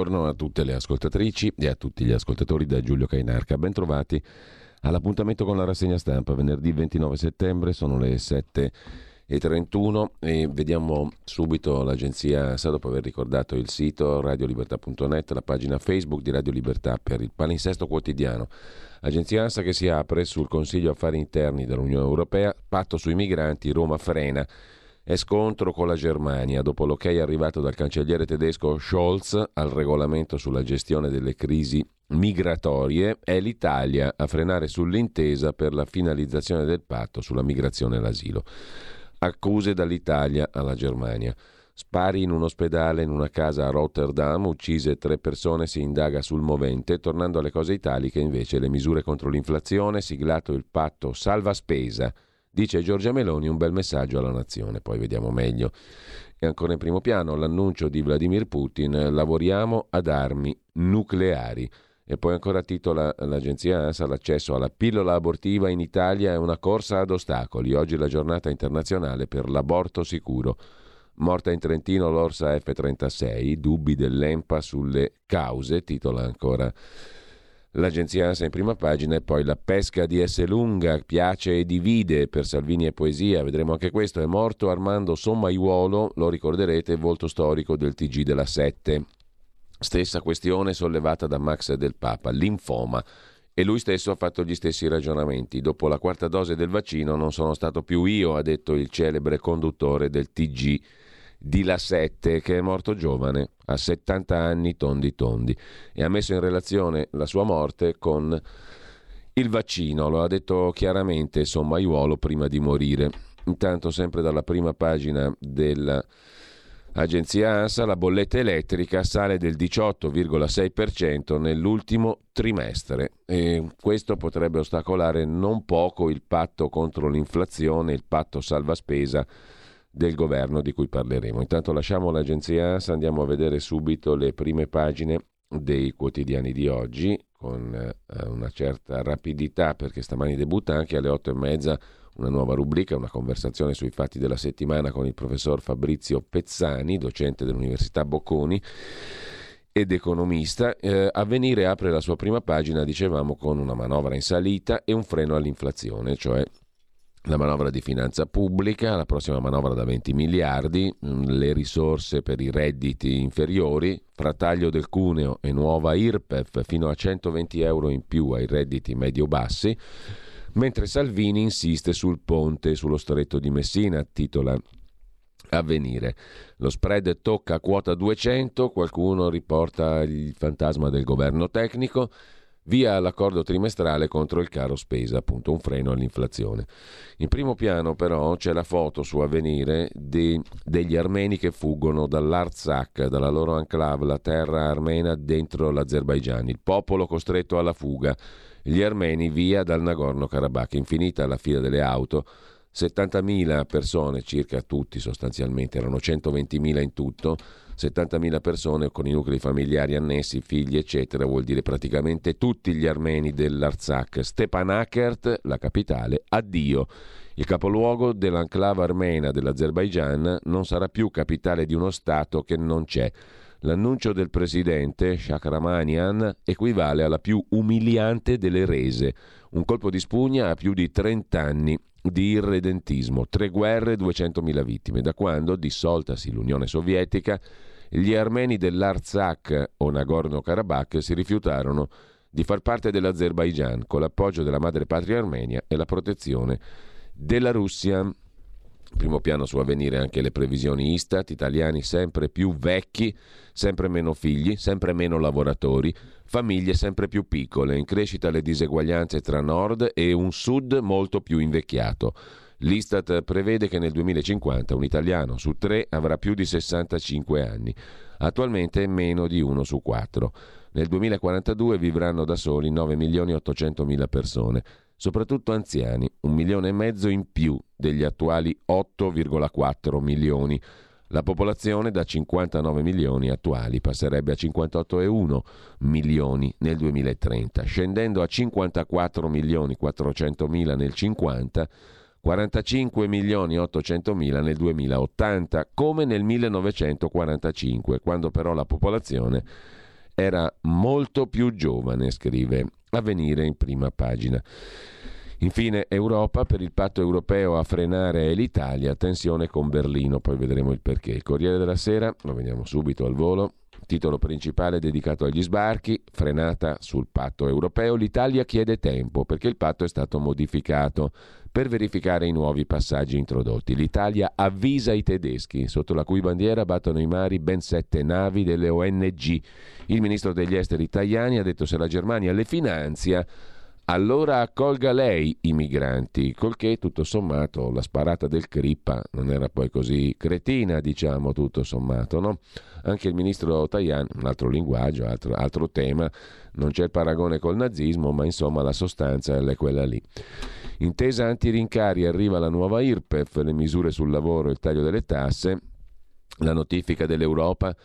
Buongiorno 0.00 0.28
a 0.28 0.32
tutte 0.32 0.64
le 0.64 0.72
ascoltatrici 0.72 1.52
e 1.58 1.68
a 1.68 1.74
tutti 1.74 2.06
gli 2.06 2.12
ascoltatori 2.12 2.64
da 2.64 2.80
Giulio 2.80 3.06
Cainarca. 3.06 3.58
Bentrovati 3.58 4.20
all'appuntamento 4.80 5.44
con 5.44 5.58
la 5.58 5.64
rassegna 5.64 5.98
stampa. 5.98 6.32
Venerdì 6.32 6.72
29 6.72 7.16
settembre 7.18 7.74
sono 7.74 7.98
le 7.98 8.16
7 8.16 8.72
e 9.26 9.38
31 9.38 10.12
vediamo 10.20 11.12
subito 11.22 11.82
l'agenzia 11.82 12.46
ANSA 12.46 12.70
dopo 12.70 12.88
aver 12.88 13.04
ricordato 13.04 13.56
il 13.56 13.68
sito 13.68 14.22
radiolibertà.net, 14.22 15.32
la 15.32 15.42
pagina 15.42 15.78
Facebook 15.78 16.22
di 16.22 16.30
Radio 16.30 16.52
Libertà 16.52 16.98
per 17.00 17.20
il 17.20 17.30
palinsesto 17.34 17.86
quotidiano. 17.86 18.48
Agenzia 19.02 19.42
ANSA 19.42 19.60
che 19.60 19.74
si 19.74 19.88
apre 19.88 20.24
sul 20.24 20.48
Consiglio 20.48 20.92
Affari 20.92 21.18
Interni 21.18 21.66
dell'Unione 21.66 22.06
Europea, 22.06 22.56
patto 22.66 22.96
sui 22.96 23.14
migranti, 23.14 23.70
Roma 23.70 23.98
frena 23.98 24.46
è 25.02 25.16
scontro 25.16 25.72
con 25.72 25.86
la 25.86 25.94
Germania. 25.94 26.62
Dopo 26.62 26.84
l'ok 26.86 27.06
arrivato 27.06 27.60
dal 27.60 27.74
cancelliere 27.74 28.26
tedesco 28.26 28.78
Scholz 28.78 29.42
al 29.54 29.70
regolamento 29.70 30.36
sulla 30.36 30.62
gestione 30.62 31.08
delle 31.08 31.34
crisi 31.34 31.84
migratorie, 32.08 33.18
è 33.22 33.40
l'Italia 33.40 34.14
a 34.16 34.26
frenare 34.26 34.68
sull'intesa 34.68 35.52
per 35.52 35.74
la 35.74 35.84
finalizzazione 35.84 36.64
del 36.64 36.82
patto 36.82 37.20
sulla 37.20 37.42
migrazione 37.42 37.96
e 37.96 38.00
l'asilo. 38.00 38.44
Accuse 39.18 39.74
dall'Italia 39.74 40.48
alla 40.52 40.74
Germania. 40.74 41.34
Spari 41.72 42.22
in 42.22 42.30
un 42.30 42.42
ospedale 42.42 43.02
in 43.02 43.10
una 43.10 43.30
casa 43.30 43.66
a 43.66 43.70
Rotterdam, 43.70 44.46
uccise 44.46 44.96
tre 44.96 45.18
persone, 45.18 45.66
si 45.66 45.80
indaga 45.80 46.20
sul 46.20 46.42
movente. 46.42 46.98
Tornando 47.00 47.38
alle 47.38 47.50
cose 47.50 47.72
italiche, 47.72 48.20
invece, 48.20 48.58
le 48.58 48.68
misure 48.68 49.02
contro 49.02 49.30
l'inflazione, 49.30 50.02
siglato 50.02 50.52
il 50.52 50.66
patto 50.70 51.12
salva 51.12 51.54
spesa 51.54 52.12
Dice 52.52 52.82
Giorgia 52.82 53.12
Meloni 53.12 53.46
un 53.46 53.56
bel 53.56 53.72
messaggio 53.72 54.18
alla 54.18 54.32
nazione, 54.32 54.80
poi 54.80 54.98
vediamo 54.98 55.30
meglio. 55.30 55.70
E 56.36 56.46
ancora 56.46 56.72
in 56.72 56.78
primo 56.78 57.00
piano 57.00 57.36
l'annuncio 57.36 57.88
di 57.88 58.02
Vladimir 58.02 58.46
Putin, 58.46 59.14
lavoriamo 59.14 59.86
ad 59.88 60.08
armi 60.08 60.58
nucleari. 60.72 61.70
E 62.04 62.18
poi 62.18 62.32
ancora 62.32 62.60
titola 62.62 63.14
l'agenzia 63.18 63.78
ANSA 63.78 64.08
l'accesso 64.08 64.56
alla 64.56 64.68
pillola 64.68 65.14
abortiva 65.14 65.68
in 65.70 65.78
Italia 65.78 66.32
è 66.32 66.36
una 66.36 66.58
corsa 66.58 66.98
ad 66.98 67.10
ostacoli. 67.10 67.72
Oggi 67.74 67.96
la 67.96 68.08
giornata 68.08 68.50
internazionale 68.50 69.28
per 69.28 69.48
l'aborto 69.48 70.02
sicuro. 70.02 70.56
Morta 71.20 71.52
in 71.52 71.60
Trentino 71.60 72.10
l'Orsa 72.10 72.58
F-36, 72.58 73.54
dubbi 73.58 73.94
dell'EMPA 73.94 74.60
sulle 74.60 75.12
cause, 75.24 75.84
titola 75.84 76.22
ancora 76.22 76.72
L'agenzia 77.74 78.26
ANSA 78.26 78.46
in 78.46 78.50
prima 78.50 78.74
pagina 78.74 79.14
e 79.14 79.20
poi 79.20 79.44
la 79.44 79.54
pesca 79.54 80.04
di 80.04 80.26
S. 80.26 80.44
Lunga 80.44 80.98
piace 81.06 81.58
e 81.58 81.64
divide 81.64 82.26
per 82.26 82.44
Salvini 82.44 82.86
e 82.86 82.92
poesia, 82.92 83.44
vedremo 83.44 83.72
anche 83.72 83.92
questo, 83.92 84.20
è 84.20 84.26
morto 84.26 84.70
Armando 84.70 85.14
Sommaiuolo, 85.14 86.10
lo 86.16 86.28
ricorderete, 86.28 86.96
volto 86.96 87.28
storico 87.28 87.76
del 87.76 87.94
TG 87.94 88.22
della 88.22 88.44
7. 88.44 89.04
Stessa 89.78 90.20
questione 90.20 90.74
sollevata 90.74 91.28
da 91.28 91.38
Max 91.38 91.72
del 91.74 91.94
Papa, 91.94 92.30
linfoma. 92.30 93.04
E 93.54 93.62
lui 93.62 93.78
stesso 93.78 94.10
ha 94.10 94.16
fatto 94.16 94.42
gli 94.42 94.56
stessi 94.56 94.88
ragionamenti. 94.88 95.60
Dopo 95.60 95.86
la 95.86 95.98
quarta 95.98 96.26
dose 96.26 96.56
del 96.56 96.68
vaccino 96.68 97.14
non 97.14 97.30
sono 97.30 97.54
stato 97.54 97.82
più 97.82 98.04
io, 98.04 98.34
ha 98.34 98.42
detto 98.42 98.74
il 98.74 98.88
celebre 98.88 99.38
conduttore 99.38 100.10
del 100.10 100.32
TG 100.32 100.80
di 101.38 101.62
La 101.62 101.78
Sette, 101.78 102.40
che 102.40 102.58
è 102.58 102.60
morto 102.60 102.94
giovane, 102.94 103.50
a 103.70 103.76
70 103.76 104.36
anni 104.36 104.76
tondi 104.76 105.14
tondi, 105.14 105.56
e 105.92 106.02
ha 106.02 106.08
messo 106.08 106.34
in 106.34 106.40
relazione 106.40 107.08
la 107.12 107.26
sua 107.26 107.44
morte 107.44 107.96
con 107.98 108.38
il 109.32 109.48
vaccino, 109.48 110.08
lo 110.08 110.22
ha 110.22 110.26
detto 110.26 110.72
chiaramente 110.74 111.44
Sommaiuolo 111.44 112.16
prima 112.16 112.48
di 112.48 112.58
morire. 112.60 113.10
Intanto, 113.44 113.90
sempre 113.90 114.22
dalla 114.22 114.42
prima 114.42 114.74
pagina 114.74 115.32
dell'agenzia 115.38 117.60
ANSA, 117.60 117.86
la 117.86 117.96
bolletta 117.96 118.38
elettrica 118.38 119.02
sale 119.02 119.38
del 119.38 119.56
18,6% 119.56 121.40
nell'ultimo 121.40 122.18
trimestre. 122.32 123.12
E 123.24 123.66
questo 123.80 124.16
potrebbe 124.16 124.58
ostacolare 124.58 125.24
non 125.24 125.64
poco 125.64 126.10
il 126.10 126.22
patto 126.26 126.68
contro 126.68 127.08
l'inflazione, 127.08 127.94
il 127.94 128.04
patto 128.06 128.40
salva 128.40 128.74
spesa 128.74 129.26
del 129.90 130.14
governo 130.14 130.62
di 130.62 130.72
cui 130.72 130.88
parleremo. 130.88 131.40
Intanto 131.40 131.72
lasciamo 131.72 132.10
l'agenzia 132.10 132.72
ANSA, 132.72 132.92
andiamo 132.92 133.22
a 133.22 133.26
vedere 133.26 133.58
subito 133.58 134.14
le 134.14 134.32
prime 134.32 134.66
pagine 134.66 135.18
dei 135.48 135.92
quotidiani 135.92 136.52
di 136.52 136.68
oggi 136.68 137.18
con 137.32 137.74
eh, 137.74 138.26
una 138.28 138.50
certa 138.50 139.02
rapidità 139.02 139.74
perché 139.74 140.02
stamani 140.02 140.36
debutta 140.36 140.74
anche 140.74 140.96
alle 140.96 141.08
otto 141.08 141.30
e 141.30 141.34
mezza 141.34 141.78
una 142.16 142.28
nuova 142.28 142.54
rubrica, 142.54 142.96
una 142.96 143.08
conversazione 143.08 143.74
sui 143.74 143.90
fatti 143.90 144.18
della 144.18 144.36
settimana 144.36 144.92
con 144.92 145.06
il 145.06 145.14
professor 145.14 145.60
Fabrizio 145.60 146.20
Pezzani, 146.20 146.98
docente 146.98 147.44
dell'Università 147.44 148.04
Bocconi 148.04 148.62
ed 149.72 149.92
economista. 149.92 150.76
Eh, 150.76 151.08
Avvenire 151.10 151.66
apre 151.66 151.90
la 151.90 152.00
sua 152.00 152.16
prima 152.16 152.40
pagina, 152.40 152.84
dicevamo, 152.84 153.36
con 153.36 153.58
una 153.58 153.74
manovra 153.74 154.14
in 154.14 154.22
salita 154.22 154.84
e 154.84 154.92
un 154.92 155.02
freno 155.02 155.34
all'inflazione, 155.34 156.16
cioè 156.16 156.44
la 157.24 157.36
manovra 157.36 157.68
di 157.68 157.82
finanza 157.82 158.24
pubblica, 158.24 158.96
la 158.96 159.04
prossima 159.04 159.40
manovra 159.40 159.74
da 159.74 159.84
20 159.84 160.14
miliardi, 160.14 160.94
mm, 161.04 161.24
le 161.24 161.52
risorse 161.52 162.22
per 162.22 162.40
i 162.40 162.50
redditi 162.50 163.20
inferiori, 163.20 164.00
frataglio 164.12 164.70
del 164.70 164.88
cuneo 164.88 165.38
e 165.42 165.52
nuova 165.52 165.94
IRPEF 165.94 166.62
fino 166.64 166.88
a 166.88 166.94
120 166.94 167.60
euro 167.60 167.90
in 167.90 168.06
più 168.06 168.30
ai 168.30 168.46
redditi 168.46 168.94
medio-bassi, 168.94 169.76
mentre 170.54 170.86
Salvini 170.86 171.42
insiste 171.42 171.92
sul 171.92 172.20
ponte 172.24 172.74
sullo 172.74 172.96
stretto 172.96 173.38
di 173.38 173.50
Messina, 173.50 174.06
titola 174.10 174.58
Avvenire. 175.50 176.14
Lo 176.56 176.70
spread 176.70 177.20
tocca 177.20 177.60
quota 177.60 177.94
200, 177.94 178.70
qualcuno 178.70 179.28
riporta 179.28 180.02
il 180.02 180.32
fantasma 180.36 180.90
del 180.90 181.04
governo 181.04 181.50
tecnico, 181.50 182.10
Via 182.70 183.00
l'accordo 183.00 183.42
trimestrale 183.42 184.06
contro 184.06 184.40
il 184.40 184.48
caro 184.48 184.76
spesa, 184.76 185.18
appunto 185.18 185.50
un 185.50 185.58
freno 185.58 185.90
all'inflazione. 185.90 186.66
In 187.16 187.26
primo 187.26 187.56
piano 187.56 187.96
però 187.96 188.36
c'è 188.36 188.52
la 188.52 188.62
foto 188.62 189.02
su 189.02 189.18
Avvenire 189.18 189.90
di, 189.92 190.40
degli 190.64 190.94
armeni 190.94 191.36
che 191.36 191.50
fuggono 191.50 192.06
dall'Artsakh, 192.06 193.08
dalla 193.08 193.28
loro 193.28 193.58
enclave, 193.58 194.06
la 194.06 194.20
terra 194.20 194.68
armena 194.68 195.16
dentro 195.16 195.72
l'Azerbaigian, 195.72 196.48
il 196.48 196.60
popolo 196.62 197.08
costretto 197.08 197.58
alla 197.58 197.72
fuga, 197.72 198.16
gli 198.62 198.82
armeni 198.82 199.30
via 199.30 199.64
dal 199.64 199.82
Nagorno-Karabakh, 199.82 200.74
infinita 200.74 201.26
la 201.26 201.38
fila 201.38 201.58
delle 201.58 201.80
auto, 201.80 202.24
70.000 202.72 203.66
persone, 203.66 204.22
circa 204.22 204.62
tutti 204.62 205.00
sostanzialmente, 205.00 205.78
erano 205.78 205.96
120.000 205.96 206.80
in 206.80 206.92
tutto, 206.92 207.36
70.000 207.80 208.40
persone 208.40 208.90
con 208.90 209.06
i 209.06 209.12
nuclei 209.12 209.38
familiari 209.38 209.96
annessi, 209.96 210.42
figli, 210.42 210.76
eccetera, 210.76 211.24
vuol 211.24 211.44
dire 211.44 211.62
praticamente 211.62 212.36
tutti 212.36 212.74
gli 212.74 212.86
armeni 212.86 213.32
dell'Artsakh. 213.32 214.20
Stepanakert, 214.20 215.40
la 215.44 215.56
capitale, 215.56 216.22
addio. 216.28 216.86
Il 217.34 217.46
capoluogo 217.46 218.12
dell'enclave 218.12 218.82
armena 218.82 219.30
dell'Azerbaigian 219.30 220.40
non 220.42 220.66
sarà 220.66 220.88
più 220.88 221.10
capitale 221.10 221.64
di 221.64 221.72
uno 221.72 221.90
Stato 221.90 222.42
che 222.42 222.58
non 222.58 222.84
c'è. 222.84 223.10
L'annuncio 223.60 224.12
del 224.12 224.28
presidente 224.28 225.16
Shakramanian 225.16 226.36
equivale 226.44 227.02
alla 227.02 227.18
più 227.18 227.42
umiliante 227.50 228.36
delle 228.36 228.66
rese, 228.66 229.14
un 229.50 229.64
colpo 229.64 229.88
di 229.88 229.98
spugna 229.98 230.50
a 230.50 230.54
più 230.54 230.74
di 230.74 230.90
30 230.90 231.40
anni 231.40 231.78
di 232.02 232.30
irredentismo, 232.30 233.28
tre 233.28 233.48
guerre, 233.48 233.96
200.000 233.96 234.62
vittime, 234.64 235.00
da 235.00 235.14
quando, 235.14 235.56
dissoltasi 235.56 236.32
l'Unione 236.32 236.66
Sovietica, 236.66 237.40
gli 237.88 238.14
armeni 238.14 238.56
dell'Artsakh 238.56 239.72
o 239.78 239.90
Nagorno-Karabakh 239.90 240.98
si 240.98 241.14
rifiutarono 241.14 241.88
di 242.30 242.44
far 242.44 242.60
parte 242.60 242.90
dell'Azerbaigian 242.90 243.84
con 243.86 244.00
l'appoggio 244.00 244.44
della 244.44 244.60
madrepatria 244.60 245.18
armenia 245.18 245.64
e 245.66 245.76
la 245.76 245.84
protezione 245.84 246.58
della 247.12 247.50
Russia. 247.50 248.08
Primo 248.96 249.20
piano 249.20 249.46
su 249.46 249.58
avvenire 249.58 249.96
anche 249.96 250.20
le 250.20 250.30
previsioni 250.30 250.92
Istat, 250.92 251.30
italiani 251.30 251.82
sempre 251.82 252.28
più 252.28 252.54
vecchi, 252.56 253.16
sempre 253.52 253.88
meno 253.88 254.12
figli, 254.12 254.56
sempre 254.56 254.92
meno 254.92 255.18
lavoratori, 255.18 255.94
famiglie 256.24 256.74
sempre 256.74 257.08
più 257.08 257.26
piccole, 257.26 257.78
in 257.78 257.84
crescita 257.84 258.30
le 258.30 258.42
diseguaglianze 258.42 259.20
tra 259.20 259.40
nord 259.40 259.92
e 259.94 260.12
un 260.12 260.32
sud 260.32 260.78
molto 260.82 261.20
più 261.20 261.38
invecchiato. 261.38 262.12
L'Istat 262.62 263.22
prevede 263.22 263.68
che 263.68 263.78
nel 263.78 263.92
2050 263.92 264.74
un 264.74 264.84
italiano 264.84 265.38
su 265.38 265.56
tre 265.56 265.86
avrà 265.88 266.18
più 266.18 266.34
di 266.34 266.44
65 266.44 267.42
anni, 267.46 267.74
attualmente 268.18 268.86
meno 268.86 269.26
di 269.26 269.40
uno 269.40 269.64
su 269.64 269.80
quattro. 269.80 270.34
Nel 270.72 270.86
2042 270.88 271.78
vivranno 271.78 272.24
da 272.26 272.36
soli 272.36 272.70
9 272.70 272.96
milioni 272.96 273.32
e 273.32 273.36
800 273.36 273.84
mila 273.86 274.08
persone, 274.08 274.62
soprattutto 275.00 275.52
anziani, 275.52 276.06
un 276.20 276.34
milione 276.34 276.68
e 276.68 276.72
mezzo 276.72 277.08
in 277.08 277.32
più 277.32 277.58
degli 277.74 278.04
attuali 278.04 278.54
8,4 278.70 279.98
milioni. 279.98 280.60
La 281.06 281.22
popolazione 281.22 281.90
da 281.90 282.04
59 282.04 282.82
milioni 282.82 283.30
attuali 283.30 283.80
passerebbe 283.80 284.32
a 284.32 284.36
58,1 284.36 285.40
milioni 285.78 286.54
nel 286.58 286.76
2030, 286.76 287.62
scendendo 287.62 288.20
a 288.20 288.26
54 288.26 289.26
milioni 289.28 289.74
400 289.74 290.46
mila 290.48 290.76
nel 290.76 290.92
50 290.92 291.68
45 292.20 293.08
milioni 293.08 293.56
800 293.56 294.14
mila 294.14 294.42
nel 294.42 294.56
2080, 294.56 295.70
come 295.72 296.04
nel 296.04 296.22
1945, 296.22 298.00
quando 298.00 298.30
però 298.30 298.52
la 298.52 298.66
popolazione 298.66 299.42
era 300.14 300.52
molto 300.64 301.26
più 301.26 301.54
giovane, 301.54 302.10
scrive 302.10 302.66
Avvenire 302.90 303.46
in 303.46 303.56
prima 303.56 303.90
pagina. 303.90 304.42
Infine 305.42 305.86
Europa, 305.88 306.44
per 306.44 306.60
il 306.60 306.72
patto 306.72 307.00
europeo 307.00 307.56
a 307.56 307.62
frenare 307.62 308.34
l'Italia, 308.34 308.94
tensione 308.94 309.46
con 309.46 309.70
Berlino, 309.70 310.20
poi 310.20 310.36
vedremo 310.36 310.70
il 310.72 310.80
perché. 310.80 311.12
Il 311.12 311.22
Corriere 311.22 311.56
della 311.56 311.76
Sera, 311.76 312.14
lo 312.22 312.34
vediamo 312.34 312.66
subito 312.66 313.06
al 313.06 313.14
volo, 313.14 313.54
titolo 313.86 314.18
principale 314.18 314.78
dedicato 314.78 315.24
agli 315.24 315.42
sbarchi, 315.42 316.00
frenata 316.12 316.76
sul 316.78 317.08
patto 317.10 317.48
europeo, 317.48 317.94
l'Italia 317.94 318.44
chiede 318.44 318.78
tempo 318.78 319.24
perché 319.24 319.48
il 319.48 319.56
patto 319.56 319.84
è 319.84 319.88
stato 319.88 320.18
modificato 320.18 321.10
per 321.50 321.68
verificare 321.68 322.26
i 322.26 322.32
nuovi 322.32 322.64
passaggi 322.64 323.18
introdotti. 323.18 323.74
L'Italia 323.74 324.32
avvisa 324.34 324.92
i 324.92 325.02
tedeschi, 325.02 325.66
sotto 325.68 325.94
la 325.94 326.04
cui 326.04 326.20
bandiera 326.20 326.64
battono 326.64 327.00
i 327.00 327.06
mari 327.06 327.38
ben 327.38 327.60
sette 327.60 328.02
navi 328.02 328.44
delle 328.44 328.68
ONG. 328.68 329.40
Il 329.86 330.00
ministro 330.00 330.32
degli 330.32 330.54
esteri 330.54 330.88
Tajani 330.88 331.38
ha 331.38 331.42
detto 331.42 331.66
se 331.66 331.76
la 331.76 331.88
Germania 331.88 332.32
le 332.32 332.44
finanzia 332.44 333.26
allora 333.92 334.40
accolga 334.40 334.92
lei 334.92 335.36
i 335.40 335.52
migranti, 335.52 336.32
col 336.32 336.54
che 336.54 336.78
tutto 336.78 337.02
sommato 337.02 337.72
la 337.72 337.82
sparata 337.82 338.28
del 338.28 338.46
Crippa 338.46 339.02
non 339.12 339.32
era 339.32 339.48
poi 339.48 339.68
così 339.68 340.14
cretina, 340.16 340.78
diciamo 340.78 341.32
tutto 341.32 341.64
sommato, 341.64 342.20
no? 342.20 342.38
Anche 342.84 343.08
il 343.08 343.14
ministro 343.14 343.66
Tajani, 343.66 344.10
un 344.14 344.26
altro 344.26 344.48
linguaggio, 344.48 345.06
altro, 345.06 345.34
altro 345.34 345.68
tema, 345.70 346.08
non 346.52 346.70
c'è 346.70 346.84
il 346.84 346.92
paragone 346.92 347.40
col 347.40 347.56
nazismo, 347.56 348.12
ma 348.12 348.24
insomma 348.24 348.62
la 348.62 348.72
sostanza 348.72 349.36
è 349.36 349.54
quella 349.56 349.84
lì. 349.84 350.00
Intesa 350.82 351.26
anti-rincari 351.26 352.06
arriva 352.06 352.38
la 352.38 352.48
nuova 352.48 352.80
IRPEF, 352.80 353.42
le 353.42 353.52
misure 353.52 353.90
sul 353.90 354.10
lavoro 354.10 354.48
e 354.48 354.52
il 354.52 354.58
taglio 354.58 354.82
delle 354.82 355.04
tasse, 355.04 355.58
la 356.38 356.54
notifica 356.54 357.04
dell'Europa 357.04 357.76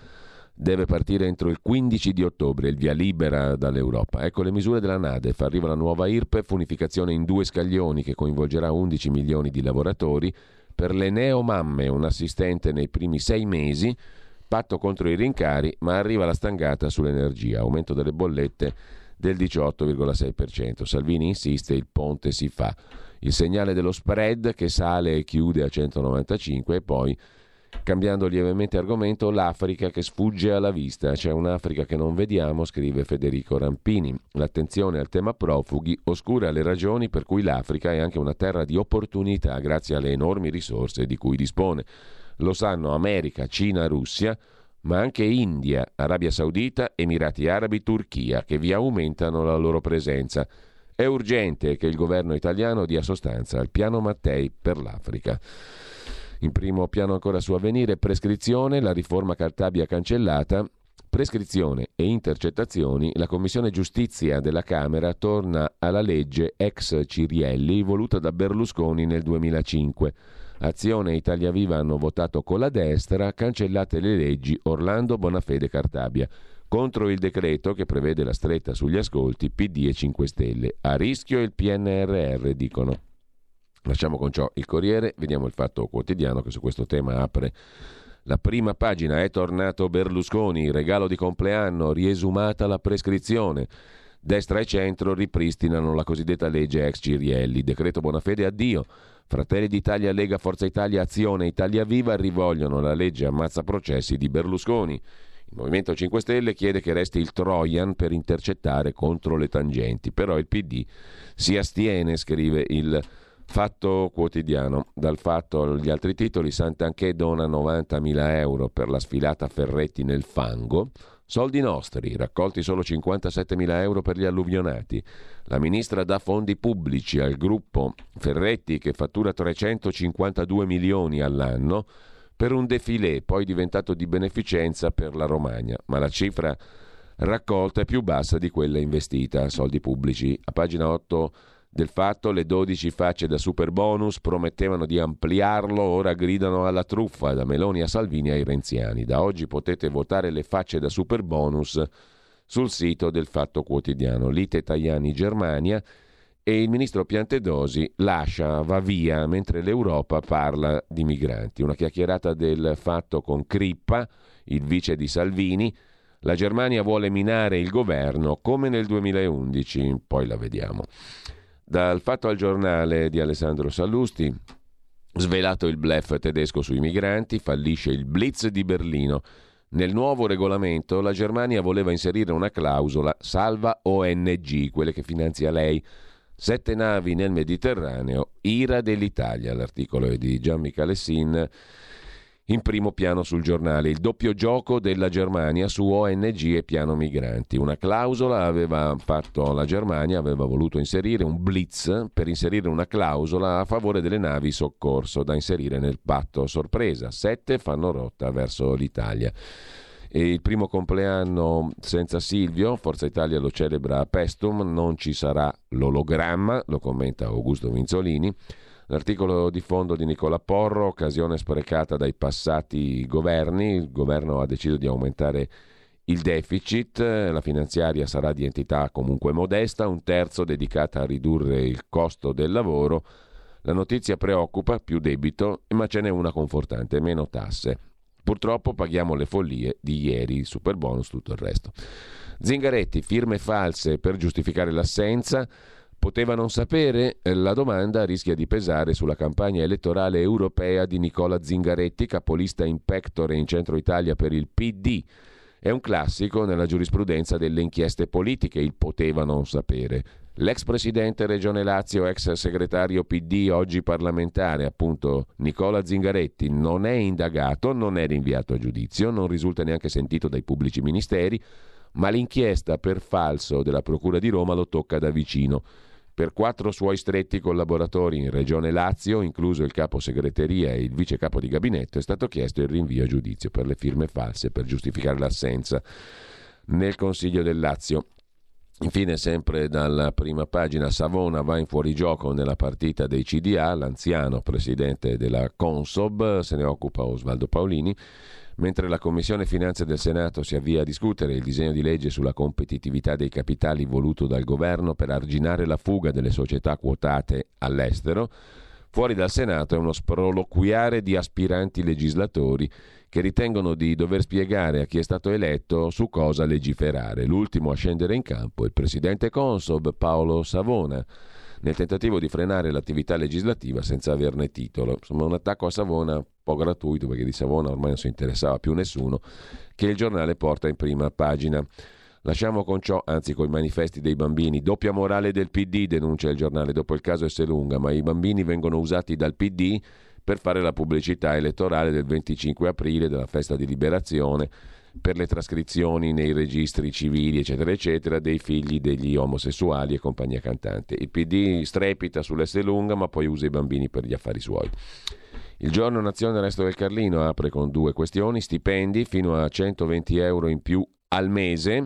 deve 0.54 0.86
partire 0.86 1.28
entro 1.28 1.50
il 1.50 1.60
15 1.62 2.14
di 2.14 2.24
ottobre, 2.24 2.70
il 2.70 2.78
via 2.78 2.94
libera 2.94 3.58
dall'Europa. 3.58 4.22
Ecco 4.22 4.44
le 4.44 4.52
misure 4.54 4.80
della 4.80 4.98
Nadef, 4.98 5.42
arriva 5.42 5.68
la 5.68 5.76
nuova 5.76 6.08
IRPEF, 6.08 6.50
unificazione 6.52 7.12
in 7.12 7.26
due 7.26 7.44
scaglioni 7.44 8.02
che 8.02 8.16
coinvolgerà 8.16 8.72
11 8.72 9.10
milioni 9.10 9.50
di 9.50 9.62
lavoratori, 9.62 10.34
per 10.74 10.96
le 10.96 11.10
neomamme 11.10 11.90
un 11.90 12.06
assistente 12.06 12.72
nei 12.72 12.88
primi 12.88 13.20
sei 13.20 13.46
mesi, 13.46 13.94
patto 14.48 14.78
contro 14.78 15.10
i 15.10 15.18
rincari, 15.18 15.76
ma 15.80 15.98
arriva 15.98 16.24
la 16.24 16.34
stangata 16.34 16.88
sull'energia, 16.88 17.60
aumento 17.60 17.94
delle 17.94 18.14
bollette 18.14 18.74
del 19.26 19.38
18,6%. 19.38 20.84
Salvini 20.84 21.28
insiste, 21.28 21.74
il 21.74 21.88
ponte 21.92 22.32
si 22.32 22.48
fa. 22.48 22.76
Il 23.20 23.34
segnale 23.34 23.74
dello 23.74 23.92
spread 23.92 24.54
che 24.54 24.70
sale 24.70 25.16
e 25.16 25.24
chiude 25.24 25.64
a 25.64 25.70
195 25.70 26.76
e 26.76 26.82
poi 26.82 27.18
Cambiando 27.84 28.28
lievemente 28.28 28.78
argomento, 28.78 29.30
l'Africa 29.30 29.90
che 29.90 30.02
sfugge 30.02 30.52
alla 30.52 30.72
vista. 30.72 31.12
C'è 31.12 31.32
un'Africa 31.32 31.86
che 31.86 31.96
non 31.96 32.16
vediamo, 32.16 32.66
scrive 32.66 33.04
Federico 33.04 33.58
Rampini. 33.58 34.16
L'attenzione 34.32 34.98
al 34.98 35.10
tema 35.10 35.34
profughi 35.34 36.00
oscura 36.06 36.50
le 36.52 36.64
ragioni 36.64 37.10
per 37.10 37.26
cui 37.26 37.44
l'Africa 37.44 37.92
è 37.92 38.00
anche 38.00 38.18
una 38.18 38.34
terra 38.34 38.66
di 38.66 38.76
opportunità 38.76 39.60
grazie 39.60 39.96
alle 39.96 40.12
enormi 40.12 40.50
risorse 40.50 41.06
di 41.06 41.16
cui 41.18 41.36
dispone. 41.36 41.84
Lo 42.38 42.54
sanno 42.54 42.94
America, 42.94 43.46
Cina, 43.46 43.88
Russia, 43.88 44.36
ma 44.86 45.00
anche 45.00 45.24
India, 45.24 45.86
Arabia 45.96 46.32
Saudita, 46.32 46.92
Emirati 46.96 47.48
Arabi, 47.48 47.84
Turchia, 47.84 48.44
che 48.44 48.58
vi 48.58 48.72
aumentano 48.72 49.44
la 49.44 49.56
loro 49.56 49.82
presenza. 49.82 50.48
È 50.94 51.06
urgente 51.06 51.76
che 51.76 51.88
il 51.88 51.96
governo 51.96 52.34
italiano 52.34 52.86
dia 52.86 53.02
sostanza 53.02 53.60
al 53.60 53.70
piano 53.70 54.00
Mattei 54.00 54.52
per 54.52 54.78
l'Africa. 54.78 55.40
In 56.40 56.52
primo 56.52 56.88
piano 56.88 57.14
ancora 57.14 57.40
su 57.40 57.54
avvenire, 57.54 57.98
prescrizione, 57.98 58.80
la 58.80 58.94
riforma 58.94 59.36
Cartabia 59.36 59.88
cancellata, 59.88 60.66
prescrizione 61.10 61.88
e 61.96 62.06
intercettazioni, 62.06 63.12
la 63.16 63.28
Commissione 63.28 63.72
Giustizia 63.72 64.40
della 64.40 64.62
Camera 64.62 65.14
torna 65.14 65.74
alla 65.80 66.02
legge 66.02 66.54
ex 66.58 67.02
Cirielli 67.06 67.82
voluta 67.82 68.20
da 68.20 68.32
Berlusconi 68.32 69.06
nel 69.06 69.24
2005. 69.24 70.14
Azione 70.60 71.12
e 71.12 71.16
Italia 71.18 71.52
Viva 71.52 71.78
hanno 71.78 71.98
votato 71.98 72.42
con 72.42 72.60
la 72.60 72.70
destra, 72.70 73.34
cancellate 73.34 74.00
le 74.00 74.16
leggi 74.16 74.58
Orlando 74.64 75.18
Bonafede 75.18 75.68
Cartabia. 75.70 76.28
Contro 76.68 77.10
il 77.10 77.20
decreto 77.20 77.74
che 77.74 77.86
prevede 77.86 78.24
la 78.24 78.34
stretta 78.34 78.74
sugli 78.74 78.98
ascolti 78.98 79.52
PD 79.52 79.86
e 79.88 79.94
5 79.94 80.28
Stelle. 80.28 80.76
A 80.82 80.96
rischio 80.96 81.42
il 81.42 81.54
PNRR, 81.54 82.50
dicono. 82.54 83.00
Lasciamo 83.84 84.18
con 84.18 84.32
ciò 84.32 84.50
il 84.56 84.66
Corriere, 84.66 85.14
vediamo 85.18 85.46
il 85.46 85.52
Fatto 85.52 85.86
Quotidiano 85.88 86.42
che 86.42 86.50
su 86.50 86.60
questo 86.60 86.86
tema 86.86 87.18
apre 87.18 87.54
la 88.24 88.38
prima 88.38 88.74
pagina. 88.74 89.22
È 89.22 89.30
tornato 89.30 89.90
Berlusconi, 89.90 90.72
regalo 90.72 91.08
di 91.08 91.16
compleanno, 91.16 91.92
riesumata 91.92 92.66
la 92.66 92.80
prescrizione. 92.80 93.68
Destra 94.20 94.60
e 94.60 94.66
centro 94.66 95.14
ripristinano 95.14 95.94
la 95.94 96.04
cosiddetta 96.04 96.48
legge 96.48 96.88
ex 96.88 97.00
Cirielli, 97.00 97.62
decreto 97.62 98.00
Bonafede 98.00 98.46
addio. 98.46 98.84
Fratelli 99.28 99.68
d'Italia, 99.68 100.12
Lega, 100.12 100.38
Forza 100.38 100.66
Italia, 100.66 101.02
Azione, 101.02 101.48
Italia 101.48 101.84
Viva 101.84 102.16
rivogliono 102.16 102.80
la 102.80 102.94
legge 102.94 103.26
ammazza 103.26 103.64
processi 103.64 104.18
di 104.18 104.30
Berlusconi. 104.30 104.94
Il 104.94 105.58
Movimento 105.58 105.96
5 105.96 106.20
Stelle 106.22 106.54
chiede 106.54 106.82
che 106.82 106.94
resti 106.94 107.20
il 107.20 107.32
Trojan 107.32 107.96
per 107.96 108.12
intercettare 108.12 108.94
contro 108.94 109.38
le 109.38 109.48
tangenti, 109.48 110.12
però 110.12 110.38
il 110.38 110.48
PD 110.48 110.86
si 111.36 111.58
astiene, 111.58 112.18
scrive 112.18 112.66
il 112.68 113.02
Fatto 113.48 114.12
quotidiano. 114.14 114.88
Dal 114.94 115.18
fatto 115.18 115.62
agli 115.64 115.90
altri 115.90 116.14
titoli, 116.14 116.52
Sant'Anché 116.52 117.16
dona 117.16 117.48
90.000 117.48 118.38
euro 118.40 118.70
per 118.70 118.90
la 118.90 119.00
sfilata 119.00 119.48
Ferretti 119.48 120.04
nel 120.04 120.24
fango. 120.24 120.90
Soldi 121.28 121.60
nostri, 121.60 122.16
raccolti 122.16 122.62
solo 122.62 122.82
57.000 122.82 123.82
euro 123.82 124.04
per 124.04 124.16
gli 124.16 124.26
alluvionati. 124.26 125.04
La 125.46 125.58
ministra 125.58 126.04
dà 126.04 126.20
fondi 126.20 126.56
pubblici 126.56 127.20
al 127.20 127.36
gruppo 127.36 127.96
Ferretti 128.16 128.78
che 128.78 128.94
fattura 128.94 129.34
352 129.34 130.68
milioni 130.68 131.22
all'anno 131.22 131.88
per 132.36 132.52
un 132.52 132.68
defilé 132.68 133.24
poi 133.24 133.44
diventato 133.44 133.96
di 133.96 134.06
beneficenza 134.06 134.92
per 134.92 135.16
la 135.16 135.26
Romagna, 135.26 135.76
ma 135.86 135.98
la 135.98 136.10
cifra 136.10 136.56
raccolta 137.18 137.82
è 137.82 137.86
più 137.86 138.02
bassa 138.02 138.38
di 138.38 138.52
quella 138.52 138.78
investita, 138.78 139.50
soldi 139.50 139.80
pubblici. 139.80 140.40
A 140.44 140.52
pagina 140.52 140.88
8 140.90 141.32
del 141.76 141.90
fatto 141.90 142.32
le 142.32 142.46
12 142.46 142.90
facce 142.90 143.28
da 143.28 143.38
super 143.38 143.70
bonus 143.70 144.22
promettevano 144.22 144.86
di 144.86 144.98
ampliarlo, 144.98 145.82
ora 145.82 146.14
gridano 146.14 146.66
alla 146.66 146.86
truffa 146.86 147.34
da 147.34 147.44
Meloni 147.44 147.82
a 147.82 147.88
Salvini 147.88 148.30
ai 148.30 148.46
renziani. 148.46 149.04
Da 149.04 149.22
oggi 149.22 149.46
potete 149.46 149.90
votare 149.90 150.30
le 150.30 150.44
facce 150.44 150.80
da 150.80 150.88
super 150.88 151.22
bonus 151.22 151.84
sul 152.46 152.70
sito 152.70 153.12
del 153.12 153.28
Fatto 153.28 153.62
Quotidiano. 153.64 154.30
Lite 154.30 154.62
Tajani 154.62 155.12
Germania 155.12 155.84
e 156.42 156.62
il 156.62 156.70
ministro 156.70 157.04
Piantedosi 157.04 157.92
lascia, 157.98 158.62
va 158.62 158.80
via, 158.80 159.28
mentre 159.28 159.62
l'Europa 159.62 160.22
parla 160.22 160.82
di 160.88 161.04
migranti. 161.04 161.62
Una 161.62 161.76
chiacchierata 161.76 162.34
del 162.34 162.78
fatto 162.78 163.20
con 163.20 163.46
Crippa, 163.46 164.08
il 164.46 164.64
vice 164.64 164.96
di 164.96 165.10
Salvini. 165.10 165.76
La 166.20 166.36
Germania 166.36 166.84
vuole 166.84 167.10
minare 167.10 167.60
il 167.60 167.70
governo 167.70 168.40
come 168.42 168.70
nel 168.70 168.86
2011, 168.86 170.04
poi 170.08 170.26
la 170.26 170.38
vediamo. 170.38 170.86
Dal 171.68 172.00
fatto 172.00 172.28
al 172.28 172.36
giornale 172.36 173.10
di 173.10 173.20
Alessandro 173.20 173.70
Sallusti, 173.70 174.32
svelato 175.16 175.66
il 175.66 175.78
blef 175.78 176.20
tedesco 176.20 176.62
sui 176.62 176.80
migranti, 176.80 177.40
fallisce 177.40 177.90
il 177.90 178.06
blitz 178.06 178.48
di 178.50 178.64
Berlino. 178.64 179.22
Nel 179.70 179.92
nuovo 179.92 180.28
regolamento 180.28 181.02
la 181.02 181.12
Germania 181.12 181.62
voleva 181.62 181.90
inserire 181.90 182.32
una 182.32 182.52
clausola 182.52 183.16
salva 183.20 183.80
ONG, 183.82 184.70
quelle 184.70 184.94
che 184.94 185.02
finanzia 185.02 185.50
lei. 185.50 185.84
Sette 186.36 186.76
navi 186.76 187.16
nel 187.16 187.32
Mediterraneo, 187.32 188.34
ira 188.42 188.82
dell'Italia. 188.82 189.56
L'articolo 189.56 190.06
è 190.06 190.18
di 190.20 190.40
Gian 190.40 190.60
Michalessin 190.60 191.50
in 192.50 192.62
primo 192.62 192.92
piano 192.92 193.24
sul 193.24 193.42
giornale 193.42 193.90
il 193.90 193.98
doppio 193.98 194.34
gioco 194.34 194.80
della 194.80 195.10
Germania 195.10 195.68
su 195.68 195.86
ONG 195.90 196.56
e 196.56 196.64
piano 196.64 196.96
migranti. 196.96 197.58
Una 197.58 197.78
clausola 197.78 198.46
aveva 198.46 198.96
fatto 199.00 199.52
la 199.52 199.66
Germania, 199.66 200.20
aveva 200.20 200.46
voluto 200.46 200.78
inserire 200.78 201.24
un 201.24 201.42
blitz 201.42 202.06
per 202.14 202.28
inserire 202.28 202.70
una 202.70 202.86
clausola 202.86 203.62
a 203.62 203.66
favore 203.66 204.02
delle 204.02 204.20
navi 204.20 204.52
soccorso 204.52 205.24
da 205.24 205.34
inserire 205.34 205.80
nel 205.80 206.00
patto 206.04 206.46
sorpresa. 206.46 207.10
Sette 207.10 207.58
fanno 207.58 207.92
rotta 207.92 208.30
verso 208.30 208.76
l'Italia. 208.76 209.32
E 210.08 210.32
il 210.32 210.42
primo 210.42 210.68
compleanno 210.68 211.72
senza 211.82 212.20
Silvio, 212.20 212.76
Forza 212.78 213.06
Italia 213.06 213.40
lo 213.40 213.50
celebra 213.50 214.00
a 214.00 214.06
Pestum, 214.06 214.62
non 214.62 214.96
ci 214.98 215.14
sarà 215.14 215.54
l'ologramma, 215.70 216.64
lo 216.68 216.80
commenta 216.80 217.26
Augusto 217.26 217.72
Vinzolini. 217.72 218.34
L'articolo 218.88 219.50
di 219.50 219.62
fondo 219.62 219.96
di 219.96 220.06
Nicola 220.06 220.38
Porro, 220.38 220.88
occasione 220.88 221.38
sprecata 221.38 221.98
dai 221.98 222.14
passati 222.14 223.06
governi, 223.08 223.76
il 223.76 223.92
governo 223.92 224.42
ha 224.42 224.46
deciso 224.46 224.78
di 224.78 224.86
aumentare 224.86 225.50
il 226.06 226.22
deficit, 226.22 227.00
la 227.00 227.42
finanziaria 227.42 228.06
sarà 228.06 228.32
di 228.32 228.46
entità 228.46 228.92
comunque 228.92 229.32
modesta, 229.32 229.88
un 229.88 230.04
terzo 230.04 230.44
dedicata 230.44 231.02
a 231.02 231.06
ridurre 231.06 231.66
il 231.66 231.86
costo 231.90 232.32
del 232.32 232.52
lavoro. 232.52 233.04
La 233.62 233.74
notizia 233.74 234.18
preoccupa, 234.18 234.78
più 234.78 235.00
debito, 235.00 235.64
ma 235.70 235.88
ce 235.88 236.02
n'è 236.02 236.10
una 236.10 236.32
confortante, 236.32 237.02
meno 237.02 237.28
tasse. 237.28 237.80
Purtroppo 238.24 238.76
paghiamo 238.76 239.16
le 239.16 239.26
follie 239.26 239.78
di 239.82 240.04
ieri, 240.04 240.38
il 240.38 240.46
super 240.46 240.76
bonus, 240.76 241.08
tutto 241.08 241.32
il 241.32 241.40
resto. 241.40 241.72
Zingaretti, 242.40 243.02
firme 243.02 243.40
false 243.40 243.98
per 243.98 244.18
giustificare 244.18 244.70
l'assenza, 244.70 245.48
Poteva 245.98 246.36
non 246.36 246.50
sapere? 246.50 247.18
Eh, 247.22 247.34
la 247.34 247.54
domanda 247.54 248.06
rischia 248.06 248.36
di 248.36 248.48
pesare 248.48 248.94
sulla 248.94 249.16
campagna 249.16 249.64
elettorale 249.64 250.22
europea 250.22 250.86
di 250.86 251.00
Nicola 251.00 251.42
Zingaretti, 251.42 252.06
capolista 252.06 252.64
in 252.66 252.80
pectore 252.84 253.36
in 253.36 253.48
centro 253.48 253.76
Italia 253.76 254.16
per 254.16 254.32
il 254.32 254.48
PD. 254.54 255.04
È 255.60 255.72
un 255.72 255.80
classico 255.80 256.46
nella 256.46 256.68
giurisprudenza 256.68 257.38
delle 257.38 257.62
inchieste 257.62 258.06
politiche, 258.06 258.60
il 258.60 258.76
poteva 258.76 259.24
non 259.24 259.46
sapere. 259.48 260.04
L'ex 260.40 260.64
presidente 260.64 261.26
Regione 261.26 261.64
Lazio, 261.64 262.06
ex 262.06 262.34
segretario 262.34 263.06
PD, 263.06 263.50
oggi 263.50 263.82
parlamentare, 263.82 264.66
appunto 264.66 265.28
Nicola 265.38 265.86
Zingaretti, 265.86 266.50
non 266.50 266.86
è 266.86 266.92
indagato, 266.92 267.72
non 267.72 267.98
è 267.98 268.06
rinviato 268.06 268.54
a 268.54 268.58
giudizio, 268.58 269.12
non 269.12 269.28
risulta 269.28 269.64
neanche 269.64 269.88
sentito 269.88 270.28
dai 270.28 270.44
pubblici 270.44 270.82
ministeri, 270.82 271.42
ma 271.96 272.10
l'inchiesta 272.10 272.78
per 272.78 273.02
falso 273.02 273.64
della 273.64 273.82
Procura 273.82 274.20
di 274.20 274.30
Roma 274.30 274.54
lo 274.54 274.68
tocca 274.68 275.00
da 275.00 275.10
vicino. 275.10 275.64
Per 276.14 276.32
quattro 276.32 276.72
suoi 276.72 276.96
stretti 276.96 277.42
collaboratori 277.42 278.20
in 278.20 278.30
Regione 278.30 278.72
Lazio, 278.72 279.22
incluso 279.22 279.64
il 279.64 279.74
capo 279.74 280.00
segreteria 280.00 280.72
e 280.72 280.82
il 280.84 280.94
vice 280.94 281.18
capo 281.18 281.42
di 281.42 281.50
gabinetto, 281.50 281.98
è 281.98 282.02
stato 282.02 282.28
chiesto 282.30 282.62
il 282.62 282.70
rinvio 282.70 283.04
a 283.04 283.08
giudizio 283.08 283.50
per 283.50 283.66
le 283.66 283.76
firme 283.76 284.08
false 284.08 284.50
per 284.50 284.64
giustificare 284.64 285.20
l'assenza 285.20 285.82
nel 286.68 286.96
Consiglio 286.96 287.44
del 287.44 287.60
Lazio. 287.60 288.08
Infine, 288.80 289.16
sempre 289.16 289.70
dalla 289.70 290.12
prima 290.12 290.46
pagina, 290.46 290.90
Savona 290.90 291.42
va 291.42 291.58
in 291.58 291.66
fuorigioco 291.66 292.34
nella 292.34 292.58
partita 292.58 293.08
dei 293.08 293.24
CDA, 293.24 293.74
l'anziano 293.74 294.42
presidente 294.42 295.16
della 295.16 295.50
Consob, 295.56 296.40
se 296.40 296.58
ne 296.58 296.64
occupa 296.66 297.04
Osvaldo 297.04 297.48
Paolini. 297.48 297.96
Mentre 298.58 298.88
la 298.88 299.00
Commissione 299.00 299.46
Finanze 299.46 299.84
del 299.84 300.00
Senato 300.00 300.42
si 300.42 300.56
avvia 300.56 300.82
a 300.82 300.86
discutere 300.86 301.34
il 301.34 301.44
disegno 301.44 301.74
di 301.74 301.82
legge 301.82 302.10
sulla 302.10 302.32
competitività 302.32 303.18
dei 303.18 303.28
capitali 303.28 303.86
voluto 303.86 304.28
dal 304.28 304.46
governo 304.46 304.96
per 304.96 305.10
arginare 305.10 305.66
la 305.66 305.76
fuga 305.76 306.12
delle 306.12 306.32
società 306.32 306.78
quotate 306.78 307.48
all'estero, 307.58 308.30
fuori 308.92 309.14
dal 309.14 309.30
Senato 309.30 309.76
è 309.76 309.78
uno 309.78 309.92
sproloquiare 309.92 311.02
di 311.02 311.18
aspiranti 311.18 311.84
legislatori 311.84 312.72
che 313.10 313.20
ritengono 313.20 313.76
di 313.76 313.94
dover 313.94 314.22
spiegare 314.22 314.82
a 314.82 314.86
chi 314.86 315.00
è 315.00 315.04
stato 315.04 315.32
eletto 315.32 315.90
su 315.90 316.08
cosa 316.08 316.46
legiferare. 316.46 317.26
L'ultimo 317.26 317.72
a 317.72 317.76
scendere 317.76 318.16
in 318.16 318.22
campo 318.22 318.64
è 318.64 318.68
il 318.68 318.74
presidente 318.74 319.30
Consob 319.30 319.94
Paolo 319.98 320.44
Savona 320.44 321.06
nel 321.62 321.76
tentativo 321.76 322.20
di 322.20 322.30
frenare 322.30 322.72
l'attività 322.72 323.18
legislativa 323.18 323.82
senza 323.82 324.14
averne 324.14 324.50
titolo. 324.50 324.94
Insomma, 324.94 325.26
un 325.26 325.34
attacco 325.34 325.66
a 325.66 325.72
Savona 325.72 326.26
po' 326.46 326.56
gratuito, 326.56 327.08
perché 327.08 327.26
di 327.26 327.32
Savona 327.32 327.72
ormai 327.72 327.88
non 327.88 327.98
si 327.98 328.08
interessava 328.08 328.60
più 328.60 328.74
nessuno, 328.74 329.20
che 329.74 329.88
il 329.88 329.96
giornale 329.96 330.36
porta 330.36 330.70
in 330.70 330.76
prima 330.76 331.10
pagina. 331.10 331.66
Lasciamo 332.22 332.64
con 332.64 332.80
ciò, 332.82 333.02
anzi 333.04 333.34
con 333.34 333.48
i 333.48 333.50
manifesti 333.50 334.00
dei 334.00 334.16
bambini. 334.16 334.62
Doppia 334.62 334.92
morale 334.92 335.32
del 335.32 335.50
PD, 335.50 335.88
denuncia 335.88 336.30
il 336.30 336.38
giornale, 336.38 336.72
dopo 336.72 336.94
il 336.94 337.02
caso 337.02 337.26
Esselunga, 337.26 337.80
ma 337.80 337.92
i 337.92 338.02
bambini 338.02 338.44
vengono 338.44 338.78
usati 338.78 339.16
dal 339.16 339.36
PD 339.36 339.80
per 340.24 340.40
fare 340.40 340.62
la 340.62 340.72
pubblicità 340.72 341.36
elettorale 341.36 341.92
del 341.92 342.06
25 342.06 342.68
aprile, 342.68 343.10
della 343.10 343.28
festa 343.28 343.56
di 343.56 343.66
liberazione 343.66 344.50
per 345.00 345.18
le 345.18 345.28
trascrizioni 345.28 346.14
nei 346.14 346.32
registri 346.32 346.92
civili, 346.92 347.40
eccetera, 347.40 347.72
eccetera, 347.72 348.20
dei 348.20 348.40
figli 348.40 348.80
degli 348.80 349.16
omosessuali 349.16 349.96
e 349.96 350.00
compagnia 350.00 350.40
cantante. 350.40 350.96
Il 350.98 351.10
PD 351.10 351.64
strepita 351.64 352.22
sull'S 352.22 352.62
lunga, 352.62 352.96
ma 352.96 353.08
poi 353.08 353.26
usa 353.26 353.46
i 353.46 353.50
bambini 353.50 353.90
per 353.90 354.06
gli 354.06 354.14
affari 354.14 354.40
suoi. 354.40 354.70
Il 355.60 355.72
giorno 355.72 356.02
Nazione 356.02 356.42
Resto 356.42 356.64
del 356.64 356.76
Carlino 356.76 357.26
apre 357.26 357.50
con 357.50 357.72
due 357.72 357.94
questioni, 357.94 358.42
stipendi 358.42 359.06
fino 359.06 359.36
a 359.36 359.48
120 359.48 360.18
euro 360.18 360.50
in 360.50 360.62
più 360.62 360.86
al 361.10 361.30
mese, 361.30 361.86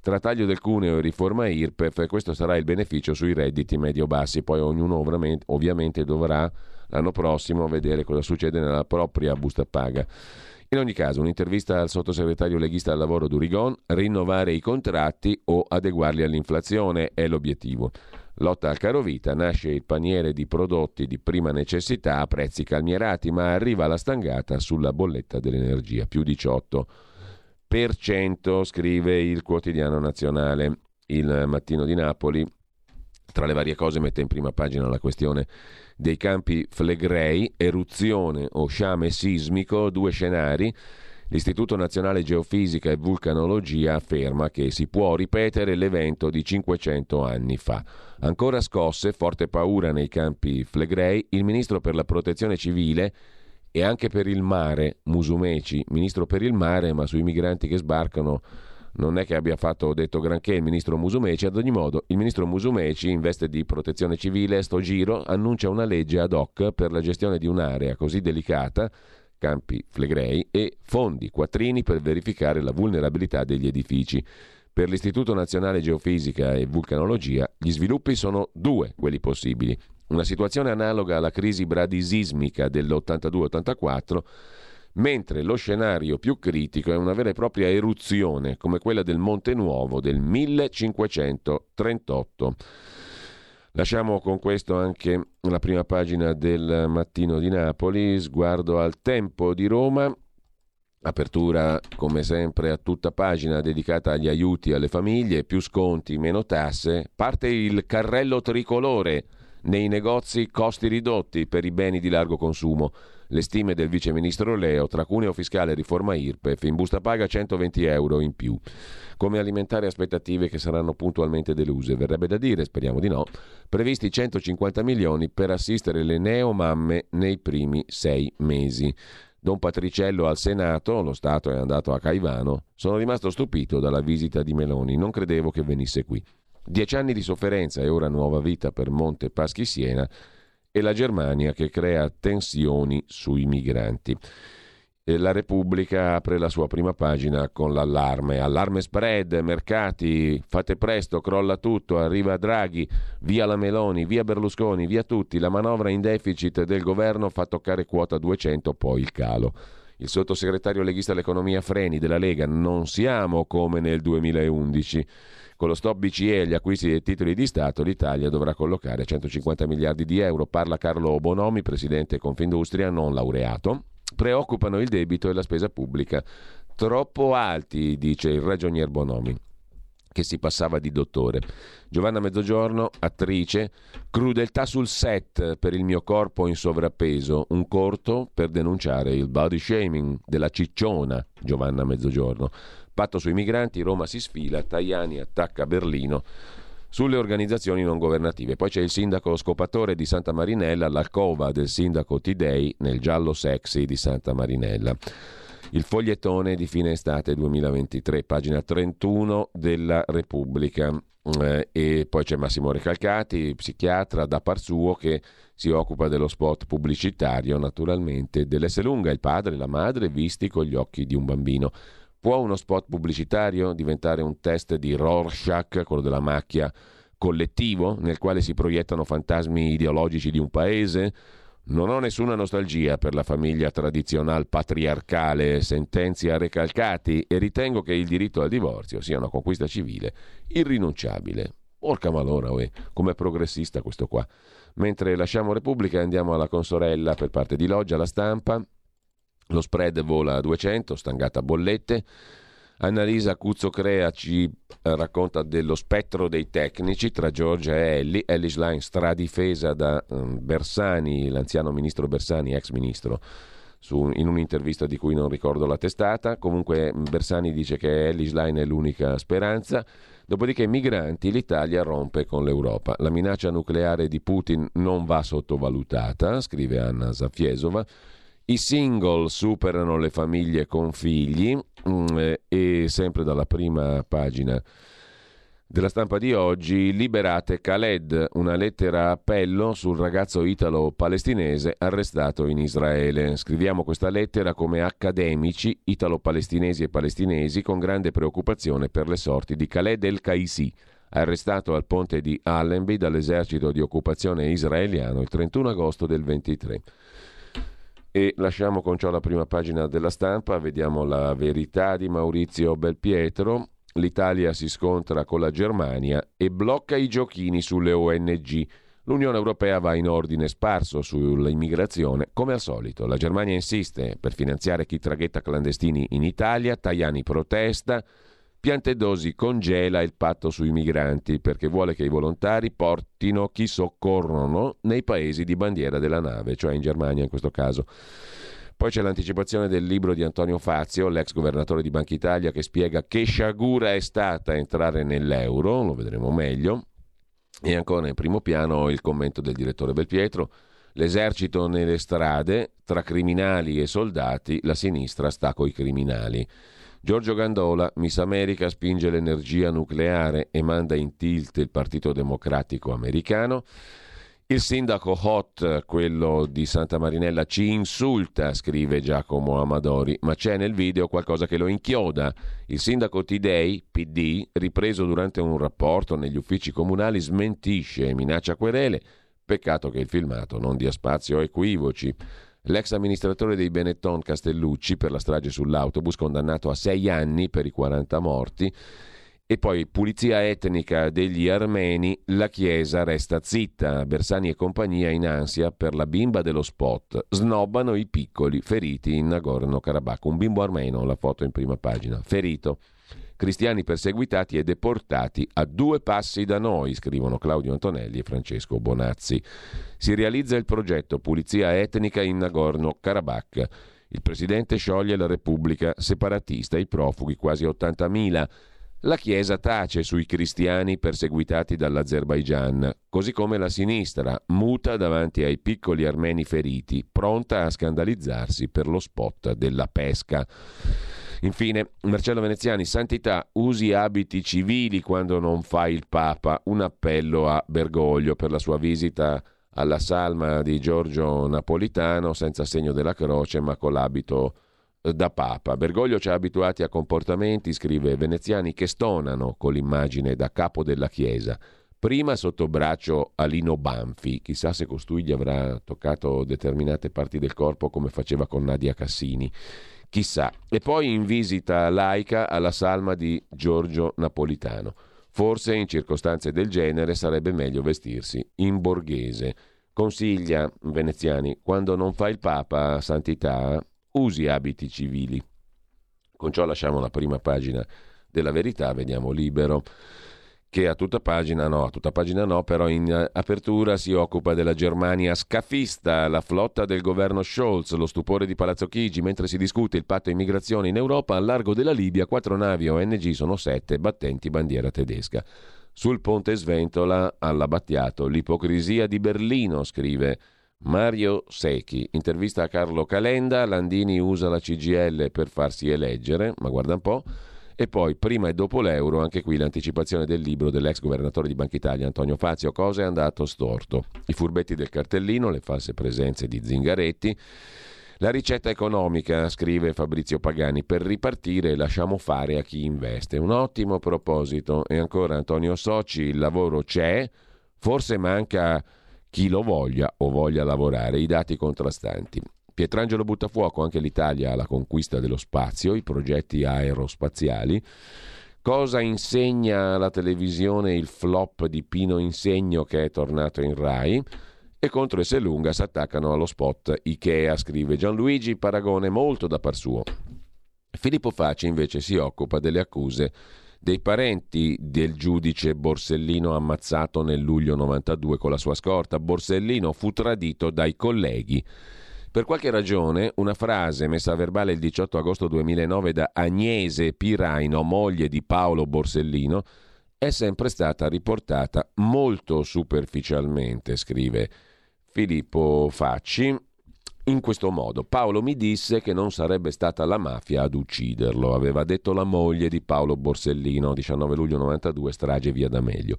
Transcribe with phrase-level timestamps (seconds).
[0.00, 4.60] tra taglio del cuneo e riforma IRPEF, questo sarà il beneficio sui redditi medio-bassi, poi
[4.60, 5.02] ognuno
[5.46, 6.50] ovviamente dovrà
[6.88, 10.06] l'anno prossimo vedere cosa succede nella propria busta paga.
[10.68, 16.22] In ogni caso, un'intervista al sottosegretario leghista al lavoro Durigon, rinnovare i contratti o adeguarli
[16.22, 17.90] all'inflazione è l'obiettivo.
[18.40, 23.30] Lotta al caro vita, nasce il paniere di prodotti di prima necessità a prezzi calmierati,
[23.30, 30.80] ma arriva la stangata sulla bolletta dell'energia, più 18%, scrive il quotidiano nazionale.
[31.06, 32.46] Il mattino di Napoli,
[33.32, 35.46] tra le varie cose, mette in prima pagina la questione
[35.96, 40.70] dei campi Flegrei, eruzione o sciame sismico, due scenari.
[41.28, 47.84] L'Istituto Nazionale Geofisica e Vulcanologia afferma che si può ripetere l'evento di 500 anni fa.
[48.20, 53.12] Ancora scosse, forte paura nei campi Flegrei, il ministro per la protezione civile
[53.72, 58.40] e anche per il mare, Musumeci, ministro per il mare, ma sui migranti che sbarcano
[58.98, 62.46] non è che abbia fatto detto granché il ministro Musumeci, ad ogni modo il ministro
[62.46, 67.00] Musumeci in veste di protezione civile sto giro annuncia una legge ad hoc per la
[67.00, 68.90] gestione di un'area così delicata,
[69.38, 74.24] campi flegrei, e fondi, quattrini per verificare la vulnerabilità degli edifici.
[74.72, 79.76] Per l'Istituto Nazionale Geofisica e Vulcanologia gli sviluppi sono due quelli possibili.
[80.08, 84.18] Una situazione analoga alla crisi bradisismica dell'82-84
[84.96, 89.52] mentre lo scenario più critico è una vera e propria eruzione come quella del Monte
[89.54, 92.54] Nuovo del 1538.
[93.76, 99.66] Lasciamo con questo anche la prima pagina del mattino di Napoli, sguardo al tempo di
[99.66, 100.10] Roma.
[101.02, 107.10] Apertura come sempre a tutta pagina dedicata agli aiuti alle famiglie, più sconti, meno tasse.
[107.14, 109.26] Parte il carrello tricolore
[109.64, 112.92] nei negozi costi ridotti per i beni di largo consumo.
[113.28, 117.26] Le stime del vice ministro Leo tra cuneo fiscale e riforma IRPEF in busta paga
[117.26, 118.56] 120 euro in più.
[119.16, 121.96] Come alimentare aspettative che saranno puntualmente deluse?
[121.96, 123.24] Verrebbe da dire, speriamo di no,
[123.68, 128.94] previsti 150 milioni per assistere le neomamme nei primi sei mesi.
[129.40, 134.42] Don Patriciello al Senato, lo Stato è andato a Caivano, sono rimasto stupito dalla visita
[134.42, 136.22] di Meloni, non credevo che venisse qui.
[136.64, 140.08] Dieci anni di sofferenza e ora nuova vita per Monte Paschi Siena
[140.76, 144.14] e la Germania che crea tensioni sui migranti.
[145.04, 148.40] La Repubblica apre la sua prima pagina con l'allarme.
[148.40, 152.86] Allarme spread, mercati, fate presto, crolla tutto, arriva Draghi,
[153.20, 155.38] via la Meloni, via Berlusconi, via tutti.
[155.38, 159.54] La manovra in deficit del governo fa toccare quota 200, poi il calo.
[159.98, 165.06] Il sottosegretario leghista all'economia Freni della Lega, non siamo come nel 2011.
[165.56, 169.66] Con lo stop BCE e gli acquisti dei titoli di Stato, l'Italia dovrà collocare 150
[169.66, 170.44] miliardi di euro.
[170.44, 173.84] Parla Carlo Bonomi, presidente Confindustria, non laureato.
[174.14, 176.22] Preoccupano il debito e la spesa pubblica.
[176.74, 179.34] Troppo alti, dice il ragionier Bonomi
[180.16, 181.40] che si passava di dottore.
[181.90, 183.70] Giovanna Mezzogiorno, attrice,
[184.08, 189.58] crudeltà sul set per il mio corpo in sovrappeso, un corto per denunciare il body
[189.58, 192.48] shaming della cicciona Giovanna Mezzogiorno.
[192.94, 196.22] Patto sui migranti, Roma si sfila, Tajani attacca Berlino
[196.88, 198.56] sulle organizzazioni non governative.
[198.56, 203.84] Poi c'è il sindaco scopatore di Santa Marinella, l'alcova del sindaco Tidei nel giallo sexy
[203.84, 204.96] di Santa Marinella.
[205.70, 210.90] Il fogliettone di fine estate 2023, pagina 31 della Repubblica.
[211.40, 215.20] Eh, e poi c'è Massimo Recalcati, psichiatra da par suo che
[215.54, 220.64] si occupa dello spot pubblicitario, naturalmente, dell'S lunga, il padre e la madre visti con
[220.64, 221.70] gli occhi di un bambino.
[222.20, 226.72] Può uno spot pubblicitario diventare un test di Rorschach, quello della macchia
[227.18, 231.12] collettivo, nel quale si proiettano fantasmi ideologici di un paese?
[231.68, 238.06] Non ho nessuna nostalgia per la famiglia tradizionale patriarcale, sentenzia recalcati e ritengo che il
[238.06, 240.14] diritto al divorzio sia una conquista civile
[240.46, 241.54] irrinunciabile.
[241.76, 244.24] Porca malora, uè, com'è progressista questo qua.
[244.74, 248.64] Mentre lasciamo Repubblica e andiamo alla consorella per parte di Loggia, la stampa,
[249.48, 252.04] lo spread vola a 200, stangata bollette.
[252.78, 254.50] Annalisa Cuzzo Crea ci
[254.82, 258.22] racconta dello spettro dei tecnici tra Giorgia e Ellie.
[258.26, 263.20] Ellie Line stradifesa da um, Bersani, l'anziano ministro Bersani, ex ministro,
[263.78, 266.36] su, in un'intervista di cui non ricordo la testata.
[266.36, 269.84] Comunque Bersani dice che Ellie Line è l'unica speranza.
[270.26, 272.94] Dopodiché migranti, l'Italia rompe con l'Europa.
[272.98, 277.86] La minaccia nucleare di Putin non va sottovalutata, scrive Anna Zafiesova.
[278.48, 281.58] I single superano le famiglie con figli mm,
[282.48, 284.62] e sempre dalla prima pagina
[285.68, 293.36] della stampa di oggi, liberate Khaled, una lettera appello sul ragazzo italo-palestinese arrestato in Israele.
[293.36, 299.66] Scriviamo questa lettera come accademici italo-palestinesi e palestinesi con grande preoccupazione per le sorti di
[299.66, 300.72] Khaled el-Kaisi,
[301.10, 306.82] arrestato al ponte di Allenby dall'esercito di occupazione israeliano il 31 agosto del 23.
[308.16, 313.68] E lasciamo con ciò la prima pagina della stampa, vediamo la verità di Maurizio Belpietro.
[313.96, 318.66] L'Italia si scontra con la Germania e blocca i giochini sulle ONG.
[319.02, 323.04] L'Unione Europea va in ordine sparso sull'immigrazione, come al solito.
[323.04, 328.02] La Germania insiste per finanziare chi traghetta clandestini in Italia, Tajani protesta,
[328.66, 335.04] Piantedosi congela il patto sui migranti perché vuole che i volontari portino chi soccorrono nei
[335.04, 337.86] paesi di bandiera della nave, cioè in Germania in questo caso.
[338.76, 343.04] Poi c'è l'anticipazione del libro di Antonio Fazio, l'ex governatore di Banca Italia, che spiega
[343.06, 346.86] che sciagura è stata entrare nell'euro, lo vedremo meglio.
[347.62, 350.50] E ancora in primo piano il commento del direttore Belpietro.
[350.94, 356.44] L'esercito nelle strade, tra criminali e soldati, la sinistra sta coi criminali.
[357.06, 363.62] Giorgio Gandola, Miss America spinge l'energia nucleare e manda in tilt il Partito Democratico americano.
[364.46, 370.74] Il sindaco Hot, quello di Santa Marinella, ci insulta, scrive Giacomo Amadori, ma c'è nel
[370.74, 372.34] video qualcosa che lo inchioda.
[372.66, 379.00] Il sindaco Tidei, PD, ripreso durante un rapporto negli uffici comunali, smentisce e minaccia querele.
[379.44, 382.12] Peccato che il filmato non dia spazio a equivoci.
[382.68, 387.70] L'ex amministratore dei Benetton Castellucci per la strage sull'autobus, condannato a sei anni per i
[387.70, 388.72] 40 morti,
[389.48, 395.70] E poi pulizia etnica degli armeni, la Chiesa resta zitta, Bersani e compagnia in ansia
[395.70, 401.14] per la bimba dello spot, snobbano i piccoli feriti in Nagorno-Karabakh, un bimbo armeno, la
[401.14, 402.80] foto in prima pagina, ferito.
[403.36, 409.42] Cristiani perseguitati e deportati a due passi da noi, scrivono Claudio Antonelli e Francesco Bonazzi.
[409.98, 413.68] Si realizza il progetto Pulizia etnica in Nagorno-Karabakh.
[414.08, 418.48] Il presidente scioglie la Repubblica separatista, i profughi quasi 80.000.
[419.00, 426.06] La Chiesa tace sui cristiani perseguitati dall'Azerbaigian, così come la sinistra muta davanti ai piccoli
[426.06, 430.46] armeni feriti, pronta a scandalizzarsi per lo spot della pesca.
[431.42, 437.62] Infine, Marcello Veneziani, santità, usi abiti civili quando non fai il Papa, un appello a
[437.66, 439.42] Bergoglio per la sua visita
[439.78, 444.54] alla salma di Giorgio Napolitano senza segno della croce ma con l'abito
[445.00, 445.76] da Papa.
[445.76, 451.08] Bergoglio ci ha abituati a comportamenti, scrive Veneziani, che stonano con l'immagine da capo della
[451.08, 451.58] Chiesa.
[451.98, 457.54] Prima sotto braccio a Lino Banfi, chissà se costui gli avrà toccato determinate parti del
[457.54, 459.50] corpo come faceva con Nadia Cassini.
[460.08, 460.52] Chissà.
[460.68, 464.94] E poi in visita laica alla salma di Giorgio Napolitano.
[465.30, 469.54] Forse in circostanze del genere sarebbe meglio vestirsi in borghese.
[469.92, 473.78] Consiglia Veneziani, quando non fa il Papa, santità,
[474.12, 475.42] usi abiti civili.
[476.36, 477.86] Con ciò lasciamo la prima pagina
[478.30, 479.82] della verità, vediamo libero
[480.76, 484.52] che a tutta pagina no, a tutta pagina no, però in eh, apertura si occupa
[484.52, 489.56] della Germania scafista, la flotta del governo Scholz, lo stupore di Palazzo Chigi, mentre si
[489.56, 493.98] discute il patto immigrazione in Europa, al largo della Libia quattro navi ONG sono sette
[493.98, 495.42] battenti bandiera tedesca.
[495.94, 500.38] Sul ponte Sventola, all'abbattiato, l'ipocrisia di Berlino, scrive
[500.80, 506.92] Mario Secchi, intervista a Carlo Calenda, Landini usa la CGL per farsi eleggere, ma guarda
[506.92, 507.24] un po',
[507.76, 511.76] e poi prima e dopo l'euro, anche qui l'anticipazione del libro dell'ex governatore di Banca
[511.76, 514.06] Italia Antonio Fazio, cosa è andato storto?
[514.26, 517.36] I furbetti del cartellino, le false presenze di Zingaretti,
[518.20, 523.36] la ricetta economica, scrive Fabrizio Pagani, per ripartire lasciamo fare a chi investe.
[523.36, 524.84] Un ottimo proposito.
[524.86, 527.30] E ancora Antonio Soci, il lavoro c'è,
[527.76, 528.82] forse manca
[529.28, 532.40] chi lo voglia o voglia lavorare, i dati contrastanti.
[532.76, 537.82] Pietrangelo butta fuoco anche l'Italia alla conquista dello spazio, i progetti aerospaziali.
[538.60, 544.22] Cosa insegna la televisione il flop di Pino Insegno che è tornato in Rai?
[544.78, 550.02] E contro Esselunga si attaccano allo spot Ikea, scrive Gianluigi Paragone, molto da par suo.
[550.90, 553.32] Filippo Facci invece si occupa delle accuse
[553.80, 559.18] dei parenti del giudice Borsellino ammazzato nel luglio 92 con la sua scorta.
[559.18, 561.64] Borsellino fu tradito dai colleghi.
[562.36, 567.82] Per qualche ragione, una frase messa a verbale il 18 agosto 2009 da Agnese Piraino,
[567.82, 569.62] moglie di Paolo Borsellino,
[570.18, 574.50] è sempre stata riportata molto superficialmente, scrive
[575.12, 576.54] Filippo Facci,
[577.24, 578.04] in questo modo.
[578.04, 582.68] Paolo mi disse che non sarebbe stata la mafia ad ucciderlo, aveva detto la moglie
[582.68, 586.18] di Paolo Borsellino, 19 luglio 92, strage via D'Amelio.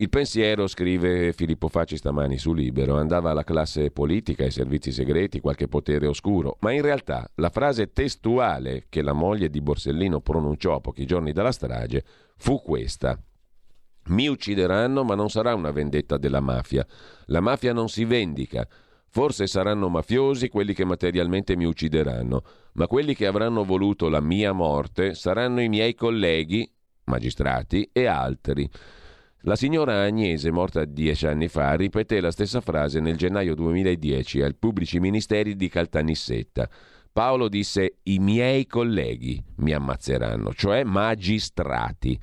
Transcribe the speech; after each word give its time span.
Il 0.00 0.10
pensiero, 0.10 0.68
scrive 0.68 1.32
Filippo 1.32 1.66
Facci 1.66 1.96
stamani 1.96 2.38
su 2.38 2.52
Libero, 2.52 2.96
andava 2.98 3.30
alla 3.30 3.42
classe 3.42 3.90
politica, 3.90 4.44
ai 4.44 4.52
servizi 4.52 4.92
segreti, 4.92 5.40
qualche 5.40 5.66
potere 5.66 6.06
oscuro, 6.06 6.56
ma 6.60 6.70
in 6.70 6.82
realtà 6.82 7.28
la 7.34 7.50
frase 7.50 7.90
testuale 7.92 8.84
che 8.88 9.02
la 9.02 9.12
moglie 9.12 9.50
di 9.50 9.60
Borsellino 9.60 10.20
pronunciò 10.20 10.78
pochi 10.78 11.04
giorni 11.04 11.32
dalla 11.32 11.50
strage 11.50 12.04
fu 12.36 12.62
questa. 12.62 13.20
Mi 14.10 14.28
uccideranno, 14.28 15.02
ma 15.02 15.16
non 15.16 15.30
sarà 15.30 15.56
una 15.56 15.72
vendetta 15.72 16.16
della 16.16 16.38
mafia. 16.38 16.86
La 17.24 17.40
mafia 17.40 17.72
non 17.72 17.88
si 17.88 18.04
vendica. 18.04 18.68
Forse 19.08 19.48
saranno 19.48 19.88
mafiosi 19.88 20.48
quelli 20.48 20.74
che 20.74 20.84
materialmente 20.84 21.56
mi 21.56 21.64
uccideranno, 21.64 22.44
ma 22.74 22.86
quelli 22.86 23.16
che 23.16 23.26
avranno 23.26 23.64
voluto 23.64 24.08
la 24.08 24.20
mia 24.20 24.52
morte 24.52 25.14
saranno 25.14 25.60
i 25.60 25.68
miei 25.68 25.96
colleghi, 25.96 26.70
magistrati 27.06 27.90
e 27.92 28.06
altri. 28.06 28.70
La 29.42 29.54
signora 29.54 30.02
Agnese, 30.02 30.50
morta 30.50 30.84
dieci 30.84 31.24
anni 31.28 31.46
fa, 31.46 31.74
ripeté 31.74 32.20
la 32.20 32.32
stessa 32.32 32.60
frase 32.60 32.98
nel 32.98 33.16
gennaio 33.16 33.54
2010 33.54 34.42
al 34.42 34.56
Pubblici 34.56 34.98
Ministeri 34.98 35.54
di 35.54 35.68
Caltanissetta. 35.68 36.68
Paolo 37.12 37.48
disse 37.48 37.98
i 38.04 38.18
miei 38.18 38.66
colleghi 38.66 39.40
mi 39.58 39.72
ammazzeranno, 39.72 40.52
cioè 40.54 40.82
magistrati. 40.82 42.18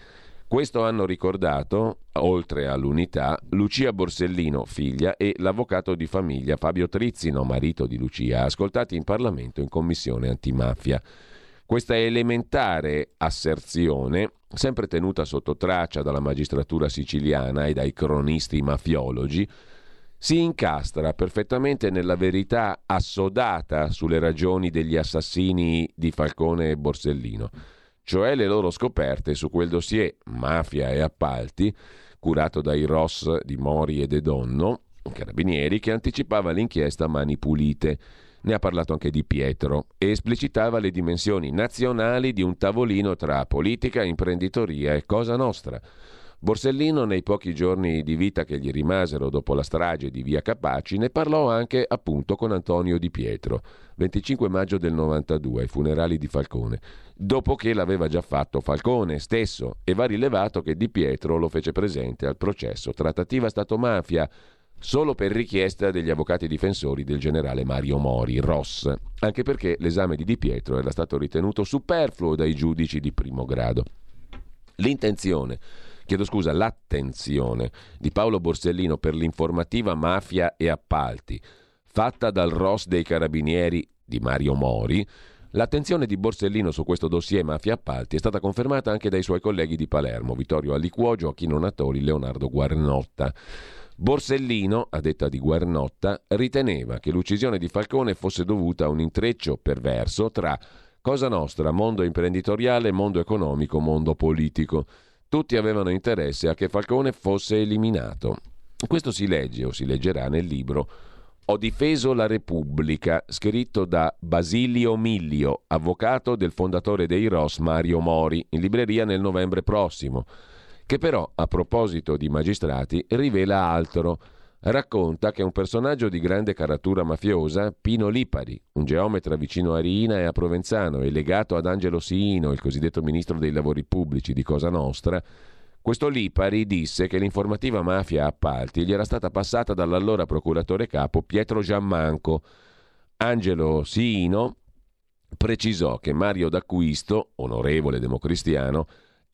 Questo 0.46 0.84
hanno 0.84 1.06
ricordato, 1.06 2.00
oltre 2.14 2.68
all'unità, 2.68 3.40
Lucia 3.52 3.94
Borsellino, 3.94 4.66
figlia, 4.66 5.16
e 5.16 5.36
l'avvocato 5.38 5.96
di 5.96 6.08
famiglia 6.08 6.58
Fabio 6.58 6.90
Trizzino, 6.90 7.44
marito 7.44 7.88
di 7.88 7.98
Lucia, 7.98 8.44
ascoltati 8.44 8.98
in 8.98 9.06
Parlamento 9.06 9.62
in 9.62 9.70
commissione 9.70 10.28
antimafia. 10.28 11.02
Questa 11.66 11.98
elementare 11.98 13.14
asserzione, 13.18 14.32
sempre 14.56 14.88
tenuta 14.88 15.26
sotto 15.26 15.56
traccia 15.56 16.02
dalla 16.02 16.20
magistratura 16.20 16.90
siciliana 16.90 17.68
e 17.68 17.74
dai 17.74 17.94
cronisti 17.94 18.62
mafiologi, 18.62 19.48
si 20.18 20.40
incastra 20.40 21.14
perfettamente 21.14 21.90
nella 21.90 22.16
verità 22.16 22.82
assodata 22.86 23.92
sulle 23.92 24.20
ragioni 24.20 24.70
degli 24.70 24.98
assassini 24.98 25.88
di 25.94 26.12
Falcone 26.12 26.72
e 26.72 26.78
Borsellino, 26.78 27.50
cioè 28.04 28.36
le 28.36 28.48
loro 28.48 28.72
scoperte 28.72 29.36
su 29.36 29.50
quel 29.50 29.70
dossier 29.70 30.16
Mafia 30.26 30.90
e 30.90 31.02
appalti, 31.02 31.76
curato 32.18 32.62
dai 32.62 32.86
Ross 32.86 33.42
di 33.44 33.58
Mori 33.58 34.02
e 34.02 34.08
De 34.08 34.22
Donno, 34.22 34.82
carabinieri, 35.12 35.80
che 35.80 35.92
anticipava 35.92 36.52
l'inchiesta 36.52 37.06
a 37.06 37.08
mani 37.10 37.38
pulite 37.38 37.98
ne 38.46 38.54
ha 38.54 38.60
parlato 38.60 38.94
anche 38.94 39.10
Di 39.10 39.26
Pietro 39.26 39.88
e 39.98 40.12
esplicitava 40.12 40.80
le 40.80 40.92
dimensioni 40.92 41.52
nazionali 41.52 42.32
di 42.32 42.44
un 42.44 42.58
tavolino 42.58 43.16
tra 43.16 43.46
politica, 43.46 44.04
imprenditoria 44.04 44.94
e 44.94 45.06
Cosa 45.06 45.36
Nostra. 45.36 45.82
Borsellino, 46.38 47.06
nei 47.06 47.24
pochi 47.24 47.56
giorni 47.56 48.04
di 48.04 48.16
vita 48.16 48.44
che 48.44 48.60
gli 48.60 48.70
rimasero 48.70 49.32
dopo 49.32 49.56
la 49.56 49.64
strage 49.64 50.12
di 50.12 50.22
Via 50.22 50.44
Capaci, 50.44 50.98
ne 50.98 51.10
parlò 51.10 51.50
anche 51.50 51.84
appunto 51.88 52.36
con 52.36 52.52
Antonio 52.52 53.00
Di 53.00 53.10
Pietro, 53.10 53.62
25 53.96 54.48
maggio 54.48 54.78
del 54.78 54.94
92, 54.94 55.62
ai 55.62 55.68
funerali 55.68 56.20
di 56.20 56.28
Falcone, 56.28 56.80
dopo 57.16 57.56
che 57.56 57.74
l'aveva 57.74 58.08
già 58.08 58.22
fatto 58.22 58.62
Falcone 58.62 59.18
stesso 59.18 59.78
e 59.84 59.96
va 59.96 60.06
rilevato 60.06 60.62
che 60.62 60.76
Di 60.76 60.90
Pietro 60.90 61.38
lo 61.38 61.50
fece 61.50 61.72
presente 61.72 62.28
al 62.28 62.38
processo 62.38 62.92
trattativa 62.94 63.50
Stato-mafia 63.50 64.30
solo 64.86 65.16
per 65.16 65.32
richiesta 65.32 65.90
degli 65.90 66.12
avvocati 66.12 66.48
difensori 66.48 67.04
del 67.04 67.18
generale 67.18 67.66
Mario 67.66 67.98
Mori, 67.98 68.38
Ross, 68.38 68.94
anche 69.22 69.42
perché 69.42 69.76
l'esame 69.80 70.16
di 70.16 70.24
Di 70.24 70.38
Pietro 70.38 70.78
era 70.78 70.92
stato 70.92 71.18
ritenuto 71.18 71.64
superfluo 71.64 72.36
dai 72.36 72.54
giudici 72.54 73.00
di 73.00 73.12
primo 73.12 73.46
grado. 73.46 73.84
L'intenzione 74.76 75.58
chiedo 76.06 76.24
scusa, 76.24 76.54
l'attenzione 76.54 77.72
di 77.98 78.12
Paolo 78.12 78.40
Borsellino 78.40 78.98
per 78.98 79.16
l'informativa 79.16 79.96
Mafia 79.96 80.56
e 80.56 80.70
Appalti, 80.70 81.42
fatta 81.88 82.30
dal 82.30 82.52
ROS 82.52 82.86
dei 82.86 83.02
Carabinieri 83.02 83.86
di 84.06 84.20
Mario 84.20 84.54
Mori, 84.54 85.06
L'attenzione 85.56 86.06
di 86.06 86.18
Borsellino 86.18 86.70
su 86.70 86.84
questo 86.84 87.08
dossier 87.08 87.42
mafia 87.46 87.76
appalti 87.76 88.18
è 88.18 88.20
stata 88.20 88.42
confermata 88.42 88.92
anche 88.92 89.08
dai 89.08 89.24
suoi 89.24 89.40
colleghi 89.40 89.78
di 89.78 89.88
Palermo, 89.88 90.36
Vittorio 90.36 90.74
Aliquo, 90.74 91.16
Gioacchino 91.16 91.58
Natoli, 91.58 92.02
Leonardo 92.02 92.50
Guarnotta. 92.50 93.34
Borsellino, 93.98 94.88
a 94.90 95.00
detta 95.00 95.30
di 95.30 95.40
Guarnotta, 95.40 96.22
riteneva 96.28 97.00
che 97.00 97.12
l'uccisione 97.12 97.58
di 97.58 97.70
Falcone 97.70 98.14
fosse 98.14 98.44
dovuta 98.44 98.86
a 98.86 98.90
un 98.90 99.00
intreccio 99.00 99.56
perverso 99.56 100.32
tra 100.32 100.60
Cosa 101.00 101.30
Nostra, 101.30 101.72
mondo 101.72 102.04
imprenditoriale, 102.04 102.92
mondo 102.92 103.20
economico, 103.20 103.80
mondo 103.80 104.16
politico. 104.16 104.86
Tutti 105.30 105.56
avevano 105.56 105.92
interesse 105.92 106.50
a 106.50 106.56
che 106.56 106.68
Falcone 106.68 107.14
fosse 107.14 107.62
eliminato. 107.62 108.38
Questo 108.86 109.12
si 109.12 109.28
legge 109.28 109.64
o 109.64 109.72
si 109.72 109.86
leggerà 109.86 110.28
nel 110.28 110.46
libro 110.46 110.90
Ho 111.46 111.58
difeso 111.58 112.14
la 112.14 112.28
Repubblica, 112.28 113.24
scritto 113.28 113.86
da 113.86 114.14
Basilio 114.20 114.98
Miglio, 114.98 115.64
avvocato 115.68 116.36
del 116.36 116.52
fondatore 116.52 117.06
dei 117.06 117.28
Ross 117.28 117.60
Mario 117.60 118.00
Mori, 118.00 118.46
in 118.50 118.60
libreria 118.60 119.06
nel 119.06 119.22
novembre 119.22 119.62
prossimo, 119.62 120.26
che 120.86 120.98
però, 120.98 121.30
a 121.36 121.48
proposito 121.48 122.18
di 122.18 122.30
magistrati, 122.30 123.06
rivela 123.10 123.70
altro 123.70 124.20
racconta 124.60 125.32
che 125.32 125.44
un 125.44 125.52
personaggio 125.52 126.10
di 126.10 126.20
grande 126.20 126.54
caratura 126.54 127.04
mafiosa, 127.04 127.72
Pino 127.80 128.08
Lipari, 128.08 128.60
un 128.74 128.86
geometra 128.86 129.36
vicino 129.36 129.74
a 129.74 129.80
Riina 129.80 130.18
e 130.20 130.24
a 130.24 130.32
Provenzano 130.32 131.02
e 131.02 131.12
legato 131.12 131.56
ad 131.56 131.68
Angelo 131.68 132.00
Siino, 132.00 132.52
il 132.52 132.62
cosiddetto 132.62 133.02
ministro 133.02 133.38
dei 133.38 133.52
lavori 133.52 133.84
pubblici 133.84 134.34
di 134.34 134.44
Cosa 134.44 134.70
Nostra, 134.70 135.22
questo 135.82 136.08
Lipari 136.08 136.66
disse 136.66 137.06
che 137.06 137.20
l'informativa 137.20 137.84
mafia 137.84 138.26
appalti 138.26 138.86
gli 138.86 138.92
era 138.92 139.04
stata 139.04 139.30
passata 139.30 139.76
dall'allora 139.76 140.26
procuratore 140.26 140.88
capo 140.88 141.22
Pietro 141.22 141.62
Giammanco. 141.62 142.42
Angelo 143.18 143.84
Siino 143.84 144.56
precisò 145.38 146.00
che 146.00 146.12
Mario 146.12 146.50
D'Acquisto, 146.50 147.34
onorevole 147.36 148.00
democristiano, 148.00 148.88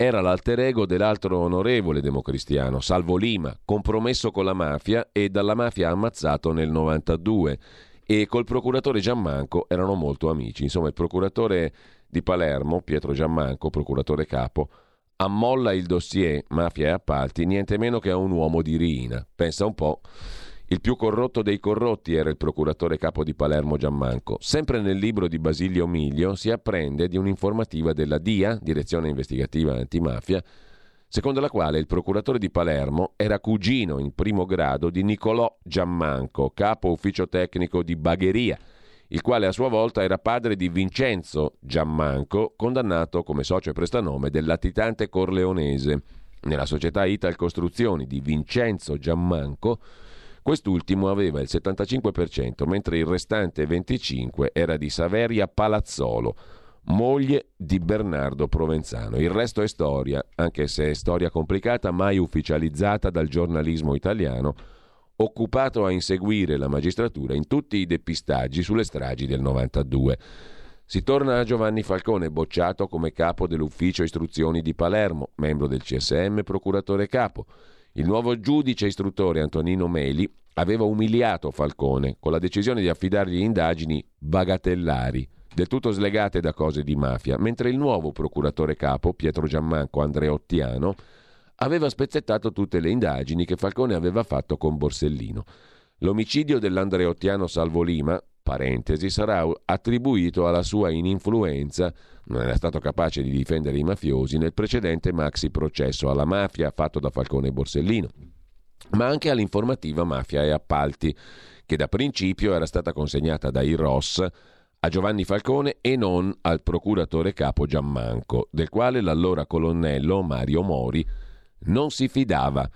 era 0.04 0.20
l'alter 0.20 0.60
ego 0.62 0.88
dell'altro 0.88 1.38
onorevole 1.38 2.02
democristiano, 2.02 2.80
Salvo 2.80 3.18
Lima, 3.18 3.56
compromesso 3.64 4.32
con 4.32 4.46
la 4.46 4.54
mafia 4.54 5.10
e 5.12 5.30
dalla 5.30 5.54
mafia 5.54 5.92
ammazzato 5.92 6.52
nel 6.52 6.72
92 6.72 7.60
e 8.04 8.26
col 8.26 8.44
procuratore 8.44 9.00
Giammanco 9.00 9.68
erano 9.70 9.94
molto 9.94 10.32
amici. 10.32 10.64
Insomma, 10.64 10.88
il 10.88 10.94
procuratore 10.94 11.72
di 12.08 12.24
Palermo, 12.24 12.82
Pietro 12.82 13.14
Giammanco, 13.14 13.70
procuratore 13.70 14.26
capo, 14.26 14.70
ammolla 15.18 15.72
il 15.72 15.86
dossier 15.86 16.44
mafia 16.48 16.88
e 16.88 16.92
appalti 16.92 17.46
niente 17.46 17.78
meno 17.78 18.00
che 18.00 18.10
a 18.10 18.18
un 18.18 18.32
uomo 18.32 18.64
di 18.64 18.78
Riina. 18.78 19.24
Pensa 19.36 19.68
un 19.68 19.76
po'. 19.76 20.02
Il 20.72 20.80
più 20.80 20.96
corrotto 20.96 21.42
dei 21.42 21.60
corrotti 21.60 22.14
era 22.14 22.30
il 22.30 22.38
procuratore 22.38 22.98
capo 22.98 23.26
di 23.26 23.36
Palermo 23.36 23.76
Giammanco. 23.76 24.38
Sempre 24.40 24.80
nel 24.80 24.96
libro 24.96 25.28
di 25.28 25.38
Basilio 25.38 25.86
Miglio 25.86 26.34
si 26.36 26.50
apprende 26.50 27.10
di 27.10 27.18
un'informativa 27.18 27.92
della 27.92 28.18
DIA, 28.18 28.58
Direzione 28.62 29.10
Investigativa 29.10 29.76
Antimafia, 29.76 30.42
secondo 31.10 31.42
la 31.42 31.50
quale 31.50 31.78
il 31.78 31.88
procuratore 31.88 32.40
di 32.40 32.50
Palermo 32.50 33.12
era 33.18 33.42
cugino 33.42 34.00
in 34.00 34.16
primo 34.16 34.46
grado 34.46 34.90
di 34.90 35.04
Nicolò 35.04 35.54
Giammanco, 35.62 36.52
capo 36.52 36.90
ufficio 36.90 37.28
tecnico 37.28 37.84
di 37.84 37.98
Bagheria, 37.98 38.58
il 39.10 39.22
quale 39.22 39.48
a 39.48 39.52
sua 39.52 39.68
volta 39.68 40.04
era 40.04 40.20
padre 40.20 40.56
di 40.56 40.70
Vincenzo 40.70 41.56
Giammanco, 41.60 42.54
condannato 42.56 43.24
come 43.24 43.44
socio 43.44 43.72
e 43.72 43.74
prestanome 43.74 44.30
del 44.30 44.46
latitante 44.46 45.10
corleonese. 45.10 46.02
Nella 46.44 46.66
società 46.66 47.04
Ital 47.04 47.36
Costruzioni 47.36 48.08
di 48.08 48.22
Vincenzo 48.22 48.98
Giammanco 48.98 49.80
Quest'ultimo 50.42 51.10
aveva 51.10 51.40
il 51.40 51.48
75%, 51.50 52.68
mentre 52.68 52.98
il 52.98 53.06
restante 53.06 53.66
25% 53.66 54.48
era 54.54 54.76
di 54.78 54.90
Saveria 54.90 55.48
Palazzolo, 55.48 56.36
moglie 56.86 57.50
di 57.56 57.80
Bernardo 57.80 58.48
Provenzano. 58.48 59.18
Il 59.18 59.30
resto 59.30 59.62
è 59.62 59.68
storia, 59.68 60.24
anche 60.36 60.68
se 60.68 60.90
è 60.90 60.94
storia 60.94 61.30
complicata, 61.30 61.92
mai 61.92 62.18
ufficializzata 62.18 63.12
dal 63.12 63.28
giornalismo 63.28 63.94
italiano, 63.94 64.56
occupato 65.18 65.86
a 65.86 65.92
inseguire 65.92 66.58
la 66.58 66.68
magistratura 66.68 67.36
in 67.36 67.46
tutti 67.46 67.78
i 67.78 67.86
depistaggi 67.86 68.64
sulle 68.64 68.84
stragi 68.84 69.28
del 69.28 69.42
92. 69.42 70.18
Si 70.86 71.04
torna 71.04 71.40
a 71.40 71.44
Giovanni 71.44 71.84
Falcone, 71.84 72.32
bocciato 72.32 72.88
come 72.88 73.14
capo 73.14 73.48
dell'ufficio 73.48 74.04
istruzioni 74.04 74.62
di 74.62 74.74
Palermo, 74.74 75.30
membro 75.36 75.68
del 75.68 75.84
CSM, 75.84 76.42
procuratore 76.42 77.08
capo. 77.08 77.46
Il 77.96 78.06
nuovo 78.06 78.40
giudice 78.40 78.88
istruttore 78.88 79.42
Antonino 79.42 79.90
Meli 79.90 80.30
aveva 80.54 80.86
umiliato 80.86 81.52
Falcone 81.52 82.16
con 82.20 82.32
la 82.32 82.40
decisione 82.40 82.80
di 82.80 82.88
affidargli 82.88 83.42
indagini 83.42 84.02
bagatellari, 84.18 85.28
del 85.54 85.68
tutto 85.68 85.92
slegate 85.92 86.40
da 86.40 86.54
cose 86.54 86.84
di 86.84 86.96
mafia, 86.96 87.38
mentre 87.38 87.70
il 87.70 87.78
nuovo 87.78 88.14
procuratore 88.14 88.78
capo, 88.78 89.14
Pietro 89.14 89.46
Giammanco 89.46 90.02
Andreottiano, 90.02 90.96
aveva 91.56 91.90
spezzettato 91.90 92.54
tutte 92.54 92.80
le 92.80 92.90
indagini 92.90 93.44
che 93.44 93.58
Falcone 93.58 93.94
aveva 93.94 94.24
fatto 94.24 94.56
con 94.56 94.78
Borsellino. 94.78 95.44
L'omicidio 95.98 96.60
dell'Andreottiano 96.60 97.46
Salvo 97.46 97.84
Lima, 97.84 98.22
parentesi, 98.42 99.10
sarà 99.10 99.46
attribuito 99.66 100.48
alla 100.48 100.64
sua 100.64 100.92
ininfluenza 100.92 101.94
non 102.26 102.42
era 102.44 102.56
stato 102.56 102.80
capace 102.80 103.24
di 103.24 103.30
difendere 103.30 103.78
i 103.78 103.84
mafiosi 103.84 104.38
nel 104.38 104.54
precedente 104.54 105.12
maxi 105.12 105.50
processo 105.50 106.10
alla 106.10 106.26
mafia 106.26 106.72
fatto 106.74 107.00
da 107.00 107.10
Falcone 107.10 107.48
e 107.48 107.52
Borsellino, 107.52 108.08
ma 108.92 109.08
anche 109.08 109.30
all'informativa 109.30 110.04
mafia 110.04 110.44
e 110.44 110.52
appalti, 110.52 111.16
che 111.66 111.76
da 111.76 111.88
principio 111.88 112.54
era 112.54 112.66
stata 112.66 112.94
consegnata 112.94 113.50
dai 113.50 113.74
Ross 113.74 114.26
a 114.84 114.90
Giovanni 114.90 115.24
Falcone 115.24 115.78
e 115.82 115.96
non 115.96 116.36
al 116.42 116.62
procuratore 116.62 117.34
capo 117.34 117.66
Giammanco, 117.66 118.48
del 118.52 118.70
quale 118.70 119.02
l'allora 119.02 119.46
colonnello 119.46 120.22
Mario 120.22 120.64
Mori 120.64 121.06
non 121.66 121.92
si 121.92 122.08
fidava. 122.08 122.68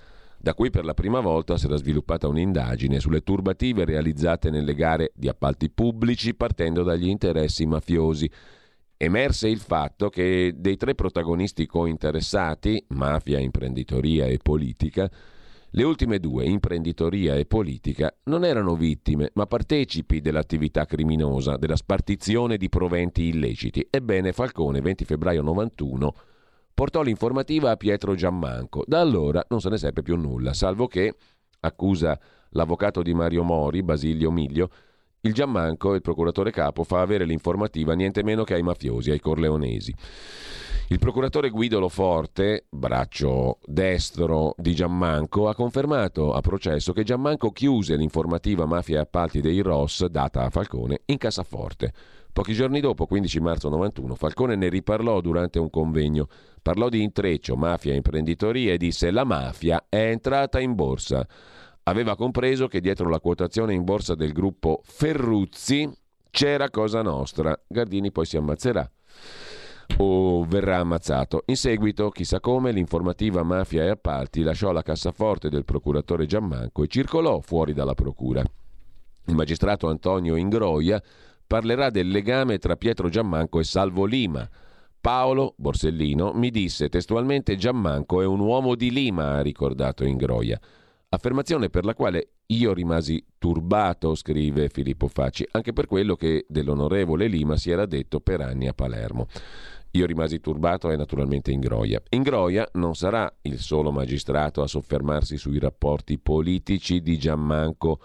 Da 0.46 0.54
qui 0.54 0.70
per 0.70 0.86
la 0.86 0.94
prima 0.94 1.22
volta 1.22 1.58
si 1.58 1.66
era 1.66 1.76
sviluppata 1.76 2.28
un'indagine 2.28 3.00
sulle 3.00 3.22
turbative 3.22 3.84
realizzate 3.84 4.52
nelle 4.52 4.76
gare 4.76 5.12
di 5.16 5.28
appalti 5.28 5.72
pubblici 5.72 6.36
partendo 6.36 6.84
dagli 6.84 7.08
interessi 7.08 7.66
mafiosi 7.66 8.30
emerse 8.96 9.48
il 9.48 9.58
fatto 9.58 10.10
che 10.10 10.54
dei 10.56 10.78
tre 10.78 10.94
protagonisti 10.94 11.66
cointeressati, 11.66 12.86
mafia, 12.90 13.40
imprenditoria 13.40 14.28
e 14.28 14.38
politica, 14.38 15.10
le 15.72 15.84
ultime 15.84 16.20
due, 16.20 16.46
imprenditoria 16.46 17.34
e 17.34 17.48
politica, 17.48 18.16
non 18.26 18.46
erano 18.46 18.76
vittime, 18.76 19.32
ma 19.34 19.48
partecipi 19.48 20.22
dell'attività 20.22 20.86
criminosa, 20.86 21.58
della 21.58 21.76
spartizione 21.76 22.58
di 22.58 22.70
proventi 22.70 23.24
illeciti. 23.24 23.88
Ebbene, 23.90 24.32
Falcone, 24.32 24.80
20 24.80 25.06
febbraio 25.06 25.42
91, 25.42 26.14
portò 26.76 27.02
l'informativa 27.02 27.72
a 27.72 27.78
Pietro 27.78 28.14
Giammanco. 28.14 28.84
Da 28.86 29.00
allora 29.00 29.44
non 29.50 29.62
se 29.62 29.70
ne 29.70 29.78
seppe 29.78 30.04
più 30.04 30.18
nulla, 30.18 30.54
salvo 30.54 30.88
che, 30.88 31.16
accusa 31.62 32.20
l'avvocato 32.50 33.02
di 33.02 33.14
Mario 33.14 33.44
Mori, 33.44 33.82
Basilio 33.82 34.30
Miglio, 34.30 34.70
il 35.22 35.34
Giammanco, 35.34 35.96
il 35.96 36.02
procuratore 36.02 36.52
capo, 36.52 36.84
fa 36.84 37.02
avere 37.02 37.26
l'informativa 37.26 37.94
niente 37.94 38.24
meno 38.24 38.44
che 38.44 38.54
ai 38.54 38.62
mafiosi, 38.62 39.10
ai 39.10 39.20
corleonesi. 39.20 39.96
Il 40.90 41.00
procuratore 41.00 41.50
Guido 41.50 41.80
Loforte, 41.80 42.68
braccio 42.70 43.58
destro 43.66 44.54
di 44.56 44.76
Giammanco, 44.76 45.48
ha 45.48 45.56
confermato 45.56 46.32
a 46.34 46.42
processo 46.42 46.94
che 46.94 47.04
Giammanco 47.04 47.52
chiuse 47.52 47.96
l'informativa 47.96 48.68
mafia 48.68 48.98
e 48.98 49.02
appalti 49.02 49.42
dei 49.42 49.62
Ross 49.62 50.06
data 50.06 50.44
a 50.44 50.52
Falcone 50.52 51.02
in 51.06 51.18
cassaforte. 51.18 51.92
Pochi 52.36 52.52
giorni 52.52 52.82
dopo, 52.82 53.06
15 53.06 53.40
marzo 53.40 53.70
91, 53.70 54.14
Falcone 54.14 54.58
ne 54.58 54.68
riparlò 54.68 55.22
durante 55.22 55.58
un 55.58 55.70
convegno. 55.70 56.28
Parlò 56.62 56.90
di 56.90 57.02
intreccio, 57.02 57.56
mafia 57.56 57.94
e 57.94 57.96
imprenditoria 57.96 58.74
e 58.74 58.78
disse 58.78 59.10
la 59.10 59.24
mafia 59.24 59.86
è 59.88 60.10
entrata 60.10 60.60
in 60.60 60.76
borsa 60.76 61.26
aveva 61.84 62.18
compreso 62.18 62.68
che 62.68 62.82
dietro 62.82 63.08
la 63.08 63.22
quotazione 63.22 63.74
in 63.74 63.86
borsa 63.86 64.16
del 64.16 64.34
gruppo 64.34 64.82
Ferruzzi 64.84 65.90
c'era 66.30 66.70
Cosa 66.70 67.02
Nostra. 67.02 67.58
Gardini 67.66 68.12
poi 68.12 68.26
si 68.26 68.36
ammazzerà. 68.36 68.92
o 70.00 70.44
verrà 70.44 70.80
ammazzato. 70.80 71.44
In 71.46 71.56
seguito, 71.56 72.10
chissà 72.10 72.42
come, 72.42 72.74
l'informativa 72.74 73.44
Mafia 73.44 73.86
e 73.86 73.92
Appalti 73.92 74.42
lasciò 74.42 74.74
la 74.74 74.82
cassaforte 74.82 75.48
del 75.48 75.64
procuratore 75.64 76.26
Giammanco 76.26 76.84
e 76.84 76.88
circolò 76.88 77.40
fuori 77.40 77.72
dalla 77.72 77.94
procura. 77.94 78.44
Il 79.28 79.36
magistrato 79.36 79.88
Antonio 79.88 80.36
Ingroia 80.36 81.02
parlerà 81.48 81.90
del 81.90 82.08
legame 82.08 82.58
tra 82.58 82.76
Pietro 82.76 83.10
Giammanco 83.10 83.60
e 83.60 83.64
Salvo 83.64 84.06
Lima. 84.06 84.50
Paolo 85.00 85.54
Borsellino 85.58 86.34
mi 86.34 86.50
disse 86.50 86.90
testualmente 86.90 87.56
Giammanco 87.56 88.22
è 88.22 88.26
un 88.26 88.40
uomo 88.40 88.76
di 88.76 88.92
Lima, 88.92 89.34
ha 89.34 89.42
ricordato 89.42 90.04
Ingroia. 90.04 90.60
Affermazione 91.10 91.70
per 91.70 91.86
la 91.86 91.94
quale 91.94 92.30
io 92.48 92.74
rimasi 92.74 93.24
turbato, 93.38 94.16
scrive 94.16 94.70
Filippo 94.70 95.08
Facci, 95.08 95.48
anche 95.52 95.74
per 95.74 95.86
quello 95.86 96.16
che 96.16 96.46
dell'onorevole 96.48 97.28
Lima 97.28 97.56
si 97.56 97.70
era 97.70 97.86
detto 97.86 98.20
per 98.20 98.42
anni 98.42 98.68
a 98.68 98.74
Palermo. 98.74 99.28
Io 99.92 100.06
rimasi 100.06 100.42
turbato 100.42 100.90
e 100.92 100.98
naturalmente 100.98 101.52
Ingroia. 101.52 102.02
Ingroia 102.10 102.68
non 102.74 102.96
sarà 102.96 103.34
il 103.44 103.60
solo 103.60 103.92
magistrato 103.92 104.62
a 104.62 104.68
soffermarsi 104.68 105.38
sui 105.38 105.58
rapporti 105.58 106.18
politici 106.20 107.02
di 107.02 107.18
Giammanco 107.18 108.00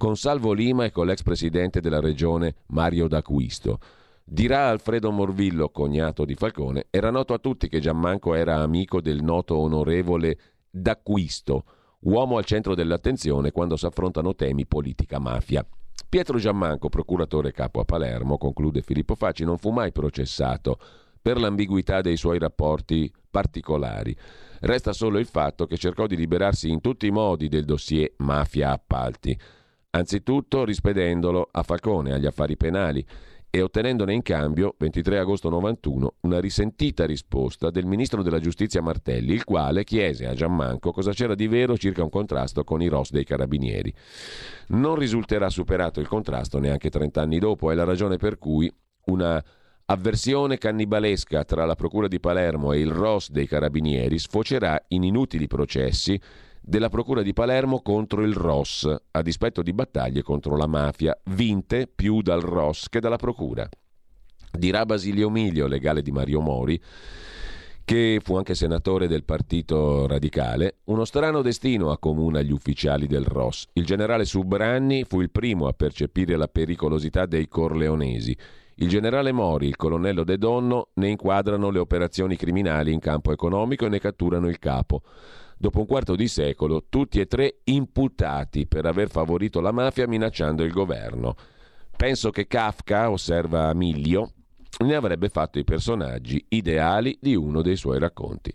con 0.00 0.16
Salvo 0.16 0.54
Lima 0.54 0.86
e 0.86 0.92
con 0.92 1.04
l'ex 1.04 1.22
presidente 1.22 1.82
della 1.82 2.00
regione 2.00 2.54
Mario 2.68 3.06
D'Acquisto. 3.06 3.78
Dirà 4.24 4.68
Alfredo 4.68 5.10
Morvillo, 5.10 5.68
cognato 5.68 6.24
di 6.24 6.34
Falcone, 6.34 6.86
era 6.88 7.10
noto 7.10 7.34
a 7.34 7.38
tutti 7.38 7.68
che 7.68 7.80
Giammanco 7.80 8.32
era 8.32 8.62
amico 8.62 9.02
del 9.02 9.22
noto 9.22 9.58
onorevole 9.58 10.38
D'Acquisto, 10.70 11.64
uomo 12.04 12.38
al 12.38 12.46
centro 12.46 12.74
dell'attenzione 12.74 13.50
quando 13.50 13.76
si 13.76 13.84
affrontano 13.84 14.34
temi 14.34 14.64
politica-mafia. 14.64 15.66
Pietro 16.08 16.38
Giammanco, 16.38 16.88
procuratore 16.88 17.52
capo 17.52 17.80
a 17.80 17.84
Palermo, 17.84 18.38
conclude 18.38 18.80
Filippo 18.80 19.14
Facci, 19.14 19.44
non 19.44 19.58
fu 19.58 19.68
mai 19.68 19.92
processato 19.92 20.78
per 21.20 21.38
l'ambiguità 21.38 22.00
dei 22.00 22.16
suoi 22.16 22.38
rapporti 22.38 23.12
particolari. 23.30 24.16
Resta 24.60 24.94
solo 24.94 25.18
il 25.18 25.26
fatto 25.26 25.66
che 25.66 25.76
cercò 25.76 26.06
di 26.06 26.16
liberarsi 26.16 26.70
in 26.70 26.80
tutti 26.80 27.06
i 27.06 27.10
modi 27.10 27.48
del 27.48 27.66
dossier 27.66 28.12
mafia 28.16 28.70
appalti, 28.70 29.38
anzitutto 29.90 30.64
rispedendolo 30.64 31.48
a 31.50 31.62
Falcone, 31.62 32.12
agli 32.12 32.26
affari 32.26 32.56
penali, 32.56 33.04
e 33.52 33.62
ottenendone 33.62 34.14
in 34.14 34.22
cambio, 34.22 34.76
23 34.78 35.18
agosto 35.18 35.48
91, 35.48 36.14
una 36.20 36.38
risentita 36.38 37.04
risposta 37.04 37.70
del 37.70 37.84
ministro 37.84 38.22
della 38.22 38.38
giustizia 38.38 38.80
Martelli, 38.80 39.32
il 39.32 39.42
quale 39.42 39.82
chiese 39.82 40.26
a 40.26 40.34
Giammanco 40.34 40.92
cosa 40.92 41.10
c'era 41.10 41.34
di 41.34 41.48
vero 41.48 41.76
circa 41.76 42.04
un 42.04 42.10
contrasto 42.10 42.62
con 42.62 42.80
i 42.80 42.86
ROS 42.86 43.10
dei 43.10 43.24
carabinieri. 43.24 43.92
Non 44.68 44.94
risulterà 44.94 45.50
superato 45.50 45.98
il 45.98 46.06
contrasto 46.06 46.60
neanche 46.60 46.90
30 46.90 47.20
anni 47.20 47.40
dopo, 47.40 47.72
è 47.72 47.74
la 47.74 47.82
ragione 47.82 48.18
per 48.18 48.38
cui 48.38 48.72
una 49.06 49.42
avversione 49.86 50.56
cannibalesca 50.56 51.42
tra 51.44 51.64
la 51.64 51.74
Procura 51.74 52.06
di 52.06 52.20
Palermo 52.20 52.72
e 52.72 52.78
il 52.78 52.92
ROS 52.92 53.30
dei 53.30 53.48
carabinieri 53.48 54.16
sfocerà 54.20 54.80
in 54.88 55.02
inutili 55.02 55.48
processi 55.48 56.20
della 56.60 56.88
Procura 56.88 57.22
di 57.22 57.32
Palermo 57.32 57.80
contro 57.80 58.22
il 58.22 58.34
ROS, 58.34 58.94
a 59.10 59.22
dispetto 59.22 59.62
di 59.62 59.72
battaglie 59.72 60.22
contro 60.22 60.56
la 60.56 60.66
mafia, 60.66 61.18
vinte 61.30 61.90
più 61.92 62.20
dal 62.20 62.40
ROS 62.40 62.88
che 62.88 63.00
dalla 63.00 63.16
Procura. 63.16 63.68
Dirà 64.52 64.84
Basilio 64.84 65.30
Miglio, 65.30 65.66
legale 65.66 66.02
di 66.02 66.10
Mario 66.10 66.40
Mori, 66.40 66.80
che 67.84 68.20
fu 68.22 68.36
anche 68.36 68.54
senatore 68.54 69.08
del 69.08 69.24
Partito 69.24 70.06
Radicale, 70.06 70.78
uno 70.84 71.04
strano 71.04 71.42
destino 71.42 71.90
accomuna 71.90 72.42
gli 72.42 72.52
ufficiali 72.52 73.06
del 73.06 73.24
ROS. 73.24 73.68
Il 73.72 73.84
generale 73.84 74.24
Subranni 74.24 75.04
fu 75.04 75.20
il 75.20 75.30
primo 75.30 75.66
a 75.66 75.72
percepire 75.72 76.36
la 76.36 76.46
pericolosità 76.46 77.26
dei 77.26 77.48
corleonesi. 77.48 78.36
Il 78.76 78.88
generale 78.88 79.32
Mori, 79.32 79.66
il 79.66 79.76
colonnello 79.76 80.24
De 80.24 80.38
Donno 80.38 80.90
ne 80.94 81.08
inquadrano 81.08 81.70
le 81.70 81.80
operazioni 81.80 82.36
criminali 82.36 82.92
in 82.92 83.00
campo 83.00 83.32
economico 83.32 83.86
e 83.86 83.88
ne 83.88 83.98
catturano 83.98 84.48
il 84.48 84.58
capo 84.58 85.02
dopo 85.60 85.80
un 85.80 85.86
quarto 85.86 86.16
di 86.16 86.26
secolo, 86.26 86.86
tutti 86.88 87.20
e 87.20 87.26
tre 87.26 87.58
imputati 87.64 88.66
per 88.66 88.86
aver 88.86 89.10
favorito 89.10 89.60
la 89.60 89.72
mafia 89.72 90.08
minacciando 90.08 90.64
il 90.64 90.72
governo. 90.72 91.34
Penso 91.94 92.30
che 92.30 92.46
Kafka, 92.46 93.10
osserva 93.10 93.74
Miglio, 93.74 94.32
ne 94.78 94.94
avrebbe 94.94 95.28
fatto 95.28 95.58
i 95.58 95.64
personaggi 95.64 96.42
ideali 96.48 97.18
di 97.20 97.34
uno 97.34 97.60
dei 97.60 97.76
suoi 97.76 97.98
racconti. 97.98 98.54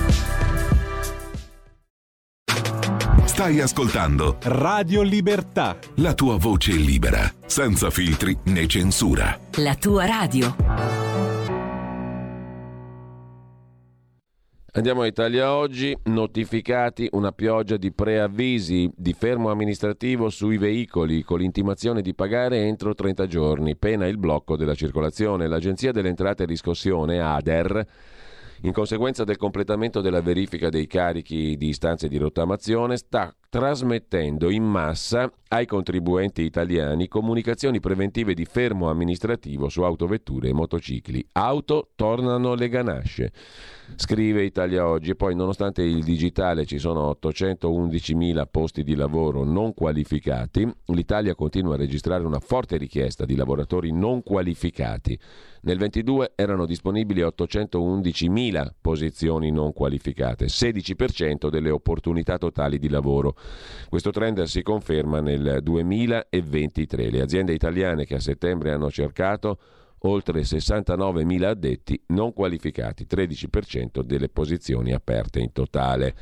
Stai 3.31 3.61
ascoltando 3.61 4.35
Radio 4.41 5.01
Libertà. 5.01 5.79
La 5.95 6.13
tua 6.13 6.35
voce 6.35 6.73
libera, 6.73 7.33
senza 7.45 7.89
filtri 7.89 8.37
né 8.47 8.67
censura. 8.67 9.39
La 9.55 9.73
tua 9.75 10.05
radio. 10.05 10.53
Andiamo 14.73 15.01
a 15.03 15.07
Italia 15.07 15.53
oggi, 15.53 15.97
notificati 16.03 17.07
una 17.13 17.31
pioggia 17.31 17.77
di 17.77 17.93
preavvisi 17.93 18.91
di 18.93 19.13
fermo 19.13 19.49
amministrativo 19.49 20.29
sui 20.29 20.57
veicoli 20.57 21.23
con 21.23 21.39
l'intimazione 21.39 22.01
di 22.01 22.13
pagare 22.13 22.65
entro 22.65 22.93
30 22.93 23.27
giorni, 23.27 23.77
pena 23.77 24.07
il 24.07 24.17
blocco 24.17 24.57
della 24.57 24.75
circolazione. 24.75 25.47
L'Agenzia 25.47 25.93
delle 25.93 26.09
Entrate 26.09 26.43
e 26.43 26.47
Riscossione, 26.47 27.21
ADER, 27.21 27.87
in 28.63 28.73
conseguenza 28.73 29.23
del 29.23 29.37
completamento 29.37 30.01
della 30.01 30.21
verifica 30.21 30.69
dei 30.69 30.87
carichi 30.87 31.57
di 31.57 31.69
istanze 31.69 32.07
di 32.07 32.17
rottamazione, 32.17 32.97
sta 32.97 33.33
trasmettendo 33.51 34.49
in 34.49 34.63
massa 34.63 35.29
ai 35.49 35.65
contribuenti 35.65 36.41
italiani 36.43 37.09
comunicazioni 37.09 37.81
preventive 37.81 38.33
di 38.33 38.45
fermo 38.45 38.89
amministrativo 38.89 39.67
su 39.67 39.81
autovetture 39.81 40.47
e 40.47 40.53
motocicli. 40.53 41.27
Auto 41.33 41.89
tornano 41.95 42.53
le 42.53 42.69
ganasce. 42.69 43.33
Scrive 43.97 44.43
Italia 44.43 44.87
Oggi, 44.87 45.17
poi 45.17 45.35
nonostante 45.35 45.81
il 45.81 46.01
digitale 46.01 46.65
ci 46.65 46.77
sono 46.77 47.13
811.000 47.21 48.43
posti 48.49 48.83
di 48.83 48.95
lavoro 48.95 49.43
non 49.43 49.73
qualificati, 49.73 50.65
l'Italia 50.85 51.35
continua 51.35 51.73
a 51.73 51.77
registrare 51.77 52.23
una 52.23 52.39
forte 52.39 52.77
richiesta 52.77 53.25
di 53.25 53.35
lavoratori 53.35 53.91
non 53.91 54.23
qualificati. 54.23 55.19
Nel 55.63 55.77
22 55.77 56.31
erano 56.35 56.65
disponibili 56.65 57.21
811.000 57.21 58.69
posizioni 58.79 59.51
non 59.51 59.73
qualificate, 59.73 60.45
16% 60.45 61.49
delle 61.49 61.69
opportunità 61.69 62.37
totali 62.37 62.79
di 62.79 62.87
lavoro. 62.87 63.35
Questo 63.89 64.11
trend 64.11 64.43
si 64.43 64.61
conferma 64.61 65.19
nel 65.19 65.59
2023. 65.61 67.09
Le 67.09 67.21
aziende 67.21 67.53
italiane 67.53 68.05
che 68.05 68.15
a 68.15 68.19
settembre 68.19 68.71
hanno 68.71 68.89
cercato 68.89 69.57
oltre 70.03 70.41
69.000 70.41 71.43
addetti 71.43 72.01
non 72.07 72.33
qualificati, 72.33 73.05
13% 73.09 74.01
delle 74.01 74.29
posizioni 74.29 74.93
aperte 74.93 75.39
in 75.39 75.51
totale. 75.51 76.15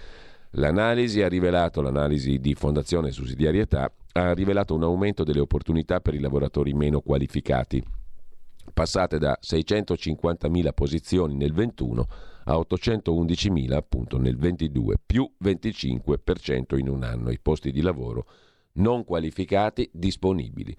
L'analisi 0.53 1.25
rivelato, 1.27 1.82
l'analisi 1.82 2.39
di 2.39 2.55
Fondazione 2.55 3.12
Sussidiarietà, 3.12 3.91
ha 4.13 4.34
rivelato 4.34 4.73
un 4.73 4.84
aumento 4.84 5.23
delle 5.23 5.39
opportunità 5.39 5.99
per 5.99 6.15
i 6.15 6.19
lavoratori 6.19 6.73
meno 6.73 7.01
qualificati, 7.01 7.84
passate 8.73 9.19
da 9.19 9.38
650.000 9.39 10.73
posizioni 10.73 11.36
nel 11.36 11.53
21 11.53 12.08
a 12.49 12.57
811.000 12.57 13.73
appunto 13.73 14.17
nel 14.17 14.35
22, 14.35 14.95
più 15.05 15.29
25% 15.43 16.77
in 16.77 16.89
un 16.89 17.03
anno 17.03 17.29
i 17.29 17.39
posti 17.39 17.71
di 17.71 17.81
lavoro 17.81 18.25
non 18.73 19.03
qualificati 19.03 19.89
disponibili. 19.93 20.75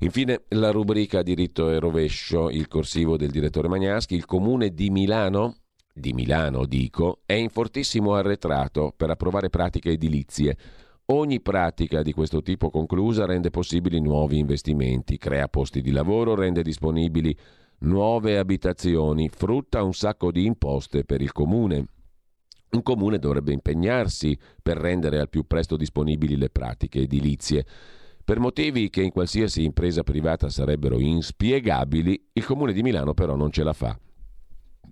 Infine 0.00 0.42
la 0.50 0.70
rubrica 0.70 1.22
diritto 1.22 1.70
e 1.70 1.78
rovescio, 1.78 2.50
il 2.50 2.68
corsivo 2.68 3.16
del 3.16 3.30
direttore 3.30 3.68
Magnaschi, 3.68 4.14
il 4.14 4.26
comune 4.26 4.70
di 4.70 4.90
Milano, 4.90 5.56
di 5.92 6.12
Milano 6.12 6.66
dico, 6.66 7.20
è 7.24 7.32
in 7.32 7.48
fortissimo 7.48 8.14
arretrato 8.14 8.92
per 8.96 9.10
approvare 9.10 9.50
pratiche 9.50 9.90
edilizie. 9.90 10.56
Ogni 11.06 11.40
pratica 11.40 12.02
di 12.02 12.12
questo 12.12 12.42
tipo 12.42 12.70
conclusa 12.70 13.24
rende 13.24 13.50
possibili 13.50 13.98
nuovi 14.00 14.38
investimenti, 14.38 15.16
crea 15.16 15.48
posti 15.48 15.80
di 15.80 15.90
lavoro, 15.90 16.34
rende 16.34 16.62
disponibili 16.62 17.36
nuove 17.80 18.38
abitazioni, 18.38 19.28
frutta 19.28 19.82
un 19.82 19.94
sacco 19.94 20.30
di 20.30 20.44
imposte 20.44 21.04
per 21.04 21.20
il 21.20 21.32
comune. 21.32 21.86
Un 22.70 22.82
comune 22.82 23.18
dovrebbe 23.18 23.52
impegnarsi 23.52 24.38
per 24.62 24.76
rendere 24.76 25.18
al 25.18 25.28
più 25.28 25.46
presto 25.46 25.76
disponibili 25.76 26.36
le 26.36 26.50
pratiche 26.50 27.00
edilizie. 27.00 27.64
Per 28.24 28.40
motivi 28.40 28.90
che 28.90 29.02
in 29.02 29.10
qualsiasi 29.10 29.64
impresa 29.64 30.02
privata 30.02 30.50
sarebbero 30.50 31.00
inspiegabili, 31.00 32.28
il 32.34 32.44
Comune 32.44 32.74
di 32.74 32.82
Milano 32.82 33.14
però 33.14 33.36
non 33.36 33.50
ce 33.50 33.62
la 33.62 33.72
fa. 33.72 33.98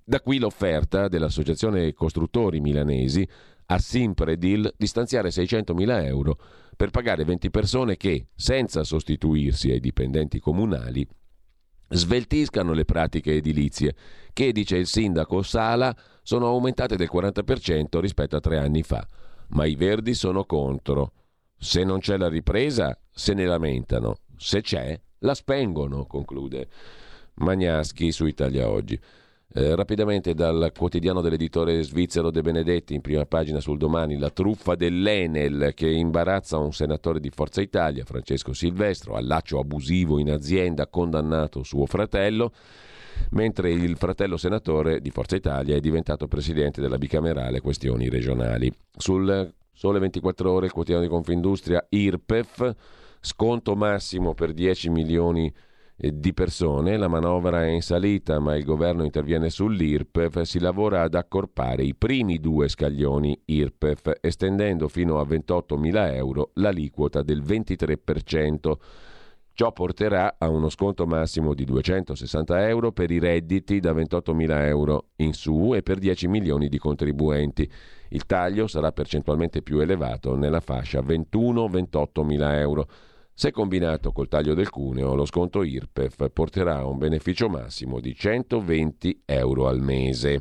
Da 0.02 0.20
qui 0.22 0.38
l'offerta 0.38 1.08
dell'Associazione 1.08 1.92
Costruttori 1.92 2.60
Milanesi 2.60 3.28
a 3.66 3.78
Simpredil 3.78 4.72
di 4.74 4.86
stanziare 4.86 5.28
600.000 5.28 6.04
euro 6.06 6.38
per 6.76 6.90
pagare 6.90 7.24
20 7.24 7.50
persone 7.50 7.96
che, 7.98 8.28
senza 8.34 8.84
sostituirsi 8.84 9.70
ai 9.70 9.80
dipendenti 9.80 10.38
comunali, 10.38 11.06
sveltiscano 11.88 12.72
le 12.72 12.84
pratiche 12.84 13.34
edilizie, 13.34 13.94
che, 14.32 14.52
dice 14.52 14.76
il 14.76 14.86
sindaco 14.86 15.42
Sala, 15.42 15.94
sono 16.22 16.46
aumentate 16.46 16.96
del 16.96 17.10
40% 17.12 18.00
rispetto 18.00 18.36
a 18.36 18.40
tre 18.40 18.58
anni 18.58 18.82
fa. 18.82 19.06
Ma 19.48 19.64
i 19.64 19.76
verdi 19.76 20.14
sono 20.14 20.44
contro. 20.44 21.12
Se 21.56 21.84
non 21.84 22.00
c'è 22.00 22.16
la 22.16 22.28
ripresa, 22.28 22.98
se 23.10 23.32
ne 23.32 23.44
lamentano. 23.46 24.18
Se 24.36 24.60
c'è, 24.60 24.98
la 25.20 25.34
spengono, 25.34 26.04
conclude 26.06 26.68
Magnaschi 27.34 28.12
su 28.12 28.26
Italia 28.26 28.68
Oggi. 28.68 28.98
Eh, 29.58 29.74
rapidamente 29.74 30.34
dal 30.34 30.70
quotidiano 30.76 31.22
dell'editore 31.22 31.82
svizzero 31.82 32.30
De 32.30 32.42
Benedetti, 32.42 32.92
in 32.92 33.00
prima 33.00 33.24
pagina 33.24 33.58
sul 33.58 33.78
domani, 33.78 34.18
la 34.18 34.28
truffa 34.28 34.74
dell'Enel 34.74 35.72
che 35.72 35.88
imbarazza 35.88 36.58
un 36.58 36.74
senatore 36.74 37.20
di 37.20 37.30
Forza 37.30 37.62
Italia, 37.62 38.04
Francesco 38.04 38.52
Silvestro, 38.52 39.14
allaccio 39.14 39.58
abusivo 39.58 40.18
in 40.18 40.30
azienda, 40.30 40.86
condannato 40.88 41.62
suo 41.62 41.86
fratello, 41.86 42.52
mentre 43.30 43.72
il 43.72 43.96
fratello 43.96 44.36
senatore 44.36 45.00
di 45.00 45.08
Forza 45.08 45.36
Italia 45.36 45.74
è 45.74 45.80
diventato 45.80 46.28
presidente 46.28 46.82
della 46.82 46.98
bicamerale 46.98 47.62
questioni 47.62 48.10
regionali. 48.10 48.70
Sul 48.94 49.54
Sole 49.72 49.98
24 49.98 50.52
ore, 50.52 50.66
il 50.66 50.72
quotidiano 50.72 51.02
di 51.02 51.08
Confindustria, 51.10 51.82
IRPEF, 51.88 52.74
sconto 53.20 53.74
massimo 53.74 54.34
per 54.34 54.52
10 54.52 54.90
milioni 54.90 55.44
di 55.44 55.54
di 55.98 56.34
persone, 56.34 56.98
la 56.98 57.08
manovra 57.08 57.64
è 57.64 57.68
in 57.68 57.80
salita 57.80 58.38
ma 58.38 58.54
il 58.54 58.64
governo 58.64 59.02
interviene 59.02 59.48
sull'IRPEF, 59.48 60.42
si 60.42 60.58
lavora 60.58 61.00
ad 61.00 61.14
accorpare 61.14 61.84
i 61.84 61.94
primi 61.94 62.38
due 62.38 62.68
scaglioni 62.68 63.40
IRPEF 63.46 64.18
estendendo 64.20 64.88
fino 64.88 65.18
a 65.18 65.24
28.000 65.24 66.14
euro 66.14 66.50
l'aliquota 66.54 67.22
del 67.22 67.42
23%. 67.42 68.72
Ciò 69.54 69.72
porterà 69.72 70.34
a 70.36 70.50
uno 70.50 70.68
sconto 70.68 71.06
massimo 71.06 71.54
di 71.54 71.64
260 71.64 72.68
euro 72.68 72.92
per 72.92 73.10
i 73.10 73.18
redditi 73.18 73.80
da 73.80 73.92
28.000 73.92 74.66
euro 74.66 75.06
in 75.16 75.32
su 75.32 75.74
e 75.74 75.82
per 75.82 75.96
10 75.96 76.28
milioni 76.28 76.68
di 76.68 76.76
contribuenti. 76.76 77.66
Il 78.10 78.26
taglio 78.26 78.66
sarà 78.66 78.92
percentualmente 78.92 79.62
più 79.62 79.78
elevato 79.78 80.36
nella 80.36 80.60
fascia 80.60 81.00
21-28.000 81.00 82.58
euro. 82.58 82.86
Se 83.38 83.50
combinato 83.50 84.12
col 84.12 84.28
taglio 84.28 84.54
del 84.54 84.70
cuneo, 84.70 85.14
lo 85.14 85.26
sconto 85.26 85.62
IRPEF 85.62 86.30
porterà 86.32 86.76
a 86.76 86.86
un 86.86 86.96
beneficio 86.96 87.50
massimo 87.50 88.00
di 88.00 88.14
120 88.14 89.24
euro 89.26 89.68
al 89.68 89.78
mese. 89.78 90.40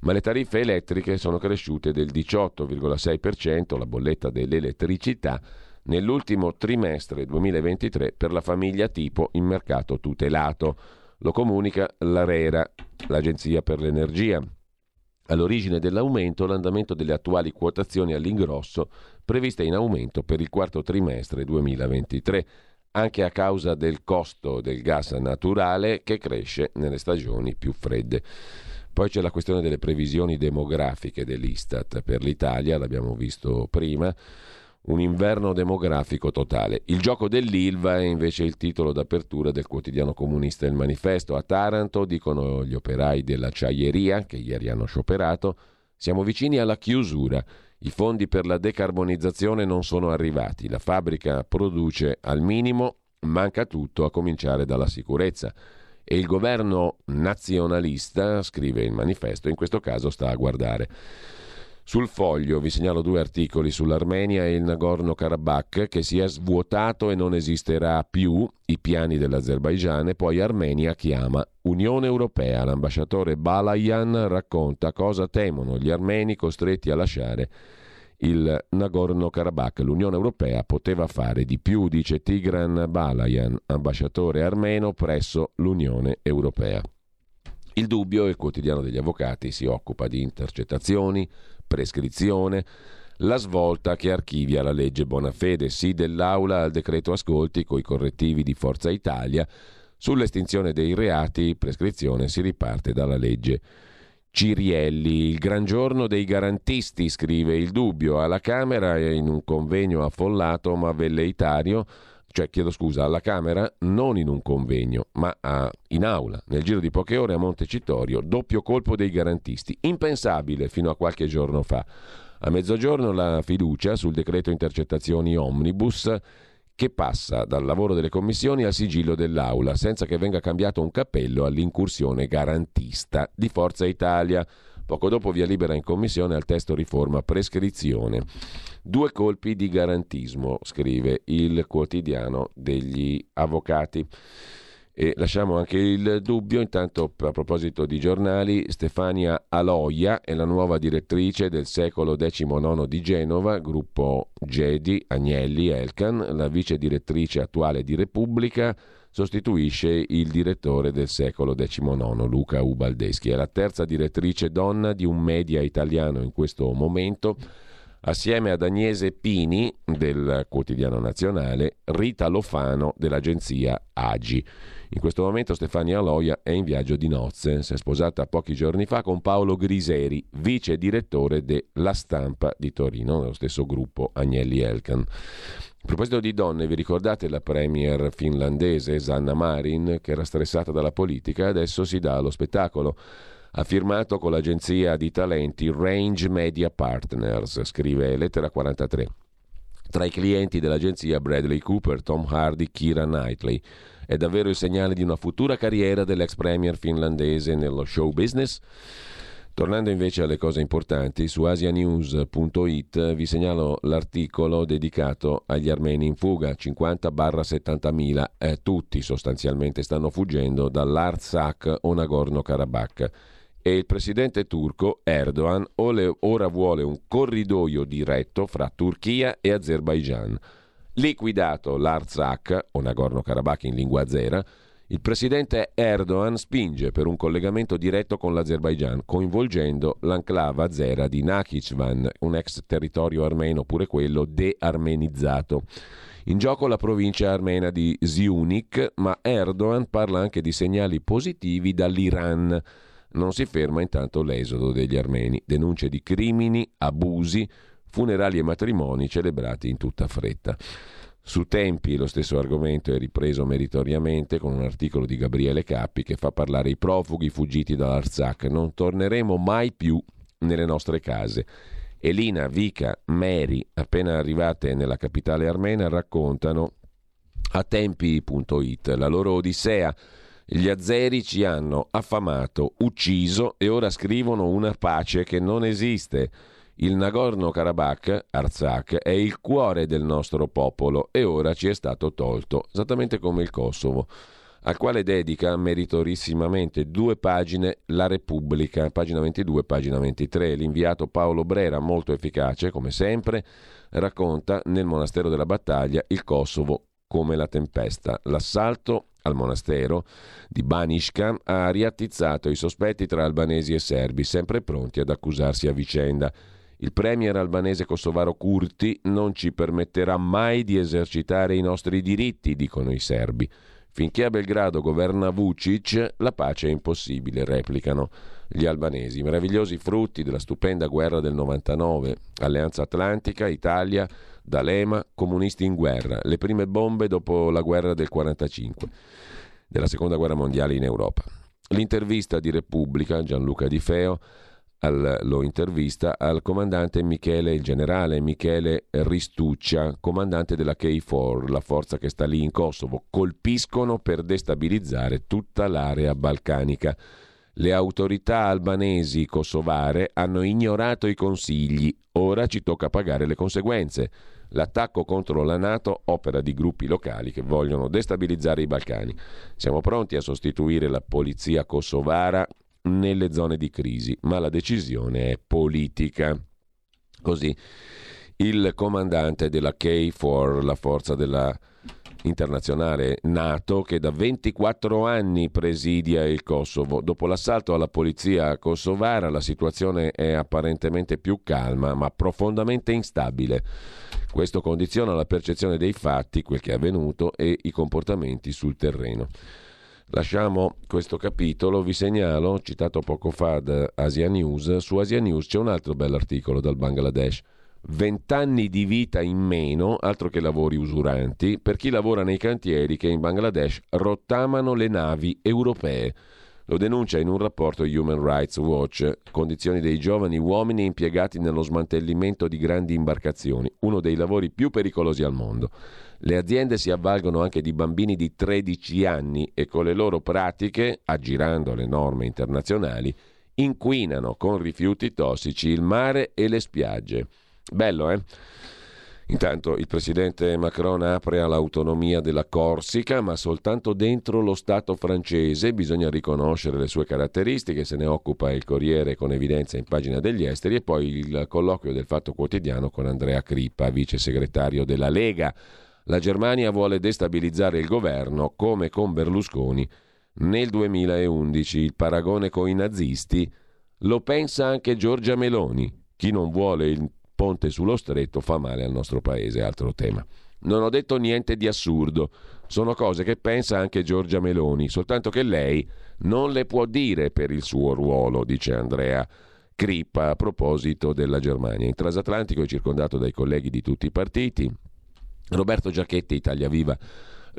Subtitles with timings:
[0.00, 5.40] Ma le tariffe elettriche sono cresciute del 18,6%, la bolletta dell'elettricità,
[5.84, 10.76] nell'ultimo trimestre 2023 per la famiglia tipo in mercato tutelato.
[11.18, 12.68] Lo comunica l'ARERA,
[13.06, 14.42] l'Agenzia per l'Energia.
[15.30, 18.88] All'origine dell'aumento l'andamento delle attuali quotazioni all'ingrosso
[19.22, 22.46] previste in aumento per il quarto trimestre 2023,
[22.92, 28.22] anche a causa del costo del gas naturale che cresce nelle stagioni più fredde.
[28.90, 34.14] Poi c'è la questione delle previsioni demografiche dell'Istat per l'Italia, l'abbiamo visto prima
[34.88, 36.82] un inverno demografico totale.
[36.86, 41.36] Il gioco dell'Ilva è invece il titolo d'apertura del quotidiano comunista Il Manifesto.
[41.36, 45.56] A Taranto, dicono gli operai dell'acciaieria, che ieri hanno scioperato,
[45.96, 47.44] siamo vicini alla chiusura.
[47.80, 50.68] I fondi per la decarbonizzazione non sono arrivati.
[50.68, 55.52] La fabbrica produce al minimo, manca tutto, a cominciare dalla sicurezza.
[56.02, 60.88] E il governo nazionalista, scrive il manifesto, in questo caso sta a guardare.
[61.88, 67.14] Sul foglio vi segnalo due articoli sull'Armenia e il Nagorno-Karabakh che si è svuotato e
[67.14, 72.62] non esisterà più, i piani dell'Azerbaigian e poi Armenia chiama Unione Europea.
[72.64, 77.48] L'ambasciatore Balayan racconta cosa temono gli armeni costretti a lasciare
[78.18, 79.78] il Nagorno-Karabakh.
[79.78, 86.82] L'Unione Europea poteva fare di più, dice Tigran Balayan, ambasciatore armeno presso l'Unione Europea.
[87.72, 91.26] Il dubbio, il quotidiano degli avvocati, si occupa di intercettazioni,
[91.68, 92.64] prescrizione,
[93.18, 98.54] la svolta che archivia la legge Bonafede, sì dell'Aula al decreto ascolti coi correttivi di
[98.54, 99.46] Forza Italia,
[99.96, 103.60] sull'estinzione dei reati, prescrizione si riparte dalla legge
[104.30, 105.30] Cirielli.
[105.30, 110.74] Il gran giorno dei garantisti, scrive il dubbio, alla Camera e in un convegno affollato
[110.76, 111.84] ma velleitario
[112.30, 116.80] cioè chiedo scusa, alla Camera, non in un convegno, ma a, in aula, nel giro
[116.80, 121.84] di poche ore a Montecitorio, doppio colpo dei garantisti, impensabile fino a qualche giorno fa.
[122.40, 126.14] A mezzogiorno la fiducia sul decreto intercettazioni omnibus
[126.78, 131.44] che passa dal lavoro delle commissioni al sigillo dell'Aula, senza che venga cambiato un cappello
[131.44, 134.46] all'incursione garantista di Forza Italia.
[134.88, 138.22] Poco dopo via libera in commissione al testo riforma prescrizione.
[138.82, 144.06] Due colpi di garantismo, scrive il quotidiano degli avvocati.
[144.94, 150.78] E lasciamo anche il dubbio, intanto a proposito di giornali, Stefania Aloia è la nuova
[150.78, 157.94] direttrice del secolo XIX di Genova, gruppo Gedi, Agnelli, Elkan, la vice direttrice attuale di
[157.94, 158.74] Repubblica,
[159.10, 163.30] sostituisce il direttore del secolo XIX, Luca Ubaldeschi.
[163.30, 167.36] È la terza direttrice donna di un media italiano in questo momento
[168.00, 174.44] assieme ad Agnese Pini del quotidiano nazionale, Rita Lofano dell'agenzia Agi.
[174.90, 178.86] In questo momento Stefania Loia è in viaggio di nozze, si è sposata pochi giorni
[178.86, 185.04] fa con Paolo Griseri, vice direttore della Stampa di Torino, nello stesso gruppo Agnelli Elkan.
[185.80, 190.92] A proposito di donne, vi ricordate la premier finlandese Sanna Marin che era stressata dalla
[190.92, 192.96] politica adesso si dà allo spettacolo?
[193.52, 199.06] ha firmato con l'agenzia di talenti Range Media Partners, scrive Lettera 43.
[199.90, 203.60] Tra i clienti dell'agenzia Bradley Cooper, Tom Hardy, Kira Knightley.
[204.06, 208.60] È davvero il segnale di una futura carriera dell'ex premier finlandese nello show business?
[209.58, 216.52] Tornando invece alle cose importanti, su asianews.it vi segnalo l'articolo dedicato agli armeni in fuga,
[216.52, 223.10] 50-70 mila, eh, tutti sostanzialmente stanno fuggendo dall'Artsakh o Nagorno-Karabakh
[223.60, 230.38] e il presidente turco Erdogan ora vuole un corridoio diretto fra Turchia e Azerbaijan.
[230.92, 234.40] Liquidato l'Artsakh o Nagorno-Karabakh in lingua azera,
[234.90, 242.08] il presidente Erdogan spinge per un collegamento diretto con l'Azerbaigian, coinvolgendo l'enclave azera di Nakhichevan,
[242.20, 245.64] un ex territorio armeno, pure quello de-armenizzato.
[246.24, 252.58] In gioco la provincia armena di Ziunik, ma Erdogan parla anche di segnali positivi dall'Iran.
[253.10, 257.46] Non si ferma intanto l'esodo degli armeni, denunce di crimini, abusi,
[257.90, 260.56] funerali e matrimoni celebrati in tutta fretta.
[261.28, 266.16] Su Tempi lo stesso argomento è ripreso meritoriamente con un articolo di Gabriele Cappi che
[266.16, 268.44] fa parlare i profughi fuggiti dall'Arzak.
[268.44, 270.02] Non torneremo mai più
[270.38, 271.44] nelle nostre case.
[271.98, 276.76] Elina, Vika, Mary, appena arrivate nella capitale armena, raccontano
[277.52, 279.94] a tempi.it la loro odissea.
[280.46, 286.30] Gli azeri ci hanno affamato, ucciso e ora scrivono una pace che non esiste.
[286.80, 292.66] Il Nagorno-Karabakh, Artsakh, è il cuore del nostro popolo e ora ci è stato tolto,
[292.72, 294.06] esattamente come il Kosovo,
[294.62, 300.54] al quale dedica meritorissimamente due pagine La Repubblica, pagina 22 pagina 23.
[300.54, 303.44] L'inviato Paolo Brera, molto efficace, come sempre,
[303.90, 308.20] racconta nel monastero della battaglia il Kosovo come la tempesta.
[308.24, 310.04] L'assalto al monastero
[310.48, 315.72] di Banishka ha riattizzato i sospetti tra albanesi e serbi, sempre pronti ad accusarsi a
[315.72, 316.32] vicenda.
[316.80, 322.92] Il premier albanese kosovaro Kurti non ci permetterà mai di esercitare i nostri diritti, dicono
[322.92, 323.50] i serbi.
[323.90, 328.10] Finché a Belgrado governa Vucic, la pace è impossibile, replicano
[328.46, 329.24] gli albanesi.
[329.24, 334.08] Meravigliosi frutti della stupenda guerra del 99, Alleanza Atlantica, Italia,
[334.40, 338.88] D'Alema, comunisti in guerra, le prime bombe dopo la guerra del 45,
[339.66, 341.24] della seconda guerra mondiale in Europa.
[341.70, 344.20] L'intervista di Repubblica, Gianluca Di Feo,
[344.80, 351.98] al, lo intervista al comandante Michele, il generale Michele Ristuccia, comandante della K4, la forza
[351.98, 353.04] che sta lì in Kosovo.
[353.10, 356.96] Colpiscono per destabilizzare tutta l'area balcanica.
[357.54, 364.10] Le autorità albanesi kosovare hanno ignorato i consigli, ora ci tocca pagare le conseguenze.
[364.50, 369.14] L'attacco contro la Nato opera di gruppi locali che vogliono destabilizzare i Balcani.
[369.56, 372.46] Siamo pronti a sostituire la polizia kosovara
[372.82, 376.38] nelle zone di crisi, ma la decisione è politica.
[377.20, 377.56] Così
[378.36, 381.56] il comandante della K4, la forza della
[382.22, 387.00] internazionale NATO che da 24 anni presidia il Kosovo.
[387.00, 393.62] Dopo l'assalto alla polizia kosovara la situazione è apparentemente più calma ma profondamente instabile.
[394.30, 399.28] Questo condiziona la percezione dei fatti, quel che è avvenuto e i comportamenti sul terreno.
[400.12, 405.58] Lasciamo questo capitolo, vi segnalo, citato poco fa da Asia News, su Asia News c'è
[405.58, 407.42] un altro bell'articolo dal Bangladesh.
[407.82, 413.08] Vent'anni di vita in meno, altro che lavori usuranti, per chi lavora nei cantieri che
[413.08, 416.14] in Bangladesh rottamano le navi europee.
[416.70, 422.48] Lo denuncia in un rapporto Human Rights Watch, condizioni dei giovani uomini impiegati nello smantellimento
[422.48, 425.70] di grandi imbarcazioni, uno dei lavori più pericolosi al mondo.
[426.22, 431.00] Le aziende si avvalgono anche di bambini di 13 anni e con le loro pratiche,
[431.04, 433.14] aggirando le norme internazionali,
[433.54, 437.26] inquinano con rifiuti tossici il mare e le spiagge.
[437.72, 438.20] Bello, eh?
[439.30, 445.74] Intanto il presidente Macron apre all'autonomia della Corsica, ma soltanto dentro lo Stato francese.
[445.74, 450.44] Bisogna riconoscere le sue caratteristiche, se ne occupa il Corriere con evidenza in pagina degli
[450.44, 455.54] esteri e poi il colloquio del Fatto Quotidiano con Andrea Crippa, vice segretario della Lega.
[456.10, 459.86] La Germania vuole destabilizzare il governo come con Berlusconi
[460.36, 461.80] nel 2011.
[461.80, 463.50] Il paragone con i nazisti
[463.98, 465.92] lo pensa anche Giorgia Meloni.
[466.16, 470.24] Chi non vuole il ponte sullo stretto fa male al nostro paese, altro tema.
[470.60, 472.30] Non ho detto niente di assurdo,
[472.68, 475.86] sono cose che pensa anche Giorgia Meloni, soltanto che lei
[476.20, 479.28] non le può dire per il suo ruolo, dice Andrea
[479.74, 481.86] Crippa a proposito della Germania.
[481.86, 484.68] In transatlantico è circondato dai colleghi di tutti i partiti,
[485.50, 486.96] Roberto Giacchetti, Italia Viva,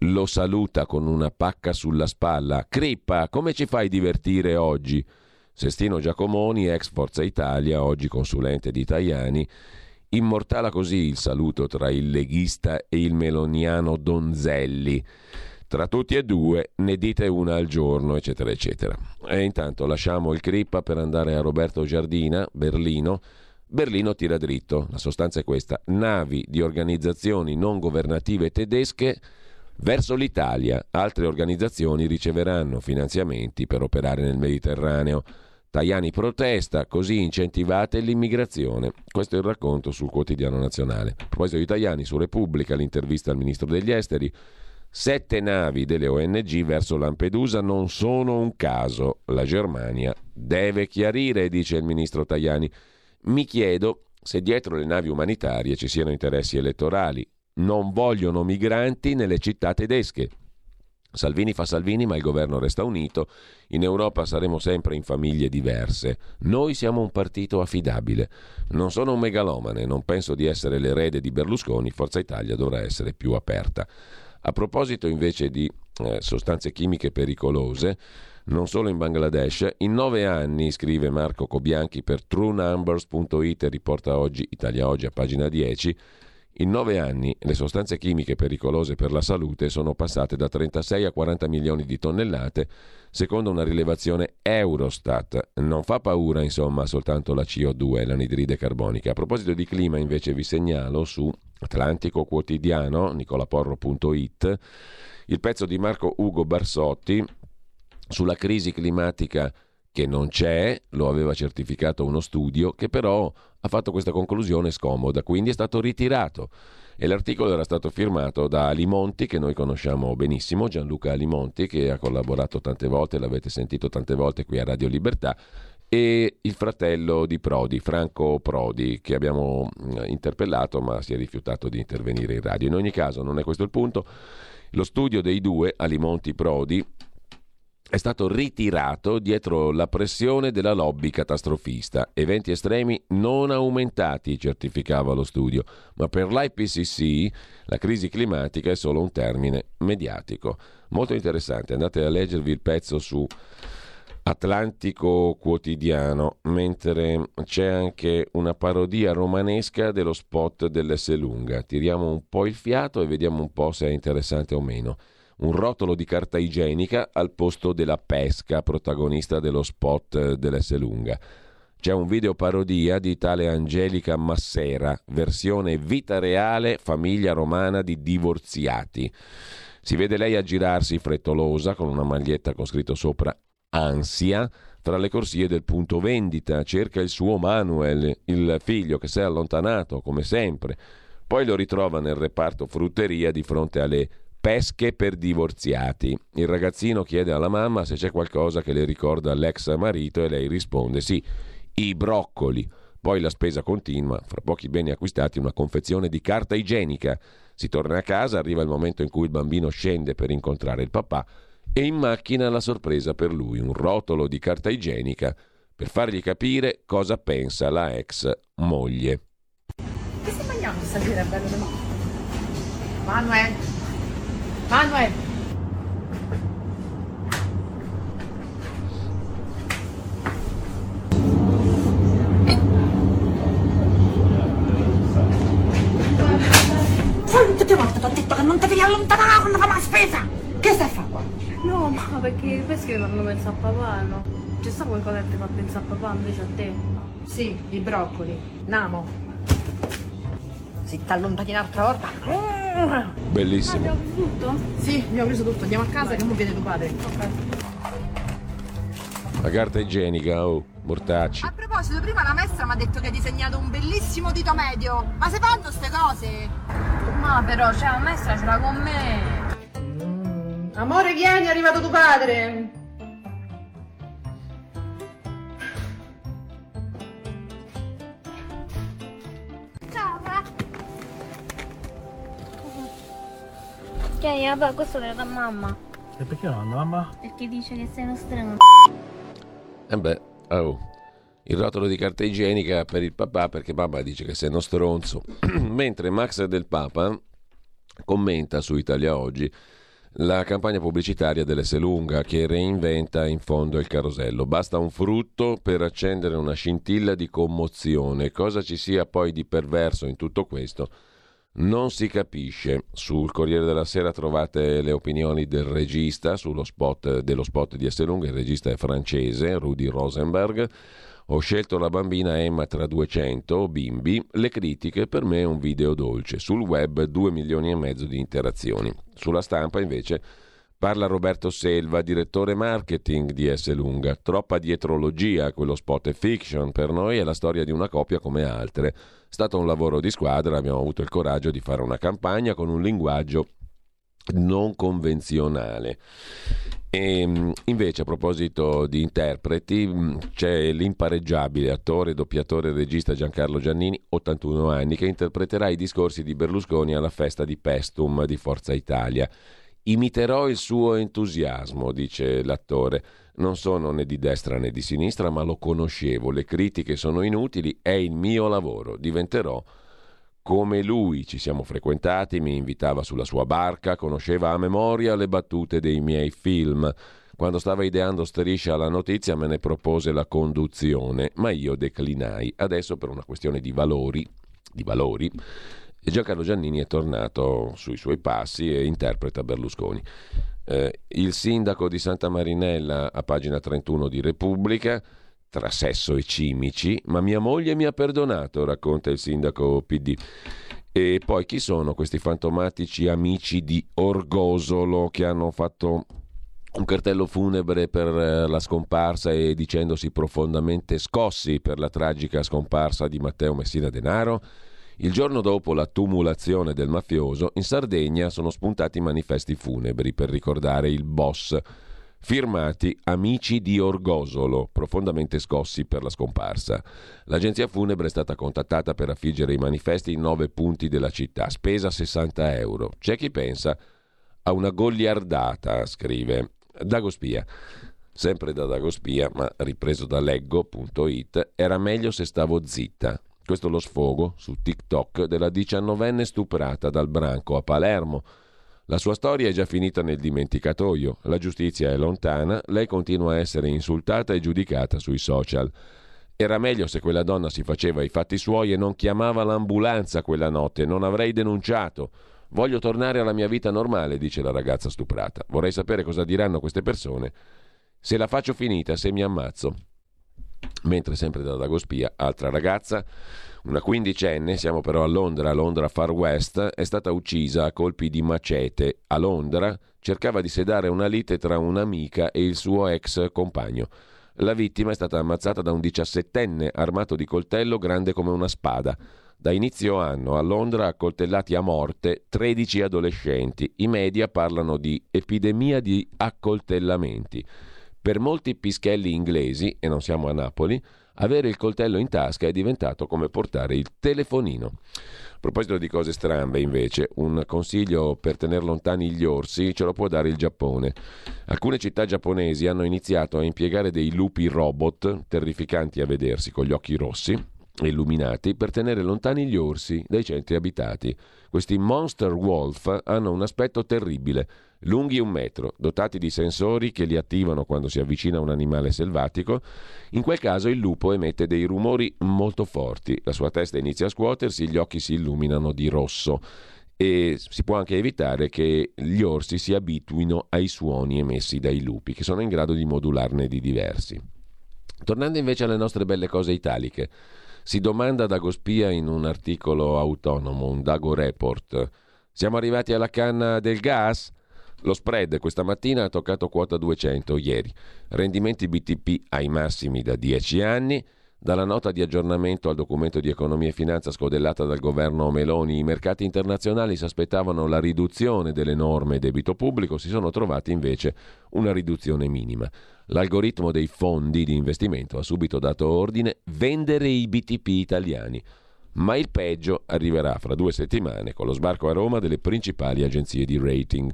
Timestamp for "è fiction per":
336.08-336.90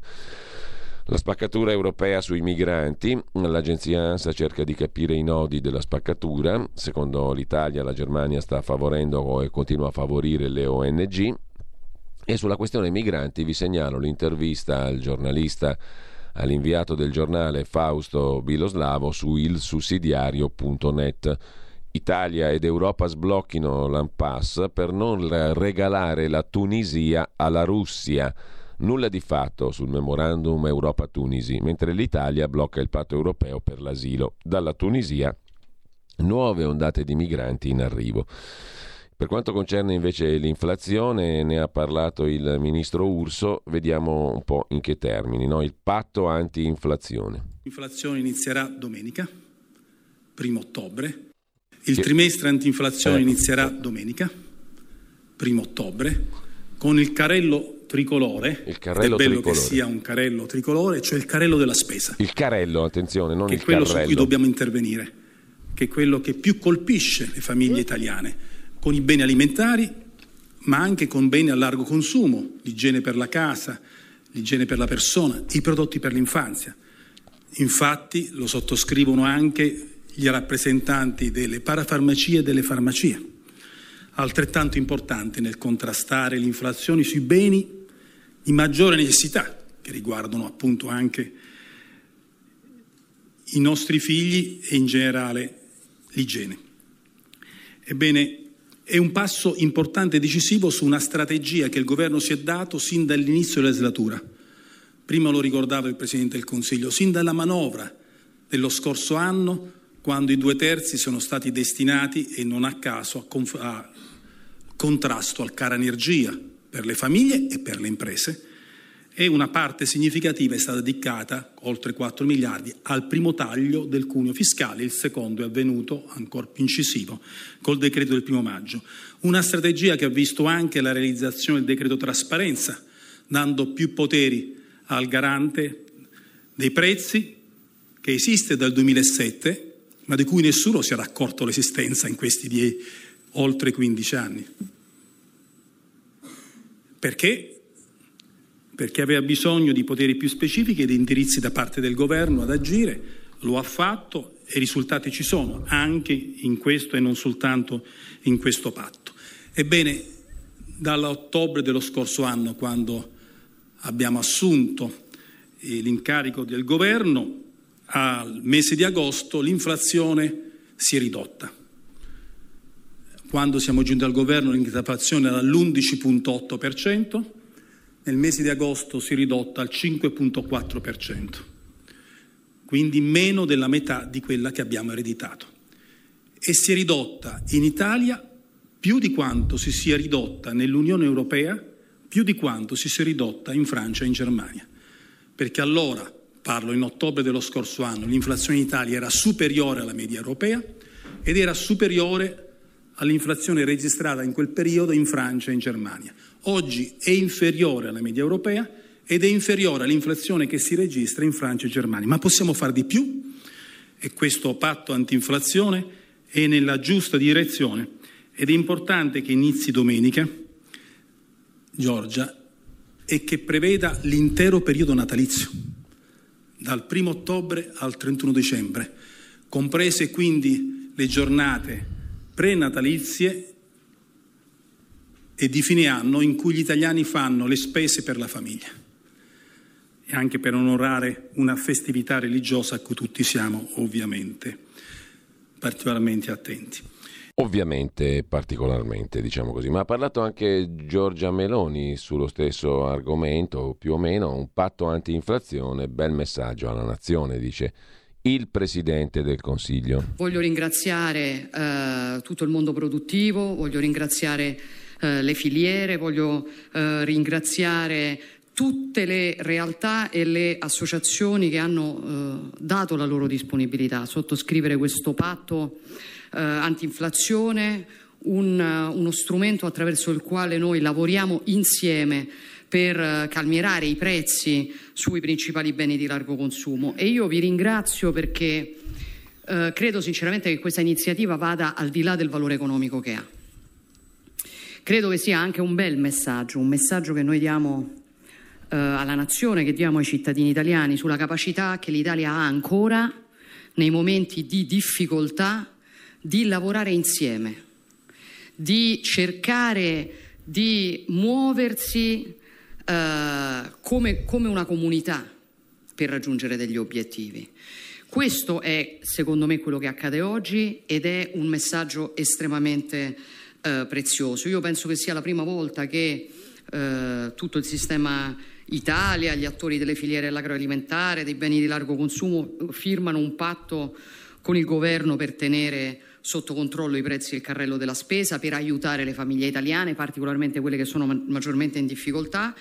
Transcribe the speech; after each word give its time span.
La 1.08 1.18
spaccatura 1.18 1.72
europea 1.72 2.20
sui 2.20 2.42
migranti, 2.42 3.16
l'agenzia 3.34 4.02
ANSA 4.02 4.32
cerca 4.32 4.64
di 4.64 4.74
capire 4.74 5.14
i 5.14 5.22
nodi 5.22 5.62
della 5.62 5.80
spaccatura, 5.80 6.68
secondo 6.74 7.32
l'Italia 7.32 7.84
la 7.84 7.94
Germania 7.94 8.42
sta 8.42 8.64
favorendo 8.64 9.44
e 9.44 9.52
continua 9.52 9.90
a 9.90 9.92
favorire 9.92 10.50
le 10.50 10.66
ONG, 10.66 11.36
E 12.26 12.38
sulla 12.38 12.56
questione 12.56 12.90
migranti 12.90 13.44
vi 13.44 13.54
segnalo 13.54 14.00
l'intervista 14.00 14.86
al 14.86 14.98
giornalista, 14.98 15.78
all'inviato 16.34 16.96
del 16.96 17.12
giornale 17.12 17.66
Fausto 17.66 18.42
Biloslavo 18.42 19.12
su 19.12 19.36
ilsussidiario.net. 19.36 21.38
Italia 21.92 22.50
ed 22.50 22.64
Europa 22.64 23.06
sblocchino 23.06 23.88
l'Ampass 23.88 24.70
per 24.74 24.92
non 24.92 25.54
regalare 25.54 26.28
la 26.30 26.42
Tunisia 26.42 27.34
alla 27.36 27.64
Russia. 27.64 28.34
Nulla 28.80 29.10
di 29.10 29.20
fatto 29.20 29.72
sul 29.72 29.90
memorandum 29.90 30.68
Europa-Tunisi, 30.68 31.60
mentre 31.62 31.94
l'Italia 31.94 32.48
blocca 32.48 32.82
il 32.82 32.90
patto 32.90 33.16
europeo 33.16 33.62
per 33.62 33.82
l'asilo. 33.82 34.36
Dalla 34.44 34.74
Tunisia 34.74 35.36
nuove 36.18 36.64
ondate 36.64 37.04
di 37.04 37.16
migranti 37.16 37.70
in 37.70 37.82
arrivo. 37.82 38.26
Per 39.18 39.28
quanto 39.28 39.54
concerne 39.54 39.94
invece 39.94 40.36
l'inflazione, 40.36 41.42
ne 41.44 41.58
ha 41.58 41.70
parlato 41.70 42.26
il 42.26 42.58
ministro 42.60 43.08
Urso, 43.08 43.62
vediamo 43.68 44.34
un 44.34 44.44
po' 44.44 44.66
in 44.70 44.82
che 44.82 44.98
termini, 44.98 45.48
no? 45.48 45.62
il 45.62 45.74
patto 45.82 46.28
anti-inflazione. 46.28 47.60
L'inflazione 47.64 48.20
inizierà 48.20 48.66
domenica, 48.66 49.26
primo 50.34 50.60
ottobre, 50.60 51.30
il 51.84 51.96
che... 51.96 52.02
trimestre 52.02 52.50
anti-inflazione 52.50 53.20
eh. 53.20 53.22
inizierà 53.22 53.70
domenica, 53.70 54.30
primo 55.38 55.62
ottobre, 55.62 56.26
con 56.78 57.00
il 57.00 57.14
carello 57.14 57.75
tricolore, 57.86 58.64
il 58.68 58.78
carrello 58.80 59.16
è 59.16 59.18
bello 59.18 59.34
tricolore. 59.36 59.60
che 59.60 59.66
sia 59.66 59.86
un 59.86 60.02
carello 60.02 60.46
tricolore, 60.46 61.02
cioè 61.02 61.18
il 61.18 61.26
carello 61.26 61.58
della 61.58 61.74
spesa. 61.74 62.16
Il 62.18 62.34
carello, 62.34 62.84
attenzione, 62.84 63.36
non 63.36 63.48
che 63.48 63.56
il 63.56 63.60
è 63.62 63.64
quello 63.64 63.84
carrello. 63.84 64.02
su 64.02 64.06
cui 64.08 64.16
dobbiamo 64.16 64.46
intervenire, 64.46 65.12
che 65.74 65.86
è 65.86 65.88
quello 65.88 66.22
che 66.22 66.34
più 66.34 66.58
colpisce 66.58 67.30
le 67.34 67.42
famiglie 67.42 67.80
italiane 67.80 68.36
con 68.80 68.94
i 68.94 69.02
beni 69.02 69.22
alimentari, 69.22 69.92
ma 70.66 70.78
anche 70.78 71.08
con 71.08 71.30
beni 71.30 71.50
a 71.50 71.56
largo 71.56 71.84
consumo, 71.84 72.58
l'igiene 72.62 73.02
per 73.02 73.16
la 73.16 73.28
casa, 73.28 73.80
l'igiene 74.32 74.66
per 74.66 74.78
la 74.78 74.86
persona, 74.86 75.44
i 75.52 75.62
prodotti 75.62 76.00
per 76.00 76.14
l'infanzia. 76.14 76.76
Infatti 77.58 78.30
lo 78.32 78.48
sottoscrivono 78.48 79.24
anche 79.24 79.90
gli 80.14 80.28
rappresentanti 80.28 81.32
delle 81.32 81.62
parafarmacie 81.62 82.40
e 82.40 82.44
delle 82.44 82.64
farmacie. 82.64 83.34
Altrettanto 84.18 84.78
importante 84.78 85.42
nel 85.42 85.58
contrastare 85.58 86.38
l'inflazione 86.38 87.04
sui 87.04 87.20
beni 87.20 87.86
di 88.42 88.52
maggiore 88.54 88.96
necessità, 88.96 89.64
che 89.82 89.92
riguardano 89.92 90.46
appunto 90.46 90.88
anche 90.88 91.34
i 93.44 93.60
nostri 93.60 94.00
figli 94.00 94.62
e 94.70 94.76
in 94.76 94.86
generale 94.86 95.60
l'igiene. 96.12 96.58
Ebbene, 97.84 98.40
è 98.84 98.98
un 98.98 99.12
passo 99.12 99.56
importante 99.58 100.18
e 100.18 100.20
decisivo 100.20 100.70
su 100.70 100.86
una 100.86 101.00
strategia 101.00 101.70
che 101.70 101.80
il 101.80 101.86
governo 101.86 102.20
si 102.20 102.34
è 102.34 102.38
dato 102.38 102.78
sin 102.78 103.06
dall'inizio 103.06 103.56
della 103.56 103.68
legislatura. 103.70 104.22
Prima 105.06 105.30
lo 105.30 105.42
ricordava 105.42 105.88
il 105.88 105.96
Presidente 105.96 106.36
del 106.38 106.46
Consiglio, 106.46 106.90
sin 106.90 107.12
dalla 107.12 107.34
manovra 107.34 107.94
dello 108.48 108.70
scorso 108.70 109.16
anno, 109.16 109.74
quando 110.02 110.32
i 110.32 110.38
due 110.38 110.56
terzi 110.56 110.98
sono 110.98 111.20
stati 111.20 111.52
destinati, 111.52 112.28
e 112.36 112.44
non 112.44 112.64
a 112.64 112.78
caso, 112.78 113.28
a, 113.28 113.60
a 113.68 113.92
contrasto 114.76 115.42
al 115.42 115.54
cara 115.54 115.76
energia 115.76 116.38
per 116.70 116.86
le 116.86 116.96
famiglie 116.96 117.48
e 117.48 117.60
per 117.60 117.80
le 117.80 117.88
imprese, 117.88 118.44
e 119.18 119.28
una 119.28 119.48
parte 119.48 119.86
significativa 119.86 120.56
è 120.56 120.58
stata 120.58 120.82
dedicata, 120.82 121.54
oltre 121.62 121.94
4 121.94 122.26
miliardi, 122.26 122.74
al 122.82 123.08
primo 123.08 123.34
taglio 123.34 123.86
del 123.86 124.08
cuneo 124.08 124.34
fiscale, 124.34 124.84
il 124.84 124.92
secondo 124.92 125.42
è 125.42 125.46
avvenuto, 125.46 126.06
ancora 126.10 126.48
più 126.48 126.64
incisivo, 126.64 127.22
col 127.62 127.78
decreto 127.78 128.12
del 128.12 128.24
primo 128.24 128.42
maggio. 128.42 128.84
Una 129.22 129.42
strategia 129.42 129.96
che 129.96 130.04
ha 130.04 130.10
visto 130.10 130.44
anche 130.44 130.82
la 130.82 130.92
realizzazione 130.92 131.60
del 131.60 131.68
decreto 131.68 131.96
trasparenza, 131.96 132.84
dando 133.26 133.68
più 133.68 133.94
poteri 133.94 134.54
al 134.88 135.08
garante 135.08 135.84
dei 136.54 136.72
prezzi, 136.72 137.36
che 138.02 138.14
esiste 138.14 138.58
dal 138.58 138.74
2007, 138.74 139.74
ma 140.06 140.16
di 140.16 140.26
cui 140.26 140.42
nessuno 140.42 140.82
si 140.82 140.92
era 140.92 141.04
accorto 141.04 141.46
l'esistenza 141.46 142.10
in 142.10 142.16
questi 142.16 142.50
die, 142.50 142.78
oltre 143.36 143.72
15 143.72 144.16
anni. 144.16 144.46
Perché 147.00 147.56
perché 148.76 149.02
aveva 149.02 149.22
bisogno 149.22 149.72
di 149.72 149.86
poteri 149.86 150.16
più 150.16 150.28
specifici 150.28 150.82
e 150.82 150.86
di 150.86 150.96
indirizzi 150.96 151.40
da 151.40 151.50
parte 151.50 151.80
del 151.80 151.96
governo 151.96 152.42
ad 152.42 152.52
agire, 152.52 153.02
lo 153.40 153.58
ha 153.58 153.64
fatto 153.64 154.40
e 154.46 154.58
i 154.58 154.60
risultati 154.60 155.12
ci 155.12 155.24
sono, 155.24 155.64
anche 155.68 156.14
in 156.14 156.58
questo 156.58 156.96
e 156.96 157.00
non 157.00 157.16
soltanto 157.16 157.86
in 158.24 158.38
questo 158.38 158.72
patto. 158.72 159.14
Ebbene, 159.54 160.04
dall'ottobre 160.78 161.62
dello 161.62 161.80
scorso 161.80 162.24
anno, 162.24 162.54
quando 162.54 163.12
abbiamo 163.80 164.20
assunto 164.20 165.06
eh, 165.60 165.80
l'incarico 165.80 166.44
del 166.44 166.66
governo, 166.66 167.44
al 167.86 168.42
mese 168.44 168.76
di 168.76 168.84
agosto 168.84 169.40
l'inflazione 169.40 170.42
si 170.76 170.98
è 170.98 171.00
ridotta. 171.00 171.52
Quando 173.30 173.60
siamo 173.60 173.82
giunti 173.84 174.04
al 174.04 174.12
governo 174.12 174.52
l'inflazione 174.52 175.28
era 175.28 175.40
all'11.8%, 175.40 177.24
nel 178.04 178.18
mese 178.18 178.44
di 178.44 178.50
agosto 178.50 179.00
si 179.00 179.14
è 179.14 179.16
ridotta 179.16 179.62
al 179.62 179.70
5.4%, 179.72 181.30
quindi 182.66 183.02
meno 183.02 183.46
della 183.46 183.68
metà 183.68 184.06
di 184.06 184.20
quella 184.20 184.52
che 184.52 184.62
abbiamo 184.62 184.92
ereditato. 184.92 185.48
E 186.40 186.54
si 186.54 186.72
è 186.72 186.76
ridotta 186.76 187.42
in 187.50 187.64
Italia 187.64 188.24
più 188.80 189.00
di 189.00 189.10
quanto 189.10 189.58
si 189.58 189.72
sia 189.72 189.98
ridotta 189.98 190.54
nell'Unione 190.54 191.06
Europea, 191.06 191.62
più 192.08 192.22
di 192.22 192.36
quanto 192.36 192.76
si 192.76 192.88
sia 192.88 193.04
ridotta 193.04 193.52
in 193.52 193.66
Francia 193.66 194.04
e 194.04 194.08
in 194.08 194.14
Germania. 194.14 194.68
Perché 195.36 195.62
allora, 195.62 196.14
parlo 196.42 196.72
in 196.72 196.84
ottobre 196.84 197.24
dello 197.24 197.40
scorso 197.40 197.82
anno, 197.82 198.06
l'inflazione 198.06 198.60
in 198.60 198.66
Italia 198.66 198.98
era 198.98 199.10
superiore 199.10 199.82
alla 199.82 199.94
media 199.94 200.18
europea 200.18 200.64
ed 201.24 201.38
era 201.38 201.56
superiore 201.56 202.45
all'inflazione 202.96 203.66
registrata 203.66 204.24
in 204.24 204.32
quel 204.32 204.50
periodo 204.50 204.92
in 204.92 205.06
Francia 205.06 205.52
e 205.52 205.54
in 205.54 205.60
Germania. 205.60 206.14
Oggi 206.44 206.96
è 207.00 207.10
inferiore 207.10 207.90
alla 207.90 208.02
media 208.02 208.22
europea 208.22 208.70
ed 209.06 209.24
è 209.24 209.28
inferiore 209.28 209.84
all'inflazione 209.84 210.48
che 210.48 210.58
si 210.58 210.76
registra 210.76 211.24
in 211.24 211.32
Francia 211.32 211.68
e 211.68 211.70
Germania. 211.70 212.08
Ma 212.08 212.18
possiamo 212.18 212.54
fare 212.54 212.72
di 212.72 212.86
più? 212.86 213.34
E 213.98 214.14
questo 214.14 214.56
patto 214.56 214.94
antinflazione? 214.94 216.04
È 216.28 216.46
nella 216.48 216.80
giusta 216.80 217.18
direzione? 217.18 217.88
Ed 218.34 218.50
è 218.50 218.54
importante 218.54 219.22
che 219.22 219.32
inizi 219.32 219.72
domenica, 219.72 220.28
Giorgia, 221.72 222.36
e 223.06 223.24
che 223.24 223.38
preveda 223.38 223.98
l'intero 224.04 224.62
periodo 224.62 224.94
natalizio, 224.94 225.50
dal 226.58 226.86
1 226.90 227.10
ottobre 227.10 227.72
al 227.76 227.96
31 227.96 228.32
dicembre, 228.32 228.94
comprese 229.48 230.10
quindi 230.10 230.92
le 230.96 231.08
giornate 231.08 231.95
prenatalizie 232.36 233.54
e 235.34 235.50
di 235.50 235.62
fine 235.62 235.88
anno 235.88 236.22
in 236.22 236.36
cui 236.36 236.54
gli 236.54 236.60
italiani 236.60 237.04
fanno 237.04 237.48
le 237.48 237.56
spese 237.56 238.04
per 238.04 238.18
la 238.18 238.28
famiglia. 238.28 238.68
E 240.08 240.16
anche 240.16 240.38
per 240.38 240.54
onorare 240.54 241.30
una 241.34 241.56
festività 241.56 242.20
religiosa 242.20 242.76
a 242.76 242.80
cui 242.80 242.94
tutti 242.94 243.24
siamo 243.24 243.68
ovviamente 243.76 244.60
particolarmente 245.66 246.30
attenti. 246.30 246.80
Ovviamente, 247.38 248.24
particolarmente, 248.24 249.20
diciamo 249.20 249.52
così, 249.52 249.70
ma 249.70 249.80
ha 249.80 249.86
parlato 249.86 250.22
anche 250.22 250.70
Giorgia 250.86 251.32
Meloni 251.32 251.98
sullo 251.98 252.28
stesso 252.28 252.86
argomento, 252.86 253.76
più 253.78 253.94
o 253.94 253.98
meno, 253.98 254.36
un 254.36 254.54
patto 254.54 254.86
anti-inflazione, 254.86 255.90
bel 255.90 256.12
messaggio 256.12 256.70
alla 256.70 256.84
nazione, 256.84 257.40
dice 257.40 257.74
il 258.26 258.48
Presidente 258.48 259.22
del 259.22 259.42
Consiglio. 259.42 260.04
Voglio 260.18 260.40
ringraziare 260.40 261.50
eh, 261.54 262.22
tutto 262.24 262.44
il 262.44 262.50
mondo 262.50 262.74
produttivo, 262.74 263.56
voglio 263.56 263.80
ringraziare 263.80 264.60
eh, 265.00 265.22
le 265.22 265.34
filiere, 265.34 265.98
voglio 265.98 266.48
eh, 266.74 267.06
ringraziare 267.06 268.20
tutte 268.54 269.06
le 269.06 269.36
realtà 269.40 270.10
e 270.10 270.24
le 270.24 270.56
associazioni 270.58 271.50
che 271.50 271.58
hanno 271.58 272.52
eh, 272.54 272.58
dato 272.58 272.96
la 272.96 273.06
loro 273.06 273.28
disponibilità 273.28 274.02
a 274.02 274.06
sottoscrivere 274.06 274.78
questo 274.78 275.14
patto 275.14 275.80
eh, 276.34 276.40
antinflazione, 276.40 277.86
un, 278.20 278.60
uno 278.60 279.12
strumento 279.12 279.68
attraverso 279.68 280.10
il 280.10 280.22
quale 280.22 280.58
noi 280.58 280.80
lavoriamo 280.80 281.42
insieme 281.46 282.28
per 282.68 283.00
eh, 283.00 283.28
calmierare 283.30 283.86
i 283.86 283.96
prezzi 283.96 284.74
sui 284.94 285.20
principali 285.20 285.74
beni 285.74 285.98
di 285.98 286.06
largo 286.08 286.36
consumo. 286.36 286.94
E 286.96 287.08
io 287.08 287.28
vi 287.28 287.40
ringrazio 287.40 288.12
perché 288.12 288.76
eh, 289.46 289.72
credo 289.74 290.02
sinceramente 290.02 290.50
che 290.50 290.60
questa 290.60 290.82
iniziativa 290.82 291.36
vada 291.36 291.76
al 291.76 291.90
di 291.90 292.02
là 292.02 292.16
del 292.16 292.30
valore 292.30 292.56
economico 292.56 293.00
che 293.00 293.14
ha. 293.14 293.26
Credo 294.84 295.10
che 295.10 295.18
sia 295.18 295.40
anche 295.40 295.62
un 295.62 295.74
bel 295.74 295.98
messaggio, 295.98 296.60
un 296.60 296.68
messaggio 296.68 297.14
che 297.14 297.24
noi 297.24 297.40
diamo 297.40 298.04
eh, 298.70 298.76
alla 298.76 299.16
nazione, 299.16 299.64
che 299.64 299.74
diamo 299.74 299.98
ai 299.98 300.06
cittadini 300.06 300.50
italiani 300.50 300.98
sulla 300.98 301.18
capacità 301.18 301.80
che 301.80 301.92
l'Italia 301.92 302.32
ha 302.32 302.46
ancora 302.46 303.12
nei 303.76 303.90
momenti 303.90 304.46
di 304.46 304.66
difficoltà 304.66 305.70
di 306.22 306.46
lavorare 306.46 306.92
insieme, 306.92 307.64
di 308.56 309.02
cercare 309.04 310.10
di 310.44 311.06
muoversi 311.08 312.36
eh, 312.86 313.72
come, 313.82 314.26
come 314.26 314.48
una 314.48 314.66
comunità 314.66 315.28
per 315.94 316.10
raggiungere 316.10 316.58
degli 316.58 316.78
obiettivi. 316.78 317.50
Questo 318.08 318.62
è, 318.62 319.00
secondo 319.02 319.46
me, 319.46 319.60
quello 319.60 319.78
che 319.78 319.88
accade 319.88 320.22
oggi 320.22 320.84
ed 320.86 321.06
è 321.06 321.32
un 321.34 321.48
messaggio 321.48 322.16
estremamente 322.16 323.18
eh, 323.62 323.86
prezioso. 323.90 324.48
Io 324.48 324.62
penso 324.62 324.88
che 324.88 324.96
sia 324.96 325.14
la 325.14 325.22
prima 325.22 325.44
volta 325.44 325.88
che 325.88 326.30
eh, 326.72 327.34
tutto 327.36 327.58
il 327.58 327.66
sistema 327.66 328.36
Italia, 328.68 329.36
gli 329.36 329.46
attori 329.46 329.78
delle 329.78 329.96
filiere 329.96 330.28
dell'agroalimentare, 330.28 331.24
dei 331.24 331.36
beni 331.36 331.60
di 331.60 331.66
largo 331.66 331.96
consumo 331.96 332.56
firmano 332.72 333.18
un 333.18 333.36
patto 333.36 333.96
con 334.42 334.56
il 334.56 334.66
governo 334.66 335.16
per 335.16 335.34
tenere 335.34 336.00
sotto 336.22 336.54
controllo 336.54 336.98
i 336.98 337.04
prezzi 337.04 337.32
del 337.32 337.42
carrello 337.42 337.78
della 337.78 337.94
spesa, 337.94 338.40
per 338.40 338.54
aiutare 338.54 339.04
le 339.04 339.14
famiglie 339.14 339.46
italiane, 339.46 339.94
particolarmente 339.94 340.60
quelle 340.60 340.78
che 340.78 340.86
sono 340.86 341.06
maggiormente 341.06 341.78
in 341.80 341.86
difficoltà. 341.86 342.56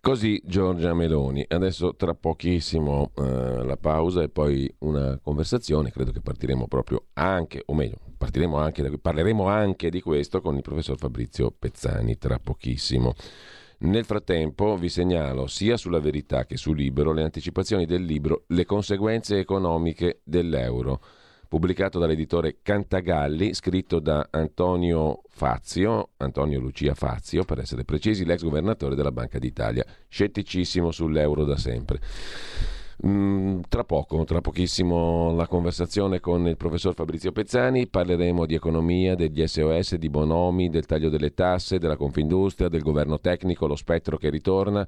Così 0.00 0.40
Giorgia 0.44 0.94
Meloni. 0.94 1.44
Adesso 1.46 1.96
tra 1.96 2.14
pochissimo 2.14 3.10
eh, 3.16 3.64
la 3.64 3.76
pausa 3.76 4.22
e 4.22 4.28
poi 4.28 4.72
una 4.78 5.18
conversazione, 5.20 5.90
credo 5.90 6.12
che 6.12 6.20
partiremo 6.20 6.68
proprio 6.68 7.06
anche, 7.14 7.62
o 7.66 7.74
meglio, 7.74 7.98
anche, 8.56 8.98
parleremo 8.98 9.46
anche 9.46 9.90
di 9.90 10.00
questo 10.00 10.40
con 10.40 10.54
il 10.54 10.62
professor 10.62 10.96
Fabrizio 10.96 11.50
Pezzani 11.50 12.16
tra 12.16 12.38
pochissimo. 12.38 13.14
Nel 13.80 14.04
frattempo 14.04 14.76
vi 14.76 14.88
segnalo 14.88 15.46
sia 15.46 15.76
sulla 15.76 16.00
verità 16.00 16.46
che 16.46 16.56
su 16.56 16.72
Libero 16.72 17.12
le 17.12 17.22
anticipazioni 17.22 17.84
del 17.84 18.02
libro 18.02 18.44
Le 18.48 18.64
conseguenze 18.64 19.38
economiche 19.38 20.20
dell'euro 20.24 21.00
pubblicato 21.48 21.98
dall'editore 21.98 22.58
Cantagalli, 22.62 23.54
scritto 23.54 23.98
da 23.98 24.28
Antonio 24.30 25.22
Fazio, 25.28 26.10
Antonio 26.18 26.60
Lucia 26.60 26.94
Fazio 26.94 27.44
per 27.44 27.58
essere 27.58 27.84
precisi, 27.84 28.26
l'ex 28.26 28.42
governatore 28.42 28.94
della 28.94 29.12
Banca 29.12 29.38
d'Italia, 29.38 29.84
scetticissimo 30.08 30.90
sull'euro 30.90 31.44
da 31.44 31.56
sempre. 31.56 32.00
Mm, 33.06 33.60
tra 33.68 33.84
poco, 33.84 34.24
tra 34.24 34.40
pochissimo 34.40 35.32
la 35.34 35.46
conversazione 35.46 36.18
con 36.18 36.46
il 36.48 36.56
professor 36.56 36.94
Fabrizio 36.94 37.32
Pezzani, 37.32 37.86
parleremo 37.86 38.44
di 38.44 38.54
economia, 38.54 39.14
degli 39.14 39.46
SOS, 39.46 39.94
di 39.94 40.10
Bonomi, 40.10 40.68
del 40.68 40.84
taglio 40.84 41.08
delle 41.08 41.32
tasse, 41.32 41.78
della 41.78 41.96
Confindustria, 41.96 42.68
del 42.68 42.82
governo 42.82 43.20
tecnico, 43.20 43.66
lo 43.66 43.76
spettro 43.76 44.18
che 44.18 44.30
ritorna 44.30 44.86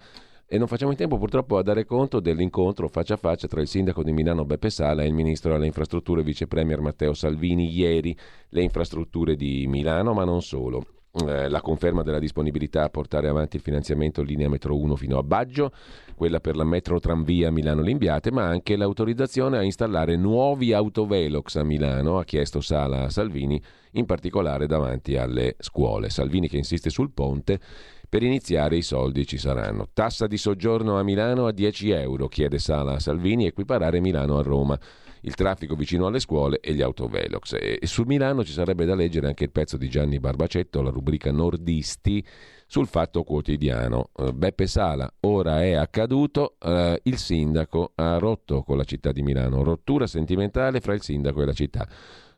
e 0.53 0.59
non 0.59 0.67
facciamo 0.67 0.91
in 0.91 0.97
tempo 0.97 1.17
purtroppo 1.17 1.59
a 1.59 1.63
dare 1.63 1.85
conto 1.85 2.19
dell'incontro 2.19 2.89
faccia 2.89 3.15
a 3.15 3.17
faccia 3.17 3.47
tra 3.47 3.61
il 3.61 3.69
sindaco 3.69 4.03
di 4.03 4.11
Milano 4.11 4.45
Beppe 4.45 4.69
Sala 4.69 5.05
e 5.05 5.07
il 5.07 5.13
ministro 5.13 5.53
delle 5.53 5.67
infrastrutture 5.67 6.25
vice 6.25 6.49
premier 6.49 6.81
Matteo 6.81 7.15
Salvini 7.15 7.73
ieri, 7.73 8.17
le 8.49 8.63
infrastrutture 8.63 9.37
di 9.37 9.69
Milano 9.69 10.13
ma 10.13 10.25
non 10.25 10.43
solo. 10.43 10.85
Eh, 11.13 11.49
la 11.49 11.61
conferma 11.61 12.03
della 12.03 12.19
disponibilità 12.19 12.83
a 12.83 12.89
portare 12.89 13.29
avanti 13.29 13.57
il 13.57 13.63
finanziamento 13.63 14.23
linea 14.23 14.49
metro 14.49 14.77
1 14.77 14.97
fino 14.97 15.19
a 15.19 15.23
Baggio, 15.23 15.71
quella 16.17 16.41
per 16.41 16.57
la 16.57 16.65
metro 16.65 16.99
tramvia 16.99 17.53
Milano-Limbiate, 17.53 18.33
ma 18.33 18.47
anche 18.47 18.77
l'autorizzazione 18.77 19.57
a 19.57 19.63
installare 19.63 20.17
nuovi 20.17 20.73
autovelox 20.73 21.57
a 21.57 21.65
Milano, 21.65 22.19
ha 22.19 22.25
chiesto 22.25 22.61
Sala 22.61 23.05
a 23.05 23.11
Salvini, 23.11 23.61
in 23.93 24.05
particolare 24.05 24.67
davanti 24.67 25.17
alle 25.17 25.57
scuole. 25.59 26.11
Salvini 26.11 26.49
che 26.49 26.57
insiste 26.57 26.91
sul 26.91 27.11
ponte 27.11 27.59
per 28.11 28.25
iniziare 28.25 28.77
i 28.77 28.83
soldi 28.83 29.25
ci 29.25 29.39
saranno. 29.39 29.89
Tassa 29.93 30.27
di 30.27 30.37
soggiorno 30.37 30.99
a 30.99 31.05
Milano 31.05 31.47
a 31.47 31.53
10 31.53 31.91
euro, 31.91 32.27
chiede 32.27 32.59
Sala 32.59 32.95
a 32.95 32.99
Salvini, 32.99 33.47
equiparare 33.47 34.01
Milano 34.01 34.37
a 34.37 34.43
Roma. 34.43 34.77
Il 35.23 35.35
traffico 35.35 35.77
vicino 35.77 36.07
alle 36.07 36.19
scuole 36.19 36.59
e 36.61 36.75
gli 36.75 36.83
autovelox. 36.83 37.53
E 37.53 37.79
su 37.85 38.03
Milano 38.03 38.43
ci 38.43 38.51
sarebbe 38.53 38.85
da 38.85 38.97
leggere 38.97 39.29
anche 39.29 39.45
il 39.45 39.53
pezzo 39.53 39.77
di 39.77 39.89
Gianni 39.89 40.19
Barbacetto, 40.19 40.83
la 40.83 40.91
rubrica 40.91 41.31
Nordisti, 41.31 42.25
sul 42.67 42.89
Fatto 42.89 43.23
Quotidiano. 43.23 44.11
Uh, 44.13 44.33
Beppe 44.33 44.67
Sala, 44.67 45.09
ora 45.21 45.63
è 45.63 45.75
accaduto, 45.75 46.57
uh, 46.59 46.97
il 47.05 47.17
sindaco 47.17 47.93
ha 47.95 48.19
rotto 48.19 48.63
con 48.63 48.77
la 48.77 48.85
città 48.85 49.13
di 49.13 49.23
Milano, 49.23 49.63
rottura 49.63 50.09
sentimentale 50.09 50.81
fra 50.81 50.95
il 50.95 51.03
sindaco 51.03 51.43
e 51.43 51.47
la 51.47 51.53
città. 51.53 51.89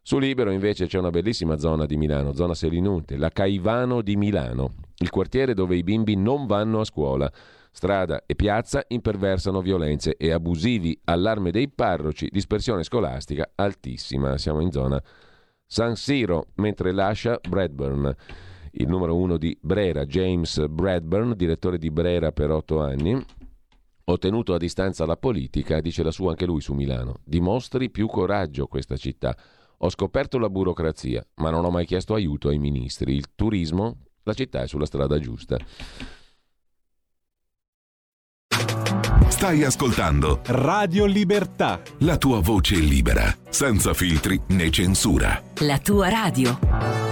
Su 0.04 0.18
Libero 0.18 0.50
invece 0.50 0.86
c'è 0.86 0.98
una 0.98 1.10
bellissima 1.10 1.56
zona 1.58 1.86
di 1.86 1.96
Milano, 1.96 2.32
zona 2.32 2.54
Selinunte, 2.54 3.16
la 3.16 3.28
Caivano 3.28 4.02
di 4.02 4.16
Milano, 4.16 4.72
il 4.98 5.10
quartiere 5.10 5.54
dove 5.54 5.76
i 5.76 5.84
bimbi 5.84 6.16
non 6.16 6.46
vanno 6.46 6.80
a 6.80 6.84
scuola. 6.84 7.32
Strada 7.70 8.24
e 8.26 8.34
piazza 8.34 8.84
imperversano 8.88 9.62
violenze 9.62 10.16
e 10.16 10.32
abusivi, 10.32 10.98
allarme 11.04 11.52
dei 11.52 11.68
parroci, 11.68 12.26
dispersione 12.32 12.82
scolastica 12.82 13.52
altissima. 13.54 14.36
Siamo 14.38 14.60
in 14.60 14.72
zona 14.72 15.00
San 15.64 15.94
Siro, 15.94 16.48
mentre 16.56 16.90
lascia 16.90 17.38
Bradburn. 17.40 18.12
Il 18.72 18.88
numero 18.88 19.16
uno 19.16 19.36
di 19.36 19.56
Brera, 19.60 20.04
James 20.04 20.66
Bradburn, 20.68 21.34
direttore 21.36 21.78
di 21.78 21.92
Brera 21.92 22.32
per 22.32 22.50
otto 22.50 22.80
anni, 22.80 23.24
ho 24.04 24.18
tenuto 24.18 24.52
a 24.52 24.58
distanza 24.58 25.06
la 25.06 25.16
politica, 25.16 25.80
dice 25.80 26.02
la 26.02 26.10
sua 26.10 26.30
anche 26.30 26.44
lui 26.44 26.60
su 26.60 26.74
Milano. 26.74 27.20
Dimostri 27.24 27.88
più 27.88 28.08
coraggio 28.08 28.66
questa 28.66 28.96
città. 28.96 29.36
Ho 29.84 29.90
scoperto 29.90 30.38
la 30.38 30.48
burocrazia, 30.48 31.26
ma 31.36 31.50
non 31.50 31.64
ho 31.64 31.70
mai 31.70 31.86
chiesto 31.86 32.14
aiuto 32.14 32.48
ai 32.48 32.58
ministri. 32.58 33.14
Il 33.14 33.34
turismo, 33.34 33.96
la 34.22 34.32
città 34.32 34.62
è 34.62 34.68
sulla 34.68 34.86
strada 34.86 35.18
giusta. 35.18 35.56
Stai 39.28 39.64
ascoltando 39.64 40.40
Radio 40.46 41.04
Libertà. 41.04 41.82
La 42.00 42.16
tua 42.16 42.38
voce 42.40 42.76
libera, 42.76 43.34
senza 43.48 43.92
filtri 43.92 44.40
né 44.48 44.70
censura. 44.70 45.42
La 45.62 45.78
tua 45.80 46.08
radio. 46.08 47.11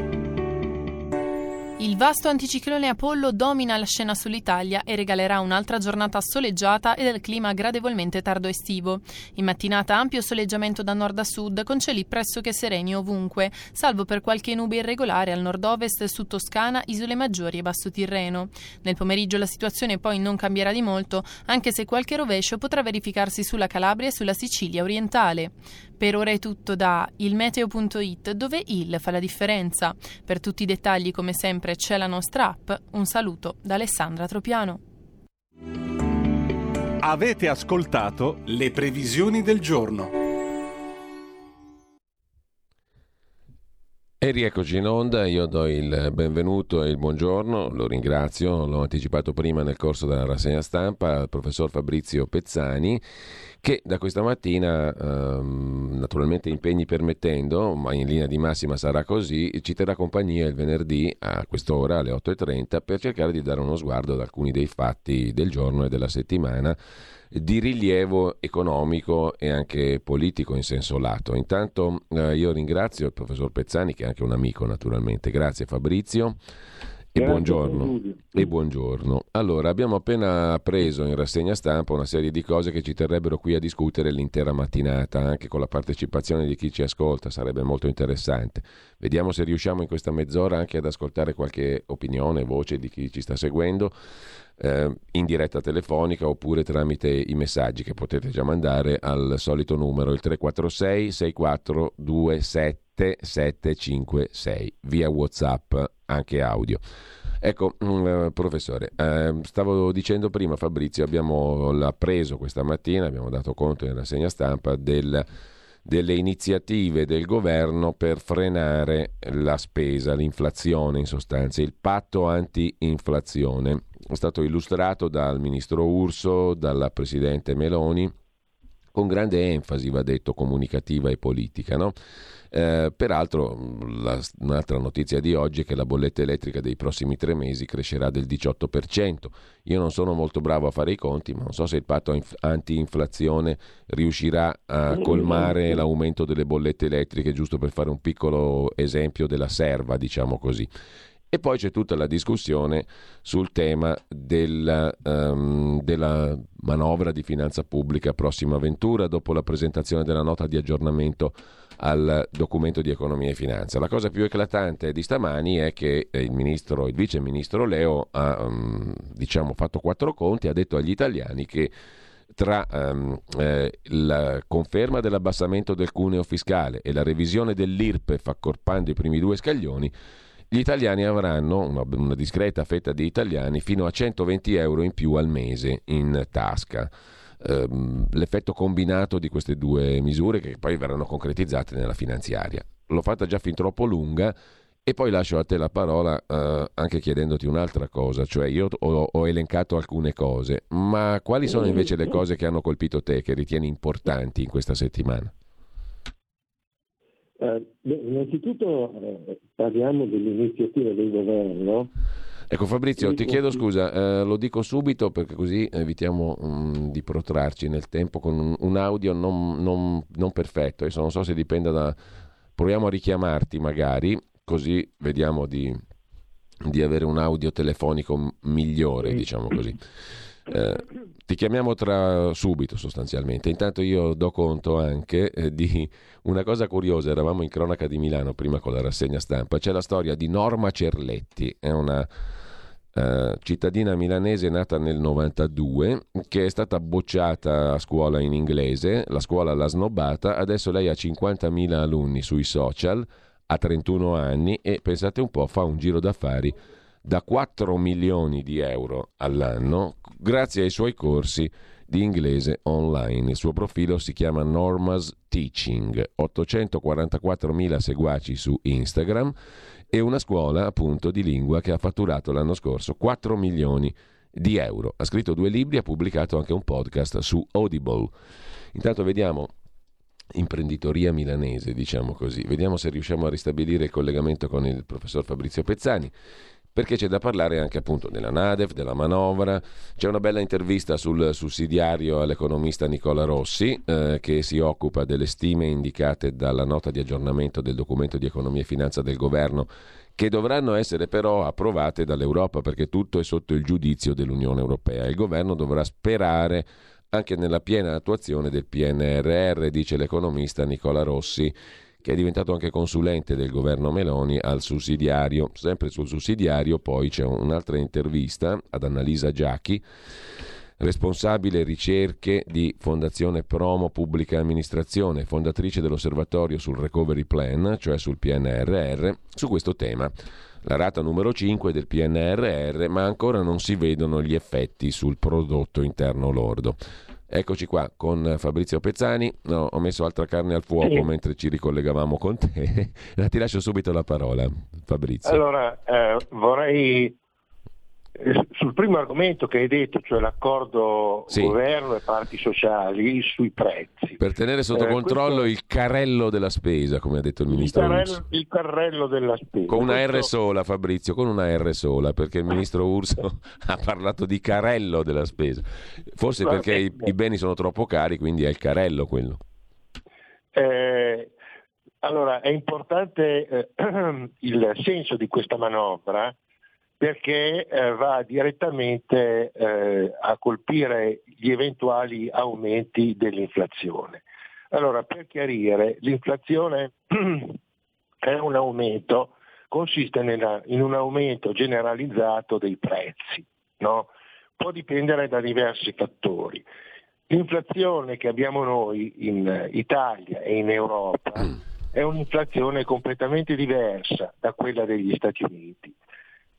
Il 1.81 1.97
vasto 1.97 2.27
anticiclone 2.27 2.89
Apollo 2.89 3.31
domina 3.31 3.75
la 3.75 3.85
scena 3.85 4.13
sull'Italia 4.13 4.83
e 4.83 4.95
regalerà 4.95 5.39
un'altra 5.39 5.79
giornata 5.79 6.21
soleggiata 6.21 6.93
e 6.93 7.01
del 7.01 7.21
clima 7.21 7.53
gradevolmente 7.53 8.21
tardo 8.21 8.47
estivo. 8.47 9.01
In 9.35 9.45
mattinata 9.45 9.97
ampio 9.97 10.21
soleggiamento 10.21 10.83
da 10.83 10.93
nord 10.93 11.17
a 11.17 11.23
sud 11.23 11.63
con 11.63 11.79
cieli 11.79 12.05
pressoché 12.05 12.53
sereni 12.53 12.95
ovunque, 12.95 13.51
salvo 13.71 14.05
per 14.05 14.21
qualche 14.21 14.53
nube 14.53 14.75
irregolare 14.75 15.31
al 15.31 15.41
nord-ovest 15.41 16.03
su 16.03 16.27
Toscana, 16.27 16.83
Isole 16.85 17.15
Maggiori 17.15 17.57
e 17.57 17.61
Basso 17.63 17.89
Tirreno. 17.89 18.49
Nel 18.83 18.95
pomeriggio 18.95 19.39
la 19.39 19.47
situazione 19.47 19.97
poi 19.97 20.19
non 20.19 20.35
cambierà 20.35 20.71
di 20.71 20.83
molto, 20.83 21.23
anche 21.45 21.73
se 21.73 21.85
qualche 21.85 22.15
rovescio 22.15 22.59
potrà 22.59 22.83
verificarsi 22.83 23.43
sulla 23.43 23.65
Calabria 23.65 24.09
e 24.09 24.13
sulla 24.13 24.35
Sicilia 24.35 24.83
orientale. 24.83 25.51
Per 25.97 26.15
ora 26.15 26.31
è 26.31 26.39
tutto 26.39 26.75
da 26.75 27.07
ilmeteo.it 27.15 28.31
dove 28.31 28.63
il 28.67 28.97
fa 28.99 29.11
la 29.11 29.19
differenza. 29.19 29.95
Per 30.25 30.39
tutti 30.39 30.63
i 30.63 30.65
dettagli 30.65 31.11
come 31.11 31.31
sempre 31.31 31.70
c'è 31.75 31.97
la 31.97 32.07
nostra 32.07 32.49
app. 32.49 32.71
Un 32.91 33.05
saluto 33.05 33.57
da 33.61 33.75
Alessandra 33.75 34.27
Tropiano. 34.27 34.79
Avete 36.99 37.47
ascoltato 37.47 38.39
le 38.45 38.71
previsioni 38.71 39.41
del 39.41 39.59
giorno. 39.59 40.19
E 44.23 44.29
rieccoci 44.29 44.77
in 44.77 44.85
onda, 44.85 45.25
io 45.25 45.47
do 45.47 45.65
il 45.65 46.11
benvenuto 46.13 46.83
e 46.83 46.89
il 46.89 46.97
buongiorno, 46.97 47.69
lo 47.69 47.87
ringrazio, 47.87 48.67
l'ho 48.67 48.81
anticipato 48.83 49.33
prima 49.33 49.63
nel 49.63 49.77
corso 49.77 50.05
della 50.05 50.27
rassegna 50.27 50.61
stampa, 50.61 51.21
al 51.21 51.29
professor 51.29 51.71
Fabrizio 51.71 52.27
Pezzani 52.27 53.01
che 53.61 53.81
da 53.85 53.99
questa 53.99 54.23
mattina, 54.23 54.91
ehm, 54.91 55.97
naturalmente 55.99 56.49
impegni 56.49 56.85
permettendo, 56.85 57.75
ma 57.75 57.93
in 57.93 58.07
linea 58.07 58.25
di 58.25 58.39
massima 58.39 58.75
sarà 58.75 59.03
così, 59.03 59.51
ci 59.61 59.75
terrà 59.75 59.95
compagnia 59.95 60.47
il 60.47 60.55
venerdì 60.55 61.15
a 61.19 61.45
quest'ora, 61.45 61.99
alle 61.99 62.11
8.30, 62.11 62.81
per 62.81 62.99
cercare 62.99 63.31
di 63.31 63.43
dare 63.43 63.59
uno 63.59 63.75
sguardo 63.75 64.13
ad 64.13 64.19
alcuni 64.19 64.51
dei 64.51 64.65
fatti 64.65 65.31
del 65.31 65.51
giorno 65.51 65.85
e 65.85 65.89
della 65.89 66.07
settimana 66.07 66.75
di 67.33 67.59
rilievo 67.59 68.41
economico 68.41 69.37
e 69.37 69.49
anche 69.49 70.01
politico 70.03 70.55
in 70.55 70.63
senso 70.63 70.97
lato. 70.97 71.35
Intanto 71.35 72.01
eh, 72.09 72.35
io 72.35 72.51
ringrazio 72.51 73.05
il 73.05 73.13
professor 73.13 73.51
Pezzani, 73.51 73.93
che 73.93 74.03
è 74.03 74.07
anche 74.07 74.23
un 74.23 74.33
amico 74.33 74.65
naturalmente. 74.65 75.31
Grazie 75.31 75.65
Fabrizio. 75.65 76.35
E 77.13 77.25
buongiorno. 77.25 77.99
e 78.31 78.47
buongiorno. 78.47 79.23
Allora, 79.31 79.67
abbiamo 79.67 79.95
appena 79.95 80.57
preso 80.63 81.03
in 81.03 81.15
rassegna 81.15 81.55
stampa 81.55 81.91
una 81.91 82.05
serie 82.05 82.31
di 82.31 82.41
cose 82.41 82.71
che 82.71 82.81
ci 82.81 82.93
terrebbero 82.93 83.37
qui 83.37 83.53
a 83.53 83.59
discutere 83.59 84.11
l'intera 84.11 84.53
mattinata, 84.53 85.19
anche 85.19 85.49
con 85.49 85.59
la 85.59 85.67
partecipazione 85.67 86.47
di 86.47 86.55
chi 86.55 86.71
ci 86.71 86.83
ascolta, 86.83 87.29
sarebbe 87.29 87.63
molto 87.63 87.87
interessante. 87.87 88.61
Vediamo 88.97 89.33
se 89.33 89.43
riusciamo 89.43 89.81
in 89.81 89.89
questa 89.89 90.11
mezz'ora 90.11 90.57
anche 90.57 90.77
ad 90.77 90.85
ascoltare 90.85 91.33
qualche 91.33 91.83
opinione, 91.87 92.45
voce 92.45 92.77
di 92.77 92.87
chi 92.87 93.11
ci 93.11 93.19
sta 93.19 93.35
seguendo 93.35 93.91
eh, 94.61 94.95
in 95.11 95.25
diretta 95.25 95.59
telefonica 95.59 96.29
oppure 96.29 96.63
tramite 96.63 97.09
i 97.09 97.33
messaggi 97.33 97.83
che 97.83 97.93
potete 97.93 98.29
già 98.29 98.43
mandare 98.43 98.97
al 98.99 99.33
solito 99.37 99.75
numero, 99.75 100.13
il 100.13 100.21
346 100.21 101.11
6427 101.11 103.17
756 103.19 104.75
via 104.81 105.09
Whatsapp, 105.09 105.73
anche 106.11 106.41
audio. 106.41 106.79
Ecco, 107.39 107.75
mm, 107.83 108.07
eh, 108.07 108.31
professore, 108.31 108.91
eh, 108.95 109.33
stavo 109.43 109.91
dicendo 109.91 110.29
prima 110.29 110.55
Fabrizio, 110.55 111.03
abbiamo 111.03 111.71
preso 111.97 112.37
questa 112.37 112.63
mattina, 112.63 113.07
abbiamo 113.07 113.29
dato 113.29 113.53
conto 113.53 113.85
in 113.85 113.95
rassegna 113.95 114.29
stampa 114.29 114.75
del 114.75 115.25
delle 115.81 116.13
iniziative 116.13 117.05
del 117.05 117.25
governo 117.25 117.93
per 117.93 118.19
frenare 118.19 119.13
la 119.31 119.57
spesa, 119.57 120.13
l'inflazione 120.13 120.99
in 120.99 121.05
sostanza, 121.05 121.61
il 121.61 121.73
patto 121.79 122.27
anti-inflazione. 122.27 123.85
È 124.07 124.13
stato 124.13 124.43
illustrato 124.43 125.07
dal 125.07 125.39
ministro 125.39 125.85
Urso, 125.85 126.53
dalla 126.53 126.91
presidente 126.91 127.55
Meloni, 127.55 128.11
con 128.91 129.07
grande 129.07 129.51
enfasi, 129.51 129.89
va 129.89 130.03
detto, 130.03 130.33
comunicativa 130.33 131.09
e 131.09 131.17
politica. 131.17 131.77
No? 131.77 131.93
Eh, 132.53 132.91
peraltro, 132.93 133.57
la, 134.03 134.19
un'altra 134.39 134.77
notizia 134.77 135.21
di 135.21 135.33
oggi 135.33 135.61
è 135.61 135.63
che 135.63 135.73
la 135.73 135.85
bolletta 135.85 136.21
elettrica 136.21 136.59
dei 136.59 136.75
prossimi 136.75 137.15
tre 137.15 137.33
mesi 137.33 137.65
crescerà 137.65 138.09
del 138.09 138.25
18%. 138.25 139.15
Io 139.63 139.79
non 139.79 139.89
sono 139.89 140.11
molto 140.11 140.41
bravo 140.41 140.67
a 140.67 140.71
fare 140.71 140.91
i 140.91 140.97
conti, 140.97 141.33
ma 141.33 141.43
non 141.43 141.53
so 141.53 141.65
se 141.65 141.77
il 141.77 141.85
patto 141.85 142.13
anti-inflazione 142.41 143.57
riuscirà 143.87 144.53
a 144.65 144.97
colmare 144.99 145.73
l'aumento 145.73 146.25
delle 146.25 146.45
bollette 146.45 146.87
elettriche, 146.87 147.31
giusto 147.31 147.57
per 147.57 147.71
fare 147.71 147.89
un 147.89 148.01
piccolo 148.01 148.75
esempio 148.75 149.27
della 149.27 149.47
serva, 149.47 149.95
diciamo 149.95 150.37
così. 150.37 150.67
E 151.33 151.39
poi 151.39 151.57
c'è 151.57 151.71
tutta 151.71 151.95
la 151.95 152.07
discussione 152.07 152.85
sul 153.21 153.53
tema 153.53 153.95
della, 154.05 154.93
um, 155.03 155.81
della, 155.81 156.37
manovra 156.63 157.13
di 157.13 157.23
finanza 157.23 157.63
pubblica 157.63 158.11
prossima 158.11 158.57
avventura 158.57 159.07
dopo 159.07 159.31
la 159.31 159.41
presentazione 159.41 160.03
della 160.03 160.23
nota 160.23 160.45
di 160.45 160.57
aggiornamento 160.57 161.33
al 161.77 162.27
documento 162.29 162.81
di 162.81 162.89
economia 162.89 163.29
e 163.29 163.33
finanza. 163.33 163.79
La 163.79 163.87
cosa 163.87 164.09
più 164.09 164.25
eclatante 164.25 164.91
di 164.91 165.01
stamani 165.01 165.55
è 165.55 165.71
che 165.71 166.09
il, 166.11 166.31
ministro, 166.31 166.89
il 166.89 166.95
vice 166.95 167.21
ministro 167.21 167.65
Leo 167.65 168.09
ha 168.11 168.43
um, 168.43 168.93
diciamo, 169.13 169.53
fatto 169.53 169.79
quattro 169.79 170.13
conti, 170.13 170.49
ha 170.49 170.53
detto 170.53 170.75
agli 170.75 170.89
italiani 170.89 171.45
che 171.45 171.71
tra 172.35 172.67
um, 172.69 173.17
eh, 173.37 173.79
la 173.83 174.41
conferma 174.45 174.99
dell'abbassamento 174.99 175.75
del 175.75 175.93
cuneo 175.93 176.23
fiscale 176.23 176.81
e 176.81 176.91
la 176.91 177.03
revisione 177.03 177.53
dell'IRPEF 177.53 178.27
accorpando 178.27 178.91
i 178.91 178.95
primi 178.95 179.19
due 179.19 179.37
scaglioni, 179.37 179.89
gli 180.53 180.59
italiani 180.59 181.05
avranno, 181.05 181.59
una, 181.59 181.85
una, 181.89 182.13
discreta 182.13 182.65
fetta 182.65 182.91
di 182.91 183.05
italiani, 183.05 183.61
fino 183.61 183.85
a 183.85 183.89
120 183.89 184.55
euro 184.55 184.83
in 184.83 184.91
più 184.91 185.13
al 185.13 185.29
mese 185.29 185.83
in 185.85 186.27
tasca 186.29 186.89
ehm, 187.47 188.07
l'effetto 188.09 188.51
combinato 188.51 189.17
di 189.17 189.29
queste 189.29 189.55
due 189.55 190.01
misure 190.01 190.41
che 190.41 190.57
poi 190.59 190.75
verranno 190.75 191.05
concretizzate 191.05 191.73
nella 191.75 191.93
finanziaria. 191.93 192.61
L'ho 192.87 193.01
fatta 193.01 193.25
già 193.25 193.39
fin 193.39 193.53
troppo 193.53 193.85
lunga 193.85 194.35
e 194.83 194.93
poi 194.93 195.09
lascio 195.09 195.37
a 195.37 195.45
te 195.45 195.55
la 195.55 195.69
parola 195.69 196.21
eh, 196.27 196.69
anche 196.73 196.99
chiedendoti 196.99 197.45
un'altra 197.45 197.87
cosa, 197.87 198.25
cioè 198.25 198.47
io 198.47 198.67
ho, 198.77 199.07
ho, 199.09 199.27
elencato 199.29 199.77
alcune 199.77 200.11
cose, 200.11 200.65
ma 200.71 201.17
quali 201.23 201.47
sono 201.47 201.65
invece 201.65 201.95
le 201.95 202.09
cose 202.09 202.35
che 202.35 202.45
hanno 202.45 202.59
colpito 202.59 203.01
te, 203.01 203.21
che 203.21 203.33
ritieni 203.33 203.67
importanti 203.67 204.43
in 204.43 204.49
questa 204.49 204.73
settimana? 204.73 205.31
Eh, 207.41 207.65
beh, 207.81 208.01
innanzitutto 208.05 208.93
eh, 209.01 209.39
parliamo 209.55 210.05
dell'iniziativa 210.05 210.91
del 210.91 211.09
governo 211.09 211.89
Ecco 212.53 212.65
Fabrizio, 212.65 213.13
ti 213.13 213.23
chiedo 213.23 213.49
scusa, 213.49 213.93
eh, 213.93 214.23
lo 214.25 214.35
dico 214.35 214.61
subito 214.61 215.09
perché 215.09 215.35
così 215.35 215.69
evitiamo 215.71 216.35
um, 216.37 216.91
di 216.91 217.01
protrarci 217.01 217.69
nel 217.69 217.87
tempo 217.87 218.19
con 218.19 218.37
un, 218.37 218.55
un 218.59 218.75
audio 218.75 219.13
non, 219.13 219.63
non, 219.63 220.03
non, 220.17 220.31
perfetto. 220.33 220.83
Adesso 220.83 220.99
non 220.99 221.11
so 221.11 221.23
se 221.23 221.33
dipenda 221.33 221.71
da... 221.71 221.95
Proviamo 222.53 222.87
a 222.87 222.89
richiamarti 222.89 223.57
magari, 223.57 224.19
così 224.43 224.85
vediamo 224.97 225.45
di, 225.45 225.73
di 226.69 226.81
avere 226.81 227.05
un 227.05 227.19
audio 227.19 227.53
telefonico 227.53 228.33
migliore, 228.41 229.13
diciamo 229.13 229.47
così. 229.47 229.73
Eh, 230.53 230.75
ti 231.25 231.35
chiamiamo 231.35 231.73
tra 231.75 232.33
subito 232.33 232.75
sostanzialmente. 232.75 233.49
Intanto 233.49 233.81
io 233.81 234.13
do 234.13 234.31
conto 234.31 234.77
anche 234.77 235.31
eh, 235.31 235.53
di 235.53 235.89
una 236.23 236.43
cosa 236.43 236.67
curiosa, 236.67 237.09
eravamo 237.09 237.41
in 237.41 237.49
cronaca 237.49 237.87
di 237.87 237.97
Milano 237.97 238.33
prima 238.33 238.59
con 238.59 238.73
la 238.73 238.81
rassegna 238.81 239.19
stampa, 239.19 239.57
c'è 239.57 239.71
la 239.71 239.81
storia 239.81 240.15
di 240.15 240.27
Norma 240.27 240.71
Cerletti, 240.71 241.55
è 241.59 241.71
una 241.71 242.07
Uh, 242.93 243.35
cittadina 243.39 243.95
milanese 243.95 244.49
nata 244.49 244.77
nel 244.77 244.99
92 244.99 246.07
che 246.27 246.43
è 246.43 246.49
stata 246.49 246.77
bocciata 246.77 247.71
a 247.71 247.79
scuola 247.79 248.19
in 248.19 248.33
inglese, 248.33 249.05
la 249.07 249.21
scuola 249.21 249.53
l'ha 249.53 249.69
snobbata, 249.69 250.35
adesso 250.35 250.71
lei 250.71 250.89
ha 250.89 250.91
50.000 250.91 251.71
alunni 251.71 252.21
sui 252.21 252.43
social, 252.43 253.07
ha 253.45 253.57
31 253.57 254.15
anni 254.15 254.59
e 254.61 254.81
pensate 254.81 255.21
un 255.21 255.29
po' 255.29 255.47
fa 255.47 255.63
un 255.63 255.77
giro 255.77 256.01
d'affari 256.01 256.53
da 257.01 257.21
4 257.21 257.77
milioni 257.77 258.43
di 258.43 258.59
euro 258.59 259.11
all'anno 259.17 259.95
grazie 260.17 260.63
ai 260.63 260.69
suoi 260.69 260.93
corsi 260.93 261.49
di 261.91 262.03
inglese 262.03 262.59
online. 262.63 263.31
Il 263.31 263.35
suo 263.35 263.51
profilo 263.51 263.97
si 263.97 264.13
chiama 264.13 264.43
Norma's 264.43 265.13
Teaching, 265.27 266.11
844.000 266.17 267.77
seguaci 267.77 268.35
su 268.35 268.57
Instagram 268.61 269.33
e 269.87 269.99
una 269.99 270.19
scuola 270.19 270.67
appunto 270.67 271.11
di 271.11 271.21
lingua 271.21 271.59
che 271.59 271.71
ha 271.71 271.77
fatturato 271.77 272.31
l'anno 272.31 272.53
scorso 272.53 272.93
4 272.93 273.35
milioni 273.35 273.93
di 274.31 274.55
euro. 274.55 274.93
Ha 274.95 275.03
scritto 275.03 275.33
due 275.33 275.49
libri, 275.49 275.77
ha 275.77 275.81
pubblicato 275.81 276.37
anche 276.37 276.53
un 276.53 276.63
podcast 276.63 277.17
su 277.17 277.45
Audible. 277.51 278.07
Intanto 278.73 279.03
vediamo 279.03 279.47
imprenditoria 280.33 281.11
milanese, 281.11 281.73
diciamo 281.73 282.13
così. 282.13 282.43
Vediamo 282.43 282.77
se 282.77 282.89
riusciamo 282.89 283.25
a 283.25 283.29
ristabilire 283.29 283.85
il 283.85 283.89
collegamento 283.89 284.47
con 284.47 284.65
il 284.65 284.85
professor 284.85 285.25
Fabrizio 285.25 285.63
Pezzani 285.63 286.09
perché 286.73 286.95
c'è 286.95 287.07
da 287.07 287.19
parlare 287.19 287.59
anche 287.59 287.77
appunto 287.77 288.09
della 288.09 288.31
Nadef, 288.31 288.73
della 288.73 288.93
manovra. 288.93 289.61
C'è 289.95 290.07
una 290.07 290.19
bella 290.19 290.39
intervista 290.39 290.97
sul 290.97 291.33
sussidiario 291.33 292.21
all'economista 292.21 292.87
Nicola 292.87 293.25
Rossi 293.25 293.81
eh, 293.85 294.19
che 294.21 294.41
si 294.41 294.59
occupa 294.59 295.03
delle 295.03 295.25
stime 295.25 295.65
indicate 295.65 296.35
dalla 296.35 296.63
nota 296.63 296.91
di 296.91 296.99
aggiornamento 296.99 297.61
del 297.61 297.75
documento 297.75 298.17
di 298.17 298.25
economia 298.25 298.61
e 298.61 298.65
finanza 298.65 299.01
del 299.01 299.17
governo 299.17 299.67
che 300.15 300.29
dovranno 300.29 300.75
essere 300.75 301.07
però 301.07 301.45
approvate 301.45 302.05
dall'Europa 302.05 302.61
perché 302.61 302.87
tutto 302.87 303.19
è 303.19 303.23
sotto 303.23 303.53
il 303.53 303.63
giudizio 303.63 304.13
dell'Unione 304.13 304.61
Europea. 304.61 305.07
Il 305.07 305.15
governo 305.15 305.55
dovrà 305.55 305.83
sperare 305.83 306.65
anche 307.09 307.35
nella 307.35 307.59
piena 307.59 307.95
attuazione 307.95 308.49
del 308.49 308.65
PNRR, 308.65 309.67
dice 309.67 309.97
l'economista 309.97 310.63
Nicola 310.63 311.03
Rossi 311.03 311.53
che 312.01 312.13
è 312.13 312.15
diventato 312.15 312.51
anche 312.51 312.69
consulente 312.69 313.35
del 313.35 313.49
governo 313.49 313.91
Meloni 313.91 314.37
al 314.39 314.61
sussidiario. 314.61 315.49
Sempre 315.53 315.89
sul 315.89 316.07
sussidiario 316.07 316.79
poi 316.79 317.09
c'è 317.09 317.23
un'altra 317.23 317.77
intervista 317.77 318.59
ad 318.69 318.83
Annalisa 318.83 319.31
Giacchi, 319.31 319.81
responsabile 320.77 321.63
ricerche 321.63 322.43
di 322.47 322.75
Fondazione 322.77 323.43
Promo 323.43 323.89
Pubblica 323.89 324.39
Amministrazione, 324.39 325.25
fondatrice 325.25 325.79
dell'osservatorio 325.79 326.57
sul 326.57 326.77
Recovery 326.77 327.25
Plan, 327.25 327.77
cioè 327.79 327.97
sul 327.97 328.17
PNRR, 328.17 329.11
su 329.29 329.47
questo 329.47 329.75
tema. 329.75 330.11
La 330.65 330.75
rata 330.75 331.01
numero 331.01 331.33
5 331.33 331.71
del 331.71 331.87
PNRR, 331.87 332.87
ma 332.87 333.03
ancora 333.03 333.41
non 333.41 333.59
si 333.59 333.75
vedono 333.75 334.21
gli 334.21 334.35
effetti 334.35 334.91
sul 334.91 335.17
prodotto 335.17 335.81
interno 335.81 336.29
lordo. 336.31 336.75
Eccoci 337.33 337.65
qua 337.65 337.89
con 337.95 338.35
Fabrizio 338.37 338.81
Pezzani. 338.81 339.31
No, 339.43 339.69
ho 339.71 339.79
messo 339.79 340.03
altra 340.03 340.25
carne 340.25 340.53
al 340.53 340.65
fuoco 340.65 340.95
sì. 340.95 341.01
mentre 341.01 341.33
ci 341.35 341.47
ricollegavamo 341.47 342.17
con 342.17 342.37
te. 342.37 342.91
Ti 343.29 343.37
lascio 343.37 343.61
subito 343.61 343.93
la 343.93 344.03
parola, 344.03 344.45
Fabrizio. 344.83 345.31
Allora, 345.31 345.81
eh, 345.85 346.17
vorrei 346.31 347.17
sul 348.51 348.73
primo 348.73 348.97
argomento 348.97 349.47
che 349.47 349.59
hai 349.59 349.67
detto, 349.67 349.99
cioè 350.01 350.19
l'accordo 350.19 351.23
Sì. 351.27 351.41
governo 351.41 351.95
e 351.95 352.01
parti 352.01 352.37
sociali 352.37 353.21
sui 353.21 353.51
prezzi. 353.51 354.15
Per 354.17 354.33
tenere 354.33 354.63
sotto 354.63 354.85
Eh, 354.85 354.89
controllo 354.91 355.45
il 355.45 355.65
carrello 355.65 356.29
della 356.29 356.49
spesa, 356.49 356.99
come 356.99 357.19
ha 357.19 357.21
detto 357.21 357.43
il 357.43 357.49
Il 357.49 357.55
ministro 357.55 357.81
Urso. 357.85 357.93
carrello, 357.93 358.25
il 358.29 358.47
carrello 358.47 359.07
della 359.07 359.37
spesa. 359.37 359.65
Con 359.65 359.83
una 359.83 360.05
R 360.05 360.09
Questo- 360.09 360.37
sola, 360.37 360.63
Fabrizio, 360.63 361.13
con 361.15 361.27
una 361.27 361.55
R 361.57 361.73
sola, 361.73 362.13
perché 362.13 362.39
il 362.39 362.45
ministro 362.45 362.85
Urso 362.85 363.39
ha 363.67 363.77
parlato 363.83 364.25
di 364.25 364.39
carello 364.41 365.03
della 365.03 365.25
spesa. 365.25 365.61
Forse 366.15 366.43
perché 366.45 366.75
i, 366.75 366.93
i 367.05 367.13
beni 367.13 367.37
sono 367.37 367.53
troppo 367.53 367.85
cari, 367.85 368.17
quindi 368.17 368.43
è 368.43 368.49
il 368.49 368.57
carello 368.57 369.05
quello. 369.05 369.37
Eh, 370.51 371.31
allora, 371.99 372.41
è 372.41 372.49
importante 372.49 373.47
eh, 373.47 373.69
il 374.39 374.71
senso 374.83 375.15
di 375.15 375.27
questa 375.27 375.55
manovra 375.57 376.33
perché 377.01 377.65
eh, 377.65 377.95
va 377.95 378.21
direttamente 378.21 379.51
eh, 379.51 380.13
a 380.21 380.37
colpire 380.37 381.23
gli 381.25 381.49
eventuali 381.49 382.29
aumenti 382.29 383.15
dell'inflazione. 383.17 384.21
Allora, 384.69 385.01
per 385.01 385.25
chiarire, 385.25 385.97
l'inflazione 386.01 386.91
è 388.19 388.33
un 388.35 388.55
aumento, 388.55 389.37
consiste 389.67 390.21
nella- 390.21 390.61
in 390.65 390.83
un 390.83 390.93
aumento 390.93 391.53
generalizzato 391.53 392.59
dei 392.59 392.77
prezzi, 392.77 393.43
no? 393.77 394.09
può 394.55 394.69
dipendere 394.69 395.27
da 395.27 395.41
diversi 395.41 395.93
fattori. 395.93 396.63
L'inflazione 397.25 398.17
che 398.17 398.27
abbiamo 398.27 398.63
noi 398.63 399.27
in 399.27 399.69
Italia 399.71 400.39
e 400.41 400.55
in 400.55 400.69
Europa 400.69 401.31
è 401.91 402.03
un'inflazione 402.03 402.83
completamente 402.83 403.55
diversa 403.55 404.31
da 404.39 404.53
quella 404.53 404.85
degli 404.85 405.15
Stati 405.15 405.43
Uniti 405.43 405.91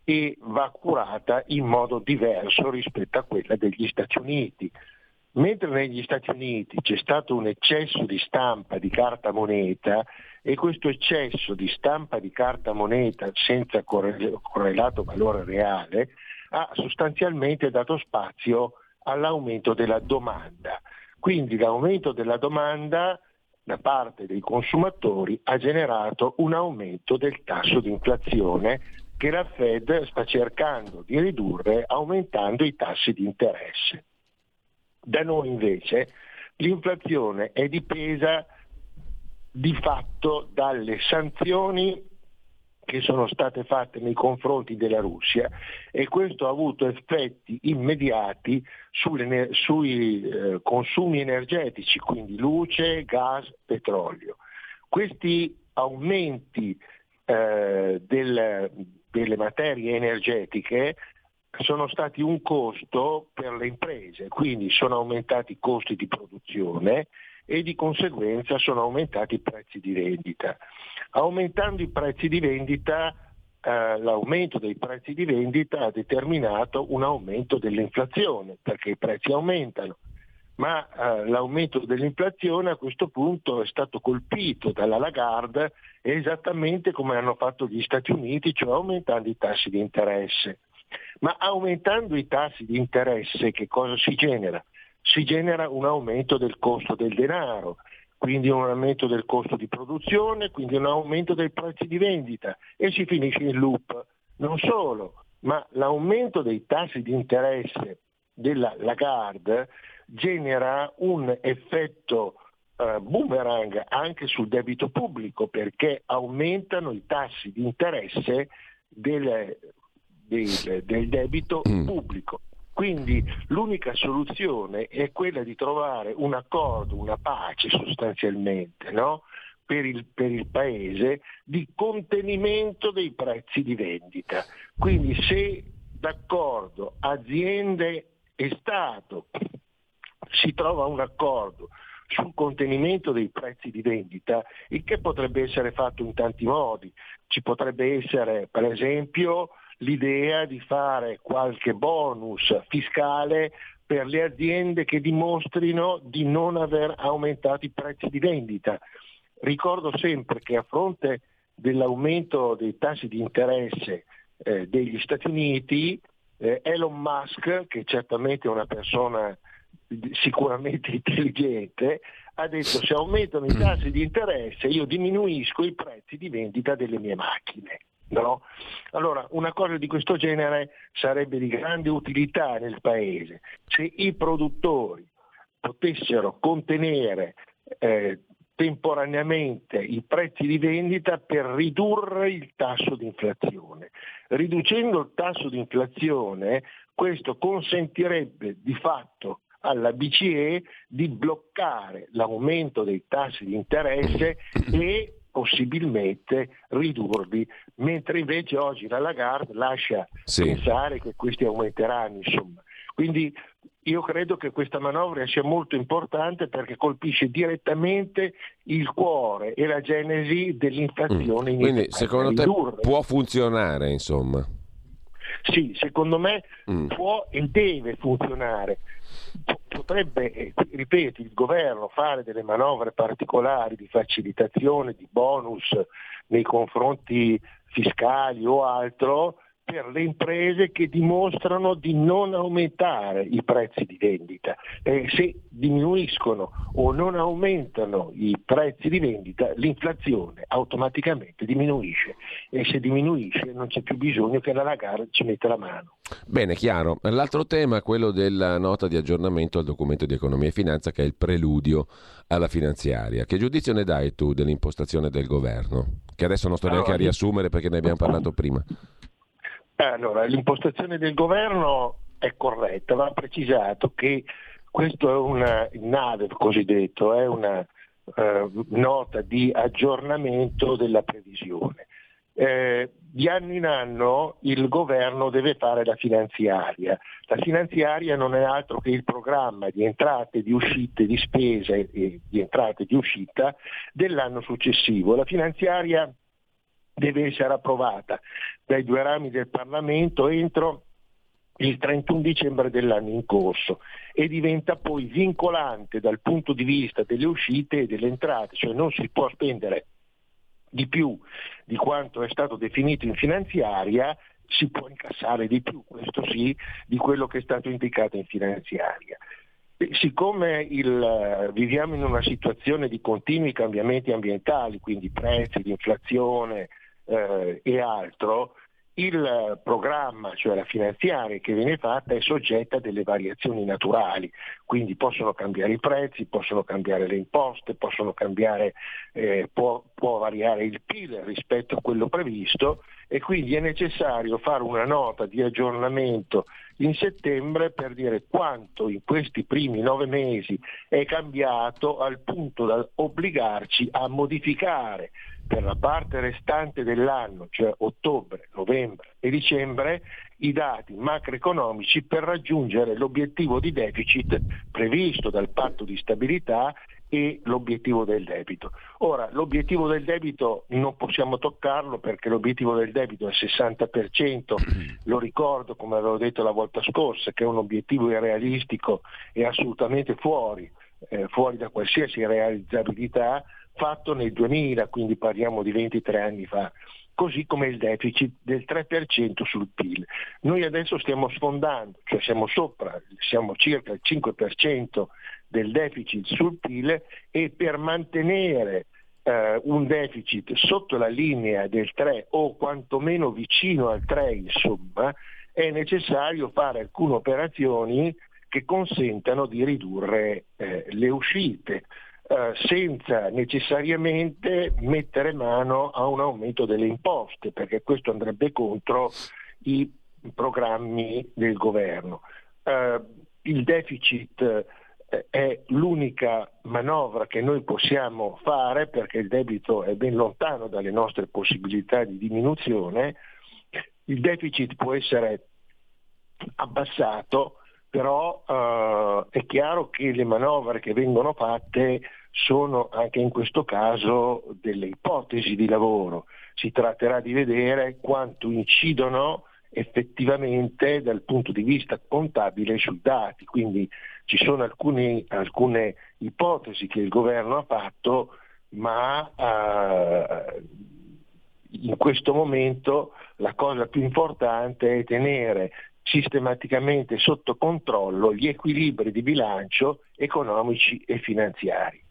e 0.05 0.37
va 0.41 0.71
curata 0.71 1.45
in 1.49 1.67
modo 1.67 1.99
diverso 1.99 2.71
rispetto 2.71 3.19
a 3.19 3.23
quella 3.23 3.57
degli 3.57 3.87
Stati 3.89 4.19
Uniti. 4.19 4.71
Mentre 5.35 5.71
negli 5.71 6.03
Stati 6.03 6.31
Uniti 6.31 6.77
c'è 6.83 6.97
stato 6.97 7.35
un 7.35 7.47
eccesso 7.47 8.05
di 8.05 8.19
stampa 8.19 8.79
di 8.79 8.91
carta 8.91 9.33
moneta 9.33 10.05
e 10.43 10.55
questo 10.57 10.89
eccesso 10.89 11.55
di 11.55 11.69
stampa 11.69 12.19
di 12.19 12.31
carta 12.31 12.73
moneta 12.73 13.31
senza 13.33 13.83
corre- 13.83 14.33
correlato 14.43 15.05
valore 15.05 15.45
reale 15.45 16.11
ha 16.51 16.69
sostanzialmente 16.75 17.71
dato 17.71 17.97
spazio 17.97 18.73
all'aumento 19.05 19.73
della 19.73 20.01
domanda. 20.01 20.81
Quindi 21.19 21.57
l'aumento 21.57 22.13
della 22.13 22.37
domanda 22.37 23.19
da 23.65 23.79
parte 23.79 24.27
dei 24.27 24.41
consumatori 24.41 25.41
ha 25.45 25.57
generato 25.57 26.35
un 26.39 26.53
aumento 26.53 27.17
del 27.17 27.43
tasso 27.45 27.81
di 27.81 27.91
inflazione 27.91 28.81
che 29.23 29.31
la 29.31 29.45
Fed 29.45 30.03
sta 30.07 30.25
cercando 30.25 31.05
di 31.07 31.21
ridurre 31.21 31.85
aumentando 31.87 32.65
i 32.65 32.75
tassi 32.75 33.13
di 33.13 33.25
interesse. 33.25 34.07
Da 35.01 35.23
noi 35.23 35.47
invece 35.47 36.09
l'inflazione 36.57 37.53
è 37.53 37.69
dipesa 37.69 38.45
di 39.49 39.79
fatto 39.81 40.49
dalle 40.53 40.99
sanzioni 41.09 42.05
che 42.85 43.01
sono 43.01 43.29
state 43.29 43.63
fatte 43.63 44.01
nei 44.01 44.13
confronti 44.13 44.77
della 44.77 44.99
Russia 44.99 45.49
e 45.93 46.09
questo 46.09 46.49
ha 46.49 46.51
avuto 46.51 46.89
effetti 46.89 47.61
immediati 47.63 48.61
sui 48.91 50.23
eh, 50.29 50.59
consumi 50.65 51.21
energetici, 51.21 52.01
quindi 52.01 52.37
luce, 52.39 53.05
gas, 53.05 53.49
petrolio. 53.65 54.39
Questi 54.89 55.57
aumenti 55.75 56.77
eh, 57.25 58.03
del- 58.05 59.01
delle 59.13 59.37
materie 59.37 59.95
energetiche 59.95 60.97
sono 61.59 61.87
stati 61.87 62.23
un 62.23 62.41
costo 62.41 63.29
per 63.35 63.53
le 63.53 63.67
imprese, 63.67 64.29
quindi 64.29 64.71
sono 64.71 64.97
aumentati 64.97 65.53
i 65.53 65.59
costi 65.61 65.95
di 65.95 66.09
produzione 66.09 67.09
e 67.45 67.63
di 67.63 67.75
conseguenza 67.75 68.57
sono 68.59 68.81
aumentati 68.81 69.35
i 69.35 69.41
prezzi 69.41 69.79
di 69.79 69.93
vendita. 69.93 70.57
Aumentando 71.11 71.83
i 71.83 71.89
prezzi 71.89 72.29
di 72.29 72.41
vendita, 72.41 73.15
eh, 73.61 73.99
l'aumento 73.99 74.59
dei 74.59 74.77
prezzi 74.77 75.13
di 75.13 75.27
vendita 75.27 75.81
ha 75.81 75.91
determinato 75.91 76.93
un 76.93 77.03
aumento 77.03 77.59
dell'inflazione, 77.59 78.57
perché 78.63 78.91
i 78.91 78.97
prezzi 78.97 79.31
aumentano. 79.31 79.99
Ma 80.63 80.87
eh, 80.87 81.29
l'aumento 81.29 81.81
dell'inflazione 81.81 82.71
a 82.71 82.77
questo 82.77 83.09
punto 83.09 83.63
è 83.63 83.67
stato 83.67 83.99
colpito 83.99 84.71
dalla 84.71 84.97
Lagarde 84.97 85.73
esattamente 86.01 86.93
come 86.93 87.17
hanno 87.17 87.35
fatto 87.35 87.67
gli 87.67 87.83
Stati 87.83 88.13
Uniti, 88.13 88.55
cioè 88.55 88.73
aumentando 88.73 89.29
i 89.29 89.37
tassi 89.37 89.71
di 89.71 89.81
interesse. 89.81 90.61
Ma 91.19 91.35
aumentando 91.37 92.15
i 92.15 92.29
tassi 92.29 92.65
di 92.65 92.77
interesse 92.77 93.51
che 93.51 93.67
cosa 93.67 93.97
si 93.97 94.15
genera? 94.15 94.65
Si 95.01 95.25
genera 95.25 95.69
un 95.69 95.85
aumento 95.85 96.39
del 96.39 96.57
costo 96.61 96.95
del 96.95 97.15
denaro, 97.15 97.79
quindi 98.17 98.49
un 98.49 98.63
aumento 98.63 99.09
del 99.09 99.25
costo 99.27 99.57
di 99.57 99.67
produzione, 99.67 100.51
quindi 100.51 100.77
un 100.77 100.87
aumento 100.87 101.35
dei 101.35 101.51
prezzi 101.51 101.89
di 101.89 101.99
vendita 101.99 102.57
e 102.77 102.93
si 102.93 103.05
finisce 103.05 103.43
in 103.43 103.59
loop. 103.59 104.07
Non 104.37 104.59
solo, 104.59 105.25
ma 105.41 105.67
l'aumento 105.71 106.41
dei 106.41 106.67
tassi 106.67 107.03
di 107.03 107.11
interesse 107.11 108.03
della 108.33 108.75
Lagarde 108.79 109.69
genera 110.15 110.93
un 110.99 111.37
effetto 111.41 112.35
eh, 112.77 112.99
boomerang 113.01 113.83
anche 113.89 114.27
sul 114.27 114.49
debito 114.49 114.91
pubblico 114.91 115.47
perché 115.47 116.03
aumentano 116.07 116.91
i 116.93 117.05
tassi 117.07 117.51
di 117.51 117.65
interesse 117.65 118.49
del, 118.89 119.57
del- 120.27 120.83
del 120.85 121.09
debito 121.09 121.63
pubblico. 121.63 122.41
Quindi 122.73 123.23
l'unica 123.49 123.95
soluzione 123.95 124.87
è 124.87 125.13
quella 125.13 125.43
di 125.43 125.55
trovare 125.55 126.13
un 126.17 126.35
accordo, 126.35 126.97
una 126.97 127.19
pace 127.19 127.69
sostanzialmente, 127.69 128.91
no? 128.91 129.23
per, 129.65 129.85
il, 129.85 130.05
per 130.13 130.31
il 130.31 130.47
Paese 130.47 131.21
di 131.45 131.69
contenimento 131.75 132.91
dei 132.91 133.13
prezzi 133.13 133.63
di 133.63 133.75
vendita. 133.75 134.45
Quindi 134.79 135.15
se 135.23 135.65
d'accordo 135.99 136.97
aziende 137.01 138.07
e 138.35 138.57
Stato 138.59 139.27
si 140.31 140.55
trova 140.55 140.87
un 140.87 141.01
accordo 141.01 141.69
sul 142.07 142.33
contenimento 142.35 143.13
dei 143.13 143.29
prezzi 143.29 143.71
di 143.71 143.83
vendita, 143.83 144.45
il 144.69 144.85
che 144.85 144.99
potrebbe 144.99 145.43
essere 145.43 145.73
fatto 145.73 146.03
in 146.03 146.15
tanti 146.15 146.45
modi. 146.45 146.93
Ci 147.27 147.43
potrebbe 147.43 147.97
essere, 147.97 148.49
per 148.51 148.65
esempio, 148.65 149.51
l'idea 149.79 150.45
di 150.45 150.61
fare 150.61 151.19
qualche 151.21 151.73
bonus 151.73 152.55
fiscale 152.69 153.53
per 153.85 154.07
le 154.07 154.23
aziende 154.23 154.85
che 154.85 155.01
dimostrino 155.01 156.01
di 156.03 156.25
non 156.25 156.57
aver 156.57 156.95
aumentato 156.97 157.65
i 157.65 157.71
prezzi 157.71 158.09
di 158.09 158.19
vendita. 158.19 158.79
Ricordo 159.41 159.97
sempre 159.99 160.39
che 160.41 160.57
a 160.57 160.63
fronte 160.63 161.21
dell'aumento 161.55 162.55
dei 162.55 162.79
tassi 162.79 163.09
di 163.09 163.21
interesse 163.21 164.05
eh, 164.39 164.69
degli 164.69 164.99
Stati 165.01 165.29
Uniti, 165.29 166.01
eh, 166.39 166.61
Elon 166.63 167.01
Musk, 167.01 167.67
che 167.67 167.85
certamente 167.85 168.49
è 168.49 168.51
una 168.51 168.67
persona 168.67 169.37
sicuramente 170.13 170.91
intelligente, 170.91 172.01
ha 172.35 172.49
detto 172.49 172.85
se 172.85 172.95
aumentano 172.95 173.47
i 173.47 173.55
tassi 173.55 173.91
di 173.91 174.03
interesse 174.03 174.67
io 174.67 174.85
diminuisco 174.85 175.65
i 175.65 175.75
prezzi 175.75 176.17
di 176.17 176.29
vendita 176.29 176.75
delle 176.75 176.99
mie 176.99 177.15
macchine. 177.15 177.81
No? 178.09 178.43
Allora, 178.91 179.27
una 179.31 179.53
cosa 179.53 179.79
di 179.79 179.87
questo 179.87 180.17
genere 180.17 180.71
sarebbe 180.93 181.39
di 181.39 181.49
grande 181.49 181.89
utilità 181.89 182.59
nel 182.59 182.79
Paese. 182.81 183.41
Se 183.67 183.83
i 183.83 184.13
produttori 184.13 185.07
potessero 185.59 186.37
contenere 186.39 187.35
eh, 187.79 188.21
temporaneamente 188.55 189.79
i 189.79 190.03
prezzi 190.03 190.47
di 190.47 190.59
vendita 190.59 191.19
per 191.19 191.47
ridurre 191.47 192.31
il 192.31 192.53
tasso 192.55 192.97
di 192.97 193.07
inflazione. 193.07 193.91
Riducendo 194.29 195.01
il 195.01 195.13
tasso 195.15 195.49
di 195.49 195.59
inflazione, 195.59 196.63
questo 196.95 197.37
consentirebbe 197.39 198.57
di 198.61 198.75
fatto 198.75 199.41
alla 199.63 199.93
BCE 199.93 200.63
di 200.89 201.09
bloccare 201.09 202.09
l'aumento 202.13 202.85
dei 202.85 203.05
tassi 203.09 203.45
di 203.45 203.55
interesse 203.55 204.37
e 204.73 205.15
possibilmente 205.31 206.51
ridurli, 206.69 207.47
mentre 207.77 208.19
invece 208.21 208.57
oggi 208.59 208.87
la 208.89 208.99
Lagarde 208.99 209.55
lascia 209.55 210.07
Sì. 210.25 210.45
pensare 210.45 211.01
che 211.01 211.15
questi 211.17 211.45
aumenteranno. 211.45 212.17
Insomma. 212.23 212.63
Quindi 212.95 213.33
io 213.85 214.01
credo 214.03 214.37
che 214.37 214.51
questa 214.51 214.79
manovra 214.79 215.27
sia 215.27 215.43
molto 215.43 215.75
importante 215.75 216.49
perché 216.49 216.77
colpisce 216.77 217.29
direttamente 217.31 218.35
il 218.65 218.89
cuore 218.93 219.55
e 219.55 219.67
la 219.67 219.81
genesi 219.81 220.57
dell'inflazione 220.57 221.51
in 221.51 221.57
Mm. 221.57 221.61
Quindi 221.61 221.87
secondo 221.89 222.33
te 222.35 222.45
Ridurre. 222.45 222.77
può 222.81 223.01
funzionare, 223.03 223.91
insomma? 223.91 224.47
Sì, 225.43 225.73
secondo 225.75 226.19
me 226.19 226.45
Mm. 226.71 226.87
può 226.89 227.27
e 227.31 227.43
deve 227.49 227.97
funzionare. 227.97 228.79
Potrebbe, 229.69 230.31
eh, 230.33 230.53
ripeto, 230.71 231.23
il 231.23 231.33
governo 231.33 231.89
fare 231.89 232.23
delle 232.23 232.43
manovre 232.43 232.93
particolari 232.93 233.75
di 233.75 233.89
facilitazione, 233.89 234.95
di 234.95 235.09
bonus 235.11 235.69
nei 236.27 236.43
confronti 236.43 237.41
fiscali 237.67 238.45
o 238.47 238.65
altro 238.65 239.37
per 239.65 239.87
le 239.87 240.03
imprese 240.03 240.71
che 240.71 240.89
dimostrano 240.89 241.75
di 241.75 241.95
non 241.95 242.35
aumentare 242.35 243.23
i 243.23 243.43
prezzi 243.43 243.85
di 243.85 243.97
vendita. 243.99 244.57
Eh, 244.83 245.07
se 245.15 245.43
diminuiscono 245.49 246.51
o 246.75 246.93
non 246.93 247.15
aumentano 247.15 248.11
i 248.15 248.37
prezzi 248.45 248.89
di 248.89 248.99
vendita, 248.99 249.53
l'inflazione 249.57 250.45
automaticamente 250.49 251.45
diminuisce 251.45 252.17
e 252.51 252.65
se 252.65 252.81
diminuisce 252.81 253.53
non 253.53 253.69
c'è 253.69 253.83
più 253.83 253.97
bisogno 253.97 254.41
che 254.41 254.53
la 254.53 254.63
Lagarde 254.63 255.09
ci 255.11 255.25
metta 255.25 255.49
la 255.49 255.57
mano. 255.57 255.97
Bene, 256.27 256.55
chiaro. 256.55 256.99
L'altro 257.03 257.47
tema 257.47 257.79
è 257.79 257.83
quello 257.83 258.11
della 258.11 258.59
nota 258.59 258.89
di 258.89 258.97
aggiornamento 258.97 259.59
al 259.59 259.65
documento 259.65 260.07
di 260.07 260.15
economia 260.15 260.49
e 260.49 260.53
finanza 260.53 260.91
che 260.91 261.03
è 261.03 261.07
il 261.07 261.15
preludio 261.15 261.87
alla 262.27 262.49
finanziaria. 262.49 263.25
Che 263.25 263.39
giudizio 263.39 263.73
ne 263.73 263.85
dai 263.85 264.15
tu 264.15 264.35
dell'impostazione 264.35 265.09
del 265.09 265.27
governo? 265.27 266.01
Che 266.15 266.25
adesso 266.25 266.49
non 266.49 266.57
sto 266.57 266.69
neanche 266.69 266.93
a 266.93 266.97
riassumere 266.97 267.49
perché 267.49 267.69
ne 267.69 267.79
abbiamo 267.79 267.97
parlato 267.97 268.33
prima. 268.33 268.63
Eh, 269.77 269.85
allora, 269.85 270.25
l'impostazione 270.25 270.99
del 270.99 271.15
governo 271.15 271.97
è 272.19 272.35
corretta, 272.37 272.95
va 272.95 273.11
precisato 273.11 273.93
che 273.95 274.25
questo 274.71 275.11
è 275.11 275.17
una 275.17 275.69
nave 275.73 276.29
cosiddetto, 276.29 277.15
è 277.15 277.27
una 277.27 277.67
eh, 278.15 278.51
nota 278.69 279.21
di 279.21 279.51
aggiornamento 279.53 280.77
della 280.77 281.03
previsione. 281.03 281.87
Eh, 282.35 282.91
di 282.97 283.29
anno 283.29 283.53
in 283.53 283.67
anno 283.67 284.39
il 284.43 284.69
governo 284.69 285.29
deve 285.29 285.55
fare 285.57 285.85
la 285.85 285.97
finanziaria. 285.97 286.99
La 287.27 287.37
finanziaria 287.37 288.17
non 288.17 288.35
è 288.35 288.43
altro 288.43 288.81
che 288.81 288.89
il 288.89 289.05
programma 289.05 289.69
di 289.69 289.85
entrate, 289.85 290.43
di 290.43 290.53
uscite, 290.53 291.05
di 291.05 291.19
spese 291.19 291.91
e 291.93 292.21
di 292.27 292.41
entrate 292.41 292.85
e 292.85 292.87
di 292.87 292.95
uscita 292.95 293.55
dell'anno 293.93 294.41
successivo. 294.41 295.15
La 295.15 295.27
finanziaria 295.27 296.11
deve 296.95 297.27
essere 297.27 297.53
approvata 297.53 298.21
dai 298.65 298.85
due 298.85 299.03
rami 299.03 299.31
del 299.31 299.49
Parlamento 299.49 300.29
entro 300.29 300.85
il 301.57 301.79
31 301.79 302.21
dicembre 302.21 302.71
dell'anno 302.71 303.11
in 303.11 303.25
corso 303.25 303.81
e 304.13 304.29
diventa 304.29 304.77
poi 304.77 305.05
vincolante 305.05 306.01
dal 306.01 306.21
punto 306.21 306.53
di 306.53 306.65
vista 306.65 307.03
delle 307.05 307.27
uscite 307.27 307.81
e 307.81 307.87
delle 307.87 308.09
entrate, 308.09 308.57
cioè 308.57 308.73
non 308.73 308.91
si 308.91 309.09
può 309.11 309.29
spendere 309.29 309.87
di 310.69 310.89
più 310.89 311.19
di 311.65 311.77
quanto 311.77 312.23
è 312.23 312.29
stato 312.29 312.57
definito 312.57 313.05
in 313.05 313.15
finanziaria, 313.15 314.17
si 314.47 314.69
può 314.71 314.89
incassare 314.89 315.47
di 315.47 315.61
più, 315.61 315.85
questo 315.87 316.25
sì, 316.31 316.57
di 316.87 316.97
quello 316.97 317.27
che 317.27 317.39
è 317.39 317.43
stato 317.43 317.69
indicato 317.69 318.17
in 318.17 318.25
finanziaria. 318.25 319.17
Siccome 319.93 320.63
il, 320.63 321.51
viviamo 321.53 321.95
in 321.95 322.05
una 322.05 322.23
situazione 322.23 322.89
di 322.89 323.01
continui 323.01 323.53
cambiamenti 323.53 324.13
ambientali, 324.13 324.79
quindi 324.79 325.11
prezzi, 325.11 325.61
di 325.61 325.71
inflazione, 325.71 326.69
eh, 327.13 327.61
e 327.63 327.81
altro, 327.81 328.55
il 328.95 329.61
programma, 329.63 330.35
cioè 330.35 330.55
la 330.55 330.65
finanziaria 330.65 331.39
che 331.39 331.55
viene 331.55 331.79
fatta, 331.79 332.15
è 332.15 332.21
soggetta 332.21 332.77
a 332.77 332.81
delle 332.81 333.03
variazioni 333.05 333.65
naturali, 333.65 334.31
quindi 334.67 334.97
possono 334.97 335.33
cambiare 335.33 335.73
i 335.73 335.79
prezzi, 335.79 336.27
possono 336.27 336.63
cambiare 336.63 337.07
le 337.07 337.17
imposte, 337.17 337.75
cambiare, 338.13 338.75
eh, 339.13 339.49
può, 339.51 339.83
può 339.95 340.19
variare 340.19 340.65
il 340.65 340.83
PIL 340.85 341.23
rispetto 341.25 341.77
a 341.77 341.81
quello 341.81 342.09
previsto 342.09 342.83
e 343.13 343.21
quindi 343.21 343.55
è 343.55 343.61
necessario 343.61 344.39
fare 344.39 344.63
una 344.63 344.87
nota 344.87 345.27
di 345.27 345.43
aggiornamento 345.43 346.47
in 346.79 346.95
settembre 346.95 347.71
per 347.71 347.93
dire 347.93 348.25
quanto 348.27 348.89
in 348.89 349.01
questi 349.05 349.45
primi 349.45 349.81
nove 349.81 350.07
mesi 350.07 350.59
è 350.89 351.05
cambiato 351.05 351.99
al 351.99 352.21
punto 352.21 352.65
da 352.65 352.89
obbligarci 352.95 353.87
a 353.91 354.09
modificare 354.09 355.11
per 355.47 355.63
la 355.63 355.75
parte 355.75 356.21
restante 356.21 356.85
dell'anno, 356.85 357.49
cioè 357.51 357.75
ottobre, 357.81 358.49
novembre 358.55 359.17
e 359.21 359.29
dicembre, 359.29 360.05
i 360.39 360.53
dati 360.53 360.95
macroeconomici 360.95 362.05
per 362.05 362.23
raggiungere 362.23 362.97
l'obiettivo 362.97 363.61
di 363.61 363.73
deficit 363.73 364.41
previsto 364.71 365.29
dal 365.29 365.51
patto 365.51 365.85
di 365.85 365.99
stabilità 365.99 366.73
e 367.15 367.41
l'obiettivo 367.45 368.07
del 368.07 368.25
debito. 368.25 368.71
Ora, 369.01 369.29
l'obiettivo 369.33 369.87
del 369.87 370.03
debito 370.03 370.65
non 370.69 370.97
possiamo 370.97 371.39
toccarlo 371.39 371.99
perché 371.99 372.31
l'obiettivo 372.31 372.75
del 372.75 372.91
debito 372.91 373.29
è 373.29 373.33
il 373.33 373.37
60%, 373.39 374.55
lo 375.05 375.19
ricordo 375.19 375.77
come 375.77 375.97
avevo 375.97 376.17
detto 376.17 376.43
la 376.43 376.53
volta 376.53 376.81
scorsa, 376.81 377.33
che 377.33 377.45
è 377.45 377.47
un 377.47 377.59
obiettivo 377.59 378.11
irrealistico 378.11 379.03
e 379.35 379.45
assolutamente 379.45 380.15
fuori, 380.15 380.71
eh, 381.11 381.27
fuori 381.29 381.59
da 381.59 381.69
qualsiasi 381.69 382.25
realizzabilità, 382.25 383.45
fatto 383.75 384.15
nel 384.15 384.33
2000, 384.33 384.87
quindi 384.87 385.17
parliamo 385.17 385.63
di 385.63 385.71
23 385.71 386.19
anni 386.19 386.47
fa, 386.47 386.73
così 387.15 387.45
come 387.45 387.67
il 387.67 387.77
deficit 387.77 388.37
del 388.41 388.65
3% 388.67 389.45
sul 389.45 389.69
PIL. 389.75 390.03
Noi 390.41 390.65
adesso 390.65 390.99
stiamo 390.99 391.29
sfondando, 391.29 391.99
cioè 392.05 392.23
siamo 392.23 392.47
sopra, 392.47 392.99
siamo 393.19 393.55
circa 393.55 393.93
il 393.93 394.01
5% 394.03 395.09
del 395.53 395.71
deficit 395.71 396.25
sul 396.25 396.59
PIL 396.59 397.01
e 397.31 397.51
per 397.51 397.77
mantenere 397.77 398.87
eh, 399.23 399.61
un 399.65 399.87
deficit 399.87 400.53
sotto 400.55 400.97
la 400.97 401.09
linea 401.09 401.69
del 401.69 401.93
3 401.93 402.29
o 402.31 402.57
quantomeno 402.57 403.31
vicino 403.31 403.91
al 403.91 404.03
3 404.05 404.33
insomma, 404.33 405.15
è 405.53 405.71
necessario 405.71 406.51
fare 406.53 406.81
alcune 406.81 407.15
operazioni 407.15 408.15
che 408.49 408.65
consentano 408.65 409.47
di 409.47 409.65
ridurre 409.65 410.47
eh, 410.57 410.87
le 410.89 411.09
uscite. 411.11 411.85
Eh, 412.25 412.53
senza 412.67 413.29
necessariamente 413.29 414.73
mettere 414.79 415.35
mano 415.35 415.91
a 415.91 416.07
un 416.07 416.21
aumento 416.21 416.65
delle 416.65 416.87
imposte, 416.87 417.53
perché 417.53 417.83
questo 417.83 418.11
andrebbe 418.11 418.53
contro 418.53 419.11
i 419.65 419.91
programmi 420.35 421.31
del 421.35 421.55
governo. 421.55 422.23
Eh, 422.63 423.01
il 423.43 423.65
deficit 423.65 424.65
è 425.29 425.63
l'unica 425.69 426.51
manovra 426.63 427.27
che 427.27 427.41
noi 427.41 427.63
possiamo 427.63 428.39
fare 428.43 428.89
perché 428.89 429.19
il 429.19 429.29
debito 429.29 429.85
è 429.85 429.95
ben 429.95 430.15
lontano 430.15 430.69
dalle 430.69 430.91
nostre 430.91 431.27
possibilità 431.27 432.05
di 432.05 432.17
diminuzione. 432.17 433.17
Il 434.05 434.21
deficit 434.21 434.75
può 434.75 434.95
essere 434.95 435.49
abbassato 436.57 437.57
però 437.93 438.43
eh, 438.49 439.27
è 439.39 439.45
chiaro 439.45 439.91
che 439.91 440.13
le 440.13 440.25
manovre 440.25 440.81
che 440.81 440.95
vengono 440.95 441.35
fatte 441.35 442.01
sono 442.31 442.89
anche 442.91 443.19
in 443.19 443.29
questo 443.29 443.65
caso 443.65 444.45
delle 444.63 444.87
ipotesi 444.87 445.55
di 445.55 445.69
lavoro. 445.69 446.25
Si 446.55 446.73
tratterà 446.73 447.21
di 447.21 447.35
vedere 447.35 447.99
quanto 448.01 448.51
incidono 448.51 449.45
effettivamente 449.69 451.03
dal 451.03 451.21
punto 451.21 451.53
di 451.53 451.63
vista 451.63 452.01
contabile 452.09 452.79
sui 452.79 452.99
dati, 453.03 453.45
quindi 453.45 453.87
ci 454.33 454.43
sono 454.43 454.63
alcune, 454.63 455.25
alcune 455.29 455.95
ipotesi 456.19 456.87
che 456.87 457.01
il 457.01 457.09
governo 457.11 457.59
ha 457.59 457.65
fatto, 457.65 458.39
ma 458.71 459.31
eh, 459.37 460.63
in 461.73 461.99
questo 461.99 462.33
momento 462.33 463.13
la 463.37 463.53
cosa 463.53 463.85
più 463.89 464.01
importante 464.01 465.01
è 465.01 465.05
tenere 465.05 465.73
sistematicamente 466.03 467.19
sotto 467.19 467.57
controllo 467.57 468.35
gli 468.35 468.49
equilibri 468.49 469.13
di 469.13 469.21
bilancio 469.21 470.01
economici 470.17 471.03
e 471.07 471.19
finanziari. 471.19 472.03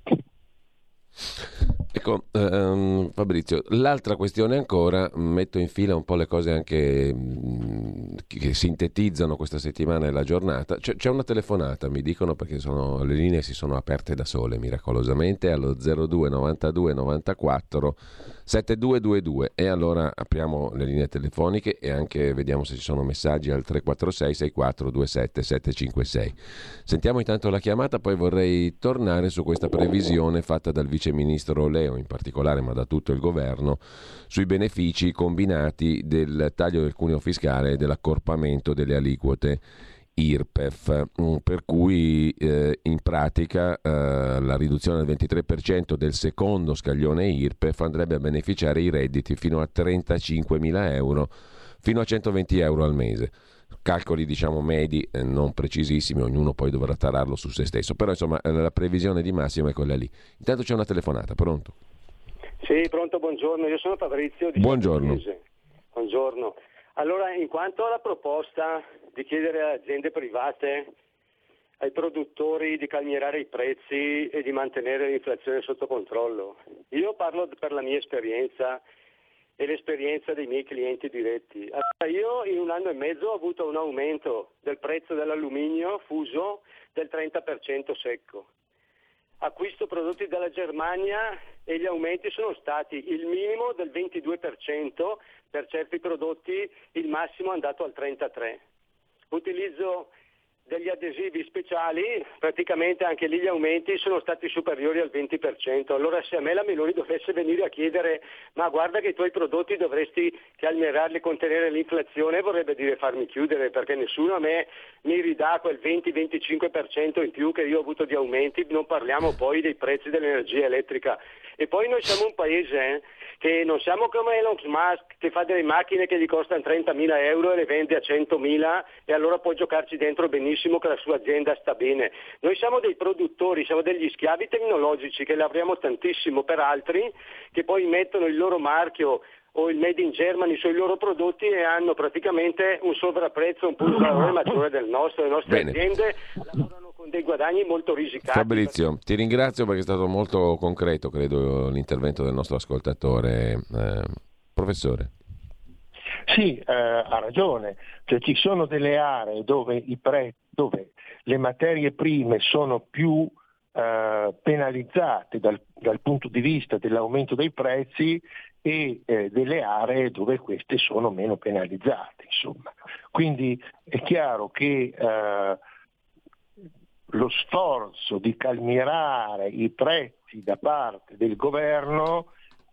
Ecco, 1.93 2.23
um, 2.31 3.11
Fabrizio, 3.11 3.63
l'altra 3.69 4.15
questione 4.15 4.55
ancora, 4.55 5.11
metto 5.15 5.59
in 5.59 5.68
fila 5.68 5.93
un 5.93 6.05
po' 6.05 6.15
le 6.15 6.26
cose 6.26 6.51
anche 6.51 7.11
um, 7.13 8.15
che 8.27 8.53
sintetizzano 8.53 9.35
questa 9.35 9.59
settimana 9.59 10.07
e 10.07 10.11
la 10.11 10.23
giornata. 10.23 10.77
C'è, 10.77 10.95
c'è 10.95 11.09
una 11.09 11.26
telefonata, 11.26 11.89
mi 11.89 12.01
dicono 12.01 12.34
perché 12.34 12.59
sono, 12.59 13.03
le 13.03 13.13
linee 13.13 13.41
si 13.41 13.53
sono 13.53 13.76
aperte 13.76 14.15
da 14.15 14.23
sole 14.23 14.57
miracolosamente 14.57 15.51
allo 15.51 15.73
02 15.73 16.30
92 16.30 16.93
94 16.93 17.95
7222 18.45 19.51
e 19.53 19.68
allora 19.68 20.11
apriamo 20.13 20.72
le 20.73 20.85
linee 20.85 21.07
telefoniche 21.07 21.77
e 21.77 21.89
anche 21.91 22.34
vediamo 22.34 22.63
se 22.63 22.76
ci 22.76 22.81
sono 22.81 23.03
messaggi 23.03 23.51
al 23.51 23.63
346 23.63 24.34
6427 24.34 25.43
756. 25.43 26.34
Sentiamo 26.85 27.19
intanto 27.19 27.49
la 27.49 27.59
chiamata, 27.59 27.99
poi 27.99 28.15
vorrei 28.15 28.77
tornare 28.77 29.30
su 29.30 29.43
questa 29.43 29.68
previsione 29.68 30.41
fatta 30.41 30.72
dal 30.72 30.88
vice 30.88 31.11
ministro 31.11 31.68
Leo 31.82 31.98
in 31.98 32.06
particolare, 32.06 32.62
ma 32.62 32.74
da 32.74 32.86
tutto 32.86 33.12
il 33.12 33.20
governo, 33.20 33.80
sui 34.28 34.45
benefici 34.45 35.12
combinati 35.12 36.02
del 36.06 36.53
taglio 36.56 36.82
del 36.82 36.94
cuneo 36.94 37.20
fiscale 37.20 37.72
e 37.72 37.78
dell'accorpamento 37.78 38.74
delle 38.74 38.95
aliquote 38.95 39.60
IRPEF, 40.14 41.08
mm, 41.22 41.36
per 41.38 41.64
cui 41.66 42.32
eh, 42.32 42.80
in 42.84 42.99
pratica 43.02 43.80
eh, 43.82 44.40
la 44.40 44.56
riduzione 44.58 45.03
del 45.03 45.16
23% 45.16 45.95
del 45.95 46.14
secondo 46.14 46.76
scaglione 46.76 47.28
IRPEF 47.28 47.80
andrebbe 47.82 48.16
a 48.16 48.20
beneficiare 48.20 48.82
i 48.82 48.90
redditi 48.90 49.36
fino 49.36 49.62
a 49.62 49.68
35 49.72 50.60
mila 50.60 50.94
euro, 50.94 51.30
fino 51.80 52.02
a 52.02 52.03
120 52.03 52.60
euro 52.60 52.84
al 52.84 52.94
mese. 52.94 53.32
Calcoli 53.81 54.26
diciamo 54.26 54.61
medi, 54.61 55.07
eh, 55.11 55.23
non 55.23 55.53
precisissimi, 55.53 56.22
ognuno 56.22 56.53
poi 56.53 56.69
dovrà 56.69 56.95
tararlo 56.95 57.35
su 57.35 57.49
se 57.49 57.65
stesso, 57.65 57.95
però 57.95 58.11
insomma 58.11 58.39
eh, 58.41 58.52
la 58.52 58.72
previsione 58.72 59.22
di 59.22 59.31
massimo 59.31 59.69
è 59.69 59.73
quella 59.73 59.95
lì. 59.95 60.10
Intanto 60.38 60.64
c'è 60.64 60.73
una 60.73 60.85
telefonata, 60.85 61.34
pronto? 61.34 61.73
Sì, 62.64 62.88
pronto, 62.89 63.19
buongiorno, 63.19 63.68
io 63.68 63.77
sono 63.77 63.98
Fabrizio. 63.98 64.52
Buongiorno. 64.53 65.18
Buongiorno. 65.93 66.56
Allora, 66.95 67.34
in 67.34 67.48
quanto 67.48 67.85
alla 67.85 67.99
proposta 67.99 68.84
di 69.14 69.23
chiedere 69.23 69.61
alle 69.61 69.73
aziende 69.73 70.11
private, 70.11 70.93
ai 71.77 71.91
produttori 71.91 72.77
di 72.77 72.88
calmierare 72.88 73.39
i 73.39 73.45
prezzi 73.45 74.27
e 74.27 74.41
di 74.43 74.52
mantenere 74.52 75.10
l'inflazione 75.10 75.61
sotto 75.61 75.88
controllo, 75.88 76.57
io 76.89 77.14
parlo 77.15 77.49
per 77.60 77.72
la 77.72 77.81
mia 77.81 77.98
esperienza 77.98 78.81
e 79.62 79.68
l'esperienza 79.68 80.34
dei 80.34 80.48
miei 80.48 80.64
clienti 80.64 81.08
diretti. 81.08 81.70
Allora, 81.70 82.08
io 82.08 82.44
in 82.46 82.58
un 82.58 82.72
anno 82.72 82.90
e 82.90 82.94
mezzo 82.94 83.28
ho 83.28 83.36
avuto 83.36 83.68
un 83.68 83.76
aumento 83.76 84.54
del 84.62 84.80
prezzo 84.80 85.14
dell'alluminio 85.14 86.00
fuso 86.08 86.64
del 86.94 87.08
30% 87.12 87.96
secco. 87.96 88.48
Acquisto 89.38 89.86
prodotti 89.86 90.26
dalla 90.26 90.50
Germania 90.50 91.40
e 91.64 91.78
gli 91.78 91.86
aumenti 91.86 92.32
sono 92.32 92.56
stati 92.56 93.12
il 93.12 93.28
minimo 93.28 93.74
del 93.74 93.92
22%, 93.92 95.18
per 95.52 95.68
certi 95.68 96.00
prodotti 96.00 96.68
il 96.94 97.08
massimo 97.08 97.52
è 97.52 97.54
andato 97.54 97.84
al 97.84 97.94
33%. 97.96 98.58
Utilizzo 99.30 100.10
degli 100.64 100.90
adesivi 100.90 101.44
speciali, 101.44 102.26
praticamente 102.40 103.04
anche 103.04 103.28
lì 103.28 103.40
gli 103.40 103.48
aumenti 103.48 103.98
sono 103.98 104.20
stati 104.20 104.48
superiori 104.48 105.00
al 105.00 105.12
20%. 105.14 105.92
Allora 105.92 106.22
se 106.24 106.38
a 106.38 106.42
me 106.42 106.54
la 106.54 106.64
Meloni 106.64 106.94
dovesse 106.94 107.34
venire 107.34 107.66
a 107.66 107.70
chiedere 107.70 108.22
ma 108.54 108.70
guarda 108.70 109.00
che 109.00 109.10
i 109.10 109.14
tuoi 109.14 109.32
prodotti 109.32 109.76
dovresti 109.76 110.38
calmerarli, 110.56 111.20
contenere 111.20 111.70
l'inflazione, 111.70 112.42
vorrebbe 112.42 112.76
dire 112.76 112.96
farmi 112.96 113.26
chiudere 113.26 113.70
perché 113.70 113.96
nessuno 113.96 114.36
a 114.36 114.40
me 114.40 114.68
mi 115.02 115.20
ridà 115.20 115.60
quel 115.62 115.80
20-25% 115.82 117.24
in 117.24 117.32
più 117.32 117.52
che 117.52 117.64
io 117.64 117.78
ho 117.78 117.82
avuto 117.82 118.06
di 118.06 118.16
aumenti, 118.16 118.66
non 118.70 118.86
parliamo 118.86 119.34
poi 119.36 119.62
dei 119.62 119.76
prezzi 119.76 120.10
dell'energia 120.10 120.66
elettrica. 120.66 121.20
E 121.56 121.68
poi 121.68 121.90
noi 121.90 122.02
siamo 122.02 122.28
un 122.28 122.34
paese 122.34 122.78
eh, 122.78 123.02
che 123.41 123.63
non 123.65 123.80
siamo 123.80 124.07
come 124.07 124.38
Elon 124.38 124.55
Musk 124.65 125.18
che 125.18 125.31
fa 125.31 125.43
delle 125.43 125.63
macchine 125.63 126.05
che 126.05 126.19
gli 126.19 126.27
costano 126.27 126.61
30.000 126.61 127.23
euro 127.23 127.51
e 127.51 127.55
le 127.55 127.65
vende 127.65 127.95
a 127.95 127.99
100.000 127.99 128.84
e 129.03 129.13
allora 129.13 129.39
può 129.39 129.53
giocarci 129.53 129.97
dentro 129.97 130.30
benissimo 130.30 130.77
che 130.77 130.88
la 130.88 130.97
sua 130.97 131.15
azienda 131.15 131.55
sta 131.55 131.73
bene. 131.73 132.11
Noi 132.41 132.55
siamo 132.55 132.80
dei 132.80 132.95
produttori, 132.95 133.65
siamo 133.65 133.81
degli 133.81 134.07
schiavi 134.09 134.47
tecnologici 134.47 135.26
che 135.26 135.34
lavoriamo 135.34 135.80
tantissimo 135.80 136.43
per 136.43 136.59
altri 136.59 137.11
che 137.51 137.63
poi 137.63 137.85
mettono 137.85 138.27
il 138.27 138.38
loro 138.38 138.59
marchio 138.59 139.22
o 139.53 139.69
il 139.69 139.78
Made 139.78 140.02
in 140.02 140.11
Germany 140.11 140.57
sui 140.57 140.73
loro 140.73 140.98
prodotti 140.98 141.45
e 141.45 141.64
hanno 141.64 141.94
praticamente 141.94 142.80
un 142.84 142.94
sovrapprezzo, 142.94 143.68
un 143.68 143.76
punto 143.76 143.98
valore 143.98 144.32
maggiore 144.32 144.69
del 144.69 144.88
nostro. 144.88 145.23
Le 145.23 145.30
nostre 145.30 145.57
Bene. 145.57 145.69
aziende 145.72 146.15
lavorano 146.53 146.94
con 146.95 147.10
dei 147.10 147.23
guadagni 147.23 147.64
molto 147.64 147.94
risicati. 147.94 148.38
Fabrizio, 148.38 148.98
ti 149.03 149.15
ringrazio 149.15 149.65
perché 149.65 149.80
è 149.82 149.84
stato 149.84 150.07
molto 150.07 150.56
concreto, 150.57 151.10
credo, 151.10 151.69
l'intervento 151.69 152.23
del 152.23 152.34
nostro 152.34 152.56
ascoltatore. 152.56 153.60
Eh, 153.73 154.30
professore. 154.53 155.11
Sì, 156.36 156.57
eh, 156.57 156.72
ha 156.73 157.19
ragione, 157.19 157.78
cioè, 158.06 158.19
ci 158.19 158.36
sono 158.36 158.65
delle 158.65 158.98
aree 158.98 159.44
dove, 159.44 159.76
i 159.76 159.98
pre- 159.98 160.36
dove 160.49 160.91
le 161.23 161.38
materie 161.38 161.91
prime 161.94 162.40
sono 162.40 162.80
più 162.80 163.28
eh, 163.73 164.34
penalizzate 164.41 165.40
dal, 165.40 165.60
dal 165.73 165.99
punto 166.02 166.28
di 166.28 166.41
vista 166.41 166.78
dell'aumento 166.78 167.36
dei 167.36 167.52
prezzi 167.52 168.22
e 168.62 169.02
eh, 169.06 169.30
delle 169.30 169.64
aree 169.64 170.12
dove 170.12 170.38
queste 170.38 170.78
sono 170.78 171.10
meno 171.10 171.38
penalizzate. 171.38 172.26
Insomma. 172.26 172.74
Quindi 173.10 173.62
è 173.84 174.02
chiaro 174.04 174.50
che 174.50 174.94
eh, 174.96 175.58
lo 177.06 177.30
sforzo 177.30 178.20
di 178.20 178.38
calmierare 178.38 179.48
i 179.48 179.70
prezzi 179.70 180.44
da 180.44 180.58
parte 180.58 181.18
del 181.18 181.36
governo 181.36 182.28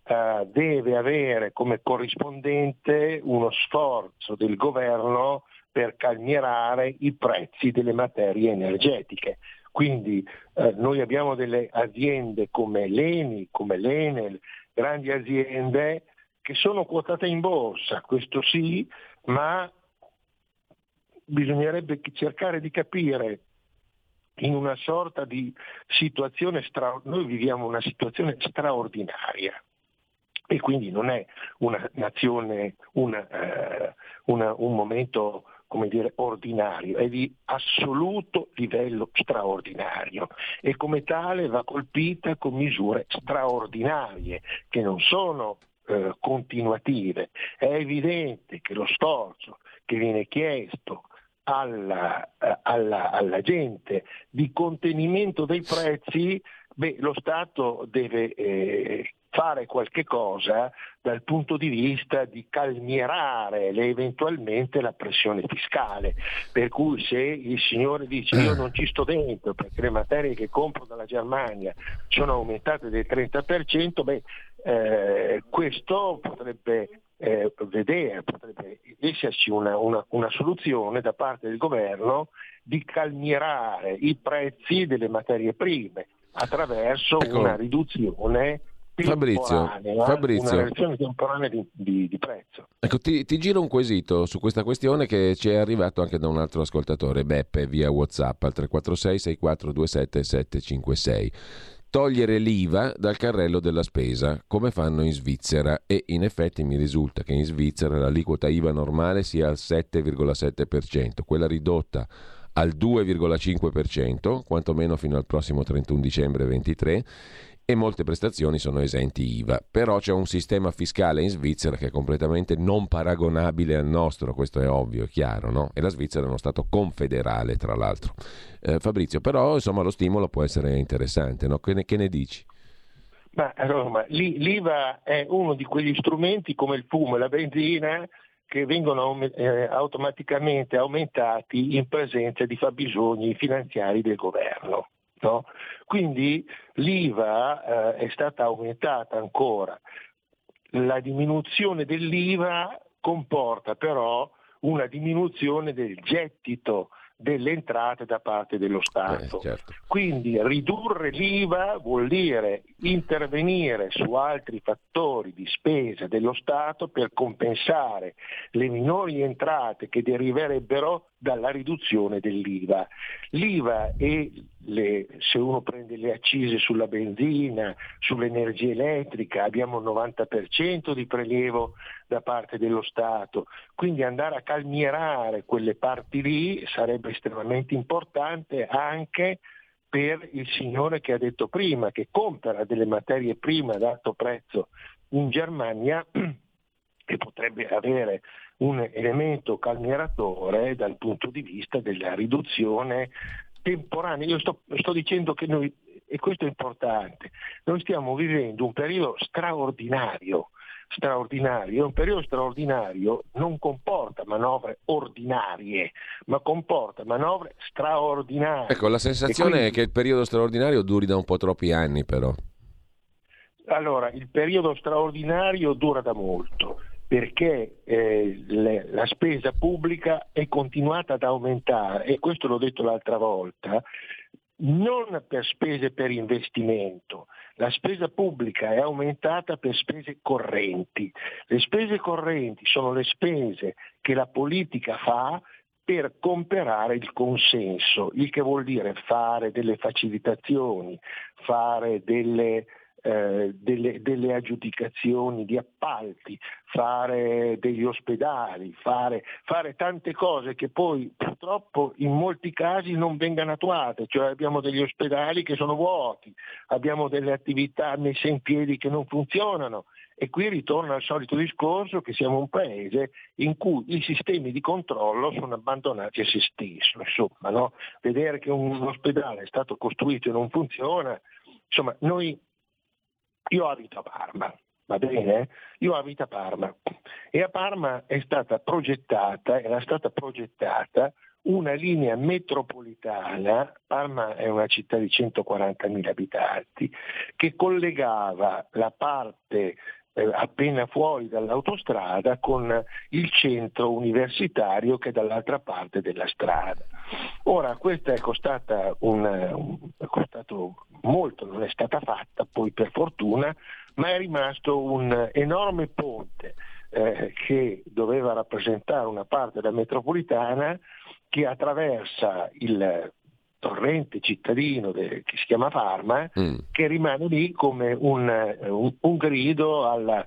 eh, 0.05 0.47
deve 0.53 0.97
avere 0.97 1.53
come 1.53 1.81
corrispondente 1.83 3.21
uno 3.23 3.51
sforzo 3.51 4.37
del 4.37 4.57
governo 4.57 5.45
per 5.71 5.97
calmierare 5.97 6.95
i 7.01 7.13
prezzi 7.13 7.71
delle 7.71 7.93
materie 7.93 8.53
energetiche. 8.53 9.39
Quindi 9.71 10.27
eh, 10.55 10.73
noi 10.77 11.01
abbiamo 11.01 11.35
delle 11.35 11.69
aziende 11.71 12.49
come 12.51 12.89
l'ENI, 12.89 13.49
come 13.51 13.77
l'Enel, 13.77 14.41
grandi 14.79 15.11
aziende 15.11 16.05
che 16.41 16.55
sono 16.55 16.85
quotate 16.85 17.27
in 17.27 17.41
borsa, 17.41 18.01
questo 18.01 18.41
sì, 18.43 18.89
ma 19.25 19.71
bisognerebbe 21.25 22.01
cercare 22.13 22.61
di 22.61 22.71
capire 22.71 23.41
in 24.37 24.55
una 24.55 24.77
sorta 24.77 25.25
di 25.25 25.53
situazione 25.89 26.63
straordinaria, 26.63 27.19
noi 27.19 27.27
viviamo 27.27 27.67
una 27.67 27.81
situazione 27.81 28.37
straordinaria 28.39 29.61
e 30.47 30.61
quindi 30.61 30.93
non 30.93 31.11
è 31.11 31.27
una 31.59 31.91
nazione, 31.95 32.77
una, 32.93 33.29
eh, 33.29 33.95
una, 34.27 34.55
un 34.55 34.75
momento 34.75 35.45
come 35.69 35.89
dire, 35.89 36.13
ordinario, 36.17 36.97
è 36.97 37.09
di 37.09 37.33
assoluto 37.45 38.49
livello 38.55 39.11
straordinario 39.13 40.29
e 40.61 40.77
come 40.77 41.05
tale 41.05 41.47
va 41.47 41.63
colpita 41.63 42.37
con 42.37 42.55
misure 42.55 43.05
straordinarie 43.07 44.41
che 44.69 44.81
non 44.81 44.99
sono 44.99 45.59
eh, 45.87 46.15
continuative. 46.19 47.31
È 47.57 47.67
evidente 47.67 48.61
che 48.61 48.75
lo 48.75 48.87
sforzo 48.87 49.59
che 49.85 49.97
viene 49.97 50.27
chiesto 50.27 51.05
alla, 51.45 52.25
eh, 52.39 52.59
alla, 52.63 53.11
alla 53.11 53.41
gente 53.41 54.05
di 54.29 54.51
contenimento 54.53 55.45
dei 55.45 55.63
prezzi, 55.63 56.41
beh, 56.75 56.97
lo 56.99 57.15
Stato 57.15 57.87
deve 57.89 58.35
eh, 58.35 59.15
fare 59.31 59.67
qualche 59.67 60.05
cosa 60.05 60.71
dal 61.01 61.23
punto 61.23 61.57
di 61.57 61.69
vista 61.69 62.25
di 62.25 62.47
calmierare 62.49 63.69
eventualmente 63.69 64.81
la 64.81 64.93
pressione 64.93 65.43
fiscale. 65.47 66.15
Per 66.53 66.69
cui 66.69 67.01
se 67.03 67.19
il 67.19 67.59
signore 67.61 68.07
dice 68.07 68.37
io 68.37 68.55
non 68.55 68.73
ci 68.73 68.87
sto 68.87 69.05
dentro 69.05 69.55
perché 69.55 69.81
le 69.81 69.91
materie 69.91 70.35
che 70.35 70.49
compro 70.49 70.85
dalla 70.85 71.05
Germania 71.05 71.75
sono 72.09 72.33
aumentate 72.33 72.89
del 72.89 73.07
30%, 73.09 74.03
beh, 74.03 74.23
eh, 74.65 75.43
questo 75.49 76.19
potrebbe 76.21 77.03
eh, 77.19 77.53
vedere, 77.69 78.23
potrebbe 78.23 78.81
esserci 79.01 79.51
una, 79.51 79.77
una, 79.77 80.05
una, 80.11 80.31
soluzione 80.31 81.01
da 81.01 81.13
parte 81.13 81.49
del 81.49 81.57
governo 81.57 82.29
di 82.63 82.85
calmierare 82.85 83.93
i 83.93 84.17
prezzi 84.17 84.87
delle 84.87 85.09
materie 85.09 85.53
prime 85.55 86.07
attraverso 86.33 87.21
Ecco. 87.21 87.39
una 87.39 87.57
riduzione 87.57 88.61
Fabrizio, 89.05 89.71
Fabrizio. 90.05 90.53
una 90.53 90.63
riduzione 90.63 90.97
temporanea 90.97 91.49
di, 91.49 91.65
di- 91.73 92.09
di 92.09 92.19
prezzo. 92.19 92.69
Ecco, 92.79 92.99
ti, 92.99 93.25
ti 93.25 93.39
giro 93.39 93.61
un 93.61 93.69
quesito 93.69 94.27
su 94.27 94.39
questa 94.41 94.65
questione 94.65 95.07
che 95.07 95.35
ci 95.37 95.51
è 95.51 95.57
arrivato 95.57 96.03
anche 96.03 96.19
da 96.19 96.29
un 96.29 96.39
altro 96.39 96.61
ascoltatore, 96.63 97.25
Beppe, 97.25 97.67
via 97.67 97.91
WhatsApp 97.91 98.43
al 98.43 98.53
346 98.53 99.19
6427 99.19 100.23
756. 100.23 101.33
Togliere 101.91 102.37
l'IVA 102.39 102.93
dal 102.99 103.17
carrello 103.17 103.61
della 103.61 103.83
spesa, 103.83 104.43
come 104.47 104.71
fanno 104.71 105.03
in 105.03 105.13
Svizzera, 105.13 105.85
e 105.87 106.05
in 106.09 106.23
effetti 106.23 106.63
mi 106.63 106.77
risulta 106.77 107.23
che 107.23 107.33
in 107.33 107.47
Svizzera 107.47 107.97
l'aliquota 107.97 108.47
IVA 108.49 108.73
normale 108.73 109.23
sia 109.23 109.49
al 109.49 109.55
7,7%, 109.55 111.25
quella 111.25 111.47
ridotta 111.47 112.07
al 112.53 112.75
2,5%, 112.77 114.43
quantomeno 114.45 114.97
fino 114.97 115.17
al 115.17 115.25
prossimo 115.25 115.63
31 115.63 116.01
dicembre 116.01 116.45
23, 116.45 117.05
e 117.71 117.75
molte 117.75 118.03
prestazioni 118.03 118.59
sono 118.59 118.81
esenti 118.81 119.41
IVA. 119.41 119.63
Però 119.71 119.99
c'è 119.99 120.11
un 120.11 120.25
sistema 120.25 120.71
fiscale 120.71 121.21
in 121.21 121.29
Svizzera 121.29 121.77
che 121.77 121.89
è 121.89 121.91
completamente 121.91 122.57
non 122.57 122.89
paragonabile 122.89 123.77
al 123.77 123.85
nostro, 123.85 124.33
questo 124.33 124.63
è 124.63 124.71
ovvio, 124.71 125.05
è 125.05 125.09
chiaro, 125.09 125.51
no? 125.51 125.69
E 125.75 125.83
la 125.83 125.91
Svizzera 125.91 126.25
è 126.25 126.29
uno 126.29 126.39
Stato 126.39 126.65
confederale, 126.71 127.57
tra 127.57 127.75
l'altro. 127.75 128.15
Eh, 128.63 128.79
Fabrizio, 128.79 129.21
però 129.21 129.53
insomma 129.53 129.83
lo 129.83 129.91
stimolo 129.91 130.29
può 130.29 130.45
essere 130.45 130.79
interessante, 130.79 131.47
no? 131.47 131.59
Che 131.59 131.75
ne, 131.75 131.85
che 131.85 131.99
ne 131.99 132.09
dici? 132.09 132.43
Ma 133.33 133.53
Roma, 133.55 134.03
l'IVA 134.09 135.03
è 135.03 135.27
uno 135.29 135.53
di 135.53 135.65
quegli 135.65 135.95
strumenti 135.95 136.55
come 136.55 136.77
il 136.77 136.87
fumo 136.89 137.17
e 137.17 137.19
la 137.19 137.29
benzina 137.29 138.09
che 138.47 138.65
vengono 138.65 139.21
eh, 139.21 139.67
automaticamente 139.67 140.79
aumentati 140.79 141.77
in 141.77 141.87
presenza 141.87 142.47
di 142.47 142.57
fabbisogni 142.57 143.35
finanziari 143.35 144.01
del 144.01 144.17
governo. 144.17 144.89
no? 145.21 145.45
Quindi 145.85 146.45
l'IVA 146.79 147.95
eh, 147.97 148.07
è 148.07 148.09
stata 148.11 148.45
aumentata 148.45 149.19
ancora. 149.19 149.79
La 150.73 151.01
diminuzione 151.01 151.85
dell'IVA 151.85 152.81
comporta 153.01 153.75
però 153.75 154.31
una 154.61 154.87
diminuzione 154.87 155.73
del 155.73 155.95
gettito 155.97 156.91
delle 157.21 157.51
entrate 157.51 158.05
da 158.05 158.21
parte 158.21 158.59
dello 158.59 158.81
Stato. 158.81 159.43
Quindi 159.89 160.41
ridurre 160.41 161.11
l'IVA 161.11 161.77
vuol 161.79 162.07
dire 162.07 162.63
intervenire 162.83 163.89
su 163.91 164.13
altri 164.15 164.61
fattori 164.63 165.35
di 165.35 165.45
spesa 165.47 166.07
dello 166.07 166.33
Stato 166.33 166.87
per 166.89 167.13
compensare 167.13 168.15
le 168.53 168.69
minori 168.69 169.21
entrate 169.21 169.89
che 169.89 170.03
deriverebbero 170.03 171.09
dalla 171.19 171.51
riduzione 171.51 172.21
dell'IVA. 172.21 172.87
L'IVA 173.31 173.95
e 173.97 174.31
le, 174.67 175.07
se 175.19 175.39
uno 175.39 175.61
prende 175.63 175.97
le 175.97 176.13
accise 176.13 176.59
sulla 176.59 176.87
benzina, 176.87 177.75
sull'energia 177.99 178.71
elettrica, 178.71 179.43
abbiamo 179.43 179.79
il 179.79 179.85
90% 179.85 180.93
di 180.93 181.07
prelievo 181.07 181.75
da 182.07 182.21
parte 182.21 182.57
dello 182.57 182.83
Stato, 182.83 183.47
quindi 183.75 184.03
andare 184.03 184.37
a 184.37 184.43
calmierare 184.43 185.45
quelle 185.45 185.75
parti 185.75 186.23
lì 186.23 186.65
sarebbe 186.67 187.11
estremamente 187.11 187.75
importante 187.75 188.67
anche 188.67 189.41
per 189.89 190.29
il 190.33 190.47
signore 190.51 191.01
che 191.01 191.13
ha 191.13 191.19
detto 191.19 191.49
prima, 191.49 191.91
che 191.91 192.09
compra 192.11 192.65
delle 192.65 192.87
materie 192.87 193.37
prime 193.37 193.75
ad 193.75 193.83
alto 193.83 194.13
prezzo 194.13 194.69
in 195.11 195.31
Germania 195.31 196.05
e 196.13 197.17
potrebbe 197.17 197.67
avere 197.69 198.21
un 198.59 198.89
elemento 198.93 199.59
calmieratore 199.59 200.75
dal 200.75 200.97
punto 200.97 201.31
di 201.31 201.43
vista 201.43 201.81
della 201.81 202.15
riduzione 202.15 203.11
temporanea. 203.63 204.27
Io 204.27 204.39
sto, 204.39 204.61
sto 204.77 204.93
dicendo 204.93 205.35
che 205.35 205.47
noi, 205.47 205.73
e 206.07 206.19
questo 206.19 206.45
è 206.45 206.49
importante, 206.49 207.31
noi 207.65 207.81
stiamo 207.81 208.15
vivendo 208.15 208.65
un 208.65 208.73
periodo 208.73 209.15
straordinario 209.19 210.51
straordinario. 210.91 211.85
Un 211.85 211.93
periodo 211.93 212.23
straordinario 212.23 213.25
non 213.35 213.59
comporta 213.59 214.23
manovre 214.25 214.79
ordinarie, 214.87 215.93
ma 216.27 216.41
comporta 216.41 217.05
manovre 217.05 217.55
straordinarie. 217.69 218.69
Ecco, 218.71 218.89
la 218.89 218.99
sensazione 218.99 219.51
quindi... 219.51 219.69
è 219.69 219.71
che 219.71 219.83
il 219.83 219.91
periodo 219.91 220.25
straordinario 220.25 220.83
duri 220.83 221.07
da 221.07 221.17
un 221.17 221.25
po' 221.25 221.37
troppi 221.37 221.73
anni, 221.73 222.05
però. 222.05 222.33
Allora, 223.67 224.11
il 224.11 224.29
periodo 224.29 224.75
straordinario 224.77 225.75
dura 225.75 226.01
da 226.01 226.15
molto 226.15 226.81
perché 227.09 227.81
eh, 227.85 228.45
le, 228.47 228.87
la 228.91 229.07
spesa 229.07 229.53
pubblica 229.53 230.29
è 230.31 230.47
continuata 230.47 231.15
ad 231.15 231.23
aumentare 231.23 232.05
e 232.05 232.19
questo 232.19 232.47
l'ho 232.47 232.59
detto 232.59 232.83
l'altra 232.83 233.17
volta, 233.17 233.83
non 234.61 235.25
per 235.27 235.45
spese 235.47 235.91
per 235.93 236.11
investimento, 236.11 237.29
la 237.55 237.71
spesa 237.71 238.09
pubblica 238.09 238.73
è 238.73 238.79
aumentata 238.79 239.57
per 239.57 239.75
spese 239.75 240.19
correnti. 240.21 241.11
Le 241.47 241.59
spese 241.61 241.99
correnti 241.99 242.67
sono 242.67 242.93
le 242.93 243.05
spese 243.05 243.75
che 244.01 244.15
la 244.15 244.27
politica 244.27 244.97
fa 244.99 245.41
per 245.83 246.17
comperare 246.21 246.97
il 246.97 247.13
consenso, 247.15 248.11
il 248.15 248.29
che 248.29 248.43
vuol 248.43 248.65
dire 248.65 248.93
fare 249.07 249.51
delle 249.51 249.77
facilitazioni, 249.77 250.99
fare 251.45 252.03
delle 252.05 252.67
eh, 253.09 253.55
delle, 253.55 254.03
delle, 254.03 254.35
aggiudicazioni 254.35 255.47
di 255.47 255.57
appalti, 255.57 256.39
fare 256.67 257.57
degli 257.59 257.83
ospedali, 257.83 258.75
fare, 258.83 259.23
fare, 259.45 259.75
tante 259.77 260.13
cose 260.13 260.55
che 260.55 260.69
poi 260.69 261.11
purtroppo 261.17 261.95
in 261.97 262.13
molti 262.13 262.53
casi 262.53 262.93
non 262.93 263.17
vengano 263.17 263.53
attuate, 263.53 264.05
cioè 264.09 264.29
abbiamo 264.29 264.61
degli 264.61 264.83
ospedali 264.83 265.43
che 265.43 265.57
sono 265.57 265.75
vuoti, 265.75 266.31
abbiamo 266.67 267.09
delle 267.09 267.33
attività 267.33 267.97
messe 267.97 268.29
in 268.29 268.43
piedi 268.43 268.77
che 268.77 268.91
non 268.91 269.07
funzionano. 269.07 269.87
E 270.15 270.29
qui 270.29 270.51
ritorna 270.51 270.97
al 270.97 271.03
solito 271.03 271.35
discorso 271.35 272.03
che 272.03 272.13
siamo 272.13 272.39
un 272.39 272.49
paese 272.49 273.13
in 273.37 273.57
cui 273.57 273.85
i 273.87 274.03
sistemi 274.03 274.53
di 274.53 274.61
controllo 274.61 275.33
sono 275.33 275.55
abbandonati 275.55 276.21
a 276.21 276.25
se 276.27 276.41
stesso. 276.41 276.99
Insomma, 276.99 277.51
no? 277.51 277.73
Vedere 278.03 278.39
che 278.39 278.51
un 278.51 278.83
ospedale 278.83 279.43
è 279.43 279.47
stato 279.47 279.77
costruito 279.77 280.29
e 280.29 280.33
non 280.33 280.51
funziona, 280.51 281.19
insomma, 281.69 281.95
noi 282.01 282.39
io 283.49 283.69
abito 283.69 284.01
a 284.01 284.03
Parma, 284.03 284.55
va 284.87 284.99
bene? 284.99 285.49
Io 285.79 285.95
abito 285.95 286.23
a 286.23 286.27
Parma 286.27 286.75
e 287.31 287.43
a 287.43 287.49
Parma 287.49 288.05
è 288.07 288.21
stata 288.21 288.59
progettata, 288.59 289.61
era 289.61 289.81
stata 289.81 290.11
progettata 290.11 291.13
una 291.43 291.73
linea 291.73 292.17
metropolitana, 292.17 293.73
Parma 293.87 294.35
è 294.35 294.49
una 294.49 294.67
città 294.67 294.99
di 294.99 295.07
140.000 295.07 296.09
abitanti, 296.09 296.93
che 297.37 297.55
collegava 297.55 298.67
la 298.73 298.91
parte 298.91 299.77
eh, 300.19 300.31
appena 300.33 300.87
fuori 300.87 301.29
dall'autostrada 301.29 302.39
con 302.39 302.85
il 303.11 303.31
centro 303.31 303.93
universitario 303.93 304.99
che 304.99 305.11
è 305.11 305.13
dall'altra 305.13 305.61
parte 305.61 306.01
della 306.01 306.27
strada. 306.27 306.85
Ora 307.45 307.77
questa 307.77 308.13
è 308.13 308.19
costata 308.19 308.95
un, 309.01 309.25
un, 309.25 309.79
è 309.97 310.07
costato 310.07 310.87
molto, 311.03 311.47
non 311.47 311.63
è 311.63 311.69
stata 311.69 312.01
fatta 312.01 312.47
poi 312.51 312.73
per 312.73 312.91
fortuna, 312.91 313.55
ma 313.95 314.09
è 314.09 314.19
rimasto 314.19 314.83
un 314.83 315.31
enorme 315.33 315.87
ponte 315.87 316.55
eh, 316.91 317.33
che 317.47 317.83
doveva 317.87 318.33
rappresentare 318.33 319.07
una 319.07 319.25
parte 319.25 319.61
della 319.61 319.75
metropolitana 319.75 320.79
che 321.29 321.47
attraversa 321.47 322.49
il 322.55 323.13
torrente 323.59 324.21
cittadino 324.21 324.93
de, 324.93 325.23
che 325.25 325.37
si 325.37 325.47
chiama 325.47 325.69
Parma, 325.69 326.31
mm. 326.39 326.59
che 326.71 326.87
rimane 326.87 327.27
lì 327.27 327.53
come 327.53 327.93
un, 327.93 328.57
un, 328.61 328.95
un 329.01 329.17
grido 329.17 329.89
alla, 329.89 330.25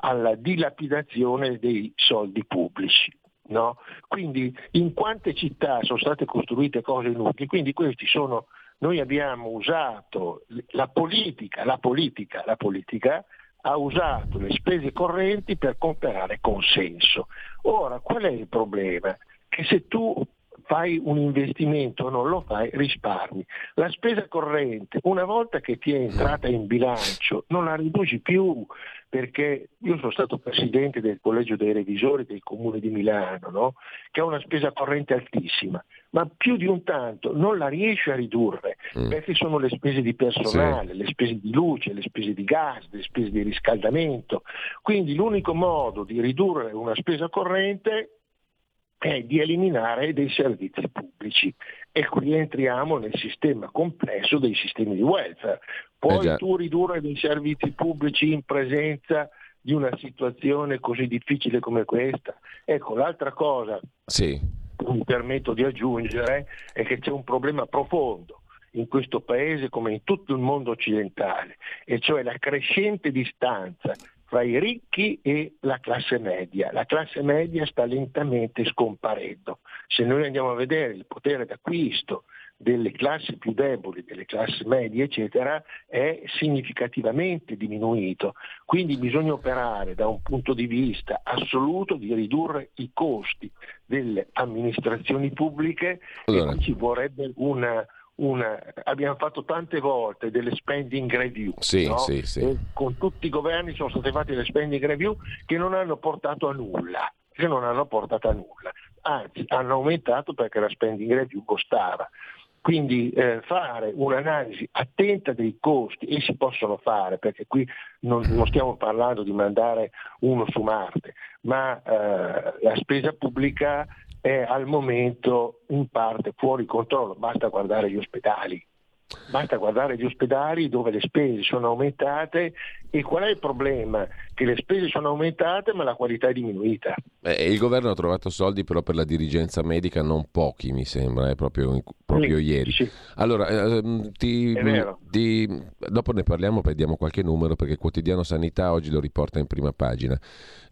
alla, 0.00 0.34
dilapidazione 0.34 1.58
dei 1.58 1.92
soldi 1.94 2.44
pubblici. 2.44 3.12
No? 3.44 3.78
Quindi 4.08 4.56
in 4.72 4.94
quante 4.94 5.34
città 5.34 5.80
sono 5.82 5.98
state 5.98 6.24
costruite 6.24 6.80
cose 6.80 7.08
inutili? 7.08 7.46
Quindi 7.46 7.72
questi 7.72 8.06
sono, 8.06 8.46
noi 8.78 8.98
abbiamo 8.98 9.48
usato 9.48 10.46
la 10.68 10.88
politica, 10.88 11.64
la 11.64 11.76
politica, 11.76 12.42
la 12.46 12.56
politica 12.56 13.24
ha 13.64 13.76
usato 13.76 14.38
le 14.38 14.50
spese 14.52 14.92
correnti 14.92 15.56
per 15.56 15.76
comprare 15.78 16.38
consenso. 16.40 17.28
Ora, 17.62 18.00
qual 18.00 18.22
è 18.22 18.30
il 18.30 18.48
problema? 18.48 19.16
Che 19.48 19.64
se 19.64 19.86
tu 19.86 20.24
fai 20.72 20.98
un 21.04 21.18
investimento 21.18 22.04
o 22.04 22.08
non 22.08 22.30
lo 22.30 22.40
fai, 22.40 22.70
risparmi. 22.72 23.44
La 23.74 23.90
spesa 23.90 24.26
corrente, 24.26 25.00
una 25.02 25.24
volta 25.24 25.60
che 25.60 25.76
ti 25.76 25.92
è 25.92 25.98
entrata 25.98 26.48
in 26.48 26.66
bilancio, 26.66 27.44
non 27.48 27.66
la 27.66 27.74
riduci 27.74 28.20
più, 28.20 28.64
perché 29.06 29.68
io 29.76 29.98
sono 29.98 30.10
stato 30.10 30.38
presidente 30.38 31.02
del 31.02 31.18
collegio 31.20 31.56
dei 31.56 31.74
revisori 31.74 32.24
del 32.24 32.42
comune 32.42 32.80
di 32.80 32.88
Milano, 32.88 33.50
no? 33.50 33.74
che 34.10 34.20
ha 34.20 34.24
una 34.24 34.40
spesa 34.40 34.72
corrente 34.72 35.12
altissima, 35.12 35.84
ma 36.12 36.26
più 36.34 36.56
di 36.56 36.64
un 36.64 36.82
tanto 36.84 37.36
non 37.36 37.58
la 37.58 37.68
riesce 37.68 38.10
a 38.10 38.16
ridurre, 38.16 38.78
mm. 38.98 39.10
perché 39.10 39.34
sono 39.34 39.58
le 39.58 39.68
spese 39.68 40.00
di 40.00 40.14
personale, 40.14 40.92
sì. 40.92 40.96
le 40.96 41.06
spese 41.08 41.38
di 41.38 41.52
luce, 41.52 41.92
le 41.92 42.00
spese 42.00 42.32
di 42.32 42.44
gas, 42.44 42.88
le 42.92 43.02
spese 43.02 43.30
di 43.30 43.42
riscaldamento. 43.42 44.44
Quindi 44.80 45.14
l'unico 45.14 45.52
modo 45.52 46.04
di 46.04 46.18
ridurre 46.18 46.72
una 46.72 46.94
spesa 46.94 47.28
corrente 47.28 48.21
è 49.08 49.22
di 49.22 49.40
eliminare 49.40 50.12
dei 50.12 50.30
servizi 50.30 50.88
pubblici 50.88 51.52
e 51.90 52.06
qui 52.06 52.34
entriamo 52.34 52.98
nel 52.98 53.12
sistema 53.14 53.68
complesso 53.68 54.38
dei 54.38 54.54
sistemi 54.54 54.94
di 54.94 55.02
welfare. 55.02 55.58
Puoi 55.98 56.26
eh 56.26 56.36
tu 56.36 56.54
ridurre 56.56 57.00
dei 57.00 57.16
servizi 57.16 57.72
pubblici 57.72 58.32
in 58.32 58.42
presenza 58.42 59.28
di 59.60 59.72
una 59.72 59.90
situazione 59.96 60.78
così 60.78 61.08
difficile 61.08 61.58
come 61.58 61.84
questa? 61.84 62.38
Ecco, 62.64 62.94
l'altra 62.94 63.32
cosa 63.32 63.80
sì. 64.06 64.40
mi 64.86 65.04
permetto 65.04 65.52
di 65.52 65.64
aggiungere 65.64 66.46
è 66.72 66.84
che 66.84 67.00
c'è 67.00 67.10
un 67.10 67.24
problema 67.24 67.66
profondo 67.66 68.42
in 68.74 68.86
questo 68.86 69.20
paese 69.20 69.68
come 69.68 69.92
in 69.92 70.04
tutto 70.04 70.32
il 70.32 70.38
mondo 70.38 70.70
occidentale, 70.70 71.56
e 71.84 71.98
cioè 71.98 72.22
la 72.22 72.38
crescente 72.38 73.10
distanza 73.10 73.92
fra 74.32 74.40
i 74.40 74.58
ricchi 74.58 75.18
e 75.20 75.56
la 75.60 75.78
classe 75.78 76.18
media. 76.18 76.72
La 76.72 76.86
classe 76.86 77.20
media 77.20 77.66
sta 77.66 77.84
lentamente 77.84 78.64
scomparendo. 78.64 79.58
Se 79.86 80.04
noi 80.04 80.24
andiamo 80.24 80.52
a 80.52 80.54
vedere 80.54 80.94
il 80.94 81.04
potere 81.04 81.44
d'acquisto 81.44 82.24
delle 82.56 82.92
classi 82.92 83.36
più 83.36 83.52
deboli, 83.52 84.04
delle 84.04 84.24
classi 84.24 84.64
medie, 84.64 85.04
eccetera, 85.04 85.62
è 85.86 86.22
significativamente 86.38 87.58
diminuito. 87.58 88.32
Quindi 88.64 88.96
bisogna 88.96 89.34
operare 89.34 89.94
da 89.94 90.08
un 90.08 90.22
punto 90.22 90.54
di 90.54 90.66
vista 90.66 91.20
assoluto 91.22 91.96
di 91.96 92.14
ridurre 92.14 92.70
i 92.76 92.90
costi 92.94 93.50
delle 93.84 94.28
amministrazioni 94.32 95.30
pubbliche 95.32 96.00
allora. 96.24 96.52
e 96.52 96.60
ci 96.60 96.72
vorrebbe 96.72 97.32
una, 97.34 97.86
una, 98.22 98.58
abbiamo 98.84 99.16
fatto 99.16 99.44
tante 99.44 99.80
volte 99.80 100.30
delle 100.30 100.54
spending 100.54 101.10
review 101.14 101.54
sì, 101.58 101.86
no? 101.86 101.98
sì, 101.98 102.22
sì. 102.22 102.56
con 102.72 102.96
tutti 102.96 103.26
i 103.26 103.30
governi 103.30 103.74
sono 103.74 103.90
state 103.90 104.12
fatte 104.12 104.32
delle 104.32 104.44
spending 104.44 104.84
review 104.84 105.16
che 105.44 105.56
non 105.56 105.74
hanno 105.74 105.96
portato 105.96 106.48
a 106.48 106.52
nulla 106.52 107.12
che 107.32 107.46
non 107.48 107.64
hanno 107.64 107.86
portato 107.86 108.28
a 108.28 108.32
nulla 108.32 108.70
anzi 109.02 109.44
hanno 109.48 109.74
aumentato 109.74 110.34
perché 110.34 110.60
la 110.60 110.68
spending 110.68 111.12
review 111.12 111.44
costava 111.44 112.08
quindi 112.60 113.10
eh, 113.10 113.40
fare 113.42 113.90
un'analisi 113.92 114.68
attenta 114.70 115.32
dei 115.32 115.56
costi 115.58 116.06
e 116.06 116.20
si 116.20 116.36
possono 116.36 116.76
fare 116.76 117.18
perché 117.18 117.46
qui 117.48 117.66
non, 118.00 118.22
non 118.28 118.46
stiamo 118.46 118.76
parlando 118.76 119.24
di 119.24 119.32
mandare 119.32 119.90
uno 120.20 120.46
su 120.48 120.60
Marte 120.60 121.14
ma 121.40 121.82
eh, 121.82 122.54
la 122.62 122.76
spesa 122.76 123.12
pubblica 123.14 123.84
è 124.22 124.46
al 124.48 124.66
momento 124.66 125.62
in 125.68 125.88
parte 125.88 126.32
fuori 126.34 126.64
controllo, 126.64 127.14
basta 127.16 127.48
guardare 127.48 127.90
gli 127.90 127.96
ospedali. 127.96 128.64
Basta 129.28 129.56
guardare 129.56 129.98
gli 129.98 130.04
ospedali 130.04 130.70
dove 130.70 130.90
le 130.90 131.00
spese 131.00 131.42
sono 131.42 131.66
aumentate 131.66 132.54
e 132.88 133.02
qual 133.02 133.24
è 133.24 133.28
il 133.28 133.38
problema? 133.38 134.08
Che 134.42 134.48
le 134.48 134.56
spese 134.56 134.88
sono 134.88 135.10
aumentate 135.10 135.72
ma 135.72 135.84
la 135.84 135.94
qualità 135.94 136.26
è 136.26 136.32
diminuita. 136.32 136.96
Eh, 137.20 137.52
il 137.52 137.58
governo 137.58 137.90
ha 137.90 137.94
trovato 137.94 138.28
soldi 138.28 138.64
però 138.64 138.82
per 138.82 138.96
la 138.96 139.04
dirigenza 139.04 139.62
medica, 139.62 140.02
non 140.02 140.26
pochi 140.32 140.72
mi 140.72 140.84
sembra, 140.84 141.30
eh, 141.30 141.36
proprio, 141.36 141.80
proprio 142.04 142.38
sì, 142.38 142.42
ieri. 142.42 142.72
Sì. 142.72 142.90
Allora, 143.14 143.46
eh, 143.46 144.10
ti, 144.18 144.52
ti, 145.10 145.62
dopo 145.78 146.10
ne 146.10 146.24
parliamo, 146.24 146.60
poi 146.60 146.74
diamo 146.74 146.96
qualche 146.96 147.22
numero 147.22 147.54
perché 147.54 147.76
quotidiano 147.76 148.24
Sanità 148.24 148.72
oggi 148.72 148.90
lo 148.90 148.98
riporta 148.98 149.38
in 149.38 149.46
prima 149.46 149.72
pagina. 149.72 150.18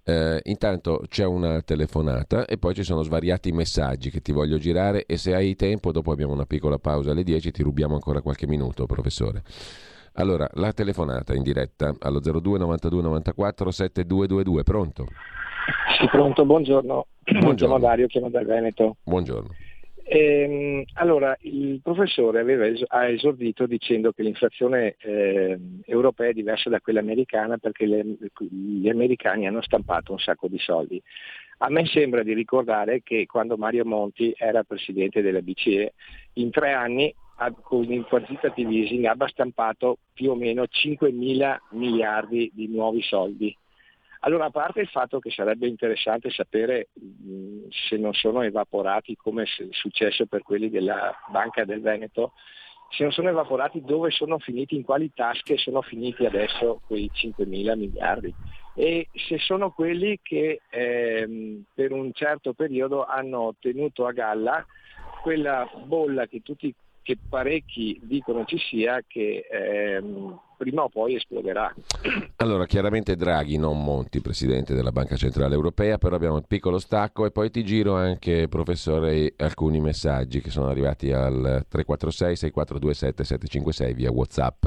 Eh, 0.03 0.41
intanto 0.47 1.05
c'è 1.07 1.25
una 1.25 1.63
telefonata 1.63 2.47
e 2.47 2.59
poi 2.59 2.75
ci 2.75 2.83
sono 2.83 3.03
svariati 3.03 3.53
messaggi 3.53 4.11
che 4.11 4.21
ti 4.21 4.33
voglio 4.33 4.59
girare 4.59 5.07
e 5.07 5.17
se 5.17 5.33
hai 5.33 5.55
tempo, 5.55 5.93
dopo 5.93 6.11
abbiamo 6.11 6.33
una 6.33 6.47
piccola 6.47 6.79
pausa 6.81 7.13
alle 7.13 7.23
10, 7.23 7.53
ti 7.53 7.63
rubiamo 7.63 7.95
ancora 7.95 8.21
qualche 8.21 8.49
minuto, 8.49 8.87
professore. 8.87 9.45
Allora, 10.15 10.49
la 10.55 10.73
telefonata 10.73 11.35
in 11.35 11.43
diretta 11.43 11.95
allo 12.01 12.21
02 12.21 12.59
92 12.59 13.03
94 13.03 13.71
7222, 13.71 14.63
pronto? 14.63 15.07
Sì, 15.99 16.07
pronto, 16.09 16.45
buongiorno. 16.45 17.07
Buongiorno. 17.23 17.55
Chiamo 17.55 17.79
Dario, 17.79 18.07
chiamo 18.07 18.29
dal 18.29 18.45
Veneto. 18.45 18.97
Buongiorno. 19.05 19.55
Ehm, 20.13 20.83
allora, 20.95 21.37
il 21.43 21.81
professore 21.83 22.43
es- 22.69 22.83
ha 22.89 23.07
esordito 23.07 23.67
dicendo 23.67 24.11
che 24.11 24.25
l'inflazione 24.25 24.97
eh, 24.99 25.57
europea 25.87 26.31
è 26.31 26.33
diversa 26.33 26.69
da 26.69 26.81
quella 26.81 26.99
americana 26.99 27.59
perché 27.59 27.87
le- 27.87 28.17
gli 28.51 28.89
americani 28.89 29.47
hanno 29.47 29.63
stampato 29.63 30.11
un 30.11 30.19
sacco 30.19 30.49
di 30.49 30.59
soldi. 30.59 31.01
A 31.59 31.69
me 31.69 31.87
sembra 31.87 32.25
di 32.25 32.33
ricordare 32.33 33.03
che 33.05 33.27
quando 33.27 33.57
Mario 33.57 33.85
Monti 33.85 34.35
era 34.37 34.65
presidente 34.65 35.23
della 35.23 35.43
BCE, 35.43 35.93
in 36.35 36.51
tre 36.51 36.73
anni 36.73 37.15
con 37.63 37.91
il 37.91 38.05
quantitative 38.05 38.71
easing 38.71 39.05
ha 39.07 39.17
stampato 39.29 39.99
più 40.13 40.31
o 40.31 40.35
meno 40.35 40.67
5 40.67 41.11
mila 41.11 41.61
miliardi 41.71 42.51
di 42.53 42.69
nuovi 42.69 43.03
soldi. 43.03 43.57
Allora, 44.23 44.47
a 44.47 44.51
parte 44.51 44.81
il 44.81 44.89
fatto 44.89 45.19
che 45.19 45.31
sarebbe 45.31 45.67
interessante 45.67 46.29
sapere 46.31 46.89
mh, 46.93 47.69
se 47.71 47.97
non 47.97 48.13
sono 48.13 48.43
evaporati 48.43 49.17
come 49.17 49.45
è 49.45 49.47
successo 49.71 50.27
per 50.27 50.43
quelli 50.43 50.69
della 50.69 51.17
Banca 51.29 51.65
del 51.65 51.81
Veneto, 51.81 52.33
se 52.91 53.05
non 53.05 53.13
sono 53.13 53.31
evaporati 53.31 53.81
dove 53.83 54.11
sono 54.11 54.39
finiti, 54.39 54.75
in 54.75 54.85
quali 54.85 55.11
tasche 55.15 55.57
sono 55.57 55.81
finiti 55.81 56.27
adesso 56.27 56.81
quei 56.87 57.09
5 57.11 57.47
mila 57.47 57.75
miliardi? 57.75 58.35
E 58.75 59.09
se 59.13 59.39
sono 59.39 59.71
quelli 59.71 60.19
che 60.23 60.61
ehm, 60.69 61.65
per 61.73 61.93
un 61.93 62.13
certo 62.13 62.53
periodo 62.53 63.07
hanno 63.07 63.55
tenuto 63.59 64.07
a 64.07 64.13
galla 64.13 64.67
quella 65.23 65.69
bolla 65.85 66.27
che 66.27 66.41
tutti 66.43 66.75
che 67.03 67.19
parecchi 67.29 68.01
dicono 68.03 68.45
ci 68.45 68.59
sia 68.59 69.03
che 69.07 69.47
ehm, 69.51 70.39
prima 70.57 70.83
o 70.83 70.89
poi 70.89 71.15
esploderà. 71.15 71.75
Allora, 72.37 72.67
chiaramente 72.67 73.17
Draghi, 73.17 73.57
non 73.57 73.83
Monti, 73.83 74.21
presidente 74.21 74.75
della 74.75 74.93
Banca 74.93 75.17
Centrale 75.17 75.55
Europea, 75.55 75.99
però 75.99 76.17
abbiamo 76.17 76.37
un 76.37 76.45
piccolo 76.47 76.79
stacco 76.79 77.25
e 77.25 77.31
poi 77.31 77.51
ti 77.51 77.65
giro 77.65 77.95
anche, 77.95 78.49
professore, 78.49 79.33
alcuni 79.37 79.81
messaggi 79.81 80.41
che 80.41 80.51
sono 80.51 80.69
arrivati 80.69 81.13
al 81.13 81.65
346 81.69 82.37
6427 82.37 83.25
756 83.25 83.95
via 83.95 84.11
WhatsApp. 84.11 84.67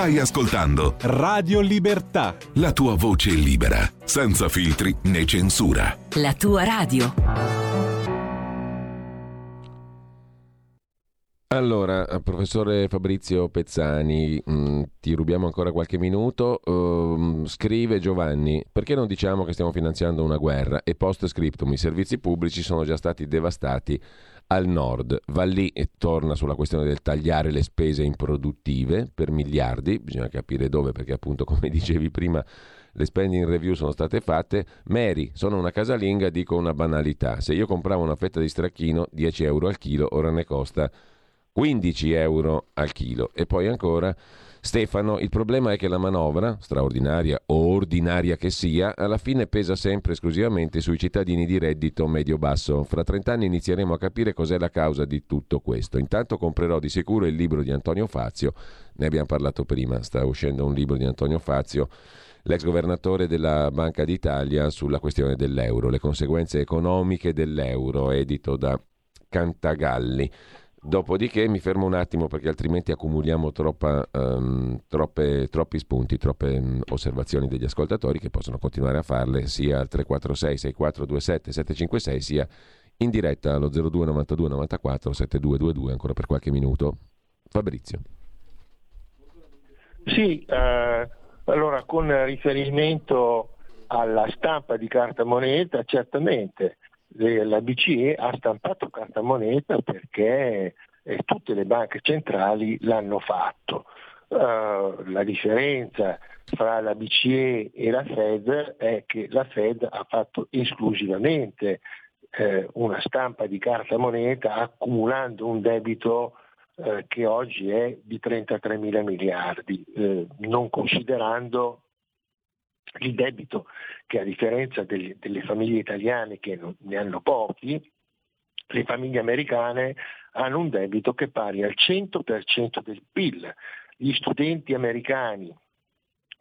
Stai 0.00 0.18
ascoltando 0.18 0.94
Radio 1.02 1.60
Libertà. 1.60 2.34
La 2.54 2.72
tua 2.72 2.94
voce 2.94 3.32
libera, 3.32 3.86
senza 4.02 4.48
filtri 4.48 4.96
né 5.02 5.26
censura. 5.26 5.94
La 6.14 6.32
tua 6.32 6.64
radio. 6.64 7.12
Allora, 11.48 12.06
professore 12.24 12.88
Fabrizio 12.88 13.50
Pezzani, 13.50 14.42
mh, 14.42 14.52
mm, 14.52 14.82
ti 15.00 15.12
rubiamo 15.12 15.44
ancora 15.44 15.70
qualche 15.70 15.98
minuto. 15.98 16.62
Uh, 16.64 17.44
scrive 17.44 17.98
Giovanni, 17.98 18.64
perché 18.72 18.94
non 18.94 19.06
diciamo 19.06 19.44
che 19.44 19.52
stiamo 19.52 19.70
finanziando 19.70 20.24
una 20.24 20.38
guerra 20.38 20.82
e 20.82 20.94
post 20.94 21.26
scriptum 21.26 21.72
i 21.72 21.76
servizi 21.76 22.16
pubblici 22.16 22.62
sono 22.62 22.84
già 22.84 22.96
stati 22.96 23.26
devastati 23.26 24.00
al 24.52 24.66
nord. 24.66 25.18
Va 25.28 25.44
lì 25.44 25.68
e 25.68 25.90
torna 25.98 26.34
sulla 26.34 26.54
questione 26.54 26.84
del 26.84 27.02
tagliare 27.02 27.50
le 27.50 27.62
spese 27.62 28.02
improduttive 28.02 29.08
per 29.12 29.30
miliardi, 29.30 29.98
bisogna 29.98 30.28
capire 30.28 30.68
dove 30.68 30.92
perché 30.92 31.12
appunto 31.12 31.44
come 31.44 31.68
dicevi 31.68 32.10
prima 32.10 32.44
le 32.92 33.04
spending 33.04 33.46
review 33.46 33.74
sono 33.74 33.92
state 33.92 34.20
fatte. 34.20 34.66
Mary, 34.84 35.30
sono 35.34 35.58
una 35.58 35.70
casalinga, 35.70 36.30
dico 36.30 36.56
una 36.56 36.74
banalità. 36.74 37.40
Se 37.40 37.54
io 37.54 37.66
compravo 37.66 38.02
una 38.02 38.16
fetta 38.16 38.40
di 38.40 38.48
stracchino 38.48 39.06
10 39.12 39.44
euro 39.44 39.68
al 39.68 39.78
chilo, 39.78 40.08
ora 40.10 40.30
ne 40.30 40.44
costa 40.44 40.90
15 41.52 42.12
euro 42.12 42.66
al 42.74 42.92
chilo. 42.92 43.30
E 43.32 43.46
poi 43.46 43.68
ancora 43.68 44.14
Stefano, 44.62 45.18
il 45.18 45.30
problema 45.30 45.72
è 45.72 45.78
che 45.78 45.88
la 45.88 45.96
manovra, 45.96 46.58
straordinaria 46.60 47.40
o 47.46 47.54
ordinaria 47.74 48.36
che 48.36 48.50
sia, 48.50 48.94
alla 48.94 49.16
fine 49.16 49.46
pesa 49.46 49.74
sempre 49.74 50.12
esclusivamente 50.12 50.82
sui 50.82 50.98
cittadini 50.98 51.46
di 51.46 51.58
reddito 51.58 52.06
medio-basso. 52.06 52.84
Fra 52.84 53.02
30 53.02 53.32
anni 53.32 53.46
inizieremo 53.46 53.94
a 53.94 53.98
capire 53.98 54.34
cos'è 54.34 54.58
la 54.58 54.68
causa 54.68 55.06
di 55.06 55.24
tutto 55.24 55.60
questo. 55.60 55.96
Intanto 55.96 56.36
comprerò 56.36 56.78
di 56.78 56.90
sicuro 56.90 57.24
il 57.24 57.36
libro 57.36 57.62
di 57.62 57.70
Antonio 57.70 58.06
Fazio, 58.06 58.52
ne 58.96 59.06
abbiamo 59.06 59.26
parlato 59.26 59.64
prima, 59.64 60.02
sta 60.02 60.24
uscendo 60.26 60.66
un 60.66 60.74
libro 60.74 60.96
di 60.96 61.04
Antonio 61.04 61.38
Fazio 61.38 61.88
l'ex 62.44 62.64
governatore 62.64 63.26
della 63.26 63.70
Banca 63.70 64.04
d'Italia 64.04 64.70
sulla 64.70 64.98
questione 64.98 65.36
dell'euro, 65.36 65.88
le 65.88 65.98
conseguenze 65.98 66.60
economiche 66.60 67.32
dell'euro, 67.32 68.10
edito 68.10 68.56
da 68.56 68.80
Cantagalli. 69.28 70.30
Dopodiché 70.82 71.46
mi 71.46 71.58
fermo 71.58 71.84
un 71.84 71.92
attimo 71.92 72.26
perché 72.26 72.48
altrimenti 72.48 72.90
accumuliamo 72.90 73.52
troppa, 73.52 74.02
um, 74.12 74.80
troppe, 74.88 75.46
troppi 75.48 75.78
spunti, 75.78 76.16
troppe 76.16 76.56
um, 76.56 76.80
osservazioni 76.88 77.48
degli 77.48 77.64
ascoltatori 77.64 78.18
che 78.18 78.30
possono 78.30 78.56
continuare 78.56 78.96
a 78.96 79.02
farle 79.02 79.46
sia 79.46 79.78
al 79.78 79.88
346 79.88 80.56
6427 80.56 81.52
756 81.52 82.20
sia 82.22 82.48
in 82.96 83.10
diretta 83.10 83.54
allo 83.54 83.68
02 83.68 84.06
92 84.06 84.48
94 84.48 85.12
7222 85.12 85.92
ancora 85.92 86.12
per 86.14 86.24
qualche 86.24 86.50
minuto. 86.50 86.96
Fabrizio. 87.50 88.00
Sì, 90.06 90.42
eh, 90.46 91.08
allora 91.44 91.84
con 91.84 92.24
riferimento 92.24 93.56
alla 93.88 94.26
stampa 94.30 94.78
di 94.78 94.88
carta 94.88 95.24
moneta, 95.24 95.82
certamente 95.84 96.78
la 97.16 97.60
BCE 97.60 98.14
ha 98.14 98.32
stampato 98.36 98.88
carta 98.88 99.20
moneta 99.20 99.78
perché 99.80 100.74
eh, 101.02 101.18
tutte 101.24 101.54
le 101.54 101.64
banche 101.64 102.00
centrali 102.02 102.78
l'hanno 102.82 103.18
fatto. 103.18 103.86
Uh, 104.28 105.02
la 105.06 105.24
differenza 105.24 106.16
fra 106.44 106.80
la 106.80 106.94
BCE 106.94 107.72
e 107.74 107.90
la 107.90 108.04
Fed 108.04 108.76
è 108.78 109.02
che 109.04 109.26
la 109.30 109.42
Fed 109.44 109.86
ha 109.90 110.06
fatto 110.08 110.46
esclusivamente 110.50 111.80
eh, 112.30 112.68
una 112.74 113.00
stampa 113.00 113.46
di 113.46 113.58
carta 113.58 113.96
moneta 113.96 114.54
accumulando 114.54 115.46
un 115.46 115.60
debito 115.60 116.34
eh, 116.76 117.04
che 117.08 117.26
oggi 117.26 117.70
è 117.70 117.96
di 118.02 118.20
33 118.20 118.76
mila 118.78 119.02
miliardi, 119.02 119.84
eh, 119.96 120.26
non 120.38 120.70
considerando 120.70 121.82
il 122.98 123.14
debito 123.14 123.66
che 124.06 124.20
a 124.20 124.24
differenza 124.24 124.82
delle, 124.82 125.16
delle 125.18 125.42
famiglie 125.42 125.78
italiane 125.78 126.38
che 126.38 126.56
non, 126.56 126.74
ne 126.80 126.96
hanno 126.96 127.20
pochi, 127.20 127.80
le 128.72 128.84
famiglie 128.84 129.18
americane 129.18 129.96
hanno 130.32 130.58
un 130.58 130.68
debito 130.68 131.14
che 131.14 131.28
pari 131.28 131.62
al 131.62 131.74
100% 131.76 132.82
del 132.82 133.02
PIL. 133.10 133.52
Gli 133.96 134.12
studenti 134.14 134.74
americani 134.74 135.54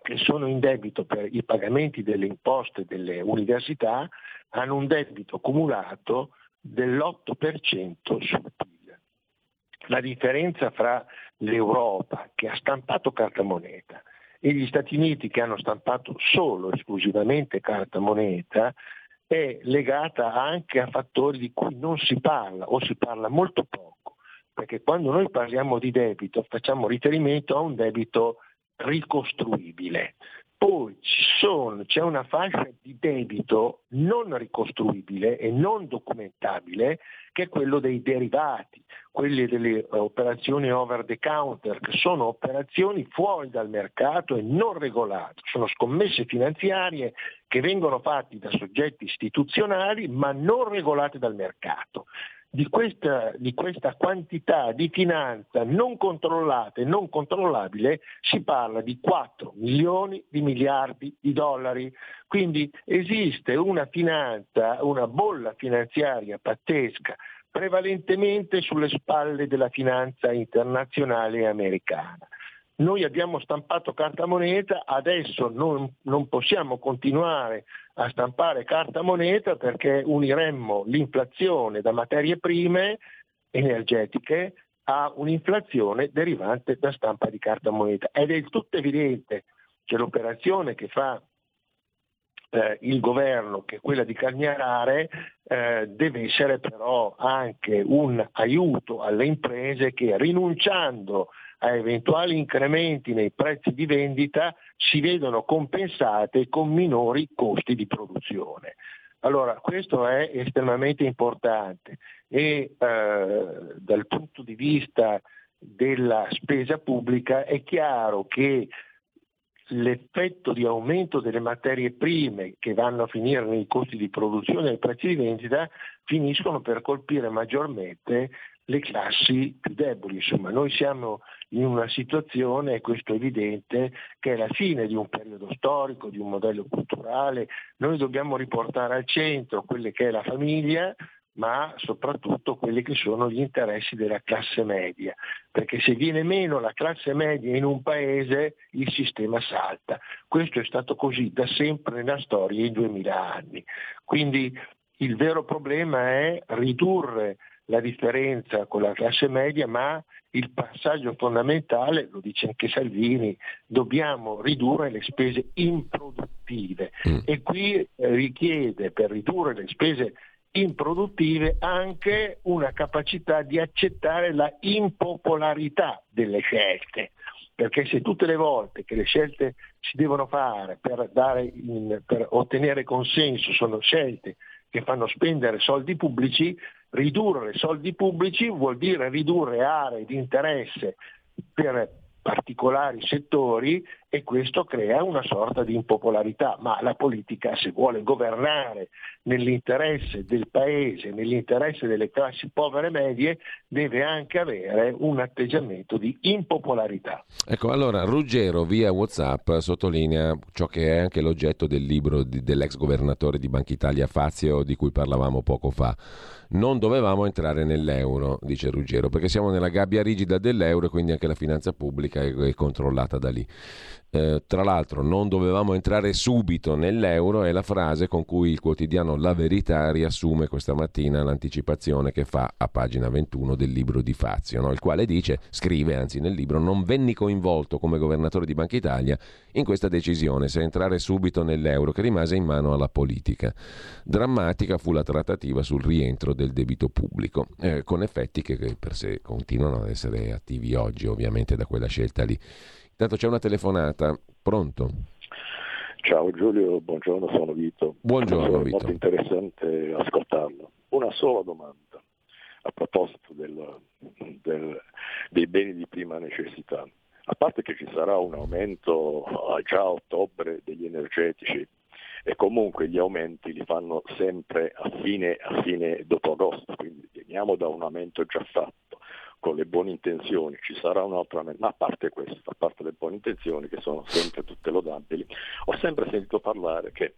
che 0.01 0.17
sono 0.17 0.47
in 0.47 0.59
debito 0.59 1.05
per 1.05 1.27
i 1.31 1.43
pagamenti 1.43 2.03
delle 2.03 2.25
imposte 2.25 2.85
delle 2.85 3.21
università 3.21 4.07
hanno 4.49 4.75
un 4.75 4.87
debito 4.87 5.37
accumulato 5.37 6.31
dell'8% 6.59 7.93
sul 8.19 8.51
PIL. 8.55 8.99
La 9.87 10.01
differenza 10.01 10.71
fra 10.71 11.05
l'Europa 11.37 12.29
che 12.35 12.47
ha 12.47 12.55
stampato 12.55 13.11
carta 13.11 13.43
moneta 13.43 14.01
e 14.39 14.53
gli 14.53 14.65
Stati 14.67 14.95
Uniti 14.95 15.27
che 15.29 15.41
hanno 15.41 15.57
stampato 15.57 16.15
solo, 16.17 16.71
esclusivamente 16.71 17.59
carta 17.59 17.99
moneta, 17.99 18.73
è 19.27 19.59
legata 19.63 20.33
anche 20.33 20.79
a 20.79 20.87
fattori 20.87 21.37
di 21.37 21.51
cui 21.53 21.75
non 21.75 21.97
si 21.97 22.19
parla 22.19 22.65
o 22.65 22.83
si 22.83 22.95
parla 22.95 23.27
molto 23.29 23.65
poco. 23.69 24.15
perché 24.59 24.81
quando 24.81 25.11
noi 25.11 25.29
parliamo 25.29 25.79
di 25.79 25.89
debito 25.89 26.45
facciamo 26.49 26.85
riferimento 26.85 27.55
a 27.55 27.61
un 27.61 27.75
debito 27.75 28.39
ricostruibile. 28.75 30.15
Poi 30.59 30.97
sono, 31.39 31.85
c'è 31.85 32.01
una 32.01 32.23
fascia 32.23 32.67
di 32.81 32.97
debito 32.99 33.83
non 33.91 34.37
ricostruibile 34.37 35.37
e 35.37 35.51
non 35.51 35.87
documentabile 35.87 36.99
che 37.31 37.43
è 37.43 37.47
quello 37.47 37.79
dei 37.79 38.01
derivati, 38.01 38.83
quelli 39.09 39.47
delle 39.47 39.85
operazioni 39.91 40.69
over 40.69 41.05
the 41.05 41.17
counter, 41.17 41.79
che 41.79 41.93
sono 41.93 42.25
operazioni 42.25 43.07
fuori 43.09 43.49
dal 43.49 43.69
mercato 43.69 44.35
e 44.35 44.41
non 44.41 44.77
regolate, 44.77 45.41
sono 45.49 45.65
scommesse 45.67 46.25
finanziarie 46.25 47.13
che 47.47 47.61
vengono 47.61 47.99
fatte 47.99 48.37
da 48.37 48.51
soggetti 48.51 49.05
istituzionali 49.05 50.09
ma 50.09 50.33
non 50.33 50.67
regolate 50.67 51.19
dal 51.19 51.35
mercato 51.35 52.07
di 52.51 52.67
questa, 52.67 53.31
di 53.37 53.53
questa, 53.53 53.93
quantità 53.95 54.71
di 54.71 54.89
finanza 54.91 55.63
non 55.63 55.97
controllata 55.97 56.81
e 56.81 56.83
non 56.83 57.07
controllabile 57.07 58.01
si 58.21 58.41
parla 58.41 58.81
di 58.81 58.99
4 58.99 59.53
milioni 59.57 60.23
di 60.29 60.41
miliardi 60.41 61.15
di 61.19 61.31
dollari. 61.31 61.93
Quindi 62.27 62.71
esiste 62.85 63.55
una 63.55 63.85
finanza, 63.85 64.83
una 64.83 65.07
bolla 65.07 65.53
finanziaria 65.55 66.39
pazzesca, 66.41 67.15
prevalentemente 67.51 68.61
sulle 68.61 68.89
spalle 68.89 69.47
della 69.47 69.69
finanza 69.69 70.31
internazionale 70.31 71.47
americana. 71.47 72.27
Noi 72.79 73.03
abbiamo 73.03 73.39
stampato 73.39 73.93
carta 73.93 74.25
moneta, 74.25 74.83
adesso 74.85 75.49
non, 75.49 75.95
non, 76.03 76.29
possiamo 76.29 76.77
continuare 76.79 77.65
a 77.95 78.09
stampare 78.09 78.63
carta 78.63 79.01
moneta 79.01 79.57
perché 79.57 80.01
uniremmo 80.05 80.83
l'inflazione 80.85 81.81
da 81.81 81.91
materie 81.91 82.37
prime 82.37 82.97
energetiche 83.51 84.53
a 84.85 85.11
un'inflazione 85.13 86.09
derivante 86.13 86.77
da 86.79 86.93
stampa 86.93 87.29
di 87.29 87.37
carta 87.37 87.69
moneta. 87.69 88.11
È 88.13 88.25
del 88.25 88.49
tutto 88.49 88.77
evidente 88.77 89.43
che 89.83 89.97
l'operazione 89.97 90.73
che 90.73 90.87
fa 90.87 91.21
eh, 92.51 92.77
il 92.81 93.01
governo, 93.01 93.63
che 93.63 93.75
è 93.75 93.79
quella 93.81 94.05
di 94.05 94.13
calmierare, 94.13 95.09
eh, 95.43 95.85
deve 95.89 96.21
essere 96.21 96.59
però 96.59 97.13
anche 97.17 97.81
un 97.85 98.25
aiuto 98.31 99.01
alle 99.01 99.25
imprese 99.25 99.91
che 99.91 100.17
rinunciando 100.17 101.23
a 101.23 101.27
eventuali 101.59 102.37
incrementi 102.37 103.13
nei 103.13 103.31
prezzi 103.31 103.73
di 103.73 103.85
vendita 103.85 104.55
si 104.77 105.01
vedono 105.01 105.43
compensate 105.43 106.47
con 106.47 106.71
minori 106.71 107.29
costi 107.35 107.75
di 107.75 107.85
produzione. 107.85 108.75
Allora, 109.21 109.55
questo 109.55 110.07
è 110.07 110.31
estremamente 110.33 111.03
importante 111.03 111.97
e 112.27 112.75
eh, 112.77 113.45
dal 113.75 114.07
punto 114.07 114.43
di 114.43 114.55
vista 114.55 115.21
della 115.57 116.25
spesa 116.29 116.77
pubblica 116.77 117.43
è 117.43 117.61
chiaro 117.63 118.25
che 118.25 118.69
l'effetto 119.71 120.53
di 120.53 120.65
aumento 120.65 121.19
delle 121.19 121.41
materie 121.41 121.91
prime 121.91 122.55
che 122.59 122.73
vanno 122.73 123.03
a 123.03 123.07
finire 123.07 123.45
nei 123.45 123.67
costi 123.67 123.97
di 123.97 124.09
produzione 124.09 124.61
e 124.61 124.69
nei 124.69 124.79
prezzi 124.79 125.07
di 125.07 125.15
vendita 125.15 125.69
finiscono 126.05 126.61
per 126.61 126.81
colpire 126.81 127.29
maggiormente 127.29 128.31
le 128.69 128.79
classi 128.79 129.57
più 129.59 129.73
deboli. 129.73 130.15
Insomma, 130.15 130.51
noi 130.51 130.69
siamo 130.69 131.21
in 131.49 131.65
una 131.65 131.87
situazione, 131.89 132.75
e 132.75 132.81
questo 132.81 133.13
è 133.13 133.15
evidente, 133.15 133.91
che 134.19 134.33
è 134.33 134.35
la 134.35 134.47
fine 134.49 134.87
di 134.87 134.95
un 134.95 135.09
periodo 135.09 135.51
storico, 135.53 136.09
di 136.09 136.19
un 136.19 136.29
modello 136.29 136.65
culturale. 136.69 137.47
Noi 137.77 137.97
dobbiamo 137.97 138.37
riportare 138.37 138.95
al 138.95 139.05
centro 139.05 139.63
quelle 139.63 139.91
che 139.91 140.07
è 140.07 140.11
la 140.11 140.23
famiglia, 140.23 140.95
ma 141.33 141.73
soprattutto 141.77 142.57
quelli 142.57 142.83
che 142.83 142.93
sono 142.93 143.29
gli 143.29 143.39
interessi 143.39 143.95
della 143.95 144.21
classe 144.21 144.63
media, 144.63 145.15
perché 145.49 145.79
se 145.79 145.95
viene 145.95 146.21
meno 146.21 146.59
la 146.59 146.73
classe 146.73 147.13
media 147.13 147.55
in 147.55 147.63
un 147.63 147.81
paese 147.81 148.55
il 148.71 148.91
sistema 148.91 149.39
salta. 149.41 149.99
Questo 150.27 150.59
è 150.59 150.65
stato 150.65 150.95
così 150.95 151.31
da 151.31 151.47
sempre 151.47 152.03
nella 152.03 152.19
storia 152.19 152.65
in 152.65 152.73
2000 152.73 153.33
anni. 153.33 153.63
Quindi 154.03 154.53
il 154.97 155.15
vero 155.15 155.45
problema 155.45 156.09
è 156.09 156.43
ridurre 156.47 157.37
la 157.69 157.79
differenza 157.79 158.65
con 158.65 158.81
la 158.81 158.93
classe 158.93 159.27
media, 159.27 159.67
ma 159.67 160.03
il 160.31 160.51
passaggio 160.51 161.13
fondamentale, 161.17 162.07
lo 162.11 162.19
dice 162.19 162.47
anche 162.47 162.67
Salvini, 162.67 163.35
dobbiamo 163.65 164.41
ridurre 164.41 164.91
le 164.91 165.01
spese 165.01 165.49
improduttive 165.53 166.91
mm. 167.07 167.19
e 167.25 167.41
qui 167.41 167.87
richiede 167.95 168.91
per 168.91 169.11
ridurre 169.11 169.53
le 169.53 169.67
spese 169.67 170.13
improduttive 170.51 171.57
anche 171.59 172.39
una 172.43 172.71
capacità 172.71 173.43
di 173.43 173.59
accettare 173.59 174.33
la 174.33 174.51
impopolarità 174.61 176.03
delle 176.09 176.39
scelte, 176.39 177.11
perché 177.53 177.85
se 177.85 178.01
tutte 178.01 178.25
le 178.25 178.35
volte 178.35 178.83
che 178.83 178.95
le 178.95 179.03
scelte 179.03 179.55
si 179.79 179.95
devono 179.95 180.25
fare 180.25 180.79
per, 180.81 181.09
in, 181.53 182.01
per 182.03 182.27
ottenere 182.31 182.83
consenso 182.83 183.53
sono 183.53 183.79
scelte 183.79 184.37
che 184.69 184.81
fanno 184.81 185.07
spendere 185.07 185.59
soldi 185.59 185.95
pubblici, 185.95 186.57
ridurre 186.91 187.53
soldi 187.53 187.93
pubblici 187.93 188.49
vuol 188.49 188.77
dire 188.77 189.09
ridurre 189.09 189.63
aree 189.63 190.05
di 190.05 190.15
interesse 190.15 190.95
per 191.53 191.89
particolari 192.21 193.01
settori 193.01 193.83
e 194.09 194.23
questo 194.23 194.63
crea 194.63 195.03
una 195.03 195.21
sorta 195.23 195.63
di 195.63 195.75
impopolarità, 195.75 196.57
ma 196.59 196.79
la 196.81 196.95
politica 196.95 197.55
se 197.55 197.71
vuole 197.71 198.01
governare 198.01 198.89
nell'interesse 199.23 200.25
del 200.25 200.47
paese, 200.49 201.11
nell'interesse 201.11 201.85
delle 201.85 202.09
classi 202.09 202.49
povere 202.49 202.89
medie, 202.89 203.37
deve 203.67 204.03
anche 204.03 204.39
avere 204.39 204.93
un 204.97 205.19
atteggiamento 205.19 205.97
di 205.97 206.17
impopolarità. 206.21 207.23
Ecco, 207.45 207.71
allora 207.71 208.03
Ruggero 208.03 208.63
via 208.63 208.91
Whatsapp 208.91 209.57
sottolinea 209.59 210.35
ciò 210.53 210.65
che 210.65 210.95
è 210.95 210.97
anche 210.97 211.21
l'oggetto 211.21 211.67
del 211.67 211.83
libro 211.83 212.23
di, 212.23 212.41
dell'ex 212.41 212.77
governatore 212.77 213.37
di 213.37 213.47
Banca 213.47 213.73
Italia 213.73 214.07
Fazio 214.07 214.63
di 214.63 214.75
cui 214.75 214.91
parlavamo 214.91 215.43
poco 215.43 215.69
fa 215.69 215.95
non 216.49 216.79
dovevamo 216.79 217.25
entrare 217.25 217.63
nell'euro, 217.63 218.39
dice 218.41 218.69
Ruggero, 218.69 219.09
perché 219.09 219.27
siamo 219.27 219.51
nella 219.51 219.69
gabbia 219.69 220.01
rigida 220.01 220.37
dell'euro 220.37 220.87
e 220.87 220.89
quindi 220.89 221.11
anche 221.11 221.27
la 221.27 221.35
finanza 221.35 221.73
pubblica 221.73 222.21
è, 222.21 222.33
è 222.33 222.53
controllata 222.53 223.17
da 223.17 223.29
lì. 223.29 223.45
Eh, 224.11 224.41
tra 224.47 224.63
l'altro 224.63 225.03
non 225.03 225.27
dovevamo 225.27 225.75
entrare 225.75 226.13
subito 226.13 226.75
nell'euro 226.75 227.43
è 227.43 227.51
la 227.51 227.61
frase 227.61 228.07
con 228.07 228.25
cui 228.25 228.49
il 228.49 228.59
quotidiano 228.59 229.15
La 229.15 229.35
Verità 229.35 229.91
riassume 229.91 230.47
questa 230.47 230.73
mattina 230.73 231.21
l'anticipazione 231.21 232.11
che 232.11 232.25
fa 232.25 232.51
a 232.57 232.67
pagina 232.67 233.07
21 233.07 233.53
del 233.53 233.69
libro 233.71 234.01
di 234.01 234.13
Fazio, 234.13 234.61
no? 234.61 234.71
il 234.71 234.79
quale 234.79 235.05
dice, 235.05 235.37
scrive 235.51 235.95
anzi 235.95 236.19
nel 236.19 236.33
libro, 236.33 236.57
non 236.57 236.81
venni 236.81 237.13
coinvolto 237.13 237.77
come 237.77 237.99
governatore 237.99 238.47
di 238.47 238.55
Banca 238.55 238.75
Italia 238.75 239.15
in 239.51 239.63
questa 239.63 239.87
decisione 239.89 240.47
se 240.47 240.61
entrare 240.61 240.97
subito 240.97 241.43
nell'euro 241.43 241.91
che 241.91 242.01
rimase 242.01 242.35
in 242.35 242.45
mano 242.45 242.73
alla 242.73 242.89
politica. 242.89 243.53
Drammatica 244.03 244.79
fu 244.79 244.91
la 244.91 245.03
trattativa 245.03 245.61
sul 245.61 245.83
rientro 245.83 246.33
del 246.33 246.51
debito 246.51 246.89
pubblico, 246.89 247.45
eh, 247.59 247.83
con 247.83 248.01
effetti 248.01 248.41
che, 248.41 248.57
che 248.57 248.75
per 248.75 248.95
sé 248.95 249.21
continuano 249.21 249.83
ad 249.83 249.89
essere 249.89 250.31
attivi 250.31 250.73
oggi 250.73 251.05
ovviamente 251.05 251.55
da 251.55 251.67
quella 251.67 251.85
scelta 251.85 252.23
lì. 252.23 252.39
Intanto 253.01 253.15
c'è 253.15 253.29
una 253.29 253.39
telefonata. 253.39 254.19
Pronto? 254.41 254.89
Ciao 256.01 256.31
Giulio, 256.31 256.81
buongiorno, 256.81 257.29
sono 257.29 257.53
Vito. 257.53 257.95
Buongiorno 258.01 258.59
È 258.59 258.63
Vito. 258.63 258.75
molto 258.75 258.91
interessante 258.91 259.95
ascoltarlo. 259.97 260.71
Una 260.89 261.09
sola 261.11 261.41
domanda 261.41 262.03
a 262.63 262.71
proposito 262.71 263.31
del, 263.31 263.79
del, 264.41 264.81
dei 265.29 265.47
beni 265.47 265.75
di 265.75 265.87
prima 265.87 266.19
necessità. 266.19 266.85
A 267.23 267.35
parte 267.35 267.61
che 267.61 267.77
ci 267.77 267.89
sarà 267.93 268.17
un 268.17 268.33
aumento 268.33 269.23
già 269.63 269.79
a 269.79 269.91
ottobre 269.91 270.59
degli 270.65 270.83
energetici 270.83 271.65
e 272.25 272.35
comunque 272.35 272.89
gli 272.89 272.97
aumenti 272.97 273.53
li 273.53 273.63
fanno 273.63 274.01
sempre 274.17 274.73
a 274.75 274.89
fine, 275.01 275.37
a 275.39 275.61
fine 275.61 276.03
dopo 276.05 276.33
agosto, 276.33 276.75
quindi 276.75 277.07
veniamo 277.13 277.55
da 277.55 277.69
un 277.69 277.81
aumento 277.81 278.25
già 278.25 278.43
fatto 278.51 278.99
con 279.39 279.55
le 279.55 279.65
buone 279.65 279.91
intenzioni, 279.91 280.57
ci 280.61 280.75
sarà 280.75 281.03
un 281.03 281.13
altro 281.13 281.39
aumento, 281.39 281.61
ma 281.61 281.69
a 281.69 281.75
parte 281.77 282.09
questo, 282.09 282.49
a 282.49 282.55
parte 282.57 282.83
le 282.83 282.93
buone 282.97 283.15
intenzioni 283.15 283.67
che 283.67 283.79
sono 283.81 284.03
sempre 284.07 284.43
tutte 284.43 284.69
lodabili, 284.69 285.25
ho 285.65 285.77
sempre 285.77 286.09
sentito 286.09 286.39
parlare 286.39 286.91
che 286.91 287.15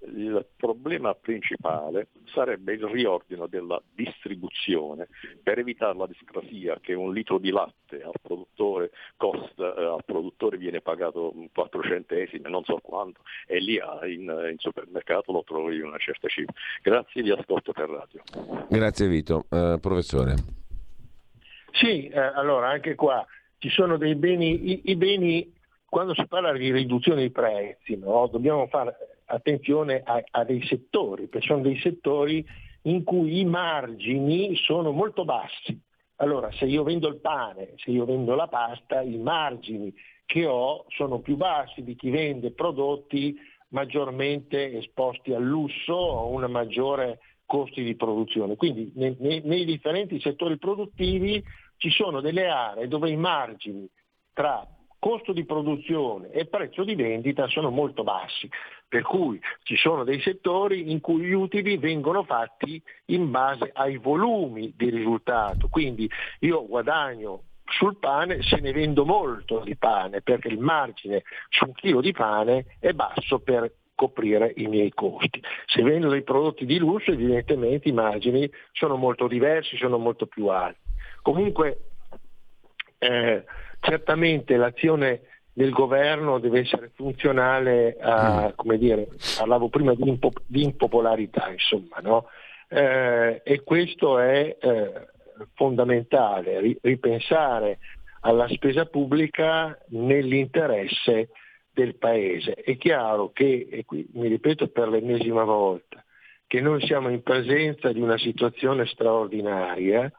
il 0.00 0.46
problema 0.56 1.14
principale 1.14 2.08
sarebbe 2.32 2.72
il 2.72 2.84
riordino 2.86 3.46
della 3.46 3.80
distribuzione 3.94 5.08
per 5.42 5.58
evitare 5.58 5.96
la 5.96 6.06
discrasia 6.06 6.78
che 6.80 6.94
un 6.94 7.12
litro 7.12 7.38
di 7.38 7.50
latte 7.50 8.02
al 8.02 8.14
produttore, 8.20 8.90
costa, 9.16 9.74
eh, 9.74 9.84
al 9.84 10.04
produttore 10.04 10.56
viene 10.56 10.80
pagato 10.80 11.34
4 11.52 11.82
centesimi, 11.82 12.50
non 12.50 12.64
so 12.64 12.78
quanto, 12.82 13.20
e 13.46 13.60
lì 13.60 13.78
in, 14.06 14.48
in 14.50 14.56
supermercato 14.58 15.30
lo 15.32 15.44
trovi 15.44 15.80
una 15.80 15.98
certa 15.98 16.28
cifra. 16.28 16.54
Grazie, 16.82 17.22
vi 17.22 17.30
ascolto 17.30 17.72
per 17.72 17.88
radio. 17.88 18.22
Grazie 18.68 19.08
Vito. 19.08 19.44
Uh, 19.50 19.78
professore. 19.78 20.61
Sì, 21.72 22.06
eh, 22.06 22.18
allora 22.18 22.68
anche 22.68 22.94
qua 22.94 23.26
ci 23.58 23.70
sono 23.70 23.96
dei 23.96 24.14
beni, 24.14 24.72
i, 24.72 24.82
i, 24.86 24.96
beni, 24.96 25.52
quando 25.88 26.14
si 26.14 26.26
parla 26.26 26.52
di 26.52 26.72
riduzione 26.72 27.20
dei 27.20 27.30
prezzi, 27.30 27.96
no? 27.96 28.26
dobbiamo 28.26 28.66
fare 28.66 28.94
attenzione 29.26 30.02
a, 30.04 30.22
a 30.30 30.44
dei 30.44 30.64
settori, 30.66 31.28
perché 31.28 31.46
sono 31.46 31.62
dei 31.62 31.78
settori 31.78 32.44
in 32.82 33.04
cui 33.04 33.38
i 33.38 33.44
margini 33.44 34.56
sono 34.56 34.90
molto 34.90 35.24
bassi. 35.24 35.80
Allora, 36.16 36.50
se 36.52 36.66
io 36.66 36.82
vendo 36.82 37.08
il 37.08 37.20
pane, 37.20 37.74
se 37.76 37.90
io 37.90 38.04
vendo 38.04 38.34
la 38.34 38.48
pasta, 38.48 39.00
i 39.00 39.18
margini 39.18 39.94
che 40.26 40.46
ho 40.46 40.84
sono 40.88 41.20
più 41.20 41.36
bassi 41.36 41.82
di 41.82 41.94
chi 41.94 42.10
vende 42.10 42.52
prodotti 42.52 43.36
maggiormente 43.68 44.78
esposti 44.78 45.32
al 45.32 45.42
lusso 45.42 45.94
o 45.94 46.18
a 46.18 46.24
una 46.24 46.48
maggiore 46.48 47.20
costi 47.46 47.82
di 47.82 47.96
produzione. 47.96 48.56
Quindi 48.56 48.92
nei, 48.94 49.16
nei, 49.18 49.40
nei 49.44 49.64
differenti 49.64 50.20
settori 50.20 50.58
produttivi 50.58 51.42
ci 51.82 51.90
sono 51.90 52.20
delle 52.20 52.46
aree 52.46 52.86
dove 52.86 53.10
i 53.10 53.16
margini 53.16 53.88
tra 54.32 54.64
costo 55.00 55.32
di 55.32 55.44
produzione 55.44 56.30
e 56.30 56.46
prezzo 56.46 56.84
di 56.84 56.94
vendita 56.94 57.48
sono 57.48 57.70
molto 57.70 58.04
bassi, 58.04 58.48
per 58.86 59.02
cui 59.02 59.40
ci 59.64 59.74
sono 59.74 60.04
dei 60.04 60.20
settori 60.20 60.92
in 60.92 61.00
cui 61.00 61.22
gli 61.22 61.32
utili 61.32 61.78
vengono 61.78 62.22
fatti 62.22 62.80
in 63.06 63.32
base 63.32 63.72
ai 63.74 63.96
volumi 63.96 64.72
di 64.76 64.90
risultato, 64.90 65.66
quindi 65.66 66.08
io 66.40 66.64
guadagno 66.68 67.42
sul 67.64 67.96
pane 67.96 68.42
se 68.42 68.60
ne 68.60 68.70
vendo 68.70 69.04
molto 69.04 69.64
di 69.64 69.74
pane 69.74 70.20
perché 70.20 70.46
il 70.46 70.60
margine 70.60 71.24
su 71.48 71.64
un 71.64 71.72
chilo 71.72 72.00
di 72.00 72.12
pane 72.12 72.76
è 72.78 72.92
basso 72.92 73.40
per 73.40 73.72
coprire 73.96 74.52
i 74.56 74.68
miei 74.68 74.92
costi. 74.94 75.42
Se 75.66 75.82
vendo 75.82 76.08
dei 76.08 76.22
prodotti 76.22 76.64
di 76.64 76.78
lusso 76.78 77.10
evidentemente 77.10 77.88
i 77.88 77.92
margini 77.92 78.48
sono 78.70 78.94
molto 78.94 79.26
diversi, 79.26 79.76
sono 79.76 79.98
molto 79.98 80.26
più 80.26 80.46
alti. 80.46 80.81
Comunque 81.22 81.78
eh, 82.98 83.44
certamente 83.80 84.56
l'azione 84.56 85.22
del 85.52 85.70
governo 85.70 86.38
deve 86.38 86.60
essere 86.60 86.90
funzionale 86.94 87.96
a, 88.00 88.48
mm. 88.48 88.52
come 88.56 88.78
dire, 88.78 89.08
parlavo 89.36 89.68
prima 89.68 89.94
di, 89.94 90.08
impo- 90.08 90.32
di 90.46 90.62
impopolarità, 90.62 91.50
insomma, 91.50 91.98
no? 92.00 92.26
eh, 92.68 93.42
e 93.44 93.62
questo 93.62 94.18
è 94.18 94.56
eh, 94.58 95.08
fondamentale, 95.54 96.60
ri- 96.60 96.78
ripensare 96.80 97.78
alla 98.20 98.48
spesa 98.48 98.86
pubblica 98.86 99.78
nell'interesse 99.88 101.28
del 101.70 101.96
Paese. 101.96 102.54
È 102.54 102.76
chiaro 102.76 103.30
che, 103.32 103.68
e 103.70 103.84
qui 103.84 104.08
mi 104.14 104.28
ripeto 104.28 104.68
per 104.68 104.88
l'ennesima 104.88 105.44
volta, 105.44 106.02
che 106.46 106.60
noi 106.60 106.84
siamo 106.86 107.08
in 107.08 107.22
presenza 107.22 107.92
di 107.92 108.00
una 108.00 108.18
situazione 108.18 108.86
straordinaria 108.86 110.10